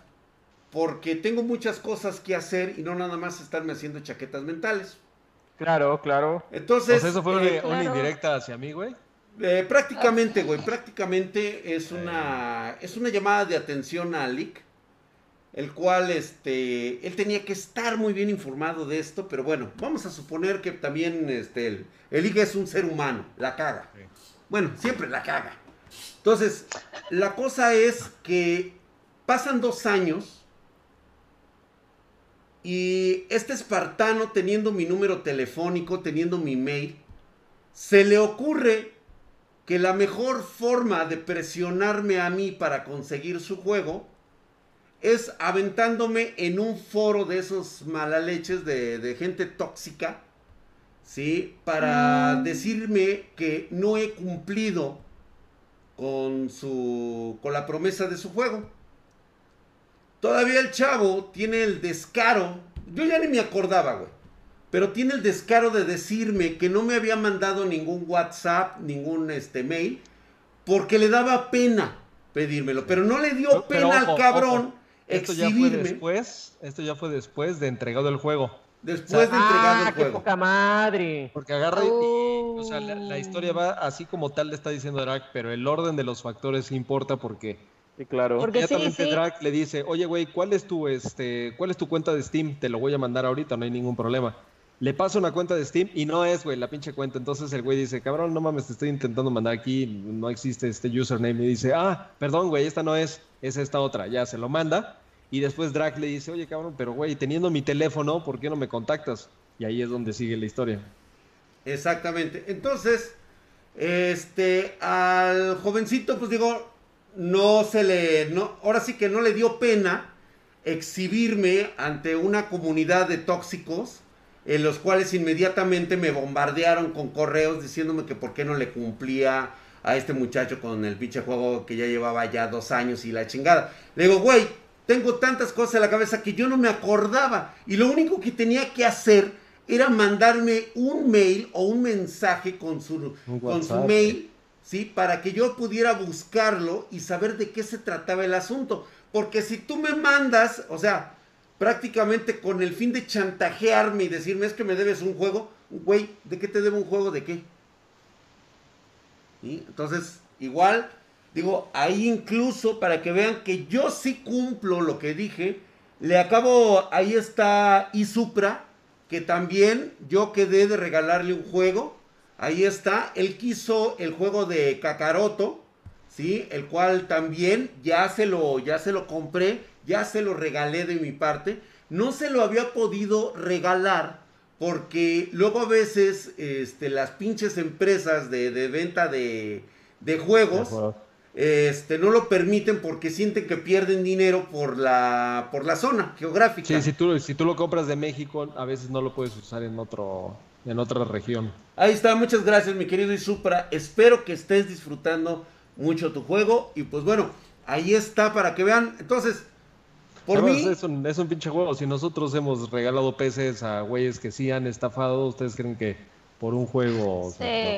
porque 0.71 1.17
tengo 1.17 1.43
muchas 1.43 1.81
cosas 1.81 2.21
que 2.21 2.37
hacer 2.37 2.75
y 2.79 2.83
no 2.83 2.95
nada 2.95 3.17
más 3.17 3.41
estarme 3.41 3.73
haciendo 3.73 3.99
chaquetas 3.99 4.45
mentales. 4.45 4.99
Claro, 5.59 6.01
claro. 6.01 6.45
Entonces. 6.53 7.03
¿Eso 7.03 7.25
fue 7.25 7.57
eh, 7.57 7.61
una, 7.65 7.83
indirecta 7.83 8.37
hacia 8.37 8.57
mí, 8.57 8.71
güey? 8.71 8.95
Eh, 9.41 9.67
prácticamente, 9.69 10.45
güey. 10.45 10.61
Prácticamente 10.65 11.75
es 11.75 11.91
una, 11.91 12.77
es 12.81 12.97
una 12.97 13.09
llamada 13.09 13.47
de 13.47 13.57
atención 13.57 14.15
a 14.15 14.29
Lick. 14.29 14.63
El 15.53 15.73
cual, 15.73 16.13
este, 16.13 17.05
él 17.05 17.17
tenía 17.17 17.45
que 17.45 17.53
estar 17.53 17.97
muy 17.97 18.13
bien 18.13 18.31
informado 18.31 18.87
de 18.87 19.01
esto, 19.01 19.27
pero 19.27 19.43
bueno, 19.43 19.73
vamos 19.79 20.07
a 20.07 20.11
suponer 20.11 20.63
que 20.63 20.71
también, 20.71 21.29
este, 21.29 21.67
el, 21.67 21.87
el 22.13 22.39
es 22.39 22.55
un 22.55 22.69
ser 22.69 22.85
humano, 22.85 23.27
la 23.37 23.57
caga. 23.57 23.91
Bueno, 24.49 24.71
siempre 24.79 25.09
la 25.09 25.25
caga. 25.25 25.57
Entonces, 26.19 26.67
la 27.11 27.35
cosa 27.35 27.75
es 27.75 28.11
que 28.23 28.75
pasan 29.27 29.61
dos 29.61 29.87
años 29.87 30.43
y 32.63 33.25
este 33.29 33.53
espartano 33.53 34.31
teniendo 34.31 34.71
mi 34.71 34.85
número 34.85 35.23
telefónico, 35.23 36.01
teniendo 36.01 36.39
mi 36.39 36.57
mail, 36.57 36.97
se 37.73 38.05
le 38.05 38.19
ocurre 38.19 38.93
que 39.67 39.79
la 39.79 39.93
mejor 39.93 40.45
forma 40.45 41.05
de 41.05 41.17
presionarme 41.17 42.21
a 42.21 42.31
mí 42.31 42.53
para 42.53 42.85
conseguir 42.85 43.41
su 43.41 43.57
juego 43.57 44.07
es 45.01 45.33
aventándome 45.41 46.35
en 46.37 46.61
un 46.61 46.79
foro 46.79 47.25
de 47.25 47.39
esos 47.39 47.83
malaleches 47.87 48.65
de, 48.65 48.99
de 48.99 49.15
gente 49.17 49.47
tóxica, 49.47 50.21
¿sí? 51.05 51.57
Para 51.65 52.37
mm. 52.37 52.45
decirme 52.45 53.25
que 53.35 53.67
no 53.71 53.97
he 53.97 54.13
cumplido 54.13 55.01
con 56.03 56.51
su 56.51 57.39
con 57.43 57.53
la 57.53 57.65
promesa 57.65 58.09
de 58.09 58.17
su 58.17 58.33
juego. 58.33 58.69
Todavía 60.19 60.59
el 60.59 60.73
chavo 60.73 61.31
tiene 61.33 61.63
el 61.63 61.81
descaro, 61.81 62.59
yo 62.93 63.05
ya 63.05 63.21
ni 63.21 63.29
me 63.29 63.39
acordaba, 63.39 63.95
güey, 63.95 64.11
pero 64.73 64.91
tiene 64.91 65.15
el 65.15 65.23
descaro 65.23 65.71
de 65.71 65.85
decirme 65.85 66.59
que 66.59 66.69
no 66.69 66.83
me 66.83 66.97
había 66.97 67.15
mandado 67.15 67.67
ningún 67.67 68.05
WhatsApp, 68.09 68.81
ningún 68.81 69.31
este 69.31 69.63
mail, 69.63 70.01
porque 70.65 70.99
le 70.99 71.09
daba 71.09 71.53
pena 71.53 71.99
pedírmelo, 72.33 72.85
pero 72.85 73.05
no 73.05 73.21
le 73.21 73.35
dio 73.35 73.69
pena 73.69 74.01
al 74.01 74.17
cabrón 74.17 74.75
Esto 75.07 75.33
ya 75.35 75.51
fue 75.51 75.71
después, 75.71 76.57
esto 76.63 76.83
ya 76.83 76.97
fue 76.97 77.11
después 77.11 77.61
de 77.61 77.69
entregado 77.69 78.09
el 78.09 78.17
juego. 78.17 78.51
Después 78.83 79.31
de 79.31 79.37
entregado 79.37 79.83
el 79.83 79.89
ah, 79.89 79.93
juego. 79.95 80.11
Qué 80.11 80.19
poca 80.19 80.37
madre. 80.37 81.31
Porque 81.33 81.53
agarra 81.53 81.85
y, 81.85 81.89
o 81.89 82.65
sea, 82.65 82.81
la, 82.81 83.19
historia 83.19 83.53
va 83.53 83.71
así 83.71 84.05
como 84.05 84.31
tal 84.31 84.49
le 84.49 84.55
está 84.55 84.71
diciendo 84.71 85.01
Drake, 85.01 85.27
pero 85.33 85.53
el 85.53 85.67
orden 85.67 85.95
de 85.95 86.03
los 86.03 86.23
factores 86.23 86.73
importa 86.73 87.17
porque 87.17 87.59
Sí, 87.97 88.07
claro. 88.07 88.39
Porque 88.39 88.61
Inmediatamente 88.61 89.05
sí, 89.05 89.45
le 89.45 89.51
dice, 89.51 89.85
oye, 89.87 90.07
güey, 90.07 90.27
¿cuál 90.27 90.53
es 90.53 90.65
tu 90.65 90.89
este, 90.89 91.55
cuál 91.59 91.71
es 91.71 91.77
tu 91.77 91.89
cuenta 91.89 92.15
de 92.15 92.23
Steam? 92.23 92.59
Te 92.59 92.69
lo 92.69 92.79
voy 92.79 92.95
a 92.95 92.99
mandar 92.99 93.27
ahorita, 93.27 93.57
no 93.57 93.65
hay 93.65 93.71
ningún 93.71 93.97
problema. 93.97 94.35
Le 94.81 94.95
paso 94.95 95.19
una 95.19 95.31
cuenta 95.31 95.55
de 95.55 95.65
Steam 95.65 95.91
y 95.95 96.07
no 96.07 96.25
es, 96.25 96.43
güey, 96.43 96.57
la 96.57 96.69
pinche 96.69 96.93
cuenta. 96.93 97.19
Entonces 97.19 97.53
el 97.53 97.63
güey 97.63 97.79
dice, 97.79 98.01
cabrón, 98.01 98.35
no 98.35 98.41
mames, 98.41 98.67
te 98.67 98.73
estoy 98.73 98.89
intentando 98.89 99.31
mandar 99.31 99.53
aquí, 99.53 99.87
no 99.87 100.29
existe 100.29 100.69
este 100.69 100.89
username. 100.89 101.45
Y 101.45 101.49
dice, 101.49 101.73
ah, 101.75 102.11
perdón, 102.19 102.49
güey, 102.49 102.67
esta 102.67 102.83
no 102.83 102.97
es, 102.97 103.21
es 103.43 103.57
esta 103.57 103.79
otra. 103.79 104.09
Ya 104.09 104.27
se 104.27 104.39
lo 104.39 104.49
manda. 104.49 104.99
Y 105.33 105.41
después 105.41 105.73
Drac 105.73 105.99
le 105.99 106.09
dice, 106.09 106.31
oye, 106.31 106.47
cabrón, 106.47 106.75
pero 106.77 106.93
güey, 106.93 107.17
teniendo 107.17 107.51
mi 107.51 107.63
teléfono, 107.63 108.23
¿por 108.23 108.39
qué 108.39 108.51
no 108.51 108.55
me 108.57 108.69
contactas? 108.69 109.31
Y 109.59 109.65
ahí 109.65 109.81
es 109.81 109.89
donde 109.89 110.13
sigue 110.13 110.37
la 110.37 110.45
historia. 110.45 110.79
Exactamente. 111.65 112.45
Entonces, 112.49 113.15
este, 113.75 114.77
al 114.79 115.57
jovencito, 115.57 116.19
pues 116.19 116.31
digo, 116.31 116.71
no 117.17 117.65
se 117.65 117.83
le, 117.83 118.27
no, 118.27 118.59
ahora 118.63 118.81
sí 118.81 118.99
que 118.99 119.09
no 119.09 119.23
le 119.23 119.33
dio 119.33 119.59
pena 119.59 120.13
exhibirme 120.67 121.71
ante 121.79 122.15
una 122.15 122.51
comunidad 122.51 123.09
de 123.09 123.17
tóxicos 123.17 124.01
en 124.45 124.63
los 124.63 124.79
cuales 124.79 125.15
inmediatamente 125.15 125.97
me 125.97 126.11
bombardearon 126.11 126.93
con 126.93 127.09
correos 127.09 127.63
diciéndome 127.63 128.05
que 128.05 128.15
por 128.15 128.35
qué 128.35 128.45
no 128.45 128.55
le 128.55 128.69
cumplía 128.69 129.49
a 129.83 129.97
este 129.97 130.13
muchacho 130.13 130.61
con 130.61 130.85
el 130.85 130.97
pinche 130.97 131.23
juego 131.23 131.65
que 131.65 131.77
ya 131.77 131.87
llevaba 131.87 132.31
ya 132.31 132.49
dos 132.49 132.71
años 132.71 133.07
y 133.07 133.13
la 133.13 133.27
chingada. 133.27 133.73
Le 133.97 134.09
digo, 134.09 134.21
güey, 134.21 134.47
tengo 134.87 135.17
tantas 135.17 135.53
cosas 135.53 135.77
en 135.77 135.81
la 135.83 135.91
cabeza 135.91 136.23
que 136.23 136.35
yo 136.35 136.49
no 136.49 136.57
me 136.57 136.69
acordaba. 136.69 137.55
Y 137.67 137.77
lo 137.77 137.91
único 137.91 138.21
que 138.21 138.33
tenía 138.33 138.73
que 138.73 138.85
hacer 138.85 139.33
era 139.69 139.89
mandarme 139.89 140.65
un 140.75 141.11
mail 141.11 141.49
o 141.53 141.65
un 141.67 141.83
mensaje 141.83 142.59
con 142.59 142.81
su, 142.81 143.15
con 143.41 143.63
su 143.63 143.75
mail, 143.85 144.31
¿sí? 144.63 144.85
Para 144.85 145.23
que 145.23 145.33
yo 145.33 145.57
pudiera 145.57 145.93
buscarlo 145.93 146.89
y 146.91 147.01
saber 147.01 147.37
de 147.37 147.51
qué 147.51 147.63
se 147.63 147.79
trataba 147.79 148.25
el 148.25 148.35
asunto. 148.35 148.87
Porque 149.13 149.43
si 149.43 149.59
tú 149.59 149.77
me 149.77 149.95
mandas, 149.95 150.65
o 150.69 150.79
sea, 150.79 151.15
prácticamente 151.59 152.41
con 152.41 152.63
el 152.63 152.75
fin 152.75 152.93
de 152.93 153.07
chantajearme 153.07 154.05
y 154.05 154.09
decirme 154.09 154.47
es 154.47 154.53
que 154.53 154.65
me 154.65 154.75
debes 154.75 155.01
un 155.01 155.15
juego, 155.15 155.51
güey, 155.71 156.11
¿de 156.25 156.39
qué 156.39 156.49
te 156.49 156.61
debo 156.61 156.79
un 156.79 156.85
juego? 156.85 157.11
¿De 157.11 157.23
qué? 157.23 157.43
¿Sí? 159.43 159.65
Entonces, 159.69 160.21
igual 160.41 160.91
Digo, 161.35 161.71
ahí 161.73 162.09
incluso 162.09 162.79
para 162.79 163.01
que 163.03 163.13
vean 163.13 163.43
que 163.43 163.67
yo 163.67 163.91
sí 163.91 164.23
cumplo 164.25 164.81
lo 164.81 164.99
que 164.99 165.15
dije, 165.15 165.61
le 166.01 166.19
acabo, 166.19 166.89
ahí 166.93 167.15
está 167.15 167.89
Isupra, 167.93 168.65
que 169.09 169.21
también 169.21 169.93
yo 170.09 170.33
quedé 170.33 170.67
de 170.67 170.77
regalarle 170.77 171.33
un 171.33 171.45
juego. 171.45 171.97
Ahí 172.39 172.65
está, 172.65 173.13
él 173.15 173.37
quiso 173.37 173.97
el 173.99 174.13
juego 174.13 174.45
de 174.47 174.81
Kakaroto, 174.81 175.63
¿sí? 176.09 176.49
El 176.51 176.67
cual 176.67 177.07
también 177.07 177.71
ya 177.83 178.09
se 178.09 178.27
lo, 178.27 178.59
ya 178.59 178.79
se 178.79 178.93
lo 178.93 179.07
compré, 179.07 179.61
ya 179.87 180.05
se 180.05 180.23
lo 180.23 180.35
regalé 180.35 180.85
de 180.85 180.97
mi 180.97 181.13
parte. 181.13 181.61
No 181.89 182.11
se 182.11 182.31
lo 182.31 182.43
había 182.43 182.73
podido 182.73 183.33
regalar 183.37 184.21
porque 184.59 185.29
luego 185.33 185.61
a 185.61 185.67
veces 185.67 186.33
este, 186.37 186.89
las 186.89 187.11
pinches 187.11 187.59
empresas 187.59 188.31
de, 188.31 188.51
venta 188.69 189.09
de, 189.09 189.65
de 190.01 190.19
juegos 190.19 190.95
este, 191.35 191.99
no 191.99 192.11
lo 192.11 192.29
permiten 192.29 192.81
porque 192.81 193.11
sienten 193.11 193.47
que 193.47 193.57
pierden 193.57 194.05
dinero 194.05 194.49
por 194.51 194.77
la, 194.77 195.49
por 195.51 195.65
la 195.65 195.77
zona 195.77 196.15
geográfica. 196.19 196.69
Sí, 196.69 196.83
si 196.83 196.93
tú, 196.93 197.19
si 197.19 197.35
tú 197.35 197.45
lo 197.45 197.57
compras 197.57 197.87
de 197.87 197.97
México, 197.97 198.53
a 198.57 198.65
veces 198.65 198.91
no 198.91 199.01
lo 199.01 199.15
puedes 199.15 199.35
usar 199.37 199.63
en, 199.63 199.79
otro, 199.79 200.37
en 200.67 200.79
otra 200.79 201.05
región. 201.05 201.51
Ahí 201.77 201.93
está, 201.93 202.15
muchas 202.15 202.45
gracias 202.45 202.77
mi 202.77 202.87
querido 202.87 203.13
Isupra. 203.13 203.69
Espero 203.71 204.25
que 204.25 204.35
estés 204.35 204.69
disfrutando 204.69 205.47
mucho 205.77 206.13
tu 206.13 206.23
juego. 206.23 206.71
Y 206.75 206.83
pues 206.83 207.03
bueno, 207.03 207.31
ahí 207.67 207.95
está 207.95 208.35
para 208.35 208.55
que 208.55 208.65
vean. 208.65 208.97
Entonces, 209.01 209.45
por 210.27 210.43
mí... 210.43 210.67
Es 210.67 210.83
un, 210.83 211.07
es 211.07 211.17
un 211.17 211.29
pinche 211.29 211.49
juego. 211.49 211.75
Si 211.75 211.87
nosotros 211.87 212.35
hemos 212.35 212.71
regalado 212.71 213.17
peces 213.17 213.63
a 213.63 213.81
güeyes 213.81 214.19
que 214.19 214.31
sí 214.31 214.51
han 214.51 214.67
estafado, 214.67 215.27
¿ustedes 215.29 215.57
creen 215.57 215.77
que 215.77 215.97
por 216.43 216.55
un 216.55 216.67
juego. 216.67 217.33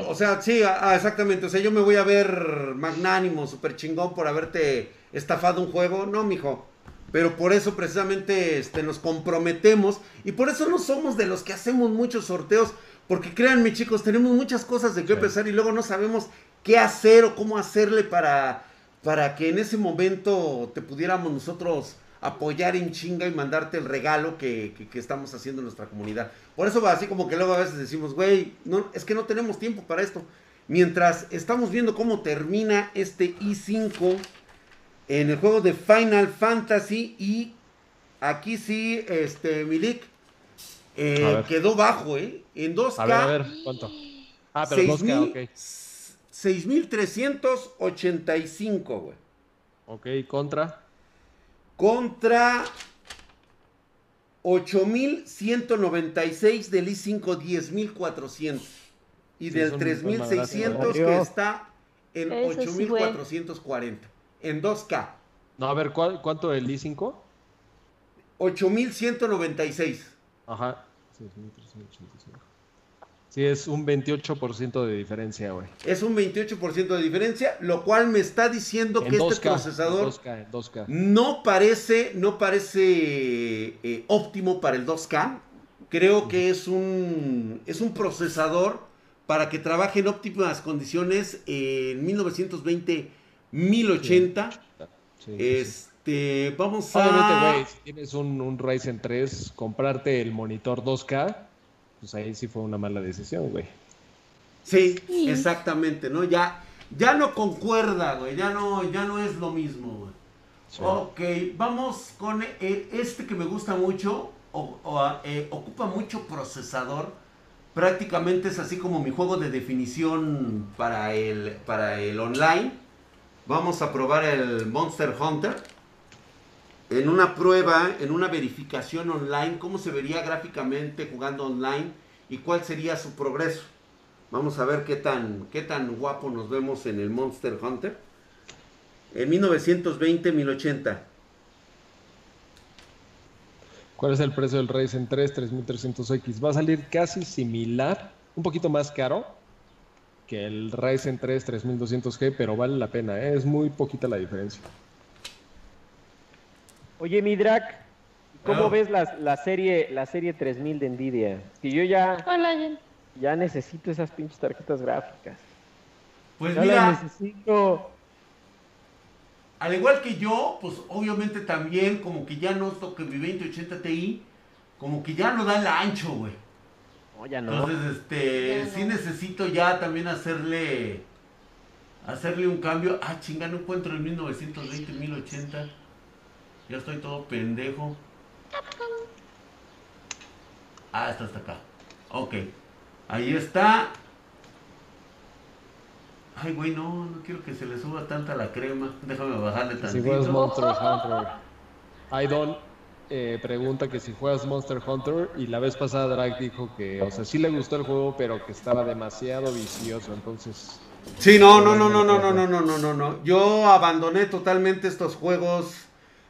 O 0.08 0.14
sea, 0.14 0.40
sí, 0.40 0.62
ah, 0.62 0.94
exactamente. 0.96 1.44
O 1.44 1.50
sea, 1.50 1.60
yo 1.60 1.70
me 1.70 1.82
voy 1.82 1.96
a 1.96 2.02
ver 2.02 2.72
magnánimo, 2.74 3.46
súper 3.46 3.76
chingón 3.76 4.14
por 4.14 4.26
haberte 4.26 4.90
estafado 5.12 5.60
un 5.60 5.70
juego. 5.70 6.06
No, 6.06 6.24
mijo. 6.24 6.66
pero 7.12 7.36
por 7.36 7.52
eso 7.52 7.76
precisamente 7.76 8.58
este, 8.58 8.82
nos 8.82 8.98
comprometemos 8.98 10.00
y 10.24 10.32
por 10.32 10.48
eso 10.48 10.66
no 10.66 10.78
somos 10.78 11.18
de 11.18 11.26
los 11.26 11.42
que 11.42 11.52
hacemos 11.52 11.90
muchos 11.90 12.24
sorteos, 12.24 12.72
porque 13.06 13.34
créanme 13.34 13.74
chicos, 13.74 14.02
tenemos 14.02 14.32
muchas 14.32 14.64
cosas 14.64 14.94
de 14.94 15.04
qué 15.04 15.14
pensar 15.14 15.46
y 15.46 15.52
luego 15.52 15.70
no 15.70 15.82
sabemos 15.82 16.28
qué 16.62 16.78
hacer 16.78 17.24
o 17.24 17.36
cómo 17.36 17.58
hacerle 17.58 18.02
para, 18.02 18.64
para 19.02 19.36
que 19.36 19.50
en 19.50 19.58
ese 19.58 19.76
momento 19.76 20.72
te 20.74 20.80
pudiéramos 20.80 21.30
nosotros 21.30 21.96
apoyar 22.24 22.74
en 22.74 22.90
chinga 22.90 23.26
y 23.26 23.30
mandarte 23.30 23.76
el 23.76 23.84
regalo 23.84 24.38
que, 24.38 24.72
estamos 24.94 25.34
haciendo 25.34 25.60
en 25.60 25.66
nuestra 25.66 25.84
comunidad. 25.86 26.32
Por 26.56 26.66
eso 26.66 26.80
va 26.80 26.92
así 26.92 27.06
como 27.06 27.28
que 27.28 27.36
luego 27.36 27.52
a 27.52 27.58
veces 27.58 27.76
decimos, 27.76 28.14
güey, 28.14 28.54
no, 28.64 28.90
es 28.94 29.04
que 29.04 29.14
no 29.14 29.24
tenemos 29.24 29.58
tiempo 29.58 29.82
para 29.82 30.00
esto. 30.00 30.22
Mientras 30.66 31.26
estamos 31.30 31.70
viendo 31.70 31.94
cómo 31.94 32.22
termina 32.22 32.90
este 32.94 33.36
i5 33.36 34.16
en 35.08 35.28
el 35.28 35.36
juego 35.36 35.60
de 35.60 35.74
Final 35.74 36.28
Fantasy 36.28 37.14
y 37.18 37.52
aquí 38.20 38.56
sí, 38.56 39.04
este, 39.06 39.66
Milik, 39.66 40.02
eh, 40.96 41.44
quedó 41.46 41.74
bajo, 41.74 42.16
¿eh? 42.16 42.42
En 42.54 42.74
2K. 42.74 42.94
A 42.96 43.04
ver, 43.04 43.16
a 43.16 43.26
ver, 43.26 43.44
¿cuánto? 43.64 43.90
Ah, 44.54 44.64
pero 44.66 44.82
2K, 44.82 45.28
ok. 45.28 45.36
6.385, 46.32 48.82
güey. 48.82 49.16
Ok, 49.86 50.06
contra 50.26 50.83
contra 51.76 52.64
8.196 54.42 56.68
del 56.68 56.88
I5 56.88 57.40
10.400 57.40 58.60
y 59.38 59.50
del 59.50 59.72
3.600 59.72 60.92
que 60.92 61.18
está 61.18 61.68
en 62.12 62.30
8.440 62.30 63.98
en 64.42 64.62
2K. 64.62 65.08
No, 65.58 65.66
a 65.66 65.74
ver, 65.74 65.92
¿cuánto 65.92 66.52
el 66.52 66.68
I5? 66.68 67.14
8.196. 68.38 70.00
Ajá. 70.46 70.84
6.385. 71.18 72.43
Sí, 73.34 73.44
es 73.44 73.66
un 73.66 73.84
28% 73.84 74.86
de 74.86 74.96
diferencia, 74.96 75.50
güey. 75.50 75.66
Es 75.84 76.04
un 76.04 76.14
28% 76.14 76.86
de 76.86 77.02
diferencia, 77.02 77.56
lo 77.58 77.82
cual 77.82 78.06
me 78.06 78.20
está 78.20 78.48
diciendo 78.48 79.02
que 79.02 79.16
este 79.16 79.48
procesador 79.48 80.12
2K, 80.12 80.84
no 80.86 81.42
parece, 81.42 82.12
no 82.14 82.38
parece 82.38 83.74
eh, 83.82 84.04
óptimo 84.06 84.60
para 84.60 84.76
el 84.76 84.86
2K. 84.86 85.40
Creo 85.88 86.28
que 86.28 86.48
es 86.48 86.68
un, 86.68 87.60
es 87.66 87.80
un 87.80 87.92
procesador 87.92 88.78
para 89.26 89.48
que 89.48 89.58
trabaje 89.58 89.98
en 89.98 90.06
óptimas 90.06 90.60
condiciones 90.60 91.40
en 91.46 92.06
1920 92.06 93.10
1080. 93.50 94.50
este, 95.38 96.54
vamos 96.56 96.94
a. 96.94 97.50
güey, 97.50 97.64
si 97.64 97.78
tienes 97.82 98.14
un, 98.14 98.40
un 98.40 98.60
Ryzen 98.60 99.00
3, 99.00 99.54
comprarte 99.56 100.20
el 100.22 100.30
monitor 100.30 100.84
2K 100.84 101.48
pues 102.04 102.14
ahí 102.16 102.34
sí 102.34 102.48
fue 102.48 102.60
una 102.60 102.76
mala 102.76 103.00
decisión, 103.00 103.48
güey. 103.48 103.64
Sí, 104.62 104.96
exactamente, 105.26 106.10
¿no? 106.10 106.24
Ya, 106.24 106.62
ya 106.94 107.14
no 107.14 107.34
concuerda, 107.34 108.16
güey, 108.16 108.36
ya 108.36 108.50
no, 108.50 108.82
ya 108.92 109.06
no 109.06 109.18
es 109.18 109.36
lo 109.36 109.50
mismo, 109.50 109.90
güey. 109.90 110.10
Ok, 110.80 111.20
vamos 111.56 112.12
con 112.18 112.42
eh, 112.42 112.90
este 112.92 113.24
que 113.24 113.34
me 113.34 113.46
gusta 113.46 113.74
mucho, 113.74 114.32
eh, 115.24 115.48
ocupa 115.50 115.86
mucho 115.86 116.26
procesador, 116.26 117.10
prácticamente 117.72 118.48
es 118.48 118.58
así 118.58 118.76
como 118.76 119.00
mi 119.02 119.10
juego 119.10 119.38
de 119.38 119.50
definición 119.50 120.66
para 120.76 121.14
el, 121.14 121.52
para 121.64 122.02
el 122.02 122.20
online. 122.20 122.72
Vamos 123.46 123.80
a 123.80 123.94
probar 123.94 124.24
el 124.24 124.66
Monster 124.66 125.14
Hunter. 125.18 125.56
En 126.94 127.08
una 127.08 127.34
prueba, 127.34 127.96
en 127.98 128.12
una 128.12 128.28
verificación 128.28 129.10
online, 129.10 129.58
cómo 129.58 129.78
se 129.78 129.90
vería 129.90 130.22
gráficamente 130.22 131.10
jugando 131.12 131.44
online 131.44 131.90
y 132.28 132.38
cuál 132.38 132.62
sería 132.62 132.94
su 132.96 133.16
progreso. 133.16 133.62
Vamos 134.30 134.60
a 134.60 134.64
ver 134.64 134.84
qué 134.84 134.94
tan, 134.94 135.48
qué 135.50 135.62
tan 135.62 135.96
guapo 135.96 136.30
nos 136.30 136.48
vemos 136.48 136.86
en 136.86 137.00
el 137.00 137.10
Monster 137.10 137.58
Hunter. 137.60 137.96
En 139.12 139.28
1920-1080. 139.28 141.00
¿Cuál 143.96 144.12
es 144.12 144.20
el 144.20 144.32
precio 144.32 144.58
del 144.58 144.68
Ryzen 144.68 145.08
3 145.08 145.34
3300X? 145.34 146.44
Va 146.44 146.50
a 146.50 146.54
salir 146.54 146.84
casi 146.92 147.24
similar, 147.24 148.12
un 148.36 148.44
poquito 148.44 148.68
más 148.68 148.92
caro 148.92 149.26
que 150.28 150.46
el 150.46 150.70
Ryzen 150.70 151.18
3 151.18 151.44
3200G, 151.48 152.36
pero 152.38 152.56
vale 152.56 152.76
la 152.76 152.86
pena, 152.86 153.18
¿eh? 153.18 153.34
es 153.34 153.44
muy 153.44 153.68
poquita 153.70 154.06
la 154.06 154.16
diferencia. 154.16 154.62
Oye, 156.98 157.22
Midrak, 157.22 157.76
¿cómo 158.44 158.70
ves 158.70 158.88
la, 158.90 159.36
serie 159.36 159.88
la 159.90 160.06
serie 160.06 160.32
3000 160.32 160.78
de 160.78 160.88
Nvidia? 160.90 161.40
Que 161.60 161.70
yo 161.70 161.82
ya 161.82 162.16
ya 163.20 163.36
necesito 163.36 163.90
esas 163.90 164.10
pinches 164.10 164.38
tarjetas 164.38 164.82
gráficas. 164.82 165.38
Pues 166.38 166.56
mira, 166.56 166.90
necesito. 166.90 167.90
Al 169.60 169.74
igual 169.74 170.02
que 170.02 170.16
yo, 170.16 170.58
pues 170.60 170.74
obviamente 170.88 171.40
también 171.40 171.98
como 171.98 172.26
que 172.26 172.36
ya 172.36 172.52
no 172.52 172.70
toque 172.70 173.04
mi 173.04 173.16
2080 173.18 173.82
Ti, 173.82 174.22
como 174.78 175.02
que 175.02 175.14
ya 175.14 175.32
no 175.32 175.44
da 175.44 175.60
el 175.60 175.66
ancho, 175.66 176.12
güey. 176.12 176.32
No, 177.16 177.26
ya 177.26 177.40
no. 177.40 177.52
Entonces, 177.52 177.96
este, 177.96 178.66
sí 178.74 178.84
necesito 178.84 179.46
ya 179.46 179.78
también 179.78 180.08
hacerle 180.08 181.02
hacerle 182.06 182.48
un 182.48 182.58
cambio. 182.58 182.98
Ah, 183.00 183.18
chinga, 183.20 183.48
no 183.48 183.58
encuentro 183.58 183.92
el 183.92 184.00
1920, 184.00 184.92
1080. 184.92 185.68
Ya 186.68 186.78
estoy 186.78 186.96
todo 186.98 187.24
pendejo. 187.24 187.96
Ah, 190.92 191.10
está 191.10 191.24
hasta 191.24 191.38
acá. 191.38 191.56
Ok. 192.10 192.34
Ahí 193.08 193.34
está. 193.34 193.88
Ay, 196.36 196.52
güey, 196.52 196.70
no, 196.72 197.06
no 197.06 197.22
quiero 197.24 197.42
que 197.44 197.54
se 197.54 197.66
le 197.66 197.78
suba 197.78 198.06
tanta 198.06 198.34
la 198.34 198.52
crema. 198.52 198.94
Déjame 199.02 199.36
bajarle 199.36 199.74
tantito. 199.74 199.92
Si 199.92 200.02
juegas 200.02 200.28
Monster 200.28 200.64
Hunter. 200.64 201.28
Idol 202.24 202.58
eh, 203.10 203.38
pregunta 203.42 203.88
que 203.88 204.00
si 204.00 204.14
juegas 204.14 204.46
Monster 204.46 204.80
Hunter 204.84 205.30
y 205.36 205.46
la 205.46 205.58
vez 205.58 205.76
pasada 205.76 206.06
Drag 206.06 206.38
dijo 206.38 206.70
que, 206.76 207.02
o 207.02 207.10
sea, 207.10 207.24
sí 207.24 207.38
le 207.38 207.50
gustó 207.50 207.76
el 207.76 207.82
juego, 207.82 208.14
pero 208.16 208.44
que 208.46 208.52
estaba 208.52 208.84
demasiado 208.84 209.52
vicioso, 209.52 210.14
entonces... 210.14 210.80
Sí, 211.18 211.38
no, 211.38 211.60
no, 211.60 211.76
no, 211.76 211.90
no, 211.90 212.02
no, 212.02 212.18
no, 212.18 212.32
no, 212.32 212.46
no, 212.46 212.60
no, 212.62 212.78
no, 212.78 212.94
no. 212.94 213.22
Yo 213.22 213.66
abandoné 213.66 214.24
totalmente 214.24 214.88
estos 214.88 215.16
juegos 215.16 215.84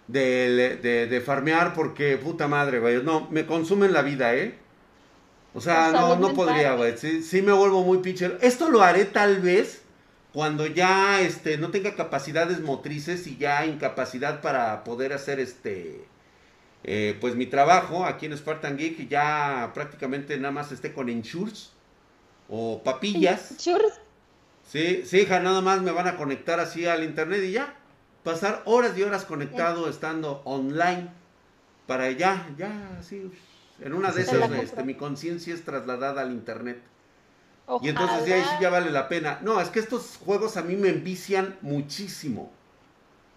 de, 0.07 1.07
de, 1.09 1.21
farmear 1.21 1.75
porque, 1.75 2.17
puta 2.17 2.49
madre, 2.49 2.79
güey. 2.79 3.03
No, 3.03 3.29
me 3.31 3.47
consumen 3.47 3.93
la 3.93 4.03
vida, 4.03 4.35
¿eh? 4.35 4.55
O 5.55 5.61
sea, 5.61 5.93
no, 5.93 6.17
no 6.17 6.35
podría, 6.35 6.75
güey. 6.75 6.97
Sí, 6.97 7.43
me 7.43 7.53
vuelvo 7.53 7.83
muy 7.83 7.99
pinche. 7.99 8.37
Esto 8.41 8.69
lo 8.69 8.83
haré 8.83 9.05
tal 9.05 9.41
vez 9.41 9.83
cuando 10.33 10.67
ya 10.67 11.21
este, 11.21 11.59
no 11.59 11.71
tenga 11.71 11.95
capacidades 11.95 12.61
motrices 12.61 13.27
y 13.27 13.37
ya 13.37 13.65
incapacidad 13.67 14.41
para 14.41 14.85
poder 14.85 15.13
hacer 15.13 15.41
este. 15.41 16.05
Eh, 16.87 17.17
pues 17.19 17.35
mi 17.35 17.47
trabajo 17.47 18.05
aquí 18.05 18.27
en 18.27 18.37
Spartan 18.37 18.77
Geek 18.77 19.01
y 19.01 19.09
ya 19.09 19.71
prácticamente 19.73 20.37
nada 20.37 20.53
más 20.53 20.71
esté 20.71 20.93
con 20.93 21.09
Ensures 21.09 21.71
o 22.49 22.83
papillas. 22.83 23.53
¿Ensures? 23.53 24.01
Sí, 24.69 25.03
sí, 25.07 25.21
hija, 25.21 25.41
nada 25.41 25.61
más 25.61 25.81
me 25.81 25.93
van 25.93 26.09
a 26.09 26.17
conectar 26.17 26.61
así 26.61 26.85
al 26.85 27.05
internet 27.05 27.43
y 27.45 27.53
ya 27.53 27.75
pasar 28.25 28.63
horas 28.65 28.99
y 28.99 29.03
horas 29.03 29.25
conectado 29.25 29.89
estando 29.89 30.43
online 30.45 31.11
para 31.87 32.11
ya, 32.11 32.49
ya, 32.59 32.97
así, 32.99 33.31
en 33.81 33.93
una 33.93 34.11
de 34.11 34.23
esas, 34.23 34.51
este, 34.53 34.83
mi 34.83 34.95
conciencia 34.95 35.55
es 35.55 35.65
trasladada 35.65 36.23
al 36.23 36.33
internet. 36.33 36.81
Y 37.83 37.89
entonces 37.89 38.27
ya, 38.27 38.61
ya 38.61 38.71
vale 38.71 38.91
la 38.91 39.09
pena. 39.09 39.39
No, 39.43 39.61
es 39.61 39.69
que 39.69 39.81
estos 39.81 40.19
juegos 40.23 40.57
a 40.57 40.63
mí 40.63 40.77
me 40.77 40.89
envician 40.89 41.57
muchísimo. 41.63 42.51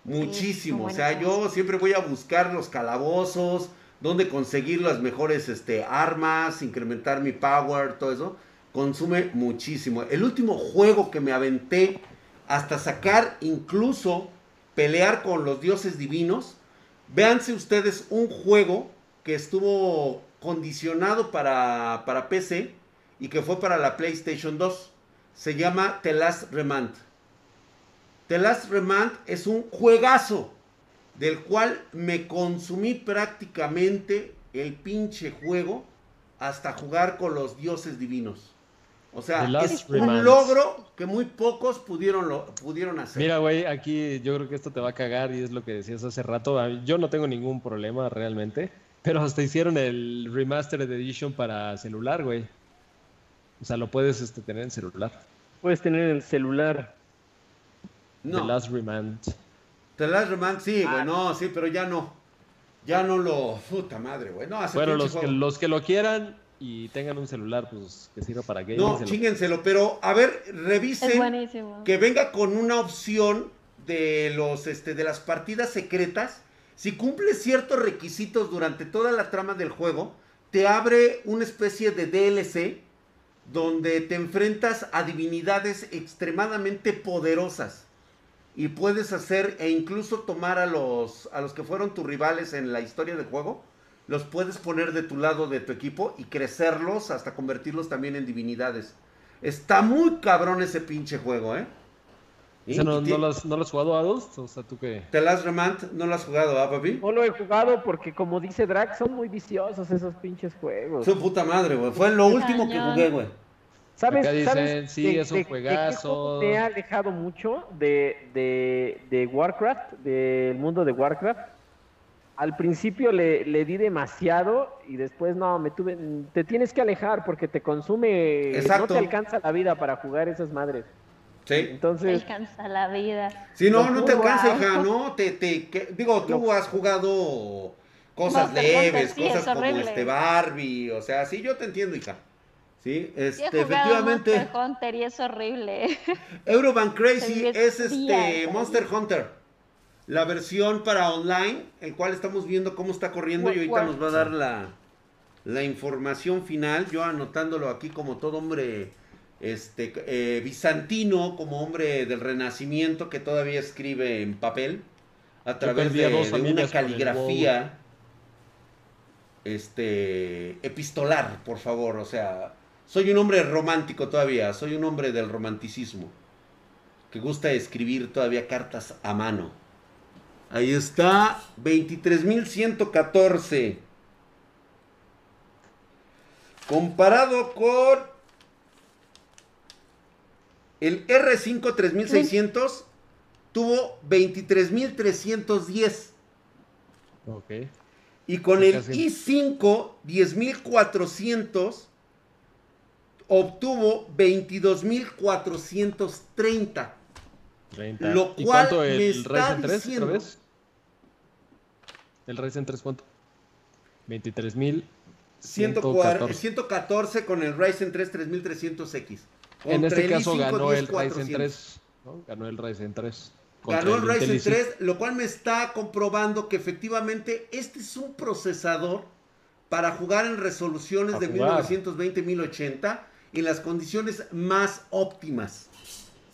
Muchísimo. 0.03 0.85
o 0.85 0.89
sea, 0.89 1.19
yo 1.19 1.49
siempre 1.49 1.77
voy 1.77 1.93
a 1.93 1.99
buscar 1.99 2.53
los 2.53 2.69
calabozos, 2.69 3.69
dónde 3.99 4.29
conseguir 4.29 4.81
las 4.81 5.01
mejores 5.01 5.49
este, 5.49 5.83
armas, 5.83 6.61
incrementar 6.61 7.21
mi 7.21 7.33
power, 7.33 7.97
todo 7.99 8.13
eso. 8.13 8.37
Consume 8.71 9.31
muchísimo. 9.33 10.03
El 10.03 10.23
último 10.23 10.57
juego 10.57 11.11
que 11.11 11.19
me 11.19 11.33
aventé 11.33 11.99
hasta 12.47 12.79
sacar 12.79 13.37
incluso 13.41 14.29
pelear 14.77 15.23
con 15.23 15.43
los 15.43 15.59
dioses 15.59 15.97
divinos. 15.97 16.55
Véanse 17.07 17.51
ustedes 17.51 18.05
un 18.11 18.29
juego 18.29 18.91
que 19.23 19.33
estuvo 19.33 20.21
condicionado 20.39 21.31
para, 21.31 22.03
para 22.05 22.29
PC 22.29 22.75
y 23.19 23.27
que 23.29 23.41
fue 23.41 23.59
para 23.59 23.77
la 23.77 23.97
PlayStation 23.97 24.59
2. 24.59 24.91
Se 25.33 25.55
llama 25.55 25.99
The 26.03 26.13
Last 26.13 26.53
Remand. 26.53 26.93
The 28.27 28.37
Last 28.37 28.69
Remand 28.69 29.13
es 29.25 29.47
un 29.47 29.67
juegazo 29.71 30.53
del 31.15 31.39
cual 31.39 31.83
me 31.91 32.27
consumí 32.27 32.93
prácticamente 32.93 34.35
el 34.53 34.75
pinche 34.75 35.31
juego 35.31 35.85
hasta 36.37 36.73
jugar 36.73 37.17
con 37.17 37.33
los 37.33 37.57
dioses 37.57 37.97
divinos. 37.97 38.53
O 39.17 39.21
sea, 39.23 39.49
es 39.63 39.83
un 39.89 40.23
logro 40.23 40.91
que 40.95 41.07
muy 41.07 41.25
pocos 41.25 41.79
pudieron, 41.79 42.29
lo, 42.29 42.45
pudieron 42.53 42.99
hacer. 42.99 43.19
Mira, 43.19 43.39
güey, 43.39 43.65
aquí 43.65 44.21
yo 44.21 44.35
creo 44.35 44.47
que 44.47 44.53
esto 44.53 44.69
te 44.69 44.79
va 44.79 44.89
a 44.89 44.93
cagar 44.93 45.33
y 45.33 45.41
es 45.41 45.51
lo 45.51 45.63
que 45.63 45.73
decías 45.73 46.03
hace 46.03 46.21
rato. 46.21 46.69
Yo 46.85 46.99
no 46.99 47.09
tengo 47.09 47.25
ningún 47.25 47.59
problema 47.59 48.09
realmente, 48.09 48.71
pero 49.01 49.23
hasta 49.23 49.41
hicieron 49.41 49.75
el 49.75 50.29
Remastered 50.31 50.91
Edition 50.91 51.33
para 51.33 51.75
celular, 51.77 52.23
güey. 52.23 52.45
O 53.59 53.65
sea, 53.65 53.75
lo 53.75 53.87
puedes 53.87 54.21
este, 54.21 54.41
tener 54.41 54.61
en 54.61 54.69
celular. 54.69 55.11
Puedes 55.63 55.81
tener 55.81 56.11
en 56.11 56.17
el 56.17 56.21
celular. 56.21 56.93
No. 58.21 58.41
The 58.41 58.45
Last 58.45 58.69
Remand. 58.69 59.19
The 59.95 60.07
Last 60.07 60.29
Remand, 60.29 60.59
sí, 60.61 60.83
güey, 60.83 60.99
ah. 60.99 61.05
no, 61.05 61.33
sí, 61.33 61.49
pero 61.51 61.65
ya 61.65 61.85
no. 61.85 62.13
Ya 62.85 63.01
no 63.01 63.17
lo. 63.17 63.59
Puta 63.67 63.97
madre, 63.97 64.29
güey. 64.29 64.47
No, 64.47 64.59
bueno, 64.75 64.93
los 64.93 65.15
que, 65.15 65.25
los 65.25 65.57
que 65.57 65.67
lo 65.67 65.81
quieran, 65.81 66.37
y 66.59 66.89
tengan 66.89 67.17
un 67.17 67.27
celular 67.27 67.69
pues 67.69 68.09
que 68.15 68.21
sirva 68.21 68.41
para 68.41 68.61
gaming. 68.61 68.77
No, 68.77 69.03
chíngenselo, 69.03 69.61
pero 69.63 69.99
a 70.01 70.13
ver, 70.13 70.43
revisen 70.53 71.11
que 71.83 71.97
venga 71.97 72.31
con 72.31 72.57
una 72.57 72.79
opción 72.79 73.51
de 73.85 74.31
los 74.35 74.67
este 74.67 74.93
de 74.93 75.03
las 75.03 75.19
partidas 75.19 75.69
secretas. 75.69 76.41
Si 76.75 76.93
cumple 76.93 77.33
ciertos 77.33 77.79
requisitos 77.79 78.51
durante 78.51 78.85
toda 78.85 79.11
la 79.11 79.31
trama 79.31 79.53
del 79.55 79.69
juego, 79.69 80.13
te 80.51 80.67
abre 80.67 81.21
una 81.25 81.43
especie 81.43 81.91
de 81.91 82.05
DLC 82.05 82.81
donde 83.51 84.01
te 84.01 84.15
enfrentas 84.15 84.87
a 84.91 85.03
divinidades 85.03 85.87
extremadamente 85.91 86.93
poderosas 86.93 87.85
y 88.55 88.69
puedes 88.69 89.13
hacer 89.13 89.55
e 89.59 89.69
incluso 89.69 90.21
tomar 90.21 90.57
a 90.57 90.65
los 90.65 91.29
a 91.31 91.41
los 91.41 91.53
que 91.53 91.63
fueron 91.63 91.93
tus 91.93 92.05
rivales 92.05 92.53
en 92.53 92.73
la 92.73 92.81
historia 92.81 93.15
del 93.15 93.27
juego 93.27 93.63
los 94.07 94.23
puedes 94.23 94.57
poner 94.57 94.93
de 94.93 95.03
tu 95.03 95.17
lado 95.17 95.47
de 95.47 95.59
tu 95.59 95.71
equipo 95.71 96.15
y 96.17 96.25
crecerlos 96.25 97.11
hasta 97.11 97.35
convertirlos 97.35 97.89
también 97.89 98.15
en 98.15 98.25
divinidades. 98.25 98.95
Está 99.41 99.81
muy 99.81 100.15
cabrón 100.17 100.61
ese 100.61 100.81
pinche 100.81 101.17
juego, 101.17 101.55
¿eh? 101.55 101.67
no, 102.65 103.01
no, 103.01 103.17
lo 103.17 103.27
has, 103.27 103.45
¿No 103.45 103.55
lo 103.55 103.63
has 103.63 103.71
jugado, 103.71 103.97
Adolf? 103.97 104.37
O 104.39 104.47
sea, 104.47 104.63
¿tú 104.63 104.77
qué? 104.77 105.03
¿Te 105.11 105.21
las 105.21 105.45
Remand? 105.45 105.91
¿No 105.93 106.05
lo 106.05 106.15
has 106.15 106.25
jugado, 106.25 106.59
ah, 106.59 106.69
papi? 106.69 106.99
No 107.01 107.11
lo 107.11 107.23
he 107.23 107.29
jugado 107.29 107.83
porque, 107.83 108.13
como 108.13 108.39
dice 108.39 108.65
Drax, 108.65 108.97
son 108.97 109.13
muy 109.13 109.27
viciosos 109.27 109.89
esos 109.91 110.15
pinches 110.15 110.53
juegos. 110.59 111.05
Su 111.05 111.17
puta 111.19 111.43
madre, 111.43 111.75
güey. 111.75 111.91
Fue 111.91 112.09
lo 112.09 112.27
último 112.27 112.67
que 112.67 112.79
jugué, 112.79 113.09
güey. 113.09 113.27
¿Sabes? 113.95 114.27
Acá 114.27 114.31
dicen, 114.31 114.87
sí, 114.87 115.17
es 115.17 115.31
un 115.31 115.43
juegazo. 115.43 116.39
me 116.41 116.57
ha 116.57 116.65
alejado 116.65 117.09
mucho 117.09 117.63
de, 117.79 118.29
de, 118.33 119.01
de 119.09 119.25
Warcraft, 119.27 119.93
del 120.03 120.55
mundo 120.55 120.85
de 120.85 120.91
Warcraft 120.91 121.56
al 122.37 122.55
principio 122.55 123.11
le, 123.11 123.43
le, 123.45 123.65
di 123.65 123.77
demasiado 123.77 124.79
y 124.87 124.95
después 124.95 125.35
no, 125.35 125.57
me 125.57 125.71
tuve, 125.71 125.97
te 126.33 126.43
tienes 126.43 126.71
que 126.71 126.81
alejar 126.81 127.25
porque 127.25 127.47
te 127.47 127.61
consume, 127.61 128.53
no 128.77 128.87
te 128.87 128.97
alcanza 128.97 129.39
la 129.43 129.51
vida 129.51 129.75
para 129.75 129.97
jugar 129.97 130.29
esas 130.29 130.51
madres. 130.51 130.85
Sí. 131.45 131.55
Entonces. 131.71 132.23
Te 132.23 132.33
alcanza 132.33 132.67
la 132.67 132.89
vida. 132.89 133.49
Sí, 133.55 133.71
no, 133.71 133.89
no 133.89 134.05
te 134.05 134.11
alcanza, 134.11 134.55
hija, 134.55 134.83
no, 134.83 135.13
te, 135.13 135.31
te, 135.31 135.89
digo, 135.97 136.23
tú 136.23 136.51
has 136.51 136.67
jugado 136.67 137.73
cosas 138.13 138.53
leves, 138.53 139.15
cosas 139.15 139.55
como 139.55 139.65
este 139.65 140.03
Barbie, 140.03 140.91
o 140.91 141.01
sea, 141.01 141.25
sí, 141.25 141.41
yo 141.41 141.57
te 141.57 141.65
entiendo, 141.65 141.95
hija. 141.95 142.17
Sí, 142.83 143.11
este, 143.15 143.47
efectivamente. 143.47 144.31
Monster 144.31 144.49
Hunter 144.55 144.95
y 144.95 145.03
es 145.03 145.19
horrible. 145.19 145.97
Euroban 146.45 146.91
Crazy 146.91 147.47
es 147.53 147.79
este 147.79 148.47
Monster 148.51 148.85
Hunter 148.89 149.36
la 150.07 150.23
versión 150.23 150.83
para 150.83 151.11
online, 151.11 151.65
el 151.81 151.95
cual 151.95 152.13
estamos 152.13 152.47
viendo 152.47 152.75
cómo 152.75 152.91
está 152.91 153.11
corriendo 153.11 153.53
y 153.53 153.57
ahorita 153.57 153.83
nos 153.83 154.01
va 154.01 154.07
a 154.07 154.11
dar 154.11 154.31
la, 154.31 154.69
la 155.43 155.63
información 155.63 156.45
final, 156.45 156.89
yo 156.89 157.03
anotándolo 157.03 157.69
aquí 157.69 157.89
como 157.89 158.17
todo 158.17 158.37
hombre 158.37 158.91
este 159.41 159.93
eh, 160.07 160.41
bizantino, 160.41 161.35
como 161.35 161.61
hombre 161.61 162.05
del 162.05 162.21
renacimiento 162.21 163.09
que 163.09 163.19
todavía 163.19 163.59
escribe 163.59 164.21
en 164.21 164.35
papel 164.35 164.81
a 165.45 165.59
través 165.59 165.93
de, 165.93 166.07
una 166.07 166.67
caligrafía 166.67 167.77
este 169.43 170.57
epistolar, 170.63 171.43
por 171.45 171.57
favor, 171.57 171.97
o 171.97 172.05
sea, 172.05 172.53
soy 172.85 173.11
un 173.11 173.17
hombre 173.17 173.43
romántico 173.43 174.09
todavía, 174.09 174.53
soy 174.53 174.73
un 174.75 174.83
hombre 174.83 175.11
del 175.11 175.29
romanticismo 175.29 176.09
que 177.11 177.19
gusta 177.19 177.51
escribir 177.51 178.11
todavía 178.11 178.47
cartas 178.47 178.95
a 179.03 179.13
mano. 179.13 179.66
Ahí 180.49 180.73
está, 180.73 181.43
23.114. 181.61 183.77
Comparado 186.67 187.53
con 187.53 187.99
el 190.79 191.05
R5 191.07 191.75
3600, 191.75 192.85
tuvo 193.51 193.99
23.310. 194.09 196.11
Ok. 197.27 197.51
Y 198.27 198.37
con 198.39 198.63
el 198.63 198.81
i5 198.83 199.91
10400 200.03 201.87
obtuvo 203.27 204.07
22.430. 204.15 206.96
Lo 207.71 208.33
cual 208.33 208.33
¿Y 208.37 208.45
cuánto 208.45 208.83
el 208.83 208.97
me 208.97 209.23
Ryzen 209.23 209.61
3 209.61 209.71
diciendo... 209.83 210.05
otra 210.05 210.17
vez? 210.17 210.37
¿El 212.27 212.37
Ryzen 212.37 212.65
3 212.65 212.81
cuánto? 212.81 213.03
23.000. 214.09 214.83
114 215.39 217.25
con 217.25 217.43
el 217.43 217.57
Ryzen 217.57 217.91
3 217.91 218.13
3300X. 218.13 219.19
En 219.65 219.85
este 219.85 220.09
caso 220.09 220.37
ganó 220.37 220.73
el 220.73 220.87
Ryzen 220.87 221.31
3. 221.31 221.79
¿no? 222.05 222.23
Ganó 222.27 222.47
el 222.47 222.57
Ryzen 222.57 222.93
3. 222.93 223.31
Ganó 223.65 223.95
el, 223.95 224.07
Ryzen 224.07 224.39
3, 224.41 224.75
lo 224.79 224.97
cual 224.97 225.15
me 225.15 225.25
está 225.25 225.73
comprobando 225.73 226.47
que 226.47 226.55
efectivamente 226.55 227.49
este 227.51 227.79
es 227.79 227.97
un 227.97 228.13
procesador 228.13 229.03
para 229.67 229.91
jugar 229.91 230.25
en 230.25 230.37
resoluciones 230.37 231.19
de 231.19 231.33
1920-1080 231.33 233.01
en 233.33 233.43
las 233.43 233.59
condiciones 233.59 234.23
más 234.31 234.83
óptimas. 234.89 235.69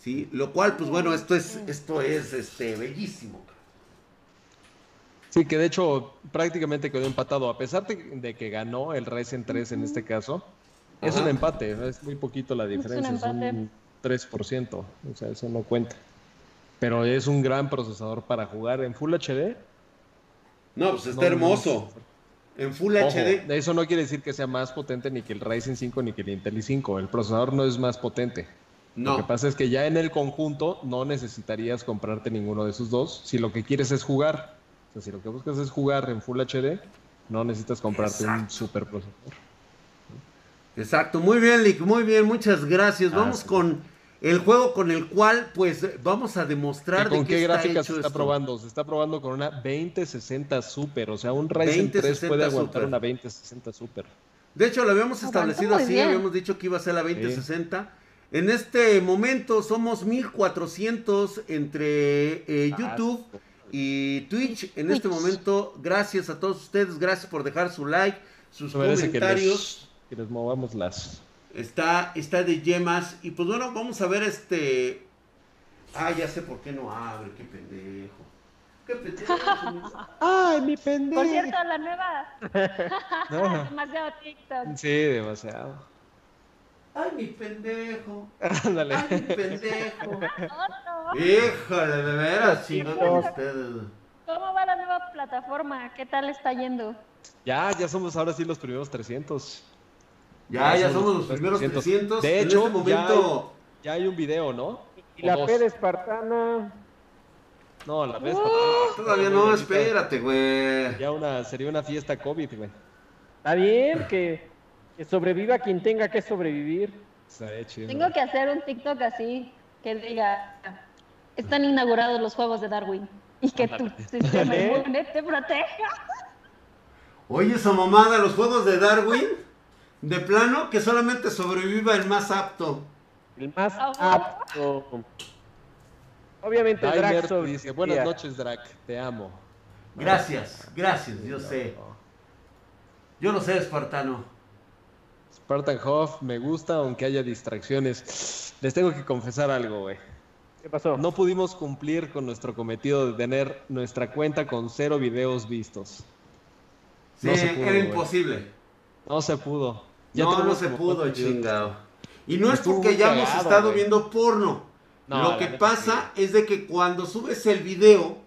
¿Sí? 0.03 0.27
Lo 0.31 0.51
cual, 0.51 0.75
pues 0.75 0.89
bueno, 0.89 1.13
esto 1.13 1.35
es, 1.35 1.59
esto 1.67 2.01
es 2.01 2.33
este, 2.33 2.75
bellísimo. 2.75 3.41
Sí, 5.29 5.45
que 5.45 5.57
de 5.57 5.65
hecho 5.65 6.13
prácticamente 6.31 6.91
quedó 6.91 7.05
empatado, 7.05 7.49
a 7.49 7.57
pesar 7.57 7.87
de, 7.87 8.35
que 8.35 8.49
ganó 8.49 8.93
el 8.93 9.05
Ryzen 9.05 9.45
3 9.45 9.71
en 9.71 9.83
este 9.83 10.03
caso. 10.03 10.45
Es 11.01 11.17
un 11.17 11.27
empate, 11.27 11.71
es 11.89 12.01
muy 12.03 12.15
poquito 12.15 12.55
la 12.55 12.65
diferencia, 12.65 13.13
es 13.13 13.23
un, 13.23 13.69
3%, 14.03 14.73
o 14.73 14.85
sea, 15.15 15.29
eso 15.29 15.49
no 15.49 15.63
cuenta. 15.63 15.95
Pero 16.79 17.03
es 17.03 17.27
un 17.27 17.41
gran 17.41 17.69
procesador 17.69 18.21
para 18.23 18.45
jugar 18.45 18.81
en 18.83 18.93
Full 18.93 19.13
HD. 19.13 19.57
No, 20.75 20.91
pues 20.91 21.07
está 21.07 21.25
hermoso. 21.25 21.89
En 22.57 22.73
Full 22.73 22.95
HD. 22.95 23.49
Eso 23.51 23.73
no 23.73 23.85
quiere 23.85 24.03
decir 24.03 24.21
que 24.21 24.33
sea 24.33 24.47
más 24.47 24.71
potente 24.71 25.09
ni 25.09 25.23
que 25.23 25.33
el 25.33 25.39
Ryzen 25.39 25.75
5 25.75 26.03
ni 26.03 26.13
que 26.13 26.21
el 26.21 26.29
Intel 26.29 26.55
i5. 26.57 26.99
El 26.99 27.07
procesador 27.07 27.53
no 27.53 27.65
es 27.65 27.77
más 27.77 27.97
potente. 27.97 28.47
Lo 28.95 29.17
que 29.17 29.23
pasa 29.23 29.47
es 29.47 29.55
que 29.55 29.69
ya 29.69 29.87
en 29.87 29.97
el 29.97 30.11
conjunto 30.11 30.79
no 30.83 31.03
necesitarías 31.03 31.83
comprarte 31.83 32.29
ninguno 32.29 32.63
de 32.63 32.71
esos 32.71 32.91
dos 32.91 33.21
si 33.25 33.39
lo 33.39 33.51
que 33.51 33.63
quieres 33.63 33.91
es 33.91 34.03
jugar. 34.03 34.55
O 34.89 34.93
sea, 34.93 35.01
si 35.01 35.11
lo 35.11 35.21
que 35.21 35.29
buscas 35.29 35.57
es 35.57 35.71
jugar 35.71 36.09
en 36.09 36.21
Full 36.21 36.39
HD, 36.39 36.79
no 37.29 37.43
necesitas 37.43 37.81
comprarte 37.81 38.25
un 38.25 38.49
super 38.49 38.85
procesador. 38.85 39.33
Exacto, 40.75 41.19
muy 41.19 41.39
bien, 41.39 41.63
Lick, 41.63 41.79
muy 41.81 42.03
bien, 42.03 42.25
muchas 42.25 42.65
gracias. 42.65 43.13
Ah, 43.13 43.17
vamos 43.17 43.43
con 43.43 43.81
el 44.21 44.39
juego 44.39 44.73
con 44.73 44.91
el 44.91 45.07
cual, 45.07 45.51
pues, 45.53 46.01
vamos 46.03 46.37
a 46.37 46.45
demostrar 46.45 47.09
con 47.09 47.25
qué 47.25 47.41
gráfica 47.41 47.83
se 47.83 47.95
está 47.95 48.09
probando. 48.09 48.57
Se 48.59 48.67
está 48.67 48.83
probando 48.83 49.21
con 49.21 49.33
una 49.33 49.49
2060 49.49 50.61
Super, 50.61 51.09
o 51.09 51.17
sea, 51.17 51.33
un 51.33 51.49
Ryzen 51.49 51.91
3 51.91 52.25
puede 52.27 52.45
aguantar 52.45 52.85
una 52.85 52.99
2060 52.99 53.73
Super. 53.73 54.05
De 54.53 54.67
hecho, 54.67 54.85
lo 54.85 54.91
habíamos 54.91 55.23
establecido 55.23 55.75
así, 55.75 55.99
habíamos 55.99 56.31
dicho 56.31 56.59
que 56.59 56.67
iba 56.67 56.77
a 56.77 56.79
ser 56.79 56.93
la 56.93 57.01
2060. 57.01 58.02
En 58.33 58.49
este 58.49 58.99
momento 58.99 59.61
somos 59.61 60.03
1400 60.05 61.41
entre 61.49 62.43
eh, 62.47 62.71
ah, 62.73 62.77
YouTube 62.79 63.23
y 63.71 64.21
Twitch. 64.21 64.71
En 64.75 64.89
este 64.89 65.07
momento, 65.07 65.75
gracias 65.79 66.31
a 66.31 66.39
todos 66.39 66.63
ustedes, 66.63 66.97
gracias 66.97 67.27
por 67.27 67.43
dejar 67.43 67.71
su 67.71 67.85
like, 67.85 68.17
sus 68.49 68.73
comentarios. 68.73 69.87
Que 70.09 70.15
les, 70.15 70.31
movamos 70.31 70.73
las. 70.73 71.21
Está, 71.53 72.11
está 72.15 72.41
de 72.41 72.59
yemas. 72.59 73.17
Y 73.21 73.29
pues 73.29 73.47
bueno, 73.47 73.71
vamos 73.71 74.01
a 74.01 74.07
ver 74.07 74.23
este. 74.23 75.05
Ah, 75.93 76.11
ya 76.11 76.27
sé 76.27 76.41
por 76.41 76.59
qué 76.61 76.71
no 76.71 76.91
abre, 76.91 77.29
qué 77.37 77.43
pendejo. 77.43 78.15
Qué 78.87 78.95
pendejo. 78.95 79.37
Ay, 80.19 80.59
mi 80.61 80.75
pendejo. 80.75 81.21
Por 81.21 81.29
cierto, 81.29 81.57
la 81.63 81.77
nueva. 81.77 82.37
demasiado 83.69 84.11
TikTok. 84.23 84.75
Sí, 84.75 84.89
demasiado. 84.89 85.92
¡Ay, 86.95 87.11
mi 87.15 87.25
pendejo! 87.25 88.27
Ándale. 88.63 88.95
¡Ay, 88.95 89.07
mi 89.09 89.35
pendejo! 89.35 90.19
Híjole, 91.15 91.95
de 91.97 92.15
veras, 92.15 92.67
con 92.99 93.17
ustedes. 93.17 93.83
¿Cómo 94.25 94.53
va 94.53 94.65
la 94.65 94.75
nueva 94.75 95.11
plataforma? 95.11 95.93
¿Qué 95.95 96.05
tal 96.05 96.29
está 96.29 96.53
yendo? 96.53 96.95
Ya, 97.45 97.71
ya 97.77 97.87
somos 97.87 98.15
ahora 98.15 98.33
sí 98.33 98.45
los 98.45 98.59
primeros 98.59 98.89
300. 98.89 99.63
Ya, 100.49 100.77
ya 100.77 100.91
somos 100.91 101.15
los 101.15 101.25
primeros 101.25 101.59
300. 101.59 102.21
De 102.21 102.41
hecho, 102.41 102.67
este 102.67 102.69
momento... 102.69 103.53
ya, 103.81 103.93
hay, 103.93 104.07
un 104.07 104.15
video, 104.15 104.53
¿no? 104.53 104.81
Y 105.17 105.25
la 105.25 105.45
P 105.45 105.57
de 105.57 105.65
Espartana. 105.65 106.71
No, 107.85 108.05
la 108.05 108.19
P 108.19 108.25
de 108.25 108.31
Espartana. 108.31 108.61
todavía 108.95 109.29
no, 109.29 109.53
espérate, 109.53 110.19
güey. 110.19 110.97
Ya 110.99 111.11
una, 111.11 111.43
sería 111.43 111.69
una 111.69 111.81
fiesta 111.83 112.17
COVID, 112.17 112.55
güey. 112.55 112.69
Está 113.37 113.55
bien, 113.55 114.07
que, 114.07 114.52
que 114.97 115.05
sobreviva 115.05 115.59
quien 115.59 115.81
tenga 115.81 116.07
que 116.07 116.21
sobrevivir. 116.21 116.93
Tengo 117.87 118.11
que 118.11 118.21
hacer 118.21 118.49
un 118.49 118.61
TikTok 118.61 119.01
así, 119.01 119.51
que 119.81 119.95
diga, 119.95 120.55
están 121.35 121.65
inaugurados 121.65 122.21
los 122.21 122.35
Juegos 122.35 122.61
de 122.61 122.69
Darwin 122.69 123.09
y 123.41 123.49
que 123.51 123.67
tu 123.67 123.89
sistema 123.89 124.55
inmune 124.55 125.03
te 125.05 125.23
proteja. 125.23 125.83
Oye, 127.27 127.55
esa 127.55 127.71
mamada, 127.71 128.19
los 128.19 128.35
Juegos 128.35 128.65
de 128.65 128.77
Darwin, 128.77 129.29
de 130.01 130.19
plano, 130.19 130.69
que 130.69 130.79
solamente 130.79 131.31
sobreviva 131.31 131.95
el 131.95 132.05
más 132.05 132.29
apto. 132.29 132.83
El 133.37 133.51
más 133.55 133.73
apto. 133.77 134.85
Obviamente 136.41 136.85
Drac 136.85 137.31
dice, 137.45 137.71
buenas 137.71 138.05
noches 138.05 138.37
Drac, 138.37 138.59
te 138.85 138.99
amo. 138.99 139.31
Gracias, 139.95 140.69
gracias, 140.75 141.23
yo 141.23 141.39
sé. 141.39 141.73
Yo 143.19 143.31
lo 143.31 143.41
sé, 143.41 143.57
espartano. 143.57 144.32
Spartan 145.35 145.79
Hoff 145.83 146.21
me 146.21 146.37
gusta, 146.37 146.75
aunque 146.75 147.05
haya 147.05 147.23
distracciones. 147.23 148.53
Les 148.61 148.73
tengo 148.73 148.93
que 148.93 149.03
confesar 149.03 149.49
algo, 149.51 149.81
güey. 149.81 149.97
¿Qué 150.61 150.69
pasó? 150.69 150.97
No 150.97 151.11
pudimos 151.11 151.55
cumplir 151.55 152.11
con 152.11 152.25
nuestro 152.25 152.53
cometido 152.53 153.07
de 153.07 153.13
tener 153.13 153.63
nuestra 153.67 154.11
cuenta 154.11 154.47
con 154.47 154.69
cero 154.69 154.97
videos 154.99 155.49
vistos. 155.49 156.03
Sí, 157.19 157.29
era 157.29 157.77
imposible. 157.79 158.51
No 159.07 159.21
se 159.21 159.37
pudo. 159.37 159.83
no, 160.13 160.43
no 160.43 160.55
se 160.55 160.69
pudo, 160.69 161.11
chingado. 161.11 161.75
Y 162.25 162.37
no 162.37 162.53
es 162.53 162.61
porque 162.61 162.89
hayamos 162.89 163.27
estado 163.35 163.73
viendo 163.73 164.09
porno. 164.09 164.63
Lo 165.07 165.37
que 165.37 165.47
pasa 165.47 166.11
es 166.15 166.31
de 166.31 166.45
que 166.45 166.65
cuando 166.65 167.05
subes 167.05 167.45
el 167.45 167.59
video 167.59 168.17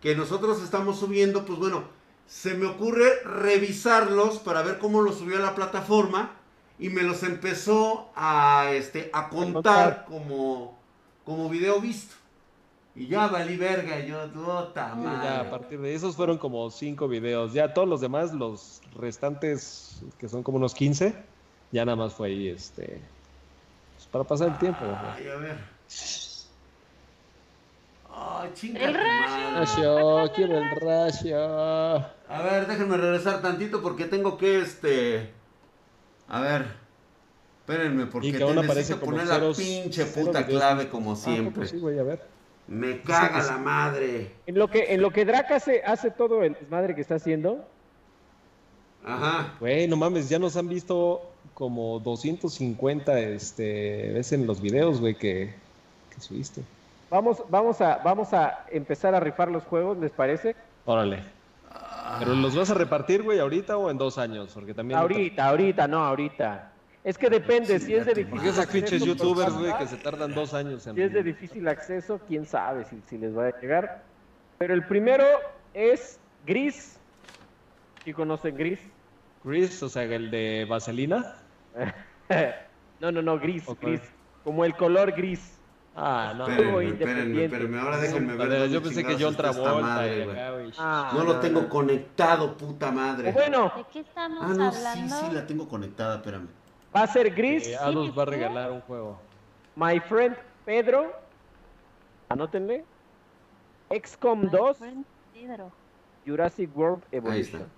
que 0.00 0.16
nosotros 0.16 0.62
estamos 0.62 0.98
subiendo, 0.98 1.44
pues 1.44 1.58
bueno, 1.58 1.84
se 2.26 2.54
me 2.54 2.66
ocurre 2.66 3.22
revisarlos 3.24 4.38
para 4.38 4.62
ver 4.62 4.78
cómo 4.78 5.02
los 5.02 5.18
subió 5.18 5.36
a 5.36 5.40
la 5.40 5.54
plataforma 5.54 6.35
y 6.78 6.88
me 6.90 7.02
los 7.02 7.22
empezó 7.22 8.10
a, 8.14 8.70
este, 8.72 9.10
a 9.12 9.28
contar 9.28 10.04
como, 10.06 10.76
como 11.24 11.48
video 11.48 11.80
visto. 11.80 12.14
Y 12.94 13.08
ya 13.08 13.26
valí 13.26 13.56
verga, 13.56 14.00
yo, 14.00 14.26
puta 14.32 14.94
madre. 14.94 15.28
Ya, 15.28 15.40
a 15.40 15.50
partir 15.50 15.78
de 15.80 15.94
esos 15.94 16.16
fueron 16.16 16.38
como 16.38 16.70
cinco 16.70 17.08
videos. 17.08 17.52
Ya 17.52 17.74
todos 17.74 17.86
los 17.86 18.00
demás, 18.00 18.32
los 18.32 18.80
restantes, 18.96 20.02
que 20.18 20.28
son 20.28 20.42
como 20.42 20.56
unos 20.56 20.74
15, 20.74 21.14
ya 21.72 21.84
nada 21.84 21.96
más 21.96 22.14
fue 22.14 22.28
ahí, 22.28 22.48
este, 22.48 23.02
pues, 23.94 24.06
para 24.10 24.24
pasar 24.24 24.48
el 24.48 24.58
tiempo. 24.58 24.80
Ay, 24.82 25.28
a 25.28 25.36
ver. 25.36 25.58
Ay, 28.10 28.50
chinga. 28.54 28.80
El 28.80 28.94
rayo. 28.94 30.32
quiero 30.34 30.56
el 30.56 30.80
rayo. 30.80 31.96
A 32.28 32.42
ver, 32.42 32.66
déjenme 32.66 32.96
regresar 32.96 33.42
tantito 33.42 33.82
porque 33.82 34.06
tengo 34.06 34.38
que, 34.38 34.60
este, 34.60 35.34
a 36.28 36.40
ver. 36.40 36.66
Espérenme, 37.60 38.06
porque 38.06 38.32
te 38.32 38.54
necesito 38.54 39.00
poner 39.00 39.26
la 39.26 39.40
pinche 39.52 40.04
puta 40.06 40.46
clave 40.46 40.88
como 40.88 41.12
ah, 41.12 41.16
siempre. 41.16 41.66
Sí, 41.66 41.80
a 41.98 42.02
ver. 42.02 42.20
Me 42.68 43.00
caga 43.02 43.42
la 43.42 43.58
madre. 43.58 44.32
En 44.46 44.58
lo 44.58 44.68
que, 44.68 44.94
en 44.94 45.02
lo 45.02 45.10
que 45.10 45.24
Drac 45.24 45.50
hace, 45.50 45.82
hace 45.84 46.10
todo 46.10 46.42
el 46.42 46.54
desmadre 46.54 46.94
que 46.94 47.00
está 47.00 47.16
haciendo. 47.16 47.64
Ajá. 49.04 49.54
Güey, 49.60 49.86
no 49.86 49.96
mames, 49.96 50.28
ya 50.28 50.38
nos 50.38 50.56
han 50.56 50.68
visto 50.68 51.22
como 51.54 52.00
250 52.00 53.18
este, 53.20 54.12
veces 54.12 54.32
en 54.32 54.46
los 54.46 54.60
videos, 54.60 55.00
güey, 55.00 55.14
que, 55.14 55.54
que 56.14 56.20
subiste. 56.20 56.62
Vamos, 57.08 57.42
vamos, 57.48 57.80
a, 57.80 57.98
vamos 57.98 58.32
a 58.32 58.66
empezar 58.70 59.14
a 59.14 59.20
rifar 59.20 59.50
los 59.50 59.62
juegos, 59.64 59.96
¿les 59.98 60.10
parece? 60.10 60.56
Órale. 60.84 61.35
¿Pero 62.18 62.34
los 62.34 62.56
vas 62.56 62.70
a 62.70 62.74
repartir, 62.74 63.22
güey, 63.22 63.38
ahorita 63.38 63.76
o 63.76 63.90
en 63.90 63.98
dos 63.98 64.18
años? 64.18 64.50
Porque 64.54 64.74
también... 64.74 64.98
Ahorita, 64.98 65.48
ahorita, 65.48 65.88
no, 65.88 66.04
ahorita. 66.04 66.72
Es 67.04 67.16
que 67.18 67.30
depende, 67.30 67.78
si 67.78 67.94
es 67.94 68.06
de 68.06 68.14
difícil 68.14 68.48
acceso... 68.48 68.72
pinches 68.72 69.04
youtubers, 69.04 69.54
güey, 69.54 69.76
que 69.78 69.86
se 69.86 69.96
tardan 69.96 70.34
dos 70.34 70.54
años 70.54 70.86
en... 70.86 70.96
Si 70.96 71.02
es 71.02 71.12
de 71.12 71.22
difícil 71.22 71.68
acceso, 71.68 72.20
quién 72.26 72.46
sabe 72.46 72.84
si, 72.84 73.00
si 73.06 73.18
les 73.18 73.36
va 73.36 73.46
a 73.46 73.60
llegar. 73.60 74.02
Pero 74.58 74.74
el 74.74 74.84
primero 74.86 75.24
es 75.74 76.18
Gris. 76.46 76.98
¿Sí 78.04 78.12
conocen 78.12 78.56
Gris? 78.56 78.80
Gris, 79.44 79.82
o 79.82 79.88
sea, 79.88 80.02
el 80.02 80.30
de 80.30 80.66
Vaselina. 80.68 81.36
no, 83.00 83.12
no, 83.12 83.22
no, 83.22 83.38
Gris, 83.38 83.64
Gris. 83.80 84.00
Como 84.42 84.64
el 84.64 84.74
color 84.76 85.12
gris. 85.12 85.55
Ah, 85.98 86.34
no. 86.36 86.46
Espérenme, 86.46 86.88
espérenme, 86.90 87.44
espérenme, 87.44 87.80
ahora 87.80 87.96
déjenme 87.96 88.36
ver. 88.36 88.68
yo 88.68 88.82
pensé 88.82 89.02
que 89.02 89.16
John 89.18 89.34
Travolta. 89.34 89.80
Madre, 89.80 90.72
ah, 90.78 91.10
no, 91.14 91.24
lo 91.24 91.40
tengo 91.40 91.68
conectado, 91.70 92.54
puta 92.54 92.90
madre. 92.90 93.32
Bueno. 93.32 93.72
¿De 93.74 93.84
qué 93.90 94.00
estamos 94.00 94.38
ah, 94.42 94.54
no, 94.54 94.72
sí, 94.72 95.08
sí, 95.08 95.26
la 95.32 95.46
tengo 95.46 95.66
conectada, 95.66 96.16
espérame. 96.16 96.48
Va 96.94 97.02
a 97.02 97.06
ser 97.06 97.34
gris. 97.34 97.66
Eh, 97.68 97.78
nos 97.94 98.16
va 98.16 98.22
a 98.22 98.26
regalar 98.26 98.72
un 98.72 98.82
juego. 98.82 99.18
My 99.74 99.98
friend 100.00 100.36
Pedro. 100.66 101.12
Anótenle. 102.28 102.84
XCOM 103.90 104.50
2. 104.50 104.78
Jurassic 106.26 106.76
World 106.76 107.04
Evolution. 107.10 107.62
Ahí 107.62 107.68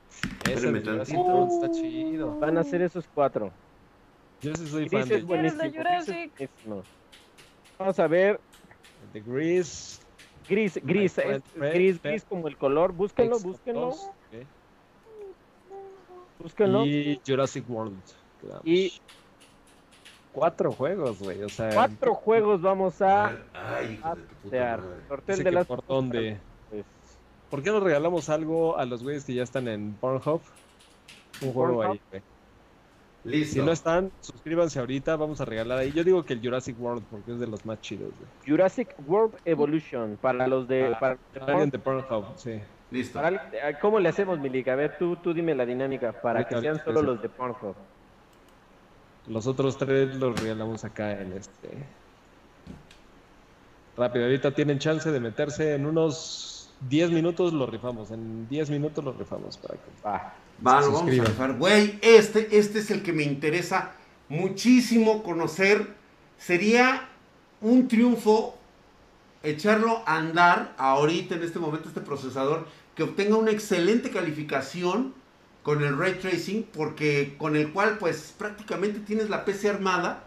está. 0.42 0.52
Ese 0.52 0.80
tantito. 0.80 1.46
Está 1.46 1.70
chido. 1.70 2.38
Van 2.40 2.58
a 2.58 2.64
ser 2.64 2.82
esos 2.82 3.06
cuatro. 3.14 3.52
Yo 4.40 4.54
sí 4.56 4.66
soy 4.66 4.88
fan 4.88 5.08
de 5.08 5.20
Jurassic. 5.22 6.50
Vamos 7.78 7.98
a 7.98 8.06
ver. 8.06 8.40
The 9.12 9.20
Gris. 9.20 10.00
Gris, 10.48 10.80
gris, 10.82 11.18
es, 11.18 11.42
gris, 11.54 12.02
gris 12.02 12.24
como 12.24 12.48
el 12.48 12.56
color. 12.56 12.92
Búsquenlo, 12.92 13.38
búsquenlo. 13.38 13.94
Búsquenlo. 16.38 16.86
Y 16.86 17.20
Jurassic 17.26 17.68
World. 17.68 18.00
Y 18.64 18.94
cuatro 20.32 20.72
juegos, 20.72 21.18
güey. 21.20 21.42
O 21.42 21.48
sea, 21.48 21.70
cuatro 21.74 22.14
juegos 22.14 22.62
vamos 22.62 23.02
a 23.02 23.36
Ay, 23.52 24.00
Sorteo 25.08 25.36
de 25.36 25.50
las 25.50 25.66
por 25.66 25.84
dónde. 25.86 26.38
Pues, 26.70 26.84
¿Por 27.50 27.62
qué 27.62 27.70
no 27.70 27.80
regalamos 27.80 28.28
algo 28.28 28.78
a 28.78 28.86
los 28.86 29.02
güeyes 29.02 29.24
que 29.24 29.34
ya 29.34 29.42
están 29.42 29.68
en 29.68 29.94
Pornhub? 29.94 30.40
Un 31.42 31.52
juego 31.52 31.82
ahí, 31.82 32.00
güey. 32.10 32.22
Si 33.24 33.60
no 33.60 33.72
están, 33.72 34.10
suscríbanse 34.20 34.78
ahorita, 34.78 35.16
vamos 35.16 35.40
a 35.40 35.44
regalar 35.44 35.78
ahí. 35.78 35.92
Yo 35.92 36.04
digo 36.04 36.24
que 36.24 36.34
el 36.34 36.40
Jurassic 36.40 36.80
World, 36.80 37.02
porque 37.10 37.32
es 37.32 37.40
de 37.40 37.46
los 37.46 37.66
más 37.66 37.80
chidos. 37.80 38.12
Jurassic 38.46 38.94
World 39.06 39.34
Evolution, 39.44 40.16
para 40.20 40.46
los 40.46 40.68
de... 40.68 40.94
Ah, 40.94 40.98
para, 40.98 41.66
de 41.66 41.78
Pornhub, 41.78 42.24
sí. 42.36 42.60
Listo. 42.90 43.20
¿Cómo 43.80 44.00
le 44.00 44.08
hacemos, 44.08 44.38
Milik? 44.38 44.68
A 44.68 44.76
ver, 44.76 44.96
tú, 44.98 45.16
tú 45.16 45.34
dime 45.34 45.54
la 45.54 45.66
dinámica, 45.66 46.12
para 46.12 46.46
que 46.46 46.60
sean 46.60 46.82
solo 46.82 47.02
los 47.02 47.20
de 47.20 47.28
Pornhub. 47.28 47.74
Los 49.26 49.46
otros 49.46 49.76
tres 49.76 50.14
los 50.16 50.40
regalamos 50.40 50.84
acá 50.84 51.20
en 51.20 51.32
este... 51.32 51.68
Rápido, 53.96 54.26
ahorita 54.26 54.52
tienen 54.52 54.78
chance 54.78 55.10
de 55.10 55.18
meterse 55.18 55.74
en 55.74 55.84
unos 55.84 56.72
10 56.88 57.10
minutos, 57.10 57.52
los 57.52 57.68
rifamos. 57.68 58.12
En 58.12 58.48
10 58.48 58.70
minutos 58.70 59.04
los 59.04 59.16
rifamos 59.16 59.58
para 59.58 59.74
que... 59.74 59.90
Va. 60.66 60.80
vamos 60.80 61.02
a 61.02 61.24
rifar. 61.24 61.56
Güey, 61.56 61.98
este, 62.02 62.58
este 62.58 62.80
es 62.80 62.90
el 62.90 63.02
que 63.02 63.12
me 63.12 63.22
interesa 63.22 63.92
muchísimo 64.28 65.22
conocer. 65.22 65.94
Sería 66.38 67.08
un 67.60 67.88
triunfo 67.88 68.56
echarlo 69.42 70.02
a 70.06 70.16
andar 70.16 70.74
ahorita 70.78 71.36
en 71.36 71.42
este 71.42 71.58
momento 71.58 71.88
este 71.88 72.00
procesador 72.00 72.66
que 72.94 73.04
obtenga 73.04 73.36
una 73.36 73.52
excelente 73.52 74.10
calificación 74.10 75.14
con 75.62 75.84
el 75.84 75.96
ray 75.96 76.14
tracing 76.14 76.64
porque 76.72 77.36
con 77.38 77.54
el 77.56 77.72
cual 77.72 77.98
pues 77.98 78.34
prácticamente 78.36 79.00
tienes 79.00 79.30
la 79.30 79.44
PC 79.44 79.70
armada 79.70 80.24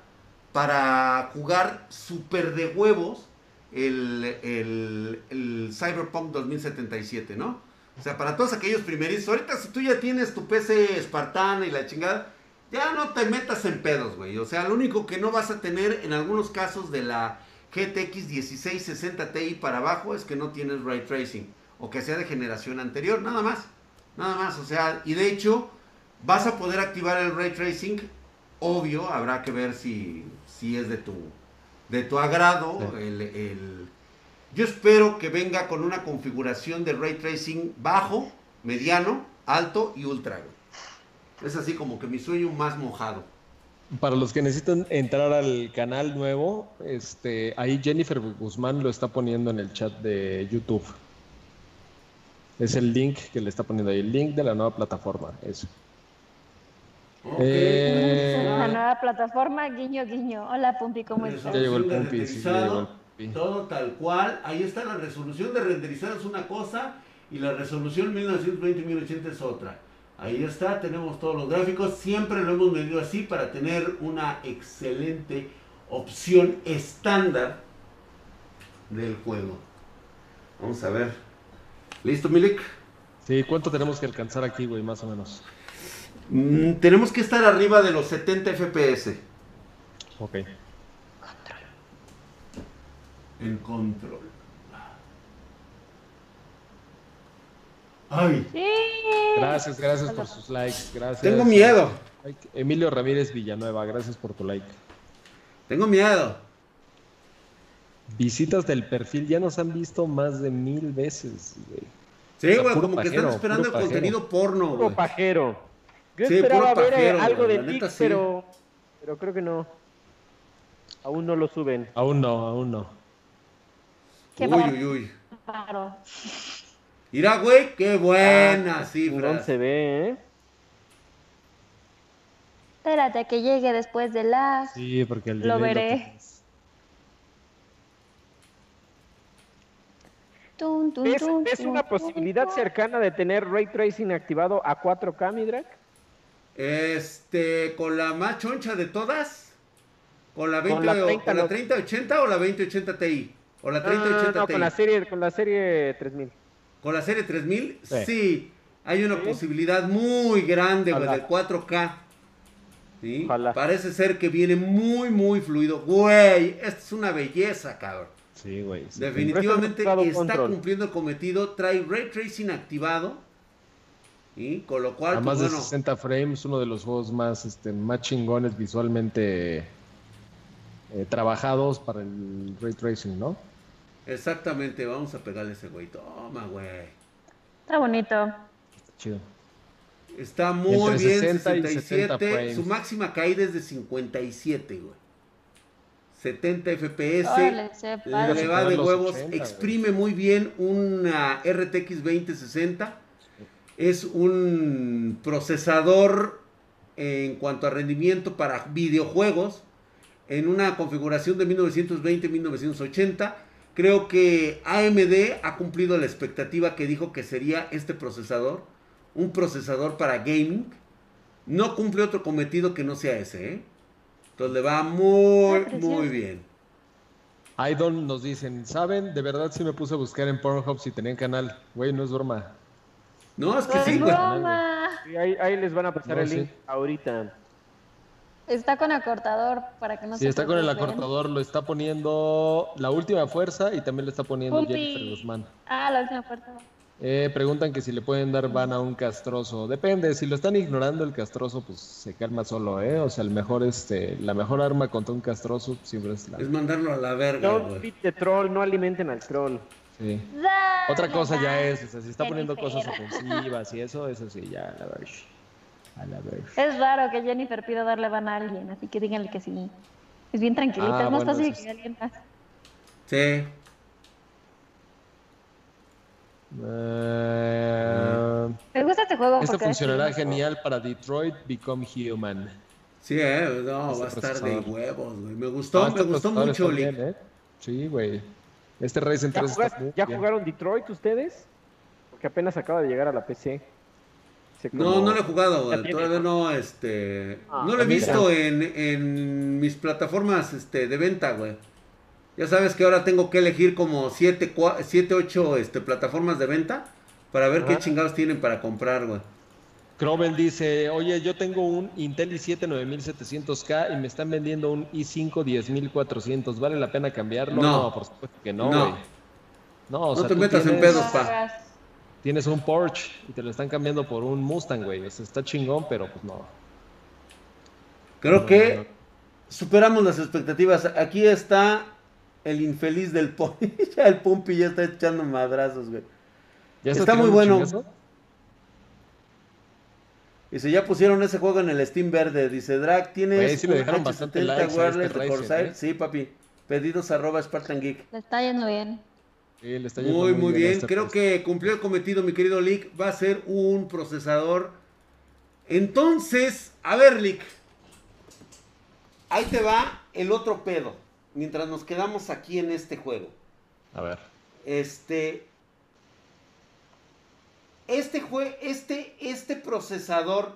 para 0.53 1.31
jugar 1.33 1.85
super 1.89 2.55
de 2.55 2.67
huevos 2.67 3.27
el, 3.71 5.19
el, 5.29 5.69
Cyberpunk 5.73 6.31
2077, 6.31 7.35
¿no? 7.37 7.59
O 7.99 8.01
sea, 8.03 8.17
para 8.17 8.35
todos 8.35 8.53
aquellos 8.53 8.81
primerizos, 8.81 9.29
ahorita 9.29 9.57
si 9.57 9.69
tú 9.69 9.81
ya 9.81 9.99
tienes 9.99 10.33
tu 10.33 10.47
PC 10.47 10.97
espartana 10.97 11.65
y 11.65 11.71
la 11.71 11.85
chingada, 11.85 12.33
ya 12.71 12.93
no 12.93 13.09
te 13.09 13.25
metas 13.25 13.65
en 13.65 13.81
pedos, 13.81 14.15
güey. 14.15 14.37
O 14.37 14.45
sea, 14.45 14.67
lo 14.67 14.73
único 14.73 15.05
que 15.05 15.17
no 15.17 15.31
vas 15.31 15.51
a 15.51 15.61
tener 15.61 16.01
en 16.03 16.13
algunos 16.13 16.49
casos 16.49 16.91
de 16.91 17.03
la 17.03 17.39
GTX 17.73 18.29
1660 18.29 19.33
Ti 19.33 19.57
para 19.61 19.77
abajo 19.77 20.15
es 20.15 20.23
que 20.23 20.35
no 20.35 20.49
tienes 20.49 20.83
ray 20.83 21.01
tracing 21.01 21.53
o 21.79 21.89
que 21.89 22.01
sea 22.01 22.17
de 22.17 22.25
generación 22.25 22.79
anterior, 22.79 23.21
nada 23.21 23.41
más. 23.41 23.65
Nada 24.17 24.35
más, 24.35 24.57
o 24.59 24.65
sea, 24.65 25.01
y 25.05 25.13
de 25.13 25.27
hecho 25.31 25.69
vas 26.23 26.47
a 26.47 26.57
poder 26.57 26.79
activar 26.79 27.17
el 27.21 27.35
ray 27.35 27.51
tracing, 27.51 27.97
obvio, 28.59 29.09
habrá 29.09 29.41
que 29.41 29.51
ver 29.51 29.73
si, 29.73 30.25
si 30.47 30.77
es 30.77 30.89
de 30.89 30.97
tu 30.97 31.31
de 31.91 32.03
tu 32.03 32.17
agrado. 32.17 32.79
El, 32.97 33.89
yo 34.53 34.65
espero 34.65 35.17
que 35.17 35.29
venga 35.29 35.67
con 35.67 35.83
una 35.83 36.03
configuración 36.03 36.83
de 36.83 36.93
ray 36.93 37.15
tracing 37.15 37.73
bajo, 37.77 38.31
mediano, 38.63 39.25
alto 39.45 39.93
y 39.95 40.05
ultra. 40.05 40.41
Es 41.43 41.55
así 41.55 41.73
como 41.73 41.99
que 41.99 42.07
mi 42.07 42.19
sueño 42.19 42.51
más 42.51 42.77
mojado. 42.77 43.23
Para 43.99 44.15
los 44.15 44.31
que 44.31 44.41
necesitan 44.41 44.85
entrar 44.89 45.33
al 45.33 45.71
canal 45.73 46.15
nuevo, 46.15 46.67
este, 46.85 47.53
ahí 47.57 47.79
Jennifer 47.83 48.19
Guzmán 48.19 48.83
lo 48.83 48.89
está 48.89 49.07
poniendo 49.07 49.51
en 49.51 49.59
el 49.59 49.73
chat 49.73 49.91
de 49.99 50.47
YouTube. 50.49 50.83
Es 52.59 52.75
el 52.75 52.93
link 52.93 53.17
que 53.33 53.41
le 53.41 53.49
está 53.49 53.63
poniendo 53.63 53.91
ahí, 53.91 53.99
el 53.99 54.11
link 54.11 54.35
de 54.35 54.43
la 54.43 54.53
nueva 54.53 54.75
plataforma, 54.75 55.31
eso. 55.41 55.67
Eh, 57.39 58.45
la 58.45 58.67
nueva 58.67 58.99
plataforma, 58.99 59.67
guiño, 59.69 60.05
guiño. 60.05 60.47
Hola, 60.49 60.77
Pumpi, 60.77 61.03
¿cómo 61.03 61.25
estás? 61.25 61.53
Ya 61.53 61.59
llegó 61.59 61.77
el 61.77 61.85
Pumpi, 61.85 62.27
sí, 62.27 62.43
Todo 63.33 63.67
tal 63.67 63.93
cual. 63.93 64.41
Ahí 64.43 64.63
está 64.63 64.83
la 64.83 64.95
resolución 64.95 65.53
de 65.53 65.63
renderizar 65.63 66.15
es 66.17 66.25
una 66.25 66.47
cosa 66.47 66.95
y 67.29 67.39
la 67.39 67.53
resolución 67.53 68.15
1920-1080 68.15 69.31
es 69.31 69.41
otra. 69.41 69.79
Ahí 70.17 70.43
está, 70.43 70.79
tenemos 70.79 71.19
todos 71.19 71.35
los 71.35 71.49
gráficos. 71.49 71.97
Siempre 71.97 72.41
lo 72.41 72.53
hemos 72.53 72.71
medido 72.71 72.99
así 72.99 73.23
para 73.23 73.51
tener 73.51 73.97
una 74.01 74.39
excelente 74.43 75.49
opción 75.89 76.57
estándar 76.65 77.61
del 78.89 79.15
juego. 79.23 79.57
Vamos 80.59 80.83
a 80.83 80.89
ver. 80.89 81.11
¿Listo, 82.03 82.29
Milik? 82.29 82.59
Sí, 83.25 83.43
¿cuánto 83.43 83.71
tenemos 83.71 83.99
que 83.99 84.05
alcanzar 84.05 84.43
aquí, 84.43 84.65
güey, 84.65 84.83
más 84.83 85.03
o 85.03 85.07
menos? 85.07 85.43
Mm, 86.29 86.73
tenemos 86.73 87.11
que 87.11 87.21
estar 87.21 87.43
arriba 87.43 87.81
de 87.81 87.91
los 87.91 88.07
70 88.07 88.53
FPS. 88.53 89.15
Ok. 90.19 90.37
En 93.41 93.57
control. 93.57 94.19
Ay. 98.09 98.45
Gracias, 99.37 99.79
gracias 99.79 100.11
por 100.11 100.27
sus 100.27 100.49
likes. 100.49 100.77
Gracias. 100.93 101.21
Tengo 101.21 101.45
miedo. 101.45 101.89
Emilio 102.53 102.89
Ramírez 102.89 103.33
Villanueva, 103.33 103.85
gracias 103.85 104.17
por 104.17 104.33
tu 104.33 104.43
like. 104.43 104.65
Tengo 105.67 105.87
miedo. 105.87 106.35
Visitas 108.17 108.67
del 108.67 108.85
perfil 108.85 109.27
ya 109.27 109.39
nos 109.39 109.57
han 109.57 109.73
visto 109.73 110.05
más 110.05 110.41
de 110.41 110.51
mil 110.51 110.91
veces, 110.91 111.55
güey. 111.69 111.83
Sí, 112.37 112.61
güey, 112.61 112.75
como 112.75 112.97
que 112.97 113.07
están 113.07 113.29
esperando 113.29 113.67
el 113.67 113.71
contenido 113.71 114.27
porno, 114.27 114.67
güey. 114.67 114.77
Puro 114.77 114.95
pajero. 114.95 115.59
Yo 116.17 116.25
esperaba 116.25 116.73
ver 116.73 116.93
eh, 116.93 117.11
algo 117.11 117.47
de 117.47 117.59
ti, 117.59 117.79
pero, 117.97 118.43
pero 118.99 119.17
creo 119.17 119.33
que 119.33 119.41
no. 119.41 119.65
Aún 121.03 121.25
no 121.25 121.35
lo 121.35 121.47
suben. 121.47 121.87
Aún 121.95 122.19
no, 122.19 122.47
aún 122.47 122.71
no. 122.71 123.00
Qué 124.35 124.47
uy, 124.47 124.63
uy, 124.63 124.85
uy. 124.85 125.11
Mira, 127.11 127.37
güey, 127.37 127.75
qué 127.75 127.97
buena 127.97 128.79
ah, 128.79 128.85
cifra. 128.85 129.43
se 129.43 129.57
ve, 129.57 130.09
¿eh? 130.09 130.17
Espérate 132.77 133.25
que 133.25 133.41
llegue 133.41 133.73
después 133.73 134.13
de 134.13 134.23
la. 134.23 134.67
Sí, 134.73 135.05
porque 135.05 135.31
el 135.31 135.47
Lo 135.47 135.59
veré. 135.59 136.13
¿Es, 141.05 141.59
una 141.61 141.83
posibilidad 141.83 142.47
cercana 142.49 142.99
de 142.99 143.11
tener 143.11 143.47
ray 143.47 143.65
tracing 143.65 144.11
activado 144.11 144.61
a 144.63 144.79
4K, 144.79 145.33
Midrak? 145.33 145.65
Este, 146.55 147.73
con 147.75 147.97
la 147.97 148.13
más 148.13 148.37
choncha 148.37 148.75
de 148.75 148.85
todas. 148.85 149.53
Con 150.35 150.51
la 150.51 150.61
20 150.61 151.23
con 151.25 151.37
la 151.37 151.47
3080 151.47 152.21
o 152.21 152.27
la 152.27 152.37
2080 152.37 152.97
Ti. 152.97 153.35
O 153.63 153.71
la 153.71 153.83
3080 153.83 154.39
no, 154.39 154.47
Ti. 154.47 154.53
Con 154.53 154.61
la 154.61 154.71
serie, 154.71 155.05
con 155.05 155.19
la 155.19 155.31
serie 155.31 155.93
3000. 155.99 156.31
Con 156.81 156.93
la 156.93 157.01
serie 157.01 157.23
3000, 157.23 157.79
sí. 157.83 158.51
hay 158.83 159.03
una 159.03 159.21
posibilidad 159.21 159.87
muy 159.87 160.41
grande, 160.41 160.91
güey, 160.91 161.07
del 161.07 161.27
4K. 161.27 161.91
¿Sí? 163.01 163.27
Parece 163.53 163.91
ser 163.93 164.17
que 164.17 164.29
viene 164.29 164.55
muy, 164.55 165.09
muy 165.09 165.41
fluido. 165.41 165.81
Güey, 165.81 166.57
esta 166.61 166.69
es 166.69 166.91
una 166.91 167.11
belleza, 167.11 167.77
cabrón. 167.77 168.07
Sí, 168.33 168.61
güey. 168.61 168.85
Definitivamente 168.95 169.83
está 169.83 170.37
cumpliendo 170.37 170.85
el 170.85 170.91
cometido. 170.91 171.49
Trae 171.51 171.85
ray 171.87 172.09
tracing 172.09 172.49
activado. 172.49 173.17
Y 174.35 174.59
con 174.61 174.81
lo 174.81 174.95
cual. 174.95 175.17
A 175.17 175.21
pues, 175.21 175.25
más 175.25 175.39
de 175.39 175.49
60 175.49 175.97
frames, 175.97 176.45
uno 176.45 176.59
de 176.59 176.65
los 176.65 176.83
juegos 176.83 177.11
más, 177.11 177.45
este, 177.45 177.73
más 177.73 178.01
chingones 178.01 178.57
visualmente 178.57 179.57
eh, 179.57 181.05
trabajados 181.09 181.79
para 181.79 182.01
el 182.01 182.55
ray 182.61 182.73
tracing, 182.73 183.19
¿no? 183.19 183.35
Exactamente, 184.05 184.85
vamos 184.85 185.13
a 185.13 185.19
pegarle 185.19 185.53
ese 185.53 185.67
güey. 185.67 185.87
Toma, 185.87 186.45
güey. 186.47 186.89
Está 187.61 187.77
bonito. 187.77 188.25
Está 188.75 188.97
chido. 188.97 189.19
Está 190.17 190.51
muy 190.51 190.97
bien, 190.97 191.19
67. 191.19 192.55
Su 192.55 192.65
máxima 192.65 193.13
caída 193.13 193.43
es 193.43 193.53
de 193.53 193.61
57, 193.61 194.75
güey. 194.79 195.01
70 196.21 196.71
FPS, 196.77 197.29
le 198.05 198.47
va 198.47 198.65
de 198.65 198.77
huevos, 198.77 199.15
exprime 199.31 199.91
muy 199.91 200.13
bien 200.13 200.53
una 200.59 201.41
RTX 201.43 202.03
2060. 202.03 202.99
Es 203.77 204.03
un 204.03 205.17
procesador 205.23 206.41
en 206.95 207.37
cuanto 207.37 207.65
a 207.65 207.71
rendimiento 207.71 208.37
para 208.37 208.65
videojuegos 208.65 209.63
en 210.29 210.47
una 210.47 210.77
configuración 210.77 211.39
de 211.39 211.47
1920-1980. 211.47 213.33
Creo 213.73 214.07
que 214.07 214.61
AMD 214.65 215.39
ha 215.43 215.55
cumplido 215.55 215.97
la 215.97 216.05
expectativa 216.05 216.75
que 216.75 216.87
dijo 216.87 217.13
que 217.13 217.23
sería 217.23 217.67
este 217.71 217.93
procesador, 217.93 218.63
un 219.15 219.31
procesador 219.31 219.97
para 219.97 220.19
gaming. 220.19 220.71
No 221.45 221.75
cumple 221.75 222.03
otro 222.03 222.21
cometido 222.21 222.73
que 222.73 222.83
no 222.83 222.95
sea 222.95 223.17
ese, 223.17 223.53
¿eh? 223.53 223.61
Entonces 224.31 224.53
le 224.53 224.61
va 224.61 224.83
muy, 224.83 225.65
muy 225.79 226.09
bien. 226.09 226.41
Idol 227.57 228.07
nos 228.07 228.23
dicen, 228.23 228.65
¿saben? 228.65 229.13
De 229.13 229.21
verdad 229.21 229.51
sí 229.51 229.63
me 229.63 229.73
puse 229.73 229.93
a 229.93 229.97
buscar 229.97 230.27
en 230.27 230.39
Pornhub 230.41 230.79
si 230.79 230.91
tenían 230.91 231.15
canal. 231.15 231.57
Güey, 231.75 231.93
no 231.93 232.03
es 232.03 232.11
broma. 232.11 232.51
No, 233.37 233.57
es 233.57 233.65
que 233.67 233.79
sí, 233.79 233.99
güey. 233.99 234.11
ahí, 234.11 235.57
les 235.57 235.73
van 235.73 235.85
a 235.85 235.93
pasar 235.93 236.19
el 236.19 236.29
link 236.29 236.49
ahorita. 236.67 237.33
Está 238.47 238.77
con 238.77 238.91
acortador 238.91 239.61
para 239.79 239.97
que 239.97 240.07
no 240.07 240.17
sí, 240.17 240.27
está 240.27 240.45
con 240.45 240.57
el 240.57 240.67
acortador, 240.67 241.29
lo 241.29 241.39
está 241.39 241.61
poniendo 241.61 242.69
la 242.75 242.91
última 242.91 243.27
fuerza 243.27 243.73
y 243.73 243.81
también 243.81 244.05
lo 244.05 244.11
está 244.11 244.23
poniendo 244.23 244.65
Jennifer 244.65 245.09
Guzmán. 245.09 245.45
Ah, 245.67 245.89
la 245.91 246.01
última 246.01 246.23
fuerza. 246.23 246.47
Eh, 247.03 247.31
preguntan 247.33 247.73
que 247.73 247.81
si 247.81 247.91
le 247.91 248.01
pueden 248.01 248.31
dar 248.31 248.47
van 248.49 248.71
a 248.71 248.79
un 248.79 248.93
castroso. 248.93 249.67
Depende, 249.67 250.13
si 250.13 250.27
lo 250.27 250.35
están 250.35 250.55
ignorando 250.55 251.03
el 251.03 251.13
castroso, 251.13 251.61
pues 251.61 251.79
se 251.79 252.13
calma 252.13 252.43
solo, 252.43 252.79
¿eh? 252.79 252.99
O 252.99 253.09
sea, 253.09 253.23
el 253.23 253.31
mejor, 253.31 253.63
este, 253.63 254.17
la 254.19 254.35
mejor 254.35 254.61
arma 254.61 254.87
contra 254.87 255.13
un 255.15 255.21
castroso 255.21 255.77
siempre 255.81 256.13
es 256.13 256.29
la... 256.29 256.37
Es 256.37 256.49
mandarlo 256.49 256.93
a 256.93 256.97
la 256.97 257.15
verga, 257.15 257.47
No 257.47 257.79
de 257.79 258.11
troll, 258.11 258.53
no 258.53 258.61
alimenten 258.61 259.09
al 259.09 259.19
troll. 259.19 259.57
Sí. 259.97 260.21
Otra 260.89 261.11
cosa 261.11 261.41
ya 261.41 261.61
es, 261.61 261.83
o 261.83 261.87
sea, 261.87 262.01
si 262.01 262.09
está 262.09 262.27
poniendo 262.27 262.55
cosas 262.55 262.85
ofensivas 262.87 263.73
y 263.73 263.81
eso, 263.81 264.07
eso 264.07 264.29
sí, 264.29 264.47
ya, 264.51 264.75
a 264.79 264.85
ver. 264.85 265.07
A 265.97 266.05
la 266.05 266.19
ver. 266.19 266.43
Es 266.55 266.77
raro 266.79 267.11
que 267.11 267.21
Jennifer 267.21 267.63
pida 267.65 267.83
darle 267.83 268.09
van 268.09 268.27
a 268.27 268.37
alguien, 268.37 268.69
así 268.69 268.87
que 268.87 268.99
díganle 268.99 269.29
que 269.29 269.39
sí. 269.39 269.69
Es 270.33 270.39
bien 270.39 270.55
tranquilita, 270.55 270.99
ah, 270.99 271.03
es 271.03 271.11
más 271.11 271.25
fácil 271.25 271.53
que 271.53 271.69
alguien 271.69 271.97
más. 271.99 272.11
Sí. 273.07 273.43
Eh, 276.63 278.49
¿Me 278.73 278.83
gusta 278.83 279.03
este 279.03 279.17
juego? 279.17 279.41
Este 279.41 279.57
funcionará 279.57 280.11
genial 280.13 280.59
para 280.63 280.79
Detroit 280.79 281.35
Become 281.47 281.87
Human. 281.95 282.49
Sí, 283.01 283.17
eh, 283.19 283.61
no, 283.63 283.97
va 283.99 284.05
a 284.05 284.07
estar 284.07 284.39
de 284.39 284.59
huevos, 284.59 285.19
güey. 285.19 285.33
Me 285.35 285.47
gustó, 285.47 285.89
me 285.91 286.03
gustó 286.03 286.31
mucho, 286.31 286.67
bien, 286.69 286.95
¿eh? 286.99 287.15
Sí, 287.59 287.87
güey. 287.87 288.21
Este 288.79 288.99
Ryzen 288.99 289.31
3 289.31 289.57
¿Ya, 289.95 290.05
jugaron 290.05 290.43
Detroit 290.43 290.89
ustedes? 290.89 291.45
Porque 292.09 292.27
apenas 292.27 292.57
acaba 292.57 292.81
de 292.81 292.87
llegar 292.87 293.07
a 293.07 293.13
la 293.13 293.25
PC. 293.25 293.61
No, 294.71 295.01
no 295.01 295.13
lo 295.13 295.19
he 295.19 295.23
jugado, 295.23 295.65
güey. 295.65 295.91
Todavía 295.91 296.19
no, 296.19 296.51
este... 296.51 297.39
Ah, 297.49 297.63
no 297.65 297.75
lo 297.75 297.83
he 297.83 297.85
visto 297.85 298.29
en, 298.29 298.61
en 298.61 299.59
mis 299.59 299.75
plataformas 299.75 300.53
este, 300.53 300.87
de 300.87 300.97
venta, 300.97 301.33
güey. 301.33 301.55
Ya 302.37 302.47
sabes 302.47 302.75
que 302.75 302.83
ahora 302.83 303.03
tengo 303.03 303.29
que 303.29 303.39
elegir 303.39 303.75
como 303.75 304.09
7, 304.09 304.53
8 305.13 305.57
este, 305.57 305.81
plataformas 305.81 306.39
de 306.39 306.45
venta 306.45 306.85
para 307.31 307.49
ver 307.49 307.65
qué 307.65 307.77
chingados 307.77 308.13
tienen 308.13 308.39
para 308.41 308.61
comprar, 308.61 309.05
güey. 309.05 309.21
Crovel 309.97 310.35
dice, 310.35 310.89
oye, 310.89 311.21
yo 311.21 311.35
tengo 311.35 311.63
un 311.63 311.91
Intel 311.95 312.31
i7 312.33 312.67
9700K 312.67 313.93
y 313.93 313.97
me 313.97 314.07
están 314.07 314.31
vendiendo 314.31 314.71
un 314.71 314.87
i5 314.91 315.43
10400. 315.43 316.59
¿Vale 316.59 316.79
la 316.79 316.91
pena 316.91 317.11
cambiarlo? 317.11 317.61
No, 317.61 317.93
por 317.93 318.05
supuesto 318.05 318.37
que 318.43 318.51
no, 318.51 318.69
güey. 318.69 318.95
No, 319.89 319.99
o 319.99 320.15
no 320.15 320.25
te 320.25 320.35
metas 320.35 320.65
en 320.65 320.79
pedos, 320.79 321.03
pa. 321.13 321.60
Tienes 322.23 322.45
un 322.47 322.59
Porsche 322.59 323.11
y 323.27 323.31
te 323.31 323.41
lo 323.41 323.49
están 323.49 323.67
cambiando 323.67 324.07
por 324.07 324.23
un 324.23 324.41
Mustang, 324.41 324.83
güey. 324.83 325.05
O 325.05 325.09
sea, 325.09 325.23
está 325.23 325.43
chingón, 325.43 325.87
pero 325.89 326.11
pues 326.11 326.23
no. 326.23 326.45
Creo 328.19 328.45
que 328.45 328.87
superamos 329.49 330.03
las 330.03 330.19
expectativas. 330.19 330.85
Aquí 330.85 331.25
está 331.25 331.85
el 332.43 332.61
infeliz 332.61 333.11
del 333.11 333.29
Pumpi. 333.29 333.73
ya 333.95 334.07
el 334.07 334.19
Pumpi 334.19 334.57
ya 334.57 334.67
está 334.67 334.83
echando 334.83 335.23
madrazos, 335.23 335.89
güey. 335.89 336.03
está, 336.83 337.15
muy 337.15 337.29
bueno. 337.29 337.63
Dice, 340.51 340.69
ya 340.69 340.85
pusieron 340.85 341.23
ese 341.23 341.39
juego 341.39 341.61
en 341.61 341.69
el 341.69 341.85
Steam 341.87 342.11
verde. 342.11 342.49
Dice, 342.49 342.77
Drag, 342.77 343.13
¿tienes 343.13 343.59
sí 343.61 343.67
dejaron 343.67 344.03
bastante 344.03 344.43
likes 344.43 344.77
wireless 344.77 345.13
de 345.13 345.27
Corsair? 345.27 345.65
¿eh? 345.67 345.73
Sí, 345.73 345.93
papi. 345.93 346.29
Pedidos 346.67 347.09
arroba 347.09 347.41
Spartan 347.41 347.79
Geek. 347.79 348.05
Le 348.11 348.19
está 348.19 348.41
yendo 348.41 348.67
bien. 348.67 349.01
Sí, 349.61 349.77
le 349.77 349.87
está 349.87 350.01
yendo 350.01 350.17
muy, 350.17 350.33
muy, 350.33 350.53
bien. 350.53 350.73
Este 350.73 350.87
Creo 350.87 351.07
que 351.07 351.43
cumplió 351.43 351.71
el 351.73 351.79
cometido, 351.79 352.23
mi 352.23 352.33
querido 352.33 352.59
Lick. 352.59 352.89
Va 352.99 353.09
a 353.09 353.13
ser 353.13 353.43
un 353.45 353.87
procesador. 353.87 354.71
Entonces, 355.67 356.71
a 356.81 356.95
ver, 356.95 357.21
Lick. 357.21 357.41
Ahí 359.29 359.45
te 359.45 359.61
va 359.61 360.01
el 360.13 360.31
otro 360.31 360.63
pedo. 360.63 360.95
Mientras 361.35 361.67
nos 361.67 361.83
quedamos 361.83 362.29
aquí 362.29 362.57
en 362.57 362.71
este 362.71 362.97
juego. 362.97 363.29
A 363.93 364.01
ver. 364.01 364.19
Este, 364.65 365.45
este, 367.87 368.23
este, 368.61 369.15
este 369.19 369.55
procesador 369.55 370.55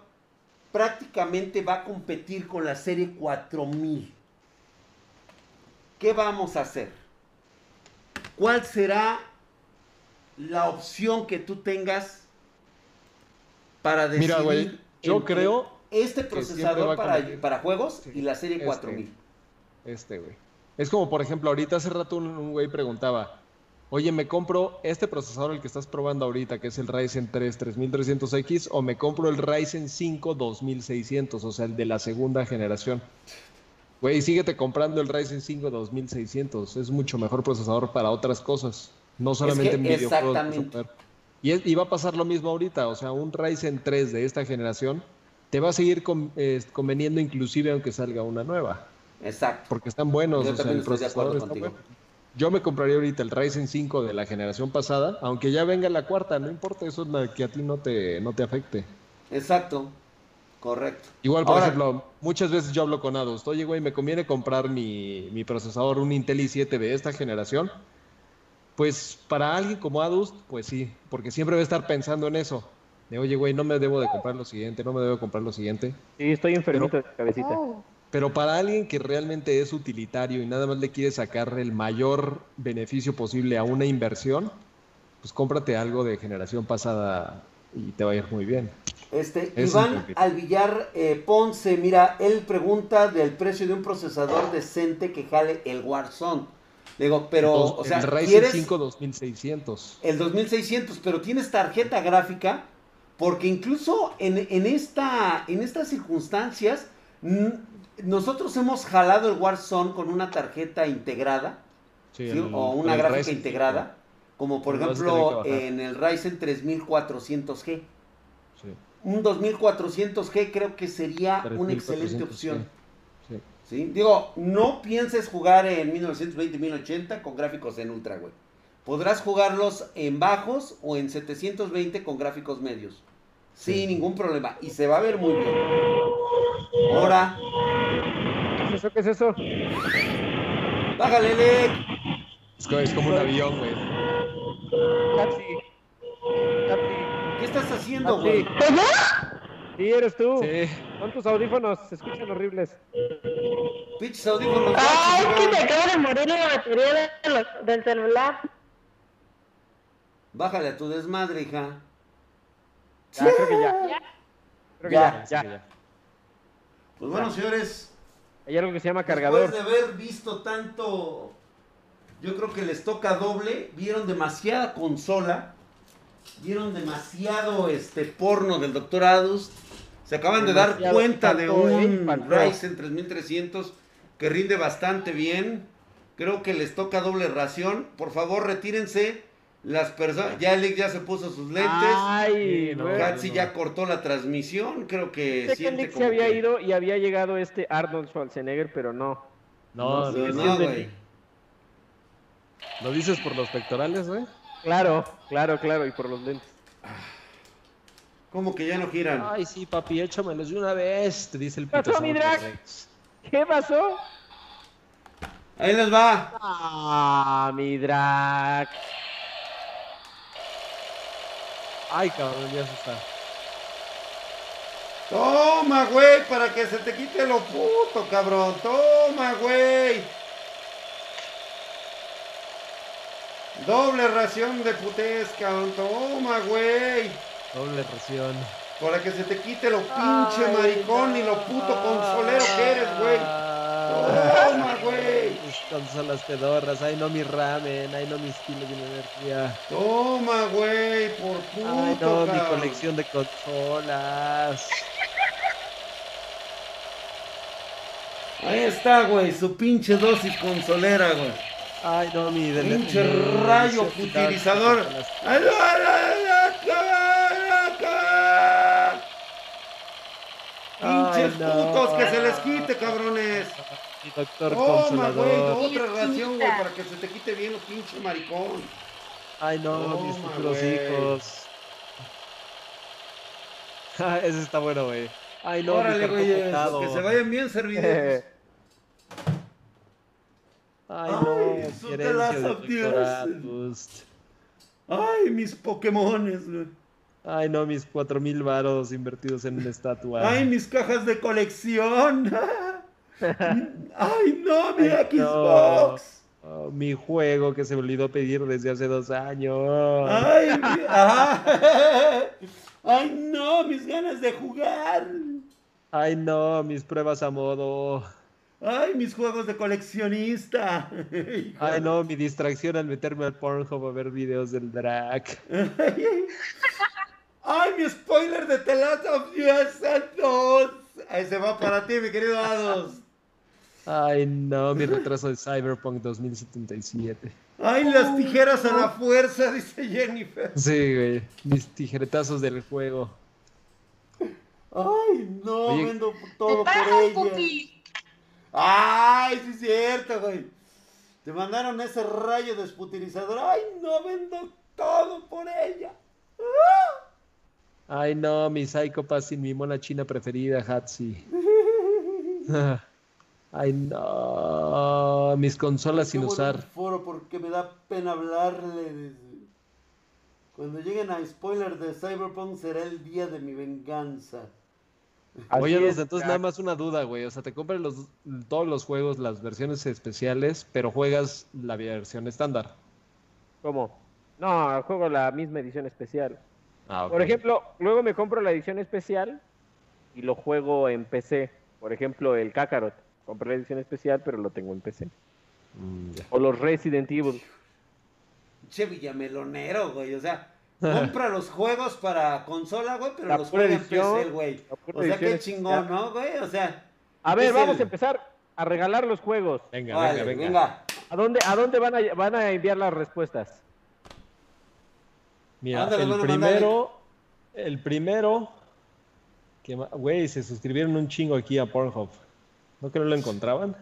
prácticamente 0.71 1.61
va 1.61 1.75
a 1.75 1.83
competir 1.83 2.47
con 2.47 2.65
la 2.65 2.75
serie 2.75 3.11
4000. 3.11 4.11
¿Qué 5.99 6.11
vamos 6.11 6.55
a 6.55 6.61
hacer? 6.61 7.04
¿Cuál 8.37 8.65
será 8.65 9.19
la 10.37 10.69
opción 10.69 11.25
que 11.27 11.39
tú 11.39 11.57
tengas 11.57 12.23
para 13.81 14.07
decidir? 14.07 14.35
Mira, 14.45 14.79
yo 15.01 15.23
creo 15.23 15.69
este 15.91 16.23
procesador 16.23 16.97
para, 16.97 17.39
para, 17.39 17.59
juegos 17.59 18.03
y 18.13 18.21
la 18.21 18.35
serie 18.35 18.63
4000. 18.63 19.05
Este, 19.85 19.91
este, 19.93 20.19
güey. 20.19 20.33
Es 20.77 20.89
como, 20.89 21.09
por 21.09 21.21
ejemplo, 21.21 21.49
ahorita 21.49 21.77
hace 21.77 21.89
rato 21.89 22.17
un 22.17 22.51
güey 22.51 22.67
preguntaba, 22.67 23.39
oye, 23.89 24.11
me 24.11 24.27
compro 24.27 24.79
este 24.83 25.07
procesador 25.07 25.53
el 25.53 25.61
que 25.61 25.67
estás 25.67 25.87
probando 25.87 26.25
ahorita, 26.25 26.59
que 26.59 26.67
es 26.67 26.77
el 26.77 26.87
Ryzen 26.87 27.31
3 27.31 27.59
3300X, 27.59 28.67
o 28.71 28.81
me 28.81 28.97
compro 28.97 29.29
el 29.29 29.37
Ryzen 29.37 29.87
5 29.87 30.35
2600, 30.35 31.43
o 31.43 31.51
sea, 31.51 31.65
el 31.65 31.77
de 31.77 31.85
la 31.85 31.99
segunda 31.99 32.45
generación. 32.45 33.01
Güey, 34.05 34.21
síguete 34.21 34.55
comprando 34.55 35.01
el 35.01 35.07
Ryzen 35.07 35.41
5 35.41 35.71
2600, 35.71 36.77
es 36.77 36.91
mucho 36.91 37.17
mejor 37.17 37.41
procesador 37.41 37.91
para 37.91 38.11
otras 38.11 38.39
cosas, 38.39 38.91
no 39.17 39.33
solamente 39.33 39.73
en 39.73 39.81
videojuegos. 39.81 40.85
Y, 41.41 41.71
y, 41.71 41.73
va 41.73 41.81
a 41.81 41.89
pasar 41.89 42.15
lo 42.15 42.23
mismo 42.23 42.51
ahorita, 42.51 42.87
o 42.87 42.93
sea, 42.93 43.11
un 43.11 43.33
Ryzen 43.33 43.81
3 43.83 44.13
de 44.13 44.25
esta 44.25 44.45
generación 44.45 45.01
te 45.49 45.59
va 45.59 45.69
a 45.69 45.73
seguir 45.73 46.03
eh, 46.35 46.61
conveniendo 46.71 47.19
inclusive 47.19 47.71
aunque 47.71 47.91
salga 47.91 48.21
una 48.21 48.43
nueva. 48.43 48.85
Exacto. 49.23 49.65
Porque 49.69 49.89
están 49.89 50.11
buenos, 50.11 50.45
o 50.45 50.55
sea, 50.55 50.71
el 50.71 50.83
procesador 50.83 51.37
está 51.37 51.49
bueno. 51.49 51.73
Yo 52.35 52.51
me 52.51 52.61
compraría 52.61 52.93
ahorita 52.97 53.23
el 53.23 53.31
Ryzen 53.31 53.67
5 53.67 54.03
de 54.03 54.13
la 54.13 54.27
generación 54.27 54.69
pasada, 54.69 55.17
aunque 55.23 55.51
ya 55.51 55.63
venga 55.63 55.89
la 55.89 56.05
cuarta, 56.05 56.37
no 56.37 56.47
importa, 56.47 56.85
eso 56.85 57.07
es 57.23 57.31
que 57.31 57.43
a 57.43 57.47
ti 57.47 57.63
no 57.63 57.77
te, 57.77 58.21
no 58.21 58.33
te 58.33 58.43
afecte. 58.43 58.85
Exacto, 59.31 59.89
correcto. 60.59 61.09
Igual, 61.23 61.45
por 61.45 61.61
ejemplo, 61.61 62.03
muchas 62.21 62.51
veces 62.51 62.71
yo 62.71 62.83
hablo 62.83 62.99
con 62.99 63.15
Adust, 63.15 63.47
oye, 63.47 63.63
güey, 63.63 63.81
me 63.81 63.93
conviene 63.93 64.25
comprar 64.25 64.69
mi, 64.69 65.29
mi 65.31 65.43
procesador, 65.43 65.99
un 65.99 66.11
Intel 66.11 66.39
i7 66.39 66.77
de 66.77 66.93
esta 66.93 67.13
generación. 67.13 67.71
Pues 68.75 69.17
para 69.27 69.55
alguien 69.55 69.79
como 69.79 70.01
Adust, 70.01 70.35
pues 70.49 70.65
sí, 70.65 70.91
porque 71.09 71.31
siempre 71.31 71.55
va 71.55 71.61
a 71.61 71.63
estar 71.63 71.87
pensando 71.87 72.27
en 72.27 72.35
eso. 72.35 72.67
De, 73.09 73.19
oye, 73.19 73.35
güey, 73.35 73.53
no 73.53 73.63
me 73.63 73.79
debo 73.79 74.01
de 74.01 74.07
comprar 74.07 74.35
lo 74.35 74.45
siguiente, 74.45 74.83
no 74.83 74.91
me 74.91 75.01
debo 75.01 75.13
de 75.13 75.19
comprar 75.19 75.43
lo 75.43 75.53
siguiente. 75.53 75.93
Sí, 76.17 76.31
estoy 76.31 76.55
enfermito 76.55 76.97
de 76.97 77.03
cabecita. 77.03 77.49
Oh. 77.51 77.83
Pero 78.11 78.33
para 78.33 78.57
alguien 78.57 78.87
que 78.87 78.97
realmente 78.97 79.59
es 79.59 79.73
utilitario 79.73 80.41
y 80.41 80.45
nada 80.45 80.67
más 80.67 80.77
le 80.77 80.89
quiere 80.89 81.11
sacar 81.11 81.59
el 81.59 81.71
mayor 81.71 82.39
beneficio 82.57 83.15
posible 83.15 83.57
a 83.57 83.63
una 83.63 83.85
inversión, 83.85 84.51
pues 85.21 85.33
cómprate 85.33 85.75
algo 85.75 86.03
de 86.03 86.17
generación 86.17 86.65
pasada 86.65 87.43
y 87.75 87.91
te 87.91 88.03
va 88.03 88.11
a 88.11 88.15
ir 88.15 88.25
muy 88.31 88.45
bien. 88.45 88.71
Este, 89.11 89.53
Iván 89.55 90.05
Alvillar 90.15 90.89
eh, 90.93 91.21
Ponce, 91.25 91.77
mira, 91.77 92.17
él 92.19 92.43
pregunta 92.47 93.07
del 93.07 93.31
precio 93.31 93.67
de 93.67 93.73
un 93.73 93.83
procesador 93.83 94.51
decente 94.51 95.11
que 95.11 95.25
jale 95.25 95.61
el 95.65 95.81
Warzone. 95.81 96.43
Digo, 96.97 97.27
pero, 97.29 97.53
o 97.53 97.83
sea, 97.83 97.99
el 97.99 98.07
Ryzen 98.07 98.45
5 98.51 98.77
2600. 98.77 99.99
El 100.01 100.17
2600, 100.17 100.99
pero 101.03 101.21
tienes 101.21 101.51
tarjeta 101.51 102.01
gráfica, 102.01 102.63
porque 103.17 103.47
incluso 103.47 104.13
en, 104.17 104.47
en, 104.49 104.65
esta, 104.65 105.43
en 105.47 105.61
estas 105.61 105.89
circunstancias, 105.89 106.87
nosotros 108.03 108.55
hemos 108.55 108.85
jalado 108.85 109.29
el 109.29 109.39
Warzone 109.39 109.93
con 109.93 110.09
una 110.09 110.31
tarjeta 110.31 110.87
integrada, 110.87 111.59
o 112.53 112.71
una 112.71 112.95
gráfica 112.95 113.31
integrada, 113.31 113.97
como 114.37 114.61
por 114.61 114.75
ejemplo 114.75 115.45
en 115.45 115.79
el 115.79 115.95
Ryzen 115.95 116.39
3400G. 116.39 117.81
Un 119.03 119.23
2400G 119.23 120.51
creo 120.51 120.75
que 120.75 120.87
sería 120.87 121.43
una 121.57 121.73
excelente 121.73 122.23
opción. 122.23 122.67
Sí. 123.63 123.85
Digo, 123.85 124.31
no 124.35 124.81
pienses 124.83 125.27
jugar 125.27 125.65
en 125.65 125.91
1920-1080 125.93 127.21
con 127.23 127.35
gráficos 127.35 127.79
en 127.79 127.89
ultra, 127.89 128.17
güey. 128.17 128.31
Podrás 128.83 129.21
jugarlos 129.21 129.89
en 129.95 130.19
bajos 130.19 130.77
o 130.83 130.97
en 130.97 131.09
720 131.09 132.03
con 132.03 132.19
gráficos 132.19 132.61
medios. 132.61 133.01
Sin 133.55 133.89
ningún 133.89 134.13
problema. 134.13 134.57
Y 134.61 134.69
se 134.69 134.85
va 134.85 134.97
a 134.97 135.01
ver 135.01 135.17
muy 135.17 135.33
bien. 135.33 135.49
Ahora. 136.93 137.39
¿Qué 138.57 138.65
es 138.65 138.73
eso? 138.73 138.91
¿Qué 138.91 138.99
es 138.99 139.07
eso? 139.07 139.33
Bájale, 140.99 141.35
Lek. 141.35 141.71
Es 142.57 142.93
como 142.93 143.09
un 143.09 143.17
avión, 143.17 143.57
güey. 143.57 143.71
¿Qué 147.39 147.45
estás 147.45 147.71
haciendo, 147.71 148.19
güey? 148.21 148.45
Sí, 149.77 149.91
eres 149.91 150.15
tú. 150.15 150.39
Sí. 150.41 150.69
Son 150.99 151.11
tus 151.11 151.25
audífonos, 151.25 151.79
se 151.89 151.95
escuchan 151.95 152.29
horribles. 152.31 152.77
Pinches 153.99 154.25
audífonos. 154.27 154.73
Ay, 154.77 155.25
es 155.25 155.39
que 155.39 155.47
me 155.49 155.57
acaba 155.57 155.85
de 155.91 155.97
morir 155.97 156.27
la 156.27 156.47
batería 156.47 157.11
del 157.63 157.83
celular. 157.83 158.41
Bájale 160.33 160.69
a 160.69 160.77
tu 160.77 160.89
desmadre, 160.89 161.41
hija. 161.41 161.81
Ya, 163.13 163.33
creo 163.33 163.47
que 163.47 163.61
ya. 163.61 163.71
Creo 164.79 164.89
que 164.89 164.95
ya, 164.95 165.23
ya. 165.23 165.65
Pues 166.99 167.11
bueno, 167.11 167.29
señores. 167.31 167.93
Hay 168.47 168.57
algo 168.57 168.71
que 168.73 168.79
se 168.79 168.87
llama 168.87 169.03
cargador. 169.03 169.49
Después 169.49 169.65
de 169.65 169.71
haber 169.71 169.93
visto 169.95 170.41
tanto, 170.41 171.33
yo 172.25 172.35
creo 172.35 172.51
que 172.51 172.63
les 172.63 172.83
toca 172.83 173.15
doble. 173.15 173.69
Vieron 173.77 174.07
demasiada 174.07 174.73
consola. 174.73 175.53
Vieron 176.41 176.73
demasiado 176.73 177.69
este 177.69 178.03
porno 178.03 178.57
del 178.57 178.73
Dr. 178.73 179.03
Adus. 179.03 179.51
Se 180.05 180.15
acaban 180.15 180.45
de 180.45 180.53
dar 180.53 180.77
cuenta 180.91 181.33
de 181.35 181.49
un 181.49 182.07
Ryzen 182.27 182.75
3300 182.75 183.73
que 184.17 184.29
rinde 184.29 184.57
bastante 184.57 185.11
bien. 185.11 185.65
Creo 186.15 186.41
que 186.41 186.53
les 186.53 186.73
toca 186.73 187.01
doble 187.01 187.27
ración. 187.27 187.85
Por 187.95 188.11
favor, 188.11 188.47
retírense. 188.47 189.23
Las 189.63 189.89
personas, 189.91 190.37
ya 190.39 190.55
Lick 190.55 190.75
ya 190.75 190.89
se 190.89 190.99
puso 190.99 191.31
sus 191.31 191.51
lentes. 191.51 191.89
Ay, 191.95 192.73
no, 192.77 192.87
ya 193.17 193.51
cortó 193.51 193.87
la 193.87 194.03
transmisión, 194.03 194.85
creo 194.85 195.11
que 195.11 195.47
sé 195.47 195.55
siente 195.55 195.89
que 195.89 195.97
se 195.97 196.05
había 196.05 196.29
ido 196.29 196.59
y 196.59 196.71
había 196.71 196.99
llegado 196.99 197.35
este 197.37 197.65
Arnold 197.67 198.09
Schwarzenegger, 198.09 198.71
pero 198.71 198.93
no. 198.93 199.25
No, 199.73 200.11
no, 200.11 200.27
no, 200.27 200.57
güey. 200.57 200.87
¿Lo 202.81 202.91
dices 202.91 203.19
por 203.19 203.35
los 203.35 203.49
pectorales, 203.49 204.07
güey? 204.07 204.25
Claro, 204.63 205.05
claro, 205.29 205.59
claro, 205.59 205.85
y 205.85 205.91
por 205.91 206.09
los 206.09 206.21
lentes. 206.21 206.49
¿Cómo 208.31 208.53
que 208.53 208.67
ya 208.67 208.77
no 208.77 208.89
giran? 208.89 209.25
Ay, 209.31 209.45
sí, 209.45 209.65
papi, 209.65 210.01
échamelos 210.01 210.49
de 210.49 210.57
una 210.57 210.73
vez, 210.73 211.29
te 211.31 211.37
dice 211.37 211.61
el 211.61 211.69
¿Qué 211.69 211.81
pasó, 211.81 212.01
mi 212.01 212.13
drag? 212.13 212.59
¿Qué 213.31 213.45
pasó? 213.45 213.97
Ahí 215.57 215.73
les 215.73 215.93
va. 215.93 216.33
Ah, 216.41 217.51
mi 217.55 217.77
drag. 217.77 218.67
Ay, 221.91 222.09
cabrón, 222.09 222.51
ya 222.51 222.65
se 222.65 222.73
está. 222.73 222.99
Toma, 225.09 225.85
güey, 225.85 226.27
para 226.27 226.53
que 226.53 226.65
se 226.65 226.79
te 226.79 226.93
quite 226.93 227.25
lo 227.25 227.39
puto, 227.39 228.05
cabrón. 228.09 228.55
Toma, 228.61 229.33
güey. 229.35 230.03
Doble 233.65 234.07
ración 234.09 234.63
de 234.63 234.73
putés, 234.73 235.27
cabrón. 235.39 235.71
Toma, 235.75 236.39
güey. 236.47 237.09
Doble 237.53 237.83
ración. 237.83 238.35
Para 238.79 239.01
que 239.01 239.11
se 239.11 239.23
te 239.23 239.37
quite 239.39 239.69
lo 239.69 239.79
pinche 239.79 240.51
maricón 240.55 241.15
y 241.15 241.23
lo 241.23 241.39
puto 241.45 241.81
consolero 241.81 242.45
que 242.57 242.71
eres, 242.71 242.99
güey. 242.99 243.17
Toma, 243.17 244.77
güey. 244.83 245.39
Consolas 245.69 246.21
pedorras. 246.23 246.81
Ay, 246.81 246.95
no 246.97 247.09
mi 247.09 247.23
ramen. 247.23 247.95
Ay, 247.95 248.05
no 248.09 248.19
mis 248.19 248.35
kilos 248.39 248.69
de 248.69 248.75
energía. 248.75 249.57
Toma, 249.69 250.43
güey. 250.53 251.09
Por 251.15 251.37
puto. 251.37 251.67
Ay, 251.67 251.97
no, 252.01 252.25
mi 252.25 252.39
colección 252.39 252.95
de 252.95 253.05
consolas. 253.05 254.67
Ahí 258.43 258.59
está, 258.59 259.03
güey. 259.03 259.31
Su 259.31 259.55
pinche 259.55 259.95
dosis 259.95 260.37
consolera, 260.37 261.13
güey. 261.13 261.54
Ay, 261.87 262.09
no, 262.15 262.31
mi 262.31 262.51
Pinche 262.51 263.03
rayo 263.45 263.83
utilizador. 263.83 264.83
pinches 270.81 271.33
putos, 271.33 271.89
que 271.93 272.09
se 272.09 272.21
les 272.23 272.35
quite, 272.39 272.77
cabrones. 272.77 273.47
doctor 274.15 274.55
Toma, 274.55 275.11
güey, 275.11 275.39
otra 275.39 275.85
ración, 275.85 276.37
güey, 276.37 276.57
para 276.57 276.71
que 276.71 276.83
se 276.85 276.95
te 276.95 277.07
quite 277.07 277.35
bien 277.35 277.53
los 277.53 277.61
pinche 277.61 277.99
maricón. 277.99 278.63
Ay, 279.39 279.59
no, 279.59 279.99
mis 279.99 280.17
futuros 280.17 280.57
hijos. 280.63 281.43
Ese 284.23 284.41
está 284.41 284.57
bueno, 284.57 284.85
güey. 284.85 285.07
Ay, 285.43 285.61
no, 285.61 285.75
Órale, 285.75 286.07
güey, 286.07 286.25
que 286.25 286.89
se 286.91 287.01
vayan 287.01 287.29
bien 287.29 287.47
servidos. 287.47 288.23
Ay, 290.87 291.11
no, 291.11 291.35
Ay, 291.35 291.97
de 291.97 293.73
Ay, 294.87 295.29
mis 295.31 295.55
Pokémones, 295.55 296.47
güey. 296.49 296.67
Ay, 297.23 297.49
no, 297.49 297.65
mis 297.65 297.85
cuatro 297.85 298.21
mil 298.21 298.43
varos 298.43 298.91
invertidos 298.91 299.45
en 299.45 299.57
una 299.57 299.69
estatua. 299.69 300.29
Ay, 300.29 300.45
mis 300.45 300.67
cajas 300.67 301.07
de 301.07 301.19
colección. 301.19 302.31
Ay, 303.95 304.43
no, 304.45 304.75
mi 304.77 304.87
Xbox. 304.87 306.21
Oh, 306.43 306.69
mi 306.69 306.93
juego 306.93 307.55
que 307.55 307.65
se 307.65 307.75
me 307.75 307.81
olvidó 307.81 308.09
pedir 308.09 308.45
desde 308.45 308.69
hace 308.69 308.87
dos 308.87 309.09
años. 309.09 309.57
Ay, 310.07 310.49
Ay, 312.83 313.31
no, 313.33 313.63
mis 313.63 313.87
ganas 313.87 314.21
de 314.21 314.31
jugar. 314.31 315.07
Ay, 315.91 316.15
no, 316.15 316.61
mis 316.61 316.83
pruebas 316.83 317.23
a 317.23 317.31
modo. 317.31 318.03
Ay, 318.61 318.95
mis 318.95 319.13
juegos 319.13 319.45
de 319.47 319.55
coleccionista. 319.55 320.89
Ay, 321.59 321.81
no, 321.81 322.03
mi 322.03 322.15
distracción 322.15 322.75
al 322.77 322.85
meterme 322.85 323.25
al 323.25 323.35
Pornhub 323.35 323.85
a 323.85 323.91
ver 323.91 324.11
videos 324.11 324.51
del 324.51 324.71
drag. 324.71 325.23
Ay, 327.43 327.71
mi 327.77 327.89
spoiler 327.89 328.47
de 328.47 328.57
The 328.59 328.75
Last 328.75 329.05
of 329.05 329.31
Us 329.35 329.81
2. 330.17 330.71
Ahí 331.09 331.25
se 331.25 331.37
va 331.37 331.59
para 331.59 331.85
ti, 331.85 331.99
mi 331.99 332.09
querido 332.09 332.39
Ados. 332.39 332.93
Ay, 333.85 334.25
no, 334.25 334.73
mi 334.73 334.85
retraso 334.87 335.27
de 335.27 335.35
Cyberpunk 335.35 336.01
2077. 336.01 337.31
Ay, 337.59 337.83
las 337.83 338.17
tijeras 338.17 338.65
a 338.65 338.75
la 338.75 338.89
fuerza, 338.89 339.51
dice 339.51 339.87
Jennifer. 339.87 340.51
Sí, 340.55 340.95
güey. 340.95 341.21
Mis 341.43 341.67
tijeretazos 341.67 342.41
del 342.41 342.61
juego. 342.61 343.11
Ay, 344.71 345.39
no, 345.43 345.77
vendo 345.77 346.13
todo 346.37 346.63
por 346.63 347.03
ella. 347.03 347.74
Ay, 348.57 349.41
sí 349.43 349.51
es 349.51 349.59
cierto, 349.59 350.21
güey. 350.21 350.45
Te 351.25 351.33
mandaron 351.33 351.81
ese 351.81 352.03
rayo 352.03 352.55
desputilizador. 352.55 353.37
Ay, 353.37 353.59
no, 353.81 354.03
vendo 354.03 354.49
todo 354.75 355.25
por 355.25 355.45
ella. 355.47 355.91
Ay, 357.87 358.15
no, 358.15 358.49
mi 358.49 358.65
Psychopath 358.65 359.23
sin 359.23 359.41
mi 359.41 359.53
mona 359.53 359.79
china 359.79 360.05
preferida, 360.05 360.59
Hatsi. 360.59 361.17
Ay, 363.51 363.73
no. 363.73 365.35
Mis 365.37 365.57
consolas 365.57 366.09
sin 366.09 366.23
usar. 366.23 366.61
Foro 366.61 367.03
porque 367.03 367.39
me 367.39 367.49
da 367.49 367.71
pena 367.89 368.11
hablarle. 368.11 369.13
Cuando 370.55 370.79
lleguen 370.79 371.11
a 371.11 371.25
spoiler 371.25 371.77
de 371.77 371.93
Cyberpunk 371.93 372.57
será 372.57 372.83
el 372.83 373.03
día 373.03 373.27
de 373.27 373.39
mi 373.39 373.53
venganza. 373.53 374.47
Oye, 375.51 375.77
entonces 375.89 376.25
nada 376.25 376.39
más 376.39 376.59
una 376.59 376.75
duda, 376.75 377.03
güey. 377.03 377.25
O 377.25 377.31
sea, 377.31 377.43
te 377.43 377.53
compras 377.53 377.79
los, 377.79 378.07
todos 378.47 378.67
los 378.67 378.85
juegos, 378.85 379.19
las 379.19 379.41
versiones 379.41 379.85
especiales, 379.85 380.67
pero 380.71 380.91
juegas 380.91 381.47
la 381.53 381.75
versión 381.75 382.27
estándar. 382.27 382.75
¿Cómo? 383.61 383.97
No, 384.39 384.81
juego 384.83 385.09
la 385.09 385.31
misma 385.31 385.59
edición 385.59 385.85
especial. 385.85 386.39
Ah, 386.87 387.07
Por 387.09 387.21
ejemplo, 387.21 387.63
luego 387.79 388.03
me 388.03 388.13
compro 388.13 388.41
la 388.41 388.51
edición 388.51 388.79
especial 388.79 389.41
y 390.13 390.21
lo 390.21 390.35
juego 390.35 390.87
en 390.89 391.05
PC. 391.05 391.49
Por 391.79 391.91
ejemplo, 391.91 392.35
el 392.35 392.51
Kakarot. 392.51 392.93
Compré 393.25 393.49
la 393.49 393.55
edición 393.55 393.79
especial, 393.79 394.21
pero 394.23 394.37
lo 394.37 394.51
tengo 394.51 394.71
en 394.71 394.81
PC. 394.81 395.05
Mm, 395.75 396.11
o 396.29 396.39
los 396.39 396.59
Resident 396.59 397.09
Evil. 397.11 397.41
Che 398.69 398.85
Villamelonero, 398.85 399.93
güey. 399.93 400.13
O 400.13 400.19
sea, 400.19 400.54
compra 400.79 401.29
los 401.29 401.49
juegos 401.49 401.95
para 401.95 402.45
consola, 402.45 402.97
güey, 402.97 403.11
pero 403.15 403.37
los 403.37 403.49
juega 403.49 403.73
en 403.73 403.83
PC, 403.83 404.29
güey. 404.31 404.63
O 404.93 405.03
sea, 405.03 405.17
qué 405.17 405.39
chingón, 405.39 405.87
¿no, 405.89 406.11
güey? 406.11 406.37
O 406.37 406.47
sea. 406.47 406.85
A 407.23 407.35
ver, 407.35 407.53
vamos 407.53 407.79
a 407.79 407.83
empezar 407.83 408.19
a 408.55 408.65
regalar 408.65 409.05
los 409.05 409.19
juegos. 409.19 409.61
Venga, 409.71 410.13
venga, 410.13 410.23
venga, 410.23 410.83
¿A 411.09 411.15
dónde, 411.15 411.39
a 411.45 411.55
dónde 411.55 411.79
van, 411.79 411.95
a, 411.95 412.13
van 412.13 412.35
a 412.35 412.51
enviar 412.51 412.77
las 412.77 412.93
respuestas? 412.93 413.61
Mira, 415.61 415.87
el 415.95 416.19
primero, 416.19 416.91
el 417.53 417.79
primero, 417.79 418.49
que, 419.63 419.75
güey, 419.75 420.27
se 420.27 420.43
suscribieron 420.43 420.95
un 420.95 421.07
chingo 421.07 421.35
aquí 421.35 421.57
a 421.57 421.65
Pornhub. 421.65 422.09
¿No 422.81 422.91
que 422.91 422.99
no 422.99 423.05
lo 423.05 423.15
encontraban? 423.15 423.75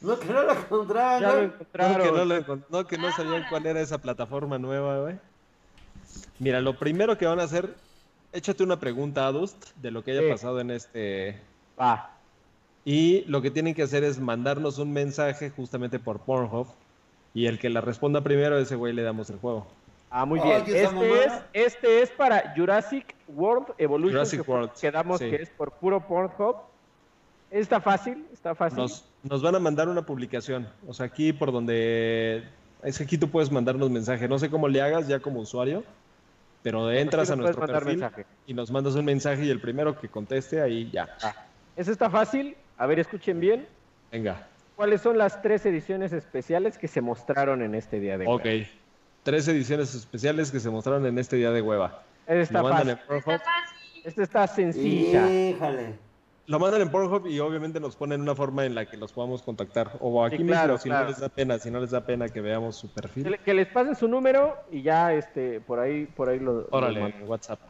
No 0.00 0.18
que 0.18 0.26
no 0.26 0.42
lo 0.42 0.52
encontraban, 0.52 1.20
ya 1.20 1.32
lo 1.32 1.42
encontraron. 1.42 2.64
No 2.68 2.86
que 2.86 2.98
no, 2.98 3.12
sabían 3.12 3.44
cuál 3.48 3.66
era 3.66 3.80
esa 3.80 3.98
plataforma 3.98 4.58
nueva, 4.58 5.00
güey. 5.00 5.18
Mira, 6.38 6.60
lo 6.60 6.78
primero 6.78 7.16
que 7.18 7.26
van 7.26 7.40
a 7.40 7.44
hacer, 7.44 7.74
échate 8.32 8.62
una 8.62 8.78
pregunta 8.80 9.26
a 9.26 9.32
Dust 9.32 9.70
de 9.80 9.90
lo 9.90 10.04
que 10.04 10.12
haya 10.12 10.30
pasado 10.30 10.60
en 10.60 10.70
este. 10.70 11.40
Ah. 11.78 12.10
Y 12.84 13.24
lo 13.26 13.40
que 13.40 13.50
tienen 13.50 13.74
que 13.74 13.82
hacer 13.82 14.04
es 14.04 14.18
mandarnos 14.18 14.78
un 14.78 14.92
mensaje 14.92 15.50
justamente 15.50 15.98
por 15.98 16.20
Pornhub. 16.20 16.66
Y 17.32 17.46
el 17.46 17.58
que 17.58 17.70
la 17.70 17.80
responda 17.80 18.20
primero, 18.20 18.58
ese 18.58 18.76
güey 18.76 18.92
le 18.92 19.02
damos 19.02 19.30
el 19.30 19.38
juego. 19.38 19.66
Ah, 20.10 20.24
muy 20.24 20.38
bien. 20.38 20.62
Este 20.64 21.24
es, 21.24 21.32
este 21.52 22.02
es 22.02 22.10
para 22.10 22.54
Jurassic 22.56 23.16
World 23.26 23.74
Evolution. 23.78 24.12
Jurassic 24.12 24.48
World. 24.48 24.70
Quedamos 24.80 25.18
que 25.18 25.34
es 25.34 25.50
por 25.50 25.72
puro 25.72 26.06
Pornhub. 26.06 26.56
Está 27.50 27.80
fácil, 27.80 28.24
está 28.32 28.54
fácil. 28.54 28.78
Nos, 29.22 29.42
van 29.42 29.54
a 29.54 29.58
mandar 29.58 29.88
una 29.88 30.02
publicación. 30.02 30.68
O 30.86 30.94
sea, 30.94 31.06
aquí 31.06 31.32
por 31.32 31.50
donde. 31.50 32.44
Es 32.82 33.00
aquí 33.00 33.18
tú 33.18 33.28
puedes 33.28 33.50
mandarnos 33.50 33.90
mensaje. 33.90 34.28
No 34.28 34.38
sé 34.38 34.50
cómo 34.50 34.68
le 34.68 34.82
hagas 34.82 35.08
ya 35.08 35.18
como 35.18 35.40
usuario, 35.40 35.82
pero 36.64 36.90
entras 36.90 37.30
a 37.30 37.36
nuestro 37.36 37.66
perfil 37.66 38.02
y 38.46 38.54
nos 38.54 38.70
mandas 38.70 38.94
un 38.94 39.04
mensaje 39.04 39.44
y 39.44 39.50
el 39.50 39.60
primero 39.60 40.00
que 40.00 40.08
conteste 40.08 40.62
ahí 40.62 40.90
ya. 40.90 41.14
Ah, 41.22 41.44
eso 41.76 41.92
está 41.92 42.08
fácil. 42.08 42.56
A 42.78 42.86
ver, 42.86 42.98
escuchen 42.98 43.38
bien. 43.38 43.68
Venga. 44.10 44.48
¿Cuáles 44.74 45.02
son 45.02 45.18
las 45.18 45.42
tres 45.42 45.66
ediciones 45.66 46.14
especiales 46.14 46.78
que 46.78 46.88
se 46.88 47.02
mostraron 47.02 47.60
en 47.60 47.74
este 47.74 48.00
día 48.00 48.16
de 48.16 48.24
hueva? 48.24 48.36
Ok. 48.36 48.66
Tres 49.24 49.46
ediciones 49.46 49.94
especiales 49.94 50.50
que 50.50 50.58
se 50.58 50.70
mostraron 50.70 51.04
en 51.04 51.18
este 51.18 51.36
día 51.36 51.50
de 51.50 51.60
hueva. 51.60 52.02
Esta 52.26 52.40
está, 52.40 52.62
fácil. 52.62 52.98
Esta 54.02 54.22
está 54.22 54.46
sencilla. 54.46 55.30
Híjale. 55.30 55.98
Lo 56.46 56.58
mandan 56.58 56.82
en 56.82 56.90
Pornhub 56.90 57.26
y 57.26 57.40
obviamente 57.40 57.80
nos 57.80 57.96
ponen 57.96 58.20
una 58.20 58.34
forma 58.34 58.66
en 58.66 58.74
la 58.74 58.84
que 58.84 58.98
los 58.98 59.12
podamos 59.12 59.42
contactar. 59.42 59.92
O 60.00 60.22
aquí 60.22 60.44
mismo, 60.44 60.76
si 60.76 60.90
no 60.90 61.04
les 61.04 61.18
da 61.18 61.28
pena, 61.30 61.58
si 61.58 61.70
no 61.70 61.80
les 61.80 61.90
da 61.90 62.02
pena 62.02 62.28
que 62.28 62.42
veamos 62.42 62.76
su 62.76 62.88
perfil. 62.88 63.38
Que, 63.42 63.54
les 63.54 63.66
pasen 63.68 63.96
su 63.96 64.08
número 64.08 64.54
y 64.70 64.82
ya 64.82 65.14
este 65.14 65.60
por 65.60 65.80
ahí, 65.80 66.04
por 66.04 66.28
ahí 66.28 66.38
lo. 66.38 66.66
Órale, 66.70 67.14
WhatsApp. 67.26 67.60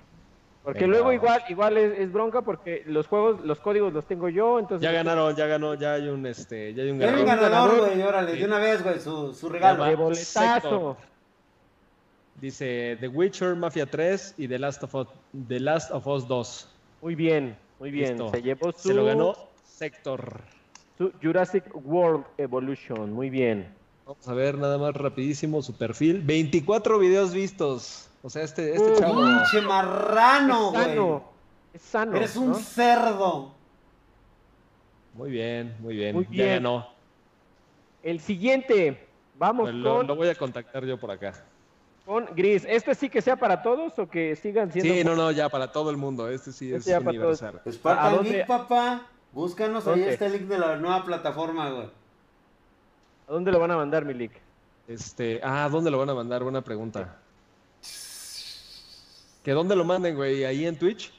Porque 0.64 0.86
luego 0.86 1.12
igual, 1.12 1.42
igual 1.50 1.76
es, 1.76 2.10
bronca 2.10 2.40
porque 2.40 2.82
los 2.86 3.06
juegos, 3.06 3.44
los 3.44 3.60
códigos 3.60 3.92
los 3.92 4.06
tengo 4.06 4.30
yo, 4.30 4.58
entonces. 4.58 4.82
Ya 4.82 4.92
ganaron, 4.92 5.36
ya 5.36 5.46
ganó, 5.46 5.74
ya 5.74 5.92
hay 5.92 6.08
un 6.08 6.24
este, 6.26 6.72
ya 6.72 6.82
hay 6.82 6.90
un 6.90 6.98
ganador. 6.98 7.20
un 7.20 7.26
ganador, 7.26 7.78
güey, 7.80 8.02
órale, 8.02 8.34
de 8.34 8.44
una 8.44 8.58
vez, 8.58 8.82
güey, 8.82 8.98
su, 8.98 9.34
su 9.34 9.50
regalo. 9.50 9.84
De 9.84 9.94
boletazo. 9.94 10.96
Dice 12.40 12.96
The 12.98 13.08
Witcher, 13.08 13.54
Mafia 13.54 13.86
3 13.86 14.34
y 14.38 14.48
The 14.48 14.58
Last 14.58 14.82
of 14.82 14.94
Us, 14.94 15.08
The 15.46 15.60
Last 15.60 15.90
of 15.92 16.06
Us 16.06 16.26
2. 16.26 16.68
Muy 17.02 17.14
bien. 17.14 17.56
Muy 17.84 17.90
bien, 17.90 18.16
se 18.30 18.40
llevó 18.40 18.72
su... 18.72 18.88
Se 18.88 18.94
lo 18.94 19.04
ganó 19.04 19.36
Sector. 19.62 20.40
Su 20.96 21.12
Jurassic 21.22 21.64
World 21.84 22.24
Evolution, 22.38 23.12
muy 23.12 23.28
bien. 23.28 23.74
Vamos 24.06 24.26
a 24.26 24.32
ver 24.32 24.56
nada 24.56 24.78
más 24.78 24.94
rapidísimo 24.94 25.60
su 25.60 25.74
perfil. 25.76 26.22
24 26.22 26.98
videos 26.98 27.34
vistos. 27.34 28.08
O 28.22 28.30
sea, 28.30 28.42
este, 28.42 28.74
este 28.74 29.00
chavo... 29.00 29.20
¡Pinche 29.26 29.60
marrano, 29.60 30.72
es 30.72 30.82
sano. 30.82 31.24
Es 31.74 31.82
sano. 31.82 32.16
Eres 32.16 32.36
un 32.36 32.54
cerdo. 32.54 33.52
Muy 35.12 35.30
bien, 35.30 35.76
muy 35.80 35.94
bien. 35.94 36.14
Muy 36.14 36.24
bien. 36.24 36.46
Ya 36.46 36.54
ganó. 36.54 36.88
El 38.02 38.18
siguiente. 38.18 39.08
Vamos 39.34 39.70
pues 39.70 39.84
con... 39.84 40.06
lo 40.06 40.16
voy 40.16 40.28
a 40.28 40.34
contactar 40.34 40.86
yo 40.86 40.98
por 40.98 41.10
acá. 41.10 41.34
Con 42.04 42.26
Gris. 42.34 42.66
¿Este 42.68 42.94
sí 42.94 43.08
que 43.08 43.22
sea 43.22 43.36
para 43.36 43.62
todos 43.62 43.98
o 43.98 44.08
que 44.08 44.36
sigan 44.36 44.70
siendo.? 44.70 44.92
Sí, 44.92 45.04
no, 45.04 45.16
no, 45.16 45.30
ya 45.30 45.48
para 45.48 45.72
todo 45.72 45.90
el 45.90 45.96
mundo. 45.96 46.28
Este 46.28 46.52
sí 46.52 46.72
este 46.72 46.92
es 46.92 47.00
universal. 47.00 47.62
Spartan 47.70 48.24
Geek, 48.24 48.46
papá. 48.46 49.06
Búscanos, 49.32 49.86
ahí 49.88 50.02
está 50.02 50.26
el 50.26 50.32
link 50.32 50.42
de 50.42 50.58
la 50.58 50.76
nueva 50.76 51.04
plataforma, 51.04 51.70
güey. 51.70 51.88
¿A 53.26 53.32
dónde 53.32 53.50
lo 53.50 53.58
van 53.58 53.70
a 53.70 53.76
mandar, 53.76 54.04
Milik? 54.04 54.32
Este, 54.86 55.40
ah, 55.42 55.68
¿dónde 55.72 55.90
lo 55.90 55.98
van 55.98 56.10
a 56.10 56.14
mandar? 56.14 56.42
Buena 56.44 56.60
pregunta. 56.60 57.16
¿Que 59.42 59.52
dónde 59.52 59.74
lo 59.74 59.84
manden, 59.84 60.14
güey? 60.14 60.44
Ahí 60.44 60.66
en 60.66 60.78
Twitch. 60.78 61.12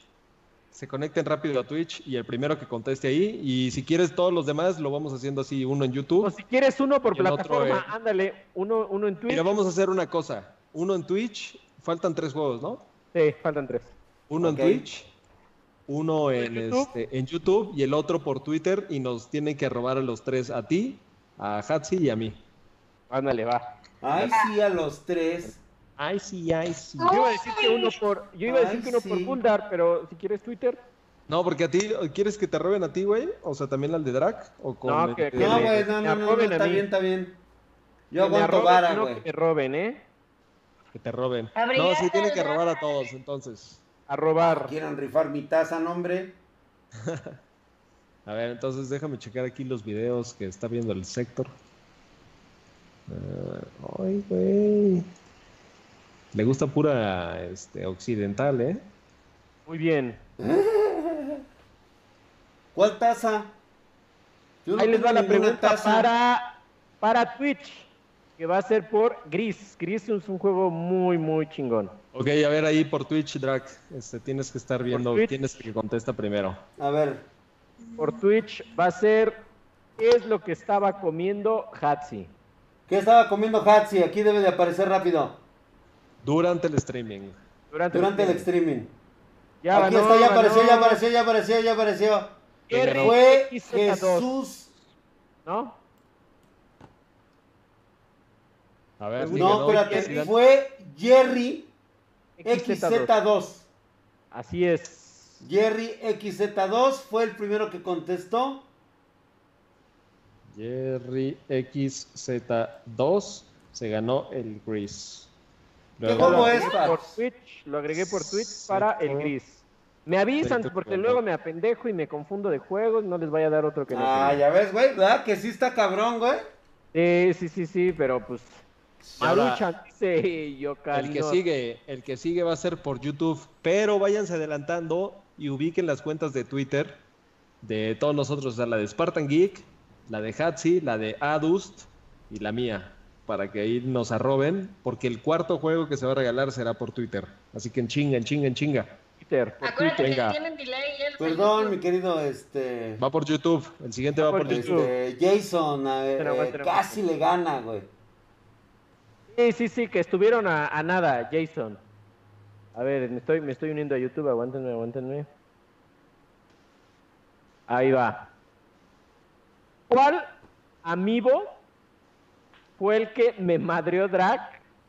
Se 0.70 0.86
conecten 0.86 1.24
rápido 1.26 1.60
a 1.60 1.64
Twitch 1.64 2.06
y 2.06 2.16
el 2.16 2.24
primero 2.24 2.58
que 2.58 2.66
conteste 2.66 3.08
ahí. 3.08 3.40
Y 3.42 3.70
si 3.70 3.82
quieres 3.82 4.14
todos 4.14 4.32
los 4.32 4.46
demás, 4.46 4.78
lo 4.78 4.90
vamos 4.90 5.12
haciendo 5.12 5.40
así, 5.40 5.64
uno 5.64 5.84
en 5.84 5.92
YouTube. 5.92 6.26
O 6.26 6.30
si 6.30 6.44
quieres 6.44 6.78
uno 6.80 7.02
por 7.02 7.16
plataforma, 7.16 7.86
ándale, 7.88 8.46
uno, 8.54 8.86
uno 8.88 9.08
en 9.08 9.16
Twitch. 9.16 9.32
Mira, 9.32 9.42
vamos 9.42 9.66
a 9.66 9.70
hacer 9.70 9.90
una 9.90 10.08
cosa 10.08 10.55
uno 10.76 10.94
en 10.94 11.04
Twitch, 11.04 11.58
faltan 11.82 12.14
tres 12.14 12.32
juegos, 12.32 12.62
¿no? 12.62 12.80
Sí, 13.12 13.34
faltan 13.42 13.66
tres. 13.66 13.82
Uno 14.28 14.50
en 14.50 14.56
Twitch 14.56 15.06
uno 15.88 16.30
en, 16.30 16.56
este, 16.56 17.08
en 17.16 17.26
YouTube 17.26 17.72
y 17.76 17.82
el 17.82 17.94
otro 17.94 18.22
por 18.22 18.40
Twitter 18.40 18.86
y 18.88 19.00
nos 19.00 19.30
tienen 19.30 19.56
que 19.56 19.68
robar 19.68 19.98
a 19.98 20.00
los 20.00 20.22
tres, 20.22 20.50
a 20.50 20.66
ti, 20.66 20.98
a 21.38 21.58
Hatsi 21.58 21.96
y 21.96 22.10
a 22.10 22.16
mí. 22.16 22.34
Ándale, 23.08 23.44
va. 23.44 23.80
Ay, 24.02 24.28
sí, 24.46 24.60
a 24.60 24.68
los 24.68 25.04
tres. 25.04 25.58
Ay, 25.96 26.18
sí, 26.18 26.52
ay, 26.52 26.74
sí. 26.74 26.98
Yo 26.98 27.16
iba 27.16 27.28
a 27.28 27.30
decir 27.30 27.52
que 27.60 27.68
uno 27.68 27.88
por, 28.00 28.24
yo 28.36 28.48
iba 28.48 28.58
a 28.58 28.60
decir 28.62 28.82
que 28.82 28.88
uno 28.88 29.00
por 29.00 29.24
Gundar, 29.24 29.68
pero 29.70 30.06
si 30.08 30.16
quieres 30.16 30.42
Twitter. 30.42 30.78
No, 31.28 31.42
porque 31.42 31.64
a 31.64 31.70
ti, 31.70 31.90
¿quieres 32.14 32.36
que 32.36 32.46
te 32.46 32.58
roben 32.58 32.84
a 32.84 32.92
ti, 32.92 33.04
güey? 33.04 33.28
O 33.42 33.54
sea, 33.54 33.66
también 33.66 33.94
al 33.94 34.04
de 34.04 34.12
Drac. 34.12 34.52
¿O 34.62 34.74
con 34.74 35.10
no, 35.10 35.16
que, 35.16 35.30
no, 35.32 35.60
güey, 35.60 35.84
no, 35.84 36.00
no, 36.00 36.14
no, 36.14 36.40
está 36.40 36.66
bien, 36.66 36.84
está 36.84 36.98
bien. 36.98 37.34
Yo 38.10 38.24
aguanto 38.24 38.62
vara, 38.62 38.94
güey. 38.94 39.14
que 39.16 39.20
te 39.22 39.32
roben, 39.32 39.74
¿eh? 39.74 40.05
Que 40.96 41.00
te 41.00 41.12
roben. 41.12 41.50
No, 41.76 41.94
sí 41.96 42.08
tienen 42.08 42.32
que 42.32 42.42
robar 42.42 42.68
a 42.68 42.80
todos, 42.80 43.12
entonces. 43.12 43.78
A 44.08 44.16
robar. 44.16 44.66
¿Quieren 44.66 44.96
rifar 44.96 45.28
mi 45.28 45.42
taza, 45.42 45.78
nombre? 45.78 46.32
a 48.24 48.32
ver, 48.32 48.52
entonces 48.52 48.88
déjame 48.88 49.18
checar 49.18 49.44
aquí 49.44 49.62
los 49.62 49.84
videos 49.84 50.32
que 50.32 50.46
está 50.46 50.68
viendo 50.68 50.94
el 50.94 51.04
sector. 51.04 51.48
Ah, 53.10 53.60
ay, 53.98 54.24
güey. 54.26 55.04
Le 56.32 56.44
gusta 56.44 56.66
pura 56.66 57.44
este, 57.44 57.84
occidental, 57.84 58.58
¿eh? 58.62 58.78
Muy 59.66 59.76
bien. 59.76 60.16
¿Cuál 62.74 62.98
taza? 62.98 63.44
Ahí 64.78 64.88
les 64.88 65.04
va 65.04 65.12
la 65.12 65.26
pregunta 65.26 65.76
para, 65.76 66.58
para 67.00 67.36
Twitch, 67.36 67.85
que 68.36 68.46
va 68.46 68.58
a 68.58 68.62
ser 68.62 68.88
por 68.88 69.16
Gris. 69.30 69.76
Gris 69.78 70.08
es 70.08 70.28
un 70.28 70.38
juego 70.38 70.70
muy, 70.70 71.18
muy 71.18 71.48
chingón. 71.48 71.90
Ok, 72.12 72.28
a 72.28 72.48
ver 72.48 72.64
ahí 72.64 72.84
por 72.84 73.04
Twitch, 73.04 73.38
Drac. 73.38 73.64
Este, 73.96 74.20
tienes 74.20 74.50
que 74.50 74.58
estar 74.58 74.82
viendo, 74.82 75.14
tienes 75.26 75.54
que 75.54 75.72
contesta 75.72 76.12
primero. 76.12 76.56
A 76.78 76.90
ver. 76.90 77.20
Por 77.96 78.18
Twitch 78.18 78.62
va 78.78 78.86
a 78.86 78.90
ser 78.90 79.34
¿qué 79.98 80.10
es 80.10 80.26
lo 80.26 80.42
que 80.42 80.52
estaba 80.52 81.00
comiendo 81.00 81.66
Hatsi? 81.80 82.26
¿Qué 82.88 82.98
estaba 82.98 83.28
comiendo 83.28 83.60
Hatsi? 83.60 84.02
Aquí 84.02 84.22
debe 84.22 84.40
de 84.40 84.48
aparecer 84.48 84.88
rápido. 84.88 85.36
Durante 86.24 86.66
el 86.66 86.74
streaming. 86.74 87.30
Durante, 87.70 87.98
el, 88.22 88.30
streaming. 88.30 88.86
Ya 89.62 89.84
Aquí 89.84 89.96
está, 89.96 90.18
ya 90.18 90.26
apareció, 90.26 90.66
ya 90.66 90.76
apareció, 90.76 91.10
ya 91.10 91.22
apareció, 91.22 91.60
ya 91.60 91.72
apareció. 91.72 92.28
Fue 92.70 93.48
Jesús. 93.50 94.70
¿No? 95.44 95.74
A 98.98 99.08
ver, 99.08 99.30
no, 99.30 99.70
espérate, 99.70 100.24
fue 100.24 100.76
Jerry 100.96 101.66
XZ2. 102.38 103.46
Así 104.30 104.64
es. 104.64 105.38
Jerry 105.48 105.98
XZ2 106.02 106.92
fue 106.94 107.24
el 107.24 107.36
primero 107.36 107.70
que 107.70 107.82
contestó. 107.82 108.62
Jerry 110.56 111.36
XZ2 111.50 113.42
se 113.72 113.88
ganó 113.90 114.28
el 114.32 114.60
Gris. 114.66 115.28
¿Qué 116.00 116.14
juego 116.14 116.48
es? 116.48 116.64
Por 116.64 117.00
Twitch, 117.14 117.66
lo 117.66 117.78
agregué 117.78 118.06
por 118.06 118.24
Twitch 118.24 118.66
para 118.66 118.92
el 118.92 119.18
Gris. 119.18 119.44
Me 120.06 120.18
avisan 120.18 120.62
porque 120.72 120.96
luego 120.96 121.20
me 121.20 121.32
apendejo 121.32 121.88
y 121.88 121.92
me 121.92 122.08
confundo 122.08 122.48
de 122.48 122.58
juegos, 122.58 123.04
no 123.04 123.18
les 123.18 123.28
vaya 123.28 123.48
a 123.48 123.50
dar 123.50 123.64
otro 123.66 123.86
que 123.86 123.94
no. 123.94 124.00
Ah, 124.02 124.32
ya 124.34 124.48
ves, 124.50 124.72
güey, 124.72 124.90
¿verdad? 124.90 125.24
Que 125.24 125.36
sí 125.36 125.48
está 125.48 125.74
cabrón, 125.74 126.18
güey. 126.18 126.38
Sí, 126.94 127.34
sí, 127.34 127.48
sí, 127.48 127.66
sí, 127.66 127.92
pero 127.92 128.24
pues 128.24 128.40
Maruchan 129.20 129.80
dice 129.84 130.16
El 130.18 131.12
que 131.12 131.22
sigue, 131.22 131.80
el 131.86 132.02
que 132.02 132.16
sigue 132.16 132.42
va 132.42 132.52
a 132.52 132.56
ser 132.56 132.76
por 132.78 133.00
YouTube, 133.00 133.40
pero 133.62 133.98
váyanse 133.98 134.34
adelantando 134.34 135.14
y 135.38 135.48
ubiquen 135.48 135.86
las 135.86 136.02
cuentas 136.02 136.32
de 136.32 136.44
Twitter 136.44 136.96
de 137.62 137.96
todos 137.98 138.14
nosotros, 138.14 138.54
o 138.54 138.56
sea, 138.56 138.66
la 138.66 138.76
de 138.76 138.86
Spartan 138.86 139.28
Geek, 139.28 139.62
la 140.08 140.20
de 140.20 140.34
Hatsi, 140.38 140.80
la 140.80 140.98
de 140.98 141.16
Adust 141.20 141.82
y 142.30 142.38
la 142.38 142.52
mía, 142.52 142.92
para 143.26 143.50
que 143.50 143.60
ahí 143.60 143.80
nos 143.80 144.12
arroben, 144.12 144.70
porque 144.82 145.06
el 145.06 145.20
cuarto 145.20 145.58
juego 145.58 145.88
que 145.88 145.96
se 145.96 146.06
va 146.06 146.12
a 146.12 146.14
regalar 146.14 146.52
será 146.52 146.74
por 146.74 146.92
Twitter. 146.92 147.26
Así 147.54 147.70
que 147.70 147.80
en 147.80 147.88
chinga, 147.88 148.16
en 148.16 148.24
chinga, 148.24 148.46
en 148.46 148.54
chinga. 148.54 148.86
Twitter, 149.18 149.56
por 149.58 149.72
Twitter. 149.74 150.14
Que 150.14 150.30
tienen 150.30 150.56
delay 150.56 150.96
Perdón, 151.18 151.70
mi 151.70 151.78
querido, 151.78 152.20
este... 152.20 152.96
Va 153.02 153.10
por 153.10 153.24
YouTube, 153.24 153.66
el 153.84 153.92
siguiente 153.92 154.20
va, 154.20 154.30
por, 154.30 154.46
YouTube. 154.46 154.86
Este, 154.86 155.26
Jason, 155.26 155.84
eh, 155.88 156.52
casi 156.62 157.02
le 157.02 157.16
gana, 157.16 157.60
güey. 157.60 157.80
Sí, 159.36 159.52
sí, 159.52 159.68
sí, 159.68 159.88
que 159.88 160.00
estuvieron 160.00 160.46
a, 160.46 160.82
nada, 160.82 161.28
Jason. 161.30 161.78
A 162.74 162.82
ver, 162.82 163.10
me 163.10 163.18
estoy, 163.18 163.40
me 163.42 163.52
estoy 163.52 163.70
uniendo 163.70 163.94
a 163.94 163.98
YouTube, 163.98 164.28
aguántenme, 164.28 164.70
aguántenme. 164.70 165.26
Ahí 167.66 167.92
va. 167.92 168.28
¿Cuál 169.88 170.24
amigo 170.82 171.44
fue 172.78 172.96
el 172.96 173.12
que 173.12 173.34
me 173.38 173.58
madreó 173.58 174.08
drag 174.08 174.40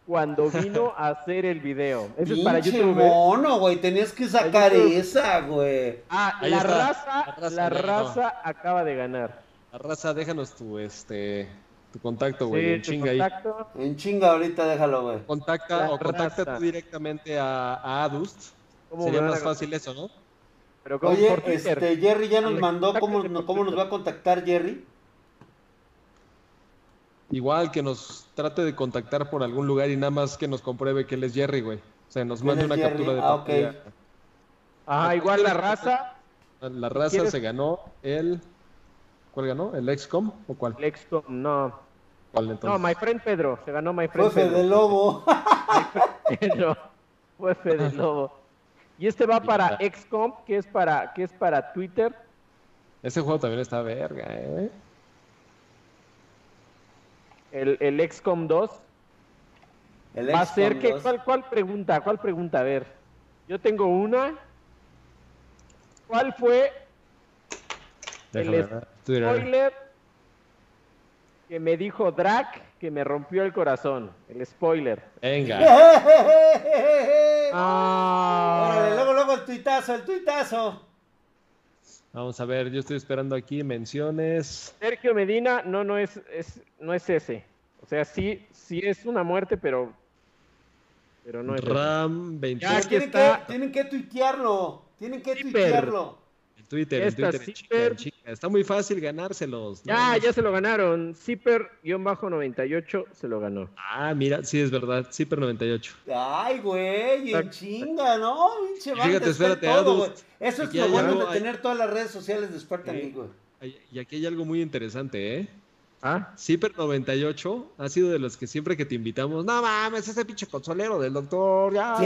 cuando 0.06 0.50
vino 0.50 0.94
a 0.96 1.10
hacer 1.10 1.46
el 1.46 1.60
video? 1.60 2.08
Ese 2.18 2.36
es 2.36 2.40
para 2.40 2.60
YouTube. 2.60 3.02
¿eh? 3.02 3.10
mono, 3.10 3.60
güey, 3.60 3.78
tenías 3.78 4.14
que 4.14 4.28
sacar 4.28 4.74
esa, 4.74 5.42
güey. 5.42 6.00
Ah, 6.10 6.40
la 6.42 6.64
raza, 6.64 7.36
la 7.50 7.70
raza, 7.70 8.42
acaba 8.44 8.86
de 8.86 8.96
ganar. 8.96 9.42
La 9.74 9.80
raza, 9.80 10.14
déjanos 10.14 10.56
tu 10.56 10.80
este 10.80 11.50
tu 11.98 12.04
contacto, 12.04 12.48
güey, 12.48 12.74
en 12.74 12.82
chinga 12.82 13.12
ahí. 13.12 13.22
En 13.76 13.96
chinga 13.96 14.32
ahorita 14.32 14.68
déjalo, 14.68 15.04
güey. 15.04 15.26
Contacta 15.26 15.90
o 15.92 15.98
contacta 15.98 16.58
tú 16.58 16.64
directamente 16.64 17.40
a, 17.40 17.76
a 17.76 18.04
Adust. 18.04 18.54
Sería 19.00 19.22
más 19.22 19.42
fácil 19.42 19.74
eso, 19.74 19.94
¿no? 19.94 20.10
Pero 20.84 21.00
Oye, 21.02 21.44
este, 21.48 21.98
Jerry 21.98 22.30
ya 22.30 22.40
nos 22.40 22.58
mandó 22.60 22.94
cómo, 23.00 23.22
cómo 23.46 23.64
nos 23.66 23.78
va 23.78 23.84
a 23.84 23.90
contactar 23.90 24.46
Jerry. 24.46 24.86
Igual 27.30 27.72
que 27.72 27.84
nos 27.84 28.26
trate 28.36 28.64
de 28.64 28.74
contactar 28.74 29.30
por 29.30 29.44
algún 29.44 29.68
lugar 29.68 29.90
y 29.90 29.98
nada 29.98 30.12
más 30.12 30.38
que 30.38 30.48
nos 30.48 30.62
compruebe 30.62 31.06
que 31.06 31.16
él 31.16 31.26
es 31.26 31.34
Jerry, 31.34 31.60
güey. 31.60 31.78
O 31.78 32.12
sea, 32.12 32.24
nos 32.24 32.42
mande 32.42 32.64
una 32.64 32.80
captura 32.80 33.14
de 33.14 33.20
ah, 33.20 33.36
pantalla. 33.36 33.76
Ah, 34.86 35.16
igual 35.16 35.44
la 35.44 35.54
raza. 35.54 36.16
La 36.62 36.88
raza 36.88 37.30
se 37.30 37.40
ganó 37.42 37.80
el. 38.02 38.40
¿Cuál 39.34 39.48
ganó? 39.48 39.76
¿El 39.76 40.00
XCOM 40.00 40.32
o 40.48 40.54
cuál? 40.54 40.76
El 40.80 40.96
XCOM, 40.96 41.24
no. 41.28 41.87
¿Cuál 42.38 42.52
entonces? 42.52 42.80
No, 42.80 42.88
My 42.88 42.94
Friend 42.94 43.22
Pedro. 43.22 43.60
Se 43.66 43.72
ganó 43.72 43.94
My 43.94 44.08
Friend 44.08 44.32
Pedro. 44.32 44.58
de 44.58 44.64
Lobo. 44.64 45.26
Pedro. 46.40 46.78
Fue 47.38 47.56
de 47.56 47.92
Lobo. 47.94 48.32
Y 49.00 49.08
este 49.08 49.26
va 49.26 49.42
para 49.42 49.78
XCOM, 49.80 50.44
que 50.46 50.58
es 50.58 50.68
para, 50.68 51.14
que 51.14 51.24
es 51.24 51.34
para 51.34 51.74
Twitter. 51.74 52.16
Ese 53.02 53.22
juego 53.22 53.40
también 53.40 53.62
está 53.62 53.82
verga, 53.82 54.26
eh. 54.30 54.72
El, 57.52 57.78
el 57.80 58.12
XCOM 58.12 58.48
2. 58.48 58.72
El 60.16 60.34
va 60.34 60.42
a 60.42 60.46
ser 60.46 60.80
que. 60.80 61.00
¿cuál, 61.02 61.24
¿Cuál 61.24 61.50
pregunta? 61.50 62.02
¿Cuál 62.02 62.20
pregunta? 62.20 62.60
A 62.60 62.64
ver. 62.64 62.86
Yo 63.48 63.60
tengo 63.60 63.88
una. 63.88 64.38
¿Cuál 66.08 66.34
fue 66.34 66.72
el 68.34 68.66
spoiler 69.06 69.87
que 71.48 71.60
me 71.60 71.78
dijo 71.78 72.12
Drac 72.12 72.62
que 72.80 72.92
me 72.92 73.04
rompió 73.04 73.44
el 73.44 73.54
corazón? 73.54 74.12
El 74.30 74.46
spoiler. 74.46 75.02
Venga. 75.22 75.60
ah. 77.54 78.90
luego, 78.94 79.14
luego 79.14 79.34
el 79.36 79.46
tuitazo, 79.46 79.96
el 79.96 80.04
tuitazo. 80.04 80.84
Vamos 82.14 82.40
a 82.40 82.46
ver, 82.46 82.72
yo 82.72 82.80
estoy 82.80 82.98
esperando 82.98 83.36
aquí 83.36 83.64
menciones. 83.64 84.76
Sergio 84.80 85.14
Medina, 85.14 85.62
no, 85.64 85.84
no 85.84 85.98
es, 85.98 86.20
es, 86.32 86.62
no 86.80 86.94
es 86.94 87.10
ese. 87.10 87.44
O 87.82 87.86
sea, 87.86 88.04
sí, 88.06 88.46
sí 88.52 88.82
es 88.84 89.06
una 89.06 89.24
muerte, 89.24 89.56
pero, 89.56 89.94
pero 91.24 91.44
no 91.44 91.56
es. 91.56 91.64
Ram 91.64 92.40
28. 92.40 92.74
Ya, 92.74 92.90
tienen, 92.90 93.12
que, 93.12 93.38
tienen 93.48 93.72
que 93.72 93.84
tuitearlo. 93.86 94.82
Tienen 94.98 95.22
que 95.22 95.36
tuitearlo. 95.36 96.18
Twitter, 96.68 97.04
en 97.04 97.16
Twitter, 97.16 97.96
Está 98.28 98.50
muy 98.50 98.66
fácil 98.66 99.00
ganárselos. 99.00 99.82
Ya, 99.84 100.18
ya 100.18 100.34
se 100.34 100.42
lo 100.42 100.52
ganaron. 100.52 101.16
Zipper-98 101.16 103.06
se 103.14 103.26
lo 103.30 103.40
ganó. 103.40 103.70
Ah, 103.78 104.14
mira, 104.14 104.44
sí 104.44 104.60
es 104.60 104.70
verdad. 104.70 105.08
Zipper98. 105.10 105.94
Ay, 106.14 106.60
güey, 106.60 107.34
en 107.34 107.50
chinga, 107.50 108.18
¿no? 108.18 108.50
Pinche 108.74 108.94
Fíjate, 109.02 109.30
espérate, 109.30 109.68
todo, 109.68 110.14
Eso 110.42 110.64
es 110.64 110.74
lo 110.74 110.90
bueno 110.90 111.26
de 111.26 111.40
tener 111.40 111.62
todas 111.62 111.78
las 111.78 111.90
redes 111.90 112.12
sociales 112.12 112.52
de 112.52 112.60
Spartan 112.60 112.98
League, 112.98 113.14
güey. 113.14 113.30
Y 113.94 114.00
aquí 114.00 114.18
hay 114.18 114.26
algo 114.26 114.44
muy 114.44 114.62
interesante, 114.62 115.40
¿eh? 115.40 115.48
¿Ah? 116.02 116.34
Ciper98 116.38 117.66
ha 117.80 117.90
sido 117.90 118.10
de 118.12 118.20
los 118.20 118.38
que 118.38 118.46
siempre 118.46 118.78
que 118.78 118.86
te 118.86 118.94
invitamos, 118.94 119.44
no 119.44 119.62
mames, 119.64 120.08
ese 120.08 120.24
pinche 120.26 120.46
consolero 120.46 121.00
del 121.00 121.12
doctor, 121.12 121.74
ya. 121.74 121.98
Sí, 121.98 122.06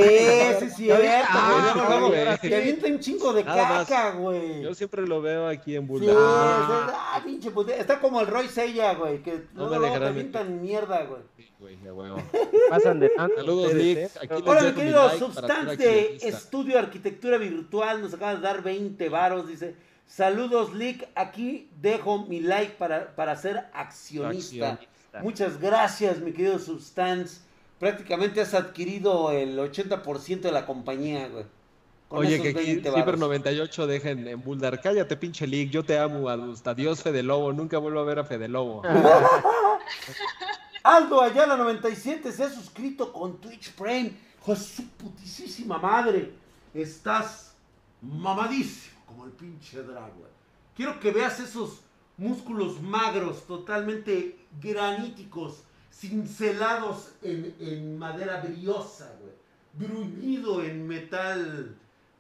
sí, 0.60 0.70
sí, 0.70 0.88
Te 0.88 2.56
avienta 2.56 2.88
un 2.88 3.00
chingo 3.00 3.34
de 3.34 3.44
caca, 3.44 4.12
güey. 4.12 4.62
Yo 4.62 4.74
siempre 4.74 5.06
lo 5.06 5.22
veo 5.22 5.48
aquí 5.48 5.76
en 5.76 5.88
Bulldog. 5.88 6.10
Sí, 6.10 6.16
ah, 6.18 7.22
pinche 7.24 7.52
Está 7.78 8.00
como 8.00 8.22
el 8.22 8.28
Roy 8.28 8.48
Sella, 8.48 8.94
güey, 8.94 9.22
que 9.22 9.44
no, 9.54 9.70
me 9.70 9.90
te 9.90 10.06
avientan 10.06 10.62
mierda, 10.62 11.04
güey. 11.04 11.22
Sí, 11.36 11.52
güey, 11.60 11.78
ya 11.84 11.94
huevo. 11.94 12.16
Pasan 12.70 13.02
de 13.02 13.12
Saludos, 13.36 13.74
Nick. 13.74 13.98
¿eh? 13.98 14.10
Aquí 14.22 14.44
Hola, 14.46 14.62
mi 14.62 14.72
querido 14.72 15.10
Substante 15.18 16.28
Estudio 16.28 16.80
Arquitectura 16.80 17.38
Virtual, 17.38 18.02
nos 18.02 18.14
acaba 18.14 18.36
de 18.36 18.42
dar 18.42 18.64
20 18.64 19.10
varos, 19.10 19.50
dice. 19.50 19.76
Saludos, 20.12 20.74
Lick. 20.74 21.08
Aquí 21.16 21.70
dejo 21.80 22.26
mi 22.26 22.42
like 22.42 22.74
para, 22.74 23.16
para 23.16 23.34
ser 23.38 23.70
accionista. 23.74 24.78
Muchas 25.22 25.58
gracias, 25.58 26.20
mi 26.20 26.34
querido 26.34 26.60
Substance. 26.60 27.40
Prácticamente 27.80 28.42
has 28.42 28.54
adquirido 28.54 29.32
el 29.32 29.58
80% 29.58 30.42
de 30.42 30.52
la 30.52 30.66
compañía, 30.66 31.30
güey. 31.30 31.46
Oye, 32.10 32.42
que 32.42 32.50
aquí 32.50 32.82
Ciber 32.82 33.18
98 33.18 33.88
dejen 33.88 34.28
en 34.28 34.42
Buldar. 34.42 34.82
Cállate, 34.82 35.16
pinche 35.16 35.48
Lick. 35.48 35.70
Yo 35.70 35.86
te 35.86 35.98
amo. 35.98 36.28
Adiós, 36.28 37.02
Fede 37.02 37.24
Lobo. 37.24 37.54
Nunca 37.54 37.78
vuelvo 37.78 38.02
a 38.02 38.04
ver 38.04 38.20
a 38.20 38.26
Fede 38.26 38.50
Lobo. 38.50 38.84
Aldo 40.84 41.22
Ayala 41.22 41.56
97 41.56 42.34
se 42.34 42.44
ha 42.44 42.50
suscrito 42.50 43.14
con 43.14 43.40
Twitch 43.40 43.72
Prime. 43.76 44.12
Hijo 44.42 44.56
su 44.58 44.86
putísima 44.90 45.78
madre. 45.78 46.34
Estás 46.74 47.54
mamadísimo 48.02 49.01
como 49.12 49.26
el 49.26 49.32
pinche 49.32 49.84
drag, 49.84 50.12
Quiero 50.76 51.00
que 51.00 51.12
veas 51.12 51.40
esos 51.40 51.82
músculos 52.18 52.82
magros, 52.82 53.46
totalmente 53.46 54.38
graníticos, 54.62 55.64
cincelados 55.92 57.12
en, 57.22 57.98
madera 57.98 58.42
briosa, 58.42 59.14
güey. 59.20 59.34
Bruñido 59.74 60.64
en 60.64 60.88
metal, 60.88 61.76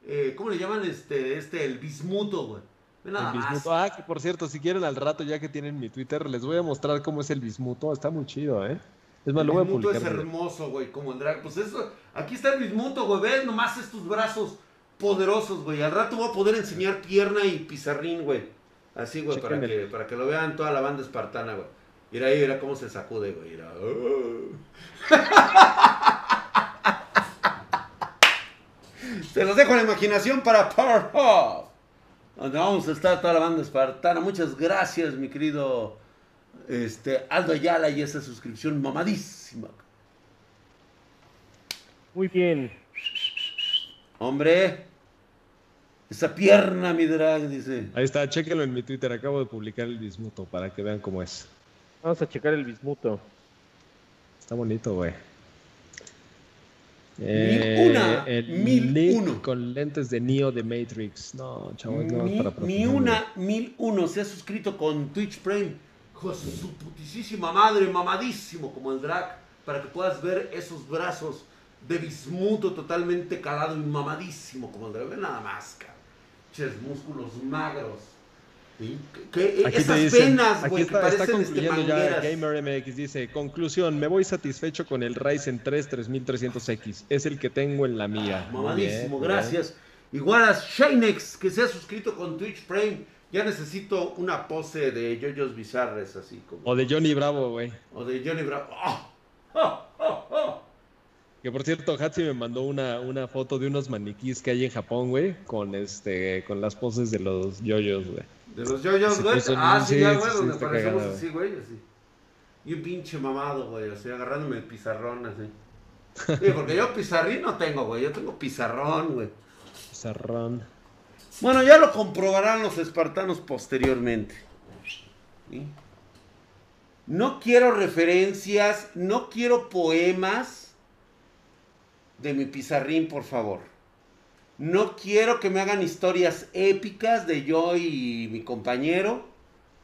eh, 0.05 0.33
¿cómo 0.37 0.49
le 0.49 0.57
llaman 0.57 0.83
este, 0.83 1.37
este, 1.37 1.65
el 1.65 1.79
bismuto, 1.79 2.47
güey? 2.47 2.61
Nada 3.05 3.31
el 3.31 3.39
bismuto. 3.39 3.73
Ah, 3.73 3.89
que 3.89 4.03
por 4.03 4.19
cierto, 4.19 4.47
si 4.47 4.59
quieren 4.59 4.83
al 4.83 4.95
rato, 4.95 5.23
ya 5.23 5.39
que 5.39 5.49
tienen 5.49 5.79
mi 5.79 5.89
Twitter, 5.89 6.29
les 6.29 6.45
voy 6.45 6.57
a 6.57 6.61
mostrar 6.61 7.01
cómo 7.01 7.21
es 7.21 7.29
el 7.29 7.39
bismuto. 7.39 7.91
Está 7.93 8.09
muy 8.09 8.25
chido, 8.25 8.65
¿eh? 8.65 8.79
Es 9.25 9.33
más, 9.33 9.41
el 9.41 9.47
lo 9.47 9.53
voy 9.53 9.63
a 9.63 9.65
publicar. 9.65 9.95
El 9.95 10.01
bismuto 10.01 10.21
es 10.21 10.25
hermoso, 10.25 10.69
güey, 10.69 10.91
como 10.91 11.13
el 11.13 11.19
drag. 11.19 11.41
Pues 11.41 11.57
eso, 11.57 11.91
aquí 12.13 12.35
está 12.35 12.53
el 12.53 12.63
bismuto, 12.63 13.05
güey. 13.05 13.21
Ves 13.21 13.45
nomás 13.45 13.77
estos 13.77 14.07
brazos 14.07 14.57
poderosos, 15.01 15.63
güey. 15.63 15.81
Al 15.81 15.91
rato 15.91 16.15
voy 16.15 16.29
a 16.29 16.31
poder 16.31 16.55
enseñar 16.55 17.01
pierna 17.01 17.43
y 17.43 17.59
pizarrín, 17.59 18.23
güey. 18.23 18.43
Así, 18.95 19.21
güey, 19.21 19.41
para 19.41 19.59
que, 19.59 19.87
para 19.91 20.07
que 20.07 20.15
lo 20.15 20.27
vean 20.27 20.55
toda 20.55 20.71
la 20.71 20.81
banda 20.81 21.01
espartana, 21.01 21.55
güey. 21.55 21.67
Mira 22.11 22.27
ahí, 22.27 22.41
mira 22.41 22.59
cómo 22.59 22.75
se 22.75 22.89
sacude, 22.89 23.31
güey. 23.31 23.51
Mira. 23.51 23.71
se 29.33 29.43
los 29.43 29.55
dejo 29.55 29.71
en 29.71 29.77
la 29.77 29.83
imaginación 29.83 30.41
para 30.41 30.69
Power 30.69 31.09
Donde 32.35 32.59
vamos 32.59 32.87
a 32.87 32.91
estar 32.91 33.21
toda 33.21 33.33
la 33.33 33.39
banda 33.39 33.61
espartana. 33.61 34.19
Muchas 34.19 34.55
gracias, 34.55 35.15
mi 35.15 35.29
querido 35.29 35.97
este, 36.67 37.25
Aldo 37.29 37.53
Ayala 37.53 37.89
y 37.89 38.01
esa 38.01 38.21
suscripción 38.21 38.81
mamadísima. 38.81 39.69
Muy 42.13 42.27
bien. 42.27 42.71
Hombre. 44.19 44.90
Esa 46.11 46.35
pierna, 46.35 46.93
mi 46.93 47.05
drag, 47.05 47.47
dice. 47.47 47.87
Ahí 47.93 48.03
está, 48.03 48.27
chéquenlo 48.27 48.63
en 48.63 48.73
mi 48.73 48.83
Twitter. 48.83 49.09
Acabo 49.13 49.39
de 49.39 49.45
publicar 49.45 49.87
el 49.87 49.97
bismuto 49.97 50.43
para 50.43 50.69
que 50.69 50.83
vean 50.83 50.99
cómo 50.99 51.23
es. 51.23 51.47
Vamos 52.03 52.21
a 52.21 52.27
checar 52.27 52.53
el 52.53 52.65
bismuto. 52.65 53.17
Está 54.41 54.55
bonito, 54.55 54.93
güey. 54.93 55.13
mil 57.17 57.29
eh, 57.29 57.87
una, 57.89 58.25
mil 58.45 59.15
uno. 59.15 59.41
Con 59.41 59.73
lentes 59.73 60.09
de 60.09 60.19
Neo 60.19 60.51
de 60.51 60.63
Matrix. 60.63 61.33
No, 61.33 61.71
chavos, 61.77 62.03
no 62.03 62.25
mi, 62.25 62.41
para 62.41 62.59
Mi 62.59 62.85
una, 62.85 63.27
mil 63.37 63.73
uno. 63.77 64.05
Se 64.05 64.19
ha 64.19 64.25
suscrito 64.25 64.75
con 64.75 65.13
Twitch 65.13 65.39
Prime. 65.39 65.75
Con 66.11 66.35
su 66.35 66.73
putísima 66.73 67.53
madre, 67.53 67.87
mamadísimo 67.87 68.73
como 68.73 68.91
el 68.91 69.01
drag. 69.01 69.37
Para 69.63 69.81
que 69.81 69.87
puedas 69.87 70.21
ver 70.21 70.51
esos 70.53 70.85
brazos 70.89 71.45
de 71.87 71.97
bismuto 71.99 72.73
totalmente 72.73 73.39
calado 73.39 73.77
y 73.77 73.79
mamadísimo 73.79 74.69
como 74.73 74.87
el 74.87 74.93
drag. 74.93 75.17
Nada 75.17 75.39
más, 75.39 75.77
músculos 76.81 77.41
magros. 77.43 77.99
Aquí 79.65 79.77
esas 79.77 79.99
dice, 79.99 80.25
venas, 80.25 80.67
güey, 80.67 80.87
que 80.87 80.95
está 80.95 81.07
este, 81.07 81.31
concluyendo 81.31 81.87
ya 81.87 82.19
Gamer 82.19 82.63
MX 82.63 82.95
dice, 82.95 83.29
conclusión, 83.31 83.99
me 83.99 84.07
voy 84.07 84.23
satisfecho 84.23 84.87
con 84.87 85.03
el 85.03 85.13
Ryzen 85.13 85.61
3 85.63 85.91
3300X, 85.91 87.03
es 87.09 87.25
el 87.27 87.37
que 87.37 87.51
tengo 87.51 87.85
en 87.85 87.97
la 87.97 88.07
mía. 88.07 88.49
mamadísimo, 88.51 89.19
gracias. 89.19 89.75
Igual 90.11 90.43
a 90.43 90.59
Shinex, 90.59 91.37
que 91.37 91.51
se 91.51 91.61
ha 91.61 91.67
suscrito 91.67 92.15
con 92.15 92.37
Twitch 92.37 92.65
Prime, 92.65 93.05
ya 93.31 93.43
necesito 93.43 94.15
una 94.17 94.47
pose 94.47 94.91
de 94.91 95.17
Yoyos 95.19 95.55
Bizarres, 95.55 96.15
así 96.15 96.41
como. 96.49 96.61
O 96.65 96.75
de 96.75 96.87
Johnny 96.89 97.13
Bravo, 97.13 97.51
güey. 97.51 97.71
O 97.93 98.03
de 98.03 98.21
Johnny 98.25 98.41
Bravo. 98.41 98.67
¡Oh! 98.83 99.11
¡Oh, 99.53 100.61
que 101.41 101.51
por 101.51 101.63
cierto, 101.63 101.97
Hatsi 101.99 102.21
me 102.23 102.33
mandó 102.33 102.61
una, 102.61 102.99
una 102.99 103.27
foto 103.27 103.57
de 103.57 103.67
unos 103.67 103.89
maniquís 103.89 104.41
que 104.43 104.51
hay 104.51 104.65
en 104.65 104.71
Japón, 104.71 105.09
güey, 105.09 105.35
con 105.45 105.73
este, 105.73 106.43
con 106.45 106.61
las 106.61 106.75
poses 106.75 107.09
de 107.09 107.17
los 107.19 107.61
yoyos, 107.61 108.05
güey. 108.05 108.23
¿De 108.55 108.63
los 108.63 108.83
yoyos, 108.83 109.23
güey? 109.23 109.41
Ah, 109.55 109.83
sí, 109.85 109.99
ya, 109.99 110.13
güey, 110.13 110.31
donde 110.31 110.53
parecemos 110.55 111.03
así, 111.03 111.29
güey, 111.29 111.53
así. 111.53 111.79
Y 112.63 112.73
un 112.75 112.83
pinche 112.83 113.17
mamado, 113.17 113.71
güey, 113.71 113.89
así, 113.89 114.09
agarrándome 114.09 114.57
el 114.57 114.63
pizarrón, 114.63 115.25
así. 115.25 115.49
Sí, 116.45 116.51
porque 116.53 116.75
yo 116.75 116.93
pizarrín 116.93 117.41
no 117.41 117.57
tengo, 117.57 117.85
güey, 117.85 118.03
yo 118.03 118.11
tengo 118.11 118.37
pizarrón, 118.37 119.15
güey. 119.15 119.29
Pizarrón. 119.89 120.61
Bueno, 121.39 121.63
ya 121.63 121.77
lo 121.79 121.91
comprobarán 121.91 122.61
los 122.61 122.77
espartanos 122.77 123.39
posteriormente. 123.39 124.35
No 127.07 127.39
quiero 127.39 127.71
referencias, 127.71 128.89
no 128.93 129.29
quiero 129.29 129.69
poemas 129.69 130.60
de 132.21 132.33
mi 132.33 132.45
pizarrín, 132.45 133.07
por 133.07 133.23
favor. 133.23 133.59
No 134.57 134.95
quiero 134.95 135.39
que 135.39 135.49
me 135.49 135.59
hagan 135.59 135.81
historias 135.81 136.47
épicas 136.53 137.25
de 137.25 137.43
yo 137.43 137.75
y 137.75 138.29
mi 138.31 138.41
compañero. 138.43 139.31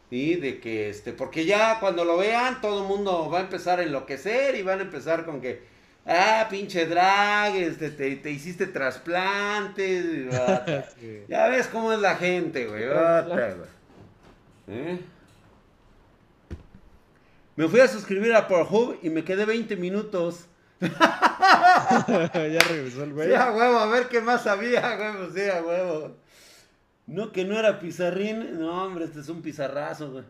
¿sí? 0.10 0.36
De 0.36 0.60
que 0.60 0.90
este, 0.90 1.14
porque 1.14 1.46
ya 1.46 1.80
cuando 1.80 2.06
lo 2.06 2.18
vean, 2.18 2.62
todo 2.62 2.84
el 2.84 2.88
mundo 2.88 3.30
va 3.30 3.40
a 3.40 3.42
empezar 3.42 3.80
a 3.80 3.84
enloquecer 3.84 4.56
y 4.56 4.64
van 4.64 4.80
a 4.80 4.84
empezar 4.84 5.26
con 5.26 5.42
que, 5.42 5.64
ah, 6.06 6.48
pinche 6.50 6.86
drag, 6.86 7.56
este, 7.56 7.90
te, 7.90 8.32
hiciste 8.32 8.68
trasplante. 8.68 10.30
Ya 11.28 11.48
ves 11.48 11.68
cómo 11.68 11.94
es 11.94 12.00
la 12.00 12.16
gente, 12.16 12.68
güey. 12.68 12.84
¿Eh? 14.68 15.00
Me 17.56 17.68
fui 17.68 17.80
a 17.80 17.88
suscribir 17.88 18.34
a 18.34 18.48
Pornhub 18.48 19.00
y 19.02 19.10
me 19.10 19.24
quedé 19.24 19.46
20 19.46 19.76
minutos. 19.78 20.46
ya 20.82 22.60
regresó 22.68 23.04
el 23.04 23.14
güey. 23.14 23.30
Sí, 23.30 23.34
a 23.36 23.52
huevo, 23.52 23.78
a 23.78 23.88
ver 23.88 24.08
qué 24.08 24.22
más 24.22 24.46
había, 24.48 24.98
huevo, 25.00 25.34
sí, 25.34 25.42
a 25.42 25.64
huevo. 25.64 26.16
No, 27.08 27.32
que 27.32 27.46
no 27.46 27.58
era 27.58 27.80
pizarrín. 27.80 28.60
No, 28.60 28.84
hombre, 28.84 29.06
este 29.06 29.22
es 29.22 29.30
un 29.30 29.42
pizarrazo, 29.42 30.12
güey. 30.12 30.24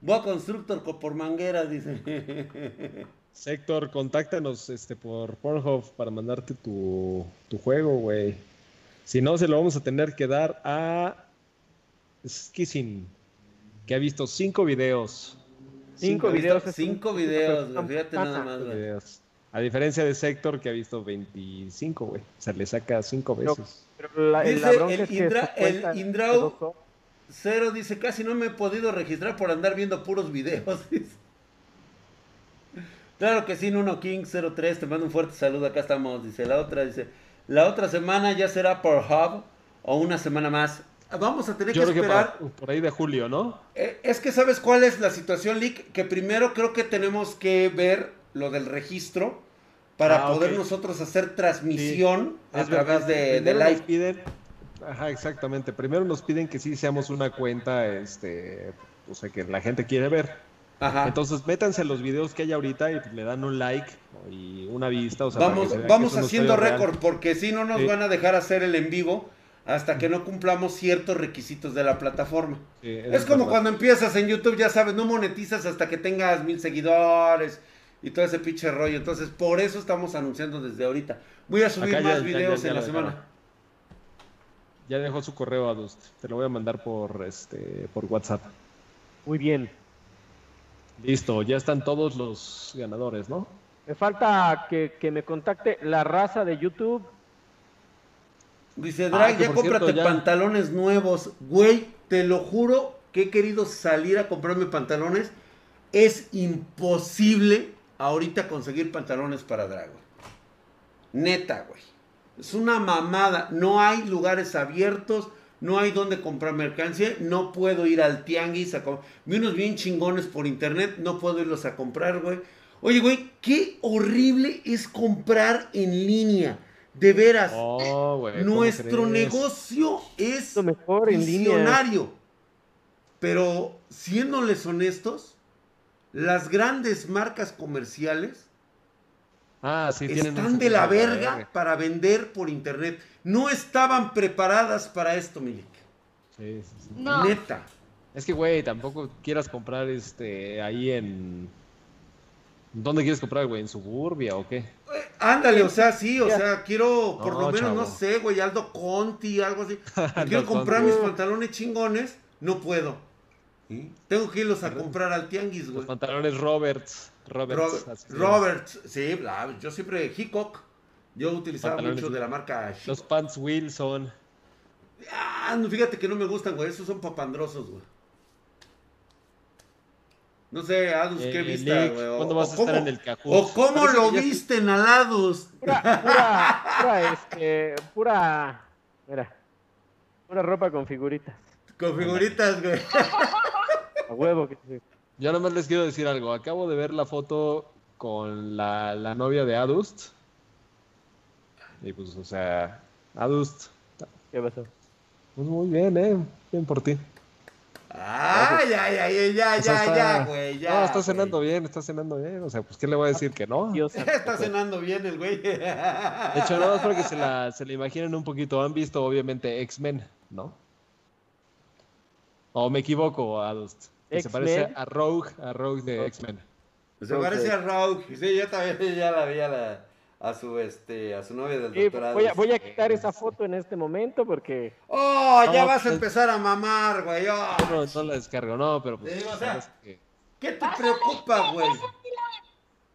Voy 0.00 0.18
a 0.18 0.22
Constructor 0.22 0.82
por 0.82 1.14
manguera, 1.14 1.64
dice. 1.64 2.00
Sector, 3.32 3.90
contáctanos 3.90 4.70
este, 4.70 4.94
por 4.94 5.34
Pornhub 5.36 5.90
para 5.96 6.10
mandarte 6.10 6.54
tu, 6.54 7.26
tu 7.48 7.58
juego, 7.58 7.98
güey. 7.98 8.36
Si 9.04 9.20
no, 9.20 9.36
se 9.36 9.48
lo 9.48 9.56
vamos 9.56 9.76
a 9.76 9.82
tener 9.82 10.14
que 10.14 10.28
dar 10.28 10.60
a 10.64 11.16
Skissing, 12.26 13.06
que 13.86 13.94
ha 13.94 13.98
visto 13.98 14.26
cinco 14.26 14.64
videos. 14.64 15.36
Cinco, 15.96 16.30
videos. 16.30 16.62
Cinco 16.74 17.12
videos, 17.12 17.68
fíjate 17.86 18.16
nada 18.16 18.44
más, 18.44 18.62
güey. 18.62 18.92
A 19.54 19.60
diferencia 19.60 20.04
de 20.04 20.16
Sector 20.16 20.58
que 20.58 20.68
ha 20.68 20.72
visto 20.72 21.04
25, 21.04 22.06
güey. 22.06 22.20
O 22.20 22.42
sea, 22.42 22.52
le 22.54 22.66
saca 22.66 23.00
5 23.00 23.36
veces. 23.36 23.86
pero 23.96 24.32
la, 24.32 24.42
dice, 24.42 24.68
el, 24.90 25.12
Indra, 25.12 25.54
el 25.56 25.96
Indrau 25.96 26.74
Cero 27.30 27.70
dice, 27.70 28.00
casi 28.00 28.24
no 28.24 28.34
me 28.34 28.46
he 28.46 28.50
podido 28.50 28.90
registrar 28.90 29.36
por 29.36 29.52
andar 29.52 29.76
viendo 29.76 30.02
puros 30.02 30.32
videos. 30.32 30.80
claro 33.20 33.46
que 33.46 33.54
sí, 33.54 33.70
Nuno 33.70 34.00
King 34.00 34.24
03, 34.24 34.80
te 34.80 34.86
mando 34.86 35.06
un 35.06 35.12
fuerte 35.12 35.34
saludo, 35.34 35.66
acá 35.66 35.78
estamos. 35.78 36.24
Dice, 36.24 36.46
la 36.46 36.58
otra 36.58 36.84
dice, 36.84 37.06
la 37.46 37.68
otra 37.68 37.88
semana 37.88 38.32
ya 38.32 38.48
será 38.48 38.82
por 38.82 39.04
Hub 39.04 39.44
o 39.84 39.98
una 39.98 40.18
semana 40.18 40.50
más. 40.50 40.82
Vamos 41.16 41.48
a 41.48 41.56
tener 41.56 41.74
que 41.74 41.80
esperar. 41.80 42.38
por 42.58 42.72
ahí 42.72 42.80
de 42.80 42.90
julio, 42.90 43.28
¿no? 43.28 43.60
Eh, 43.76 44.00
es 44.02 44.18
que 44.18 44.32
sabes 44.32 44.58
cuál 44.58 44.82
es 44.82 44.98
la 44.98 45.10
situación, 45.10 45.60
Lick, 45.60 45.92
que 45.92 46.04
primero 46.04 46.54
creo 46.54 46.72
que 46.72 46.82
tenemos 46.82 47.36
que 47.36 47.68
ver 47.68 48.10
lo 48.32 48.50
del 48.50 48.66
registro 48.66 49.43
para 49.96 50.26
ah, 50.26 50.32
poder 50.32 50.52
nosotros 50.52 51.00
hacer 51.00 51.36
transmisión 51.36 52.36
a 52.52 52.64
través 52.64 53.06
de, 53.06 53.40
de 53.40 53.54
live. 53.54 53.82
Piden, 53.86 54.20
ajá, 54.86 55.10
exactamente. 55.10 55.72
Primero 55.72 56.04
nos 56.04 56.22
piden 56.22 56.48
que 56.48 56.58
sí 56.58 56.76
seamos 56.76 57.10
una 57.10 57.30
cuenta, 57.30 57.86
este, 57.86 58.72
o 59.10 59.14
sea, 59.14 59.28
que 59.28 59.44
la 59.44 59.60
gente 59.60 59.86
quiere 59.86 60.08
ver. 60.08 60.32
Entonces 61.06 61.46
métanse 61.46 61.82
en 61.82 61.88
los 61.88 62.02
videos 62.02 62.34
que 62.34 62.42
hay 62.42 62.52
ahorita 62.52 62.90
y 62.90 63.00
le 63.14 63.24
dan 63.24 63.44
un 63.44 63.58
like 63.58 63.88
y 64.30 64.66
una 64.66 64.88
vista. 64.88 65.24
vamos 65.24 65.74
vamos 65.88 66.16
haciendo 66.16 66.56
récord 66.56 66.96
porque 66.98 67.34
si 67.34 67.52
no 67.52 67.64
nos 67.64 67.86
van 67.86 68.02
a 68.02 68.08
dejar 68.08 68.34
hacer 68.34 68.62
el 68.62 68.74
en 68.74 68.90
vivo 68.90 69.30
hasta 69.64 69.96
que 69.96 70.10
no 70.10 70.24
cumplamos 70.24 70.74
ciertos 70.74 71.16
requisitos 71.16 71.74
de 71.74 71.84
la 71.84 71.98
plataforma. 71.98 72.58
es, 72.82 73.24
como 73.24 73.48
cuando 73.48 73.70
empiezas 73.70 74.14
en 74.16 74.28
YouTube, 74.28 74.56
ya 74.56 74.68
sabes, 74.68 74.94
no 74.94 75.06
monetizas 75.06 75.64
hasta 75.64 75.88
que 75.88 75.96
tengas 75.96 76.44
mil 76.44 76.60
seguidores 76.60 77.60
y 78.04 78.10
todo 78.10 78.26
ese 78.26 78.38
pinche 78.38 78.70
rollo. 78.70 78.98
Entonces, 78.98 79.30
por 79.30 79.60
eso 79.60 79.78
estamos 79.78 80.14
anunciando 80.14 80.60
desde 80.60 80.84
ahorita. 80.84 81.18
Voy 81.48 81.62
a 81.62 81.70
subir 81.70 82.02
más 82.02 82.22
videos 82.22 82.62
en 82.66 82.74
la 82.74 82.82
semana. 82.82 83.24
Ya 84.90 84.98
dejó 84.98 85.22
su 85.22 85.34
correo 85.34 85.70
a 85.70 85.88
Te 86.20 86.28
lo 86.28 86.36
voy 86.36 86.44
a 86.44 86.50
mandar 86.50 86.84
por 86.84 87.24
este 87.26 87.88
por 87.94 88.04
WhatsApp. 88.04 88.42
Muy 89.24 89.38
bien. 89.38 89.70
Listo, 91.02 91.40
ya 91.40 91.56
están 91.56 91.82
todos 91.82 92.16
los 92.16 92.72
ganadores, 92.74 93.30
¿no? 93.30 93.48
Me 93.86 93.94
falta 93.94 94.66
que, 94.68 95.10
me 95.10 95.22
contacte 95.22 95.78
la 95.80 96.04
raza 96.04 96.44
de 96.44 96.58
YouTube. 96.58 97.02
Dice 98.76 99.08
Drag, 99.08 99.34
ah, 99.34 99.38
ya 99.38 99.54
cómprate 99.54 99.94
pantalones 99.94 100.70
nuevos. 100.70 101.30
Güey, 101.40 101.86
te 102.08 102.24
lo 102.24 102.40
juro 102.40 102.98
que 103.12 103.22
he 103.22 103.30
querido 103.30 103.64
salir 103.64 104.18
a 104.18 104.28
comprarme 104.28 104.66
pantalones. 104.66 105.30
Es 105.92 106.28
imposible 106.32 107.73
ahorita 107.98 108.48
conseguir 108.48 108.92
pantalones 108.92 109.42
para 109.42 109.66
Drag. 109.66 109.90
Neta, 111.12 111.66
güey. 111.68 111.82
Es 112.38 112.54
una 112.54 112.78
mamada. 112.78 113.48
No 113.52 113.80
hay 113.80 114.04
lugares 114.04 114.54
abiertos 114.54 115.28
no 115.64 115.78
hay 115.78 115.92
donde 115.92 116.20
comprar 116.20 116.52
mercancía, 116.52 117.16
no 117.20 117.50
puedo 117.50 117.86
ir 117.86 118.02
al 118.02 118.26
tianguis 118.26 118.74
a 118.74 118.84
comprar. 118.84 119.08
Vi 119.24 119.38
unos 119.38 119.54
bien 119.54 119.76
chingones 119.76 120.26
por 120.26 120.46
internet, 120.46 120.96
no 120.98 121.18
puedo 121.18 121.40
irlos 121.40 121.64
a 121.64 121.74
comprar, 121.74 122.20
güey. 122.20 122.40
Oye, 122.82 123.00
güey, 123.00 123.30
qué 123.40 123.78
horrible 123.80 124.60
es 124.66 124.86
comprar 124.86 125.70
en 125.72 126.06
línea. 126.06 126.58
De 126.92 127.14
veras. 127.14 127.50
Oh, 127.54 128.30
nuestro 128.44 129.06
negocio 129.06 130.02
es 130.18 130.54
Lo 130.54 130.64
mejor 130.64 131.10
en 131.10 131.24
visionario. 131.24 132.12
Pero 133.18 133.78
siéndoles 133.88 134.66
honestos, 134.66 135.33
las 136.14 136.48
grandes 136.48 137.08
marcas 137.08 137.52
comerciales 137.52 138.46
Ah, 139.66 139.90
Están 139.98 140.58
de 140.58 140.68
la 140.68 140.86
verga 140.86 141.48
para 141.50 141.74
vender 141.74 142.34
por 142.34 142.50
internet. 142.50 143.00
No 143.22 143.48
estaban 143.48 144.12
preparadas 144.12 144.88
para 144.88 145.16
esto, 145.16 145.40
Milik. 145.40 145.64
Sí, 146.36 146.60
sí, 146.60 146.76
sí. 146.82 147.02
Neta. 147.02 147.64
Es 148.14 148.26
que, 148.26 148.34
güey, 148.34 148.62
tampoco 148.62 149.08
quieras 149.22 149.48
comprar 149.48 149.88
este 149.88 150.60
ahí 150.60 150.90
en. 150.90 151.48
¿Dónde 152.74 153.04
quieres 153.04 153.20
comprar, 153.20 153.46
güey? 153.46 153.62
¿En 153.62 153.68
Suburbia 153.68 154.36
o 154.36 154.46
qué? 154.46 154.58
Eh, 154.58 154.64
ándale, 155.18 155.62
o 155.62 155.70
sea, 155.70 155.92
sí, 155.92 156.20
o 156.20 156.28
sea, 156.28 156.62
quiero, 156.62 157.18
por 157.22 157.32
lo 157.32 157.50
menos, 157.50 157.74
no 157.74 157.86
sé, 157.86 158.18
güey, 158.18 158.40
Aldo 158.40 158.70
Conti, 158.70 159.40
algo 159.40 159.62
así. 159.62 159.78
quiero 160.28 160.44
comprar 160.44 160.82
mis 160.82 160.96
pantalones 160.96 161.52
chingones, 161.52 162.18
no 162.40 162.60
puedo. 162.60 162.98
Tengo 164.08 164.30
que 164.30 164.40
irlos 164.40 164.62
a 164.62 164.74
comprar 164.74 165.12
al 165.12 165.28
tianguis, 165.28 165.66
güey. 165.66 165.78
Los 165.78 165.86
pantalones 165.86 166.38
Roberts. 166.38 167.10
Roberts. 167.28 168.06
Roberts, 168.10 168.80
sí, 168.84 169.18
yo 169.60 169.70
siempre 169.70 170.12
Hickok. 170.16 170.62
Yo 171.14 171.30
utilizaba 171.30 171.80
mucho 171.80 172.10
de 172.10 172.18
la 172.18 172.26
marca 172.26 172.74
Los 172.86 173.02
pants 173.02 173.36
Wilson. 173.36 174.12
Ah, 175.12 175.56
fíjate 175.70 175.98
que 175.98 176.08
no 176.08 176.16
me 176.16 176.24
gustan, 176.24 176.56
güey. 176.56 176.70
Esos 176.70 176.86
son 176.86 177.00
papandrosos, 177.00 177.70
güey. 177.70 177.82
No 180.50 180.62
sé, 180.62 180.94
Adus, 180.94 181.20
¿qué 181.20 181.40
eh, 181.40 181.42
viste, 181.42 181.88
güey? 181.88 182.16
¿Cuándo 182.16 182.34
vas 182.34 182.52
a 182.52 182.60
estar 182.60 182.76
en 182.76 182.86
el 182.86 183.00
Cajún? 183.00 183.32
¿O 183.34 183.52
cómo 183.52 183.86
lo 183.88 184.12
viste 184.12 184.58
en 184.58 184.68
Alados? 184.68 185.48
Pura, 185.58 185.82
pura, 186.02 186.64
pura, 186.80 187.12
este, 187.12 187.74
pura, 187.92 188.64
mira, 189.08 189.36
pura 190.28 190.42
ropa 190.42 190.70
con 190.70 190.86
figuritas. 190.86 191.34
Con 191.78 191.98
figuritas, 191.98 192.62
güey. 192.62 192.80
A 194.08 194.12
huevo 194.12 194.48
que 194.48 194.56
sí. 194.68 194.80
Yo 195.18 195.32
nomás 195.32 195.52
les 195.52 195.66
quiero 195.66 195.84
decir 195.84 196.06
algo. 196.06 196.32
Acabo 196.32 196.68
de 196.68 196.76
ver 196.76 196.92
la 196.92 197.06
foto 197.06 197.70
con 197.98 198.56
la, 198.56 198.94
la 198.94 199.14
novia 199.14 199.44
de 199.44 199.56
Adust. 199.56 200.08
Y 201.82 201.92
pues, 201.92 202.16
o 202.16 202.24
sea, 202.24 202.80
Adust. 203.14 203.68
¿Qué 204.32 204.40
pasó? 204.40 204.64
Pues 205.34 205.48
muy 205.48 205.68
bien, 205.68 205.96
¿eh? 205.96 206.16
Bien 206.50 206.64
por 206.64 206.80
ti. 206.80 206.98
Ay, 207.96 208.72
ay, 208.72 208.96
ay, 208.96 209.34
ya, 209.34 209.56
ya, 209.58 209.94
ya, 209.94 210.24
güey, 210.24 210.58
ya. 210.58 210.80
No, 210.80 210.84
está 210.84 211.00
cenando 211.00 211.38
bien, 211.38 211.64
está 211.64 211.80
cenando 211.80 212.16
bien. 212.16 212.42
O 212.42 212.50
sea, 212.50 212.62
pues, 212.62 212.76
¿qué 212.76 212.88
le 212.88 212.96
voy 212.96 213.06
a 213.06 213.12
decir 213.12 213.30
que 213.30 213.46
no? 213.46 213.72
está 213.86 214.36
cenando 214.36 214.80
bien 214.80 215.06
el 215.06 215.16
güey. 215.16 215.38
De 215.38 215.54
hecho, 216.36 216.58
no, 216.58 216.74
es 216.74 216.80
para 216.80 216.96
que 216.96 217.04
se 217.04 217.16
la, 217.16 217.52
se 217.52 217.64
la 217.64 217.72
imaginen 217.72 218.14
un 218.14 218.24
poquito. 218.24 218.62
Han 218.62 218.74
visto, 218.74 219.04
obviamente, 219.04 219.60
X-Men, 219.62 220.04
¿no? 220.30 220.52
¿O 222.56 222.70
me 222.70 222.78
equivoco, 222.78 223.42
Adust? 223.42 223.88
se 224.16 224.30
parece 224.30 224.72
a 224.76 224.84
Rogue, 224.84 225.28
a 225.42 225.52
Rogue 225.52 225.82
de 225.82 226.06
X-Men. 226.06 226.38
Se 227.02 227.16
parece 227.16 227.50
a 227.50 227.56
Rogue. 227.56 228.04
Sí, 228.16 228.36
yo 228.36 228.48
también 228.48 228.94
ya 228.96 229.10
la 229.10 229.26
vi 229.26 229.40
a, 229.40 229.48
la, 229.48 229.84
a 230.20 230.34
su 230.34 230.60
este 230.60 231.16
a 231.16 231.24
su 231.24 231.34
novia 231.34 231.58
del 231.58 231.74
doctorado. 231.74 232.14
Voy 232.14 232.26
a, 232.26 232.32
voy 232.32 232.52
a, 232.52 232.60
quitar 232.60 232.92
esa 232.92 233.12
foto 233.12 233.44
en 233.44 233.54
este 233.54 233.74
momento 233.74 234.24
porque. 234.24 234.72
¡Oh! 234.86 235.42
Ya 235.52 235.64
vas 235.64 235.80
a 235.80 235.82
pues, 235.82 235.94
empezar 235.94 236.30
a 236.30 236.38
mamar, 236.38 237.02
güey. 237.02 237.26
Oh. 237.26 237.56
No, 237.70 237.86
no 237.92 238.02
la 238.04 238.14
descargo, 238.14 238.56
no, 238.56 238.80
pero 238.80 239.00
pues. 239.00 239.16
Digo, 239.16 239.30
o 239.32 239.36
sea, 239.36 239.58
¿Qué 239.82 240.52
te 240.52 240.66
preocupa, 240.78 241.50
güey? 241.50 241.68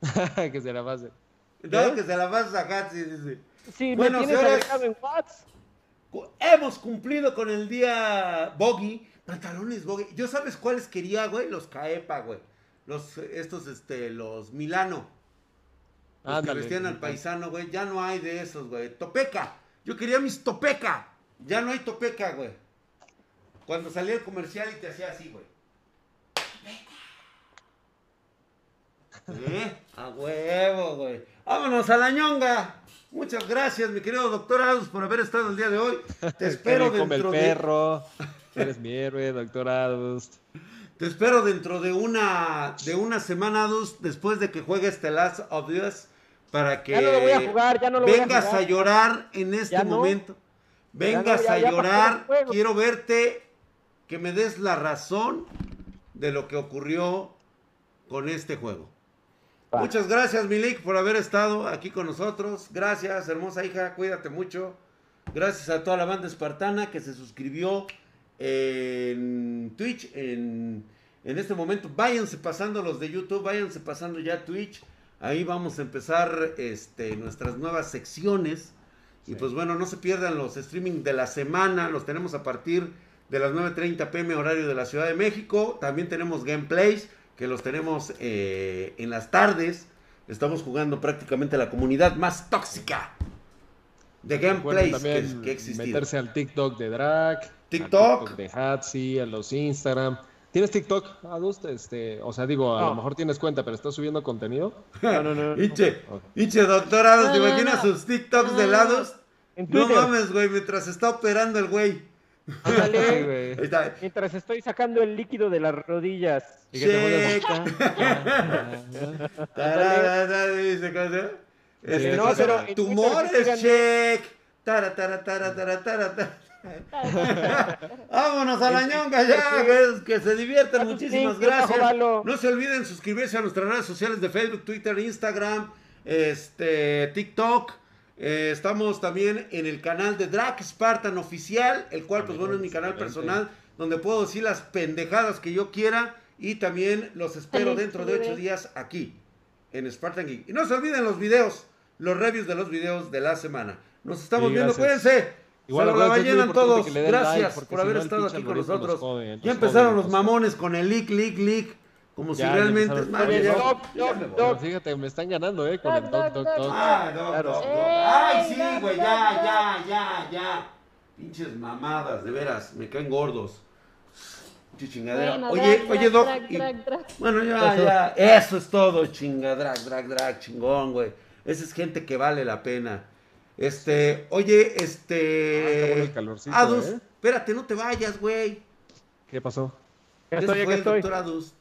que 0.51 0.61
se 0.61 0.71
la 0.71 0.85
pase. 0.85 1.09
No, 1.63 1.95
que 1.95 2.03
se 2.03 2.15
la 2.15 2.31
pase 2.31 3.17
sí. 3.17 3.39
Sí, 3.75 3.95
bueno, 3.97 4.21
me 4.21 4.27
tienes 4.27 4.63
señores, 4.63 4.95
en. 6.13 6.29
Hemos 6.39 6.79
cumplido 6.79 7.35
con 7.35 7.49
el 7.49 7.67
día 7.67 8.55
Boggy. 8.57 9.05
Pantalones 9.29 9.85
Boggy. 9.85 10.07
¿Yo 10.15 10.27
sabes 10.27 10.57
cuáles 10.57 10.87
quería, 10.87 11.27
güey? 11.27 11.49
Los 11.49 11.67
Caepa, 11.67 12.21
güey. 12.21 12.39
Los, 12.87 13.19
estos, 13.19 13.67
este, 13.67 14.09
los 14.09 14.53
Milano. 14.53 15.07
Los 16.23 16.43
que 16.43 16.53
vestían 16.53 16.87
al 16.87 16.99
paisano, 16.99 17.51
güey. 17.51 17.69
Ya 17.69 17.85
no 17.85 18.03
hay 18.03 18.17
de 18.17 18.41
esos, 18.41 18.67
güey. 18.67 18.97
Topeca. 18.97 19.57
Yo 19.85 19.95
quería 19.95 20.19
mis 20.19 20.43
Topeca. 20.43 21.09
Ya 21.45 21.61
no 21.61 21.69
hay 21.69 21.79
Topeca, 21.79 22.31
güey. 22.31 22.49
Cuando 23.67 23.91
salía 23.91 24.15
el 24.15 24.23
comercial 24.23 24.67
y 24.75 24.81
te 24.81 24.87
hacía 24.87 25.11
así, 25.11 25.29
güey. 25.29 25.45
¿Eh? 29.47 29.77
A 29.95 30.09
huevo, 30.09 30.95
güey. 30.95 31.23
Vámonos 31.45 31.87
a 31.91 31.97
la 31.97 32.09
ñonga. 32.09 32.81
Muchas 33.11 33.47
gracias, 33.47 33.91
mi 33.91 34.01
querido 34.01 34.27
doctor 34.29 34.61
Adus, 34.63 34.87
por 34.87 35.03
haber 35.03 35.19
estado 35.19 35.49
el 35.49 35.55
día 35.55 35.69
de 35.69 35.77
hoy. 35.77 35.99
Te 36.39 36.47
espero 36.47 36.89
dentro 36.89 37.29
perro. 37.29 38.03
Eres 38.55 38.79
mi 38.79 38.93
héroe, 38.93 39.31
doctor 39.31 39.69
Adus. 39.69 40.31
Te 40.97 41.05
espero 41.05 41.43
dentro 41.43 41.79
de 41.79 41.93
una 41.93 42.75
de 42.83 42.95
una 42.95 43.19
semana, 43.19 43.65
Adus, 43.65 44.01
después 44.01 44.39
de 44.39 44.51
que 44.51 44.61
juegues 44.61 44.99
The 44.99 45.11
Last 45.11 45.41
of 45.49 45.69
Us, 45.69 46.07
para 46.51 46.83
que 46.83 46.93
ya 46.93 47.01
no 47.01 47.11
lo 47.11 47.19
voy 47.21 47.31
a 47.31 47.47
jugar, 47.47 47.81
ya 47.81 47.89
no 47.89 47.99
lo 47.99 48.05
vengas 48.05 48.45
voy 48.45 48.55
a, 48.55 48.57
a, 48.57 48.61
llorar 48.61 49.29
en 49.33 49.53
este 49.53 49.83
momento. 49.83 50.35
Vengas 50.93 51.47
a 51.47 51.59
llorar. 51.59 52.25
Quiero 52.49 52.73
verte, 52.73 53.43
que 54.07 54.17
me 54.17 54.33
des 54.33 54.59
la 54.59 54.75
razón 54.75 55.45
de 56.15 56.31
lo 56.31 56.47
que 56.47 56.55
ocurrió 56.55 57.31
con 58.09 58.27
este 58.27 58.57
juego. 58.57 58.89
Muchas 59.71 60.07
gracias, 60.07 60.45
Milik, 60.47 60.81
por 60.81 60.97
haber 60.97 61.15
estado 61.15 61.67
aquí 61.67 61.91
con 61.91 62.07
nosotros. 62.07 62.69
Gracias, 62.71 63.29
hermosa 63.29 63.63
hija, 63.63 63.93
cuídate 63.93 64.29
mucho. 64.29 64.75
Gracias 65.31 65.69
a 65.69 65.83
toda 65.83 65.95
la 65.95 66.05
banda 66.05 66.27
espartana 66.27 66.89
que 66.89 66.99
se 66.99 67.13
suscribió 67.13 67.85
en 68.39 69.73
Twitch. 69.77 70.09
En, 70.15 70.83
este 71.23 71.53
momento, 71.53 71.91
váyanse 71.95 72.37
pasando 72.37 72.81
los 72.81 72.99
de 72.99 73.11
YouTube, 73.11 73.43
váyanse 73.43 73.79
pasando 73.81 74.19
ya 74.19 74.45
Twitch. 74.45 74.81
Ahí 75.19 75.43
vamos 75.43 75.77
a 75.77 75.81
empezar 75.81 76.53
este, 76.57 77.15
nuestras 77.15 77.57
nuevas 77.57 77.91
secciones. 77.91 78.71
Y 79.27 79.35
pues 79.35 79.53
bueno, 79.53 79.75
no 79.75 79.85
se 79.85 79.97
pierdan 79.97 80.37
los 80.37 80.57
streaming 80.57 81.03
de 81.03 81.13
la 81.13 81.27
semana. 81.27 81.89
Los 81.89 82.05
tenemos 82.05 82.33
a 82.33 82.41
partir 82.41 82.91
de 83.29 83.39
las 83.39 83.51
9.30 83.51 84.09
pm 84.09 84.33
horario 84.33 84.67
de 84.67 84.73
la 84.73 84.85
Ciudad 84.85 85.05
de 85.05 85.13
México. 85.13 85.77
También 85.79 86.09
tenemos 86.09 86.45
gameplays 86.45 87.09
que 87.35 87.47
los 87.47 87.61
tenemos 87.61 88.13
eh, 88.19 88.93
en 88.97 89.09
las 89.09 89.29
tardes. 89.29 89.87
Estamos 90.27 90.63
jugando 90.63 91.01
prácticamente 91.01 91.57
la 91.57 91.69
comunidad 91.69 92.15
más 92.15 92.49
tóxica 92.49 93.11
de 94.23 94.37
gameplays 94.37 94.97
que, 95.01 95.41
que 95.43 95.51
existido. 95.51 95.85
Meterse 95.85 96.17
al 96.17 96.33
TikTok 96.33 96.77
de 96.77 96.89
Drag, 96.89 97.39
TikTok, 97.69 98.35
de 98.35 98.49
Hatsi, 98.51 99.19
a 99.19 99.25
los 99.25 99.53
Instagram. 99.53 100.17
¿Tienes 100.51 100.71
TikTok, 100.71 101.23
Adust? 101.25 101.65
Este, 101.65 102.19
o 102.23 102.33
sea, 102.33 102.47
digo, 102.47 102.75
a 102.75 102.81
lo 102.81 102.95
mejor 102.95 103.13
tienes 103.13 103.37
cuenta, 103.37 103.63
pero 103.63 103.75
estás 103.75 103.93
subiendo 103.93 104.23
contenido. 104.23 104.73
No, 105.01 105.21
no, 105.23 105.35
no. 105.35 105.61
Iche, 105.61 106.01
Iche, 106.35 106.63
doctor 106.63 107.05
¿te 107.31 107.37
imaginas 107.37 107.81
sus 107.81 108.05
TikToks 108.05 108.57
de 108.57 108.67
lados? 108.67 109.15
No 109.55 109.87
mames, 109.87 110.31
güey, 110.31 110.49
mientras 110.49 110.87
está 110.87 111.09
operando 111.09 111.59
el 111.59 111.67
güey. 111.67 112.01
Ándale, 112.63 113.57
Mientras 114.01 114.33
estoy 114.33 114.61
sacando 114.61 115.03
el 115.03 115.15
líquido 115.15 115.49
de 115.49 115.59
las 115.59 115.75
rodillas. 115.75 116.43
Y 116.71 116.79
que 116.79 116.87
te 116.87 117.41
no, 122.17 122.31
pero 122.35 122.65
tumores, 122.75 123.59
check. 123.61 124.21
Tara, 124.63 124.95
tara, 124.95 125.23
tara, 125.23 125.55
tara, 125.55 125.83
tara, 125.83 126.37
Vámonos 128.11 128.61
a 128.61 128.71
la 128.71 128.87
ñonga 128.87 129.23
ya, 129.23 130.03
que, 130.03 130.19
se 130.19 130.35
diviertan. 130.35 130.87
Muchísimas 130.87 131.39
gracias. 131.39 131.79
No 131.97 132.37
se 132.37 132.47
olviden 132.47 132.85
suscribirse 132.85 133.37
a 133.37 133.41
nuestras 133.41 133.69
redes 133.69 133.85
sociales 133.85 134.19
de 134.19 134.29
Facebook, 134.29 134.65
Twitter, 134.65 134.97
Instagram, 134.99 135.71
este, 136.05 137.07
TikTok. 137.13 137.73
Eh, 138.17 138.49
estamos 138.51 138.99
también 138.99 139.47
en 139.51 139.65
el 139.65 139.79
canal 139.79 140.17
de 140.17 140.27
Drag 140.27 140.61
Spartan 140.61 141.17
Oficial, 141.17 141.87
el 141.91 142.05
cual, 142.05 142.25
pues 142.25 142.37
bueno, 142.37 142.55
es 142.55 142.59
mi 142.59 142.69
canal 142.69 142.95
personal, 142.95 143.49
donde 143.77 143.97
puedo 143.97 144.25
decir 144.25 144.43
las 144.43 144.61
pendejadas 144.61 145.39
que 145.39 145.53
yo 145.53 145.71
quiera. 145.71 146.15
Y 146.37 146.55
también 146.55 147.11
los 147.15 147.35
espero 147.35 147.75
dentro 147.75 148.05
de 148.05 148.13
ocho 148.15 148.35
días 148.35 148.69
aquí, 148.75 149.13
en 149.73 149.89
Spartan 149.91 150.25
Geek. 150.25 150.47
Y 150.49 150.53
no 150.53 150.65
se 150.65 150.73
olviden 150.73 151.03
los 151.03 151.19
videos, 151.19 151.65
los 151.97 152.17
reviews 152.17 152.47
de 152.47 152.55
los 152.55 152.69
videos 152.69 153.11
de 153.11 153.21
la 153.21 153.35
semana. 153.35 153.77
Nos 154.03 154.23
estamos 154.23 154.51
viendo, 154.51 154.73
cuídense. 154.73 155.48
Igual, 155.69 155.97
la 155.99 156.07
ballenan 156.07 156.51
todos. 156.51 156.93
Gracias 156.93 157.65
por 157.65 157.79
haber 157.79 157.97
estado 157.97 158.25
aquí 158.25 158.43
con 158.43 158.57
nosotros. 158.57 158.99
ya 159.41 159.51
empezaron 159.51 159.95
los 159.95 160.09
mamones 160.09 160.55
con 160.55 160.75
el 160.75 160.89
leak, 160.89 161.09
leak, 161.09 161.37
leak. 161.37 161.77
Como 162.15 162.35
si 162.35 162.43
realmente 162.43 162.93
Fíjate, 164.59 164.95
me 164.97 165.07
están 165.07 165.29
ganando, 165.29 165.65
¿eh? 165.65 165.79
Con 165.79 165.95
el 165.95 166.09
doc, 166.09 166.33
doc, 166.33 166.47
doc. 166.57 166.73
Ay, 167.65 168.45
sí, 168.49 168.61
güey, 168.81 168.97
ya, 168.97 169.41
ya, 169.43 169.85
ya, 169.87 170.29
ya. 170.29 170.67
Pinches 171.15 171.55
mamadas, 171.55 172.23
de 172.25 172.31
veras, 172.31 172.73
me 172.73 172.89
caen 172.89 173.09
gordos. 173.09 173.61
Chingadera. 174.77 175.49
oye, 175.49 175.85
oye, 175.89 176.09
Doc. 176.09 176.27
Bueno, 177.17 177.43
ya, 177.43 177.75
ya. 177.75 178.07
Eso 178.37 178.57
es 178.57 178.69
todo, 178.69 179.05
chinga, 179.07 179.55
drag, 179.55 179.83
drag, 179.83 180.07
drag, 180.07 180.39
chingón, 180.39 180.93
güey. 180.93 181.11
Esa 181.43 181.63
es 181.63 181.73
gente 181.73 182.05
que 182.05 182.15
vale 182.15 182.45
la 182.45 182.63
pena. 182.63 183.03
Este, 183.59 184.25
oye, 184.29 184.81
este. 184.81 186.13
Ah, 186.49 186.61
Adus, 186.61 186.85
¿eh? 186.85 186.95
espérate, 186.95 187.53
no 187.53 187.65
te 187.65 187.75
vayas, 187.75 188.17
güey. 188.17 188.61
¿Qué 189.29 189.41
pasó? 189.41 189.75
estoy, 190.31 190.61
aquí 190.61 190.71
estoy. 190.71 191.01
Adus. 191.01 191.53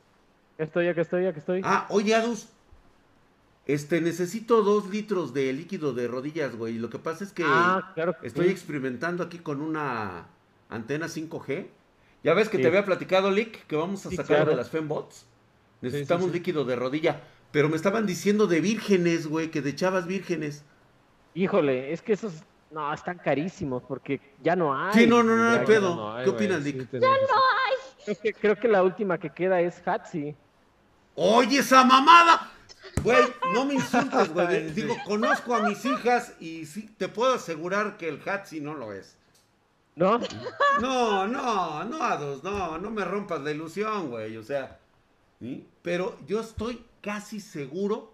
Estoy, 0.58 0.86
aquí 0.86 1.00
estoy, 1.00 1.26
aquí 1.26 1.40
estoy. 1.40 1.60
Ah, 1.64 1.86
oye, 1.90 2.14
Adus. 2.14 2.46
Este, 3.66 4.00
necesito 4.00 4.62
dos 4.62 4.88
litros 4.90 5.34
de 5.34 5.52
líquido 5.52 5.92
de 5.92 6.06
rodillas, 6.06 6.54
güey. 6.54 6.78
Lo 6.78 6.88
que 6.88 7.00
pasa 7.00 7.24
es 7.24 7.32
que, 7.32 7.42
ah, 7.44 7.92
estoy 8.22 8.46
experimentando 8.46 9.24
aquí 9.24 9.38
con 9.38 9.60
una 9.60 10.28
antena 10.68 11.08
5G. 11.08 11.66
Ya 12.22 12.32
ves 12.32 12.48
que 12.48 12.58
te 12.58 12.68
había 12.68 12.84
platicado, 12.84 13.32
Lick, 13.32 13.66
que 13.66 13.74
vamos 13.74 14.06
a 14.06 14.10
sacar 14.12 14.48
de 14.48 14.54
las 14.54 14.70
Fembots. 14.70 15.26
Necesitamos 15.80 16.30
líquido 16.30 16.64
de 16.64 16.76
rodilla. 16.76 17.22
Pero 17.50 17.68
me 17.68 17.76
estaban 17.76 18.06
diciendo 18.06 18.46
de 18.46 18.60
vírgenes, 18.60 19.26
güey, 19.26 19.50
que 19.50 19.62
de 19.62 19.74
chavas 19.74 20.06
vírgenes. 20.06 20.62
Híjole, 21.34 21.92
es 21.92 22.02
que 22.02 22.14
esos 22.14 22.42
no 22.70 22.92
están 22.92 23.18
carísimos 23.18 23.82
porque 23.82 24.20
ya 24.42 24.56
no 24.56 24.76
hay. 24.76 24.92
Sí, 24.94 25.06
no, 25.06 25.22
no, 25.22 25.36
no, 25.36 25.50
hay 25.50 25.64
pedo. 25.64 26.16
¿Qué 26.22 26.30
opinas, 26.30 26.64
Dick? 26.64 26.88
ya 26.92 26.98
no 26.98 27.06
hay. 27.06 28.32
Creo 28.32 28.56
que, 28.56 28.68
la 28.68 28.82
última 28.82 29.18
que 29.18 29.30
queda 29.30 29.60
es 29.60 29.86
Hatsi. 29.86 30.34
Oye, 31.14 31.58
esa 31.58 31.84
mamada. 31.84 32.52
Güey, 33.02 33.22
no 33.52 33.64
me 33.64 33.74
insultes, 33.74 34.32
güey. 34.32 34.70
Digo, 34.74 34.96
conozco 35.04 35.54
a 35.54 35.62
mis 35.68 35.84
hijas 35.84 36.34
y 36.40 36.66
sí, 36.66 36.90
te 36.96 37.08
puedo 37.08 37.34
asegurar 37.34 37.96
que 37.96 38.08
el 38.08 38.20
Hatsi 38.26 38.60
no 38.60 38.74
lo 38.74 38.92
es. 38.92 39.16
¿No? 39.94 40.18
No, 40.80 41.26
no, 41.26 41.84
no, 41.84 42.02
Ados, 42.02 42.44
no, 42.44 42.78
no 42.78 42.90
me 42.90 43.04
rompas 43.04 43.40
la 43.40 43.50
ilusión, 43.50 44.10
güey. 44.10 44.36
O 44.36 44.42
sea, 44.44 44.78
¿sí? 45.40 45.66
pero 45.82 46.16
yo 46.26 46.40
estoy 46.40 46.84
casi 47.02 47.40
seguro 47.40 48.12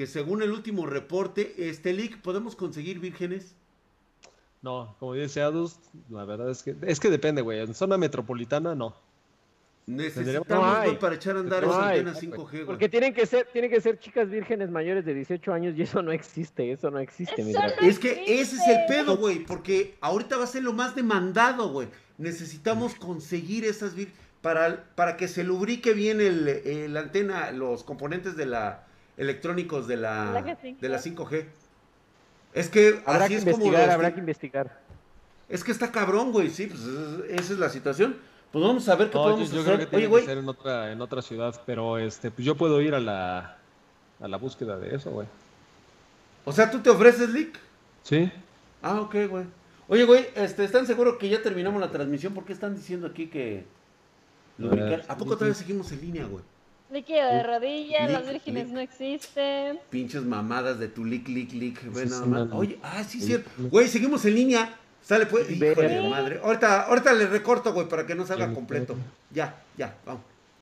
que 0.00 0.06
según 0.06 0.42
el 0.42 0.50
último 0.50 0.86
reporte, 0.86 1.68
este 1.68 1.92
leak, 1.92 2.22
¿podemos 2.22 2.56
conseguir 2.56 3.00
vírgenes? 3.00 3.54
No, 4.62 4.96
como 4.98 5.12
dice 5.12 5.42
Adus, 5.42 5.76
la 6.08 6.24
verdad 6.24 6.48
es 6.48 6.62
que 6.62 6.74
es 6.86 6.98
que 6.98 7.10
depende, 7.10 7.42
güey. 7.42 7.60
En 7.60 7.74
zona 7.74 7.98
metropolitana 7.98 8.74
no. 8.74 8.96
Necesitamos 9.84 10.96
para 10.96 11.14
echar 11.16 11.36
a 11.36 11.40
andar 11.40 11.64
esa 11.64 11.88
antena 11.90 12.14
5G, 12.14 12.50
güey. 12.50 12.64
Porque 12.64 12.88
tienen 12.88 13.12
que 13.12 13.26
ser 13.26 13.48
tienen 13.52 13.70
que 13.70 13.78
ser 13.82 13.98
chicas 13.98 14.30
vírgenes 14.30 14.70
mayores 14.70 15.04
de 15.04 15.12
18 15.12 15.52
años 15.52 15.74
y 15.76 15.82
eso 15.82 16.00
no 16.00 16.12
existe, 16.12 16.72
eso 16.72 16.90
no 16.90 16.98
existe, 16.98 17.44
Es 17.82 17.98
que 17.98 18.24
ese 18.26 18.56
es 18.56 18.68
el 18.68 18.86
pedo, 18.88 19.18
güey, 19.18 19.44
porque 19.44 19.98
ahorita 20.00 20.38
va 20.38 20.44
a 20.44 20.46
ser 20.46 20.62
lo 20.62 20.72
más 20.72 20.94
demandado, 20.94 21.72
güey. 21.72 21.88
Necesitamos 22.16 22.94
conseguir 22.94 23.66
esas 23.66 23.94
vírgenes 23.94 24.18
para, 24.40 24.82
para 24.94 25.18
que 25.18 25.28
se 25.28 25.44
lubrique 25.44 25.92
bien 25.92 26.22
el, 26.22 26.94
la 26.94 27.00
antena, 27.00 27.50
los 27.50 27.84
componentes 27.84 28.34
de 28.34 28.46
la 28.46 28.86
electrónicos 29.20 29.86
de 29.86 29.98
la, 29.98 30.56
de 30.80 30.88
la 30.88 30.98
5G. 30.98 31.44
Es 32.54 32.68
que 32.68 33.02
habrá 33.04 33.28
que 33.28 33.34
investigar, 33.34 33.90
habrá 33.90 34.14
que 34.14 34.20
investigar. 34.20 34.80
Es 35.48 35.62
que 35.62 35.72
está 35.72 35.92
cabrón, 35.92 36.32
güey, 36.32 36.48
sí, 36.48 36.66
pues 36.66 36.80
esa 37.28 37.52
es 37.52 37.58
la 37.58 37.68
situación. 37.68 38.16
Pues 38.50 38.64
vamos 38.64 38.88
a 38.88 38.96
ver 38.96 39.08
qué 39.08 39.12
podemos 39.12 39.52
yo, 39.52 39.60
hacer. 39.60 39.74
Creo 39.74 39.78
que 39.78 39.96
tiene 39.96 40.14
que 40.14 40.24
ser 40.26 40.38
en 40.38 40.48
otra, 40.48 40.90
en 40.90 41.00
otra 41.02 41.22
ciudad, 41.22 41.60
pero 41.66 41.98
este, 41.98 42.30
pues 42.30 42.44
yo 42.46 42.56
puedo 42.56 42.80
ir 42.80 42.94
a 42.94 43.00
la, 43.00 43.58
a 44.20 44.28
la 44.28 44.36
búsqueda 44.38 44.78
de 44.78 44.96
eso, 44.96 45.10
güey. 45.10 45.28
O 46.46 46.52
sea, 46.52 46.70
¿tú 46.70 46.80
te 46.80 46.88
ofreces, 46.88 47.28
Lick? 47.28 47.58
Sí. 48.02 48.32
Ah, 48.80 49.02
ok, 49.02 49.14
güey. 49.28 49.44
Oye, 49.88 50.04
güey, 50.04 50.28
este, 50.34 50.64
¿están 50.64 50.86
seguros 50.86 51.18
que 51.18 51.28
ya 51.28 51.42
terminamos 51.42 51.80
la 51.80 51.90
transmisión? 51.90 52.32
¿Por 52.32 52.44
qué 52.44 52.54
están 52.54 52.74
diciendo 52.74 53.06
aquí 53.06 53.26
que... 53.26 53.66
¿A 55.08 55.16
poco 55.16 55.34
todavía 55.34 55.54
seguimos 55.54 55.92
en 55.92 56.00
línea, 56.00 56.24
güey? 56.24 56.42
Líquido 56.90 57.24
de 57.26 57.42
rodillas, 57.44 58.10
las 58.10 58.28
vírgenes 58.28 58.68
no 58.68 58.80
existen. 58.80 59.78
Pinches 59.90 60.22
mamadas 60.24 60.78
de 60.80 60.88
tu 60.88 61.04
lick, 61.04 61.28
lick, 61.28 61.52
lick. 61.52 61.80
Oye, 62.52 62.78
ah, 62.82 63.04
sí, 63.04 63.20
cierto. 63.20 63.48
Güey, 63.58 63.86
seguimos 63.86 64.24
en 64.24 64.34
línea. 64.34 64.74
Sale, 65.02 65.26
pues. 65.26 65.48
Híjole, 65.50 66.08
madre. 66.10 66.40
Ahorita, 66.42 66.82
ahorita 66.82 67.12
le 67.12 67.26
recorto, 67.26 67.72
güey, 67.72 67.88
para 67.88 68.06
que 68.06 68.14
no 68.14 68.26
salga 68.26 68.52
completo. 68.52 68.96
Ya, 69.30 69.62
ya, 69.76 69.96
vamos. 70.04 70.22